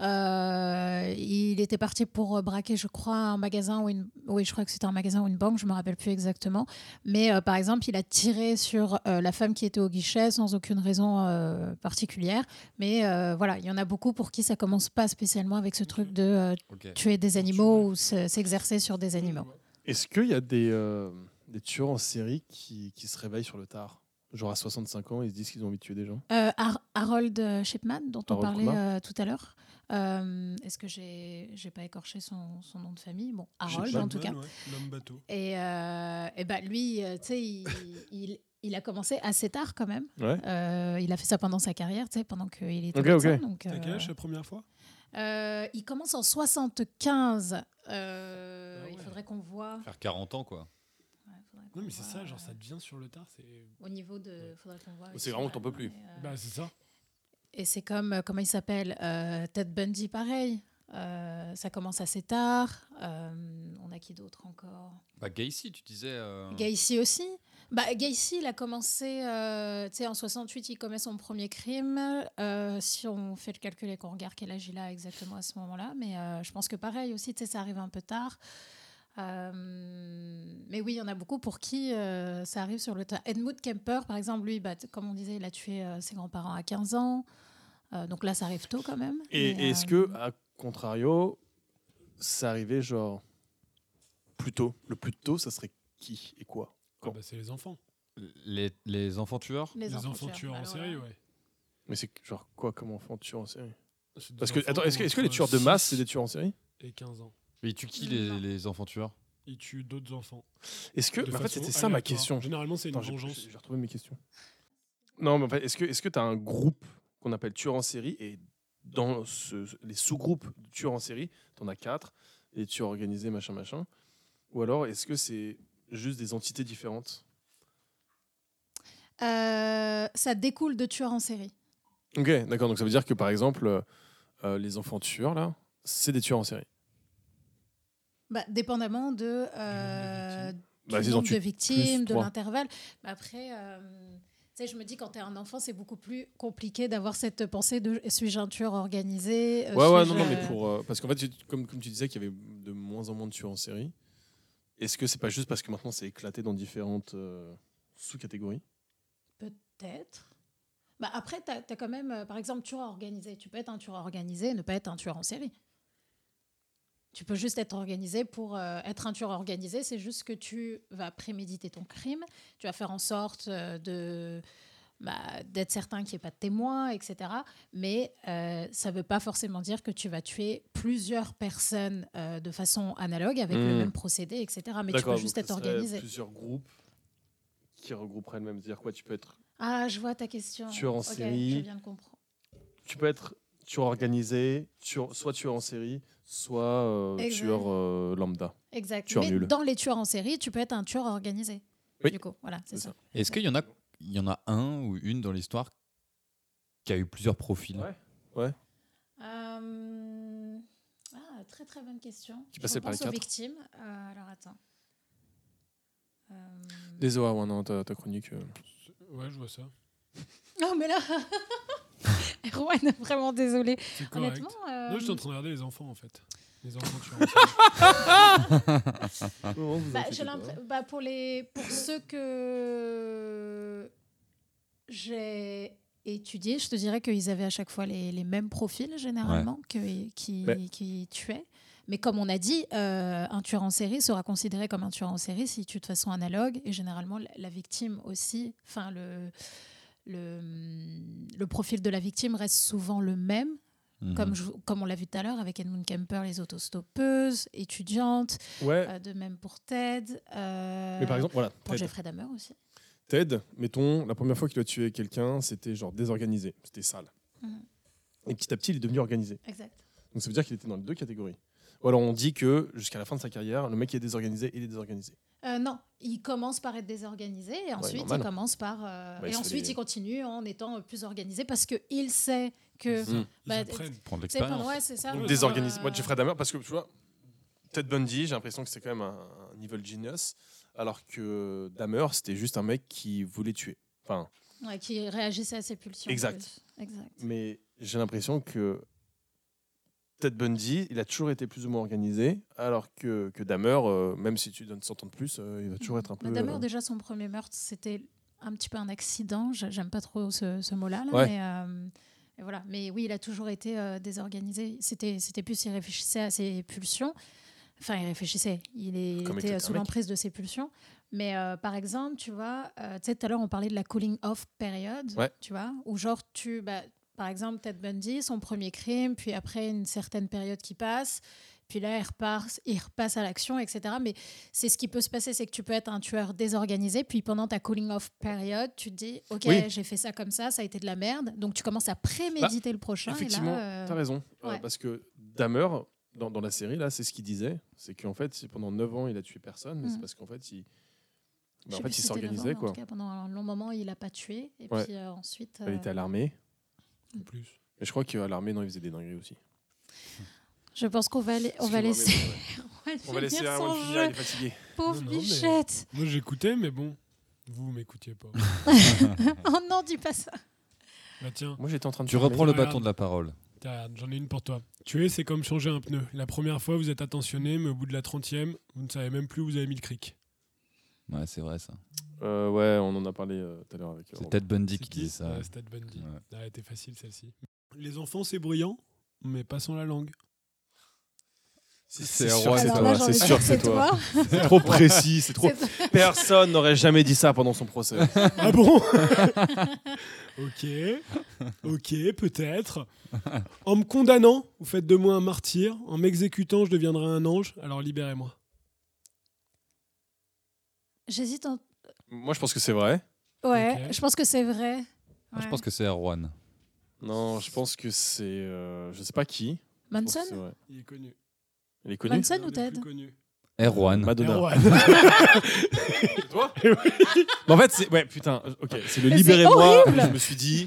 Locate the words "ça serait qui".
95.38-96.34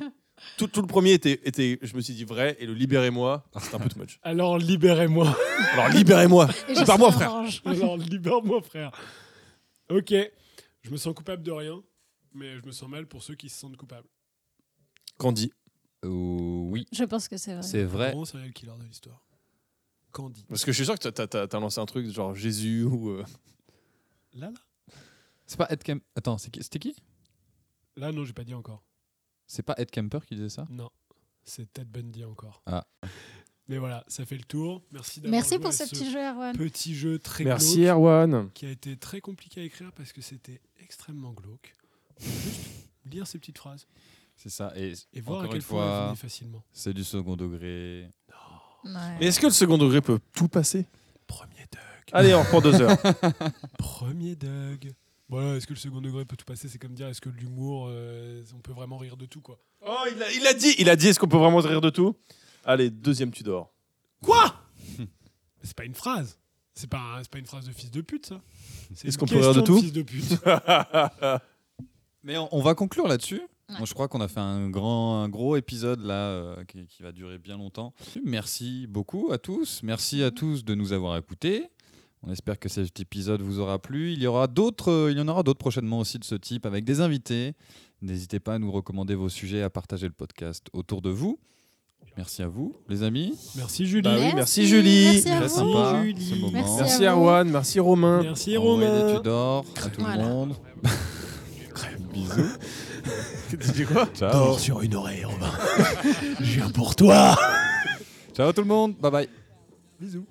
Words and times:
Tout, 0.57 0.67
tout 0.67 0.81
le 0.81 0.87
premier 0.87 1.13
était, 1.13 1.39
était. 1.43 1.79
Je 1.81 1.95
me 1.95 2.01
suis 2.01 2.13
dit 2.13 2.23
vrai. 2.23 2.55
Et 2.59 2.65
le 2.65 2.73
libérez-moi, 2.73 3.43
c'est 3.59 3.73
un 3.75 3.79
peu 3.79 3.89
too 3.89 3.99
much. 3.99 4.19
Alors 4.23 4.57
libérez-moi. 4.57 5.35
Alors, 5.73 5.89
libérez-moi. 5.89 6.47
Libère-moi, 6.69 7.11
frère. 7.11 7.31
Alors 7.65 7.97
libère-moi, 7.97 8.61
frère. 8.61 8.91
Ok, 9.89 10.13
je 10.81 10.89
me 10.91 10.97
sens 10.97 11.13
coupable 11.13 11.43
de 11.43 11.51
rien, 11.51 11.81
mais 12.33 12.57
je 12.57 12.65
me 12.65 12.71
sens 12.71 12.89
mal 12.89 13.07
pour 13.07 13.23
ceux 13.23 13.35
qui 13.35 13.49
se 13.49 13.57
sentent 13.59 13.77
coupables. 13.77 14.07
Candy. 15.17 15.51
Euh, 16.05 16.09
oui, 16.09 16.85
Je 16.91 17.03
pense 17.05 17.27
que 17.27 17.37
c'est 17.37 17.53
vrai. 17.53 17.63
c'est 17.63 17.83
vrai. 17.83 18.11
Grand 18.11 18.25
serial 18.25 18.53
killer 18.53 18.73
de 18.77 18.83
l'histoire. 18.83 19.25
Candy. 20.11 20.45
Parce 20.49 20.63
que 20.65 20.71
je 20.71 20.77
suis 20.77 20.85
sûr 20.85 20.97
que 20.97 21.07
t'as- 21.09 21.59
lancé 21.59 21.79
un 21.79 21.85
truc 21.85 22.07
genre 22.09 22.35
Jésus 22.35 22.83
ou. 22.83 23.09
euh, 23.11 23.25
Là, 24.33 24.51
là 24.51 24.59
C'est 25.45 25.57
pas 25.57 25.67
Ed 25.69 25.81
Kemper. 25.83 26.05
Attends, 26.15 26.37
c'est 26.37 26.51
qui- 26.51 26.61
c'était 26.61 26.79
qui? 26.79 26.95
Là, 27.95 28.11
non, 28.11 28.25
j'ai 28.25 28.33
pas 28.33 28.43
dit 28.43 28.53
encore. 28.53 28.83
C'est 29.47 29.63
pas 29.63 29.73
Ed 29.77 29.89
Kemper 29.89 30.19
qui 30.27 30.35
disait 30.35 30.49
ça? 30.49 30.65
Non, 30.69 30.89
c'est 31.43 31.71
Ted 31.71 31.89
Bundy 31.89 32.23
encore. 32.25 32.61
Ah. 32.65 32.85
Mais 33.69 33.77
voilà, 33.77 34.03
ça 34.07 34.25
fait 34.25 34.37
le 34.37 34.43
tour. 34.43 34.81
Merci 34.91 35.19
d'avoir 35.19 35.31
Merci 35.39 35.55
joué 35.55 35.59
pour 35.59 35.73
ce 35.73 35.83
petit 35.83 36.09
jeu, 36.11 36.19
Erwan. 36.19 36.55
petit 36.57 36.95
jeu 36.95 37.19
très 37.19 37.43
Merci 37.43 37.75
glauque, 37.81 37.89
Erwan. 37.89 38.49
qui 38.53 38.65
a 38.65 38.69
été 38.69 38.95
très 38.95 39.19
compliqué 39.21 39.61
à 39.61 39.63
écrire 39.65 39.91
parce 39.93 40.13
que 40.13 40.21
c'était 40.21 40.61
extrêmement 40.81 41.33
glauque. 41.33 41.73
Juste 42.19 42.59
lire 43.05 43.27
ces 43.27 43.37
petites 43.39 43.57
phrases. 43.57 43.85
C'est 44.37 44.49
ça. 44.49 44.71
Et, 44.77 44.93
Et 45.13 45.21
voir 45.21 45.39
à 45.39 45.41
encore 45.41 45.51
quel 45.53 45.61
une 45.61 45.67
point 45.67 46.15
facilement. 46.15 46.63
c'est 46.71 46.93
du 46.93 47.03
second 47.03 47.35
degré. 47.35 48.09
Ouais. 48.85 48.91
Mais 49.19 49.25
est-ce 49.27 49.39
que 49.39 49.47
le 49.47 49.51
second 49.51 49.77
degré 49.77 49.99
peut 50.01 50.19
tout 50.33 50.47
passer? 50.47 50.85
Premier 51.25 51.65
Doug. 51.71 51.81
Allez, 52.13 52.33
on 52.35 52.41
reprend 52.41 52.61
deux 52.61 52.79
heures. 52.81 52.97
Premier 53.77 54.35
Doug. 54.35 54.93
Voilà, 55.29 55.57
est-ce 55.57 55.67
que 55.67 55.73
le 55.73 55.79
second 55.79 55.99
degré 55.99 56.23
peut 56.23 56.37
tout 56.37 56.45
passer? 56.45 56.69
C'est 56.69 56.77
comme 56.77 56.93
dire, 56.93 57.07
est-ce 57.07 57.19
que 57.19 57.27
l'humour, 57.29 57.87
euh, 57.89 58.41
on 58.55 58.59
peut 58.59 58.71
vraiment 58.71 58.97
rire 58.97 59.17
de 59.17 59.25
tout, 59.25 59.41
quoi? 59.41 59.59
Oh, 59.85 60.05
il 60.15 60.23
a, 60.23 60.31
il 60.31 60.47
a 60.47 60.53
dit, 60.53 60.73
il 60.79 60.89
a 60.89 60.95
dit, 60.95 61.07
est-ce 61.09 61.19
qu'on 61.19 61.27
peut 61.27 61.35
vraiment 61.37 61.57
rire 61.57 61.81
de 61.81 61.89
tout? 61.89 62.15
Allez, 62.67 62.89
deuxième 62.91 63.31
Tudor. 63.31 63.73
Quoi 64.21 64.53
C'est 65.63 65.75
pas 65.75 65.85
une 65.85 65.95
phrase. 65.95 66.37
C'est 66.73 66.89
pas, 66.89 66.99
un- 66.99 67.23
c'est 67.23 67.31
pas 67.31 67.39
une 67.39 67.45
phrase 67.47 67.65
de 67.65 67.71
fils 67.71 67.89
de 67.89 68.01
pute, 68.01 68.27
ça. 68.27 68.41
C'est 68.93 69.07
Est-ce 69.07 69.15
une 69.15 69.19
qu'on 69.21 69.25
peut 69.25 69.37
rire 69.39 69.53
de 69.53 69.61
question 69.61 69.75
tout 69.75 69.81
Fils 69.81 69.93
de 69.93 70.01
pute. 70.03 70.37
Mais 72.23 72.37
on, 72.37 72.53
on 72.53 72.61
va 72.61 72.75
conclure 72.75 73.07
là-dessus. 73.07 73.41
Moi, 73.69 73.85
je 73.85 73.93
crois 73.93 74.07
qu'on 74.07 74.21
a 74.21 74.27
fait 74.27 74.39
un 74.39 74.69
grand, 74.69 75.21
un 75.23 75.29
gros 75.29 75.55
épisode 75.57 75.99
là 76.01 76.13
euh, 76.13 76.63
qui, 76.65 76.85
qui 76.87 77.03
va 77.03 77.11
durer 77.11 77.37
bien 77.37 77.57
longtemps. 77.57 77.93
Merci 78.23 78.85
beaucoup 78.87 79.31
à 79.31 79.37
tous. 79.37 79.81
Merci 79.83 80.23
à 80.23 80.31
tous 80.31 80.63
de 80.63 80.73
nous 80.75 80.93
avoir 80.93 81.17
écoutés. 81.17 81.67
On 82.23 82.31
espère 82.31 82.59
que 82.59 82.69
cet 82.69 82.99
épisode 82.99 83.41
vous 83.41 83.59
aura 83.59 83.79
plu. 83.79 84.13
Il 84.13 84.21
y 84.21 84.27
aura 84.27 84.47
d'autres, 84.47 84.91
euh, 84.91 85.11
il 85.11 85.17
y 85.17 85.21
en 85.21 85.27
aura 85.27 85.43
d'autres 85.43 85.59
prochainement 85.59 85.99
aussi 85.99 86.17
de 86.17 86.23
ce 86.23 86.35
type 86.35 86.65
avec 86.65 86.85
des 86.85 87.01
invités. 87.01 87.55
N'hésitez 88.01 88.39
pas 88.39 88.55
à 88.55 88.59
nous 88.59 88.71
recommander 88.71 89.15
vos 89.15 89.29
sujets, 89.29 89.61
à 89.63 89.69
partager 89.69 90.07
le 90.07 90.13
podcast 90.13 90.67
autour 90.73 91.01
de 91.01 91.09
vous. 91.09 91.39
Merci 92.17 92.41
à 92.41 92.47
vous, 92.47 92.75
les 92.89 93.03
amis. 93.03 93.37
Merci 93.55 93.85
Julie. 93.85 94.01
Bah 94.01 94.15
oui, 94.15 94.21
Merci, 94.21 94.35
merci 94.35 94.67
Julie. 94.67 95.05
merci 95.05 95.29
à 95.29 95.35
Très 95.37 95.47
vous. 95.47 95.55
sympa 95.55 96.01
Julie. 96.01 96.25
ce 96.29 96.35
moment. 96.35 96.51
Merci 96.51 96.75
Merci 96.79 97.05
à 97.05 97.43
merci 97.45 97.79
Romain. 97.79 98.21
Merci 98.23 98.57
Romain. 98.57 99.07
des 99.07 99.15
Tudors 99.17 99.65
à 99.83 99.89
tout 99.89 100.01
Voilà. 100.01 100.23
le 100.23 100.23
monde. 100.29 100.55
Bisous. 102.13 102.49
Tu 103.49 103.55
dis 103.71 103.85
quoi 103.85 104.07
Ciao. 104.13 104.31
Dors 104.33 104.59
sur 104.59 104.81
une 104.81 104.95
oreille, 104.95 105.23
Romain. 105.23 105.51
Je 106.39 106.43
viens 106.59 106.69
pour 106.69 106.95
toi. 106.95 107.37
Ciao 108.35 108.51
tout 108.51 108.61
le 108.61 108.67
monde. 108.67 108.95
Bye 108.99 109.11
bye. 109.11 109.29
Bisous. 109.99 110.25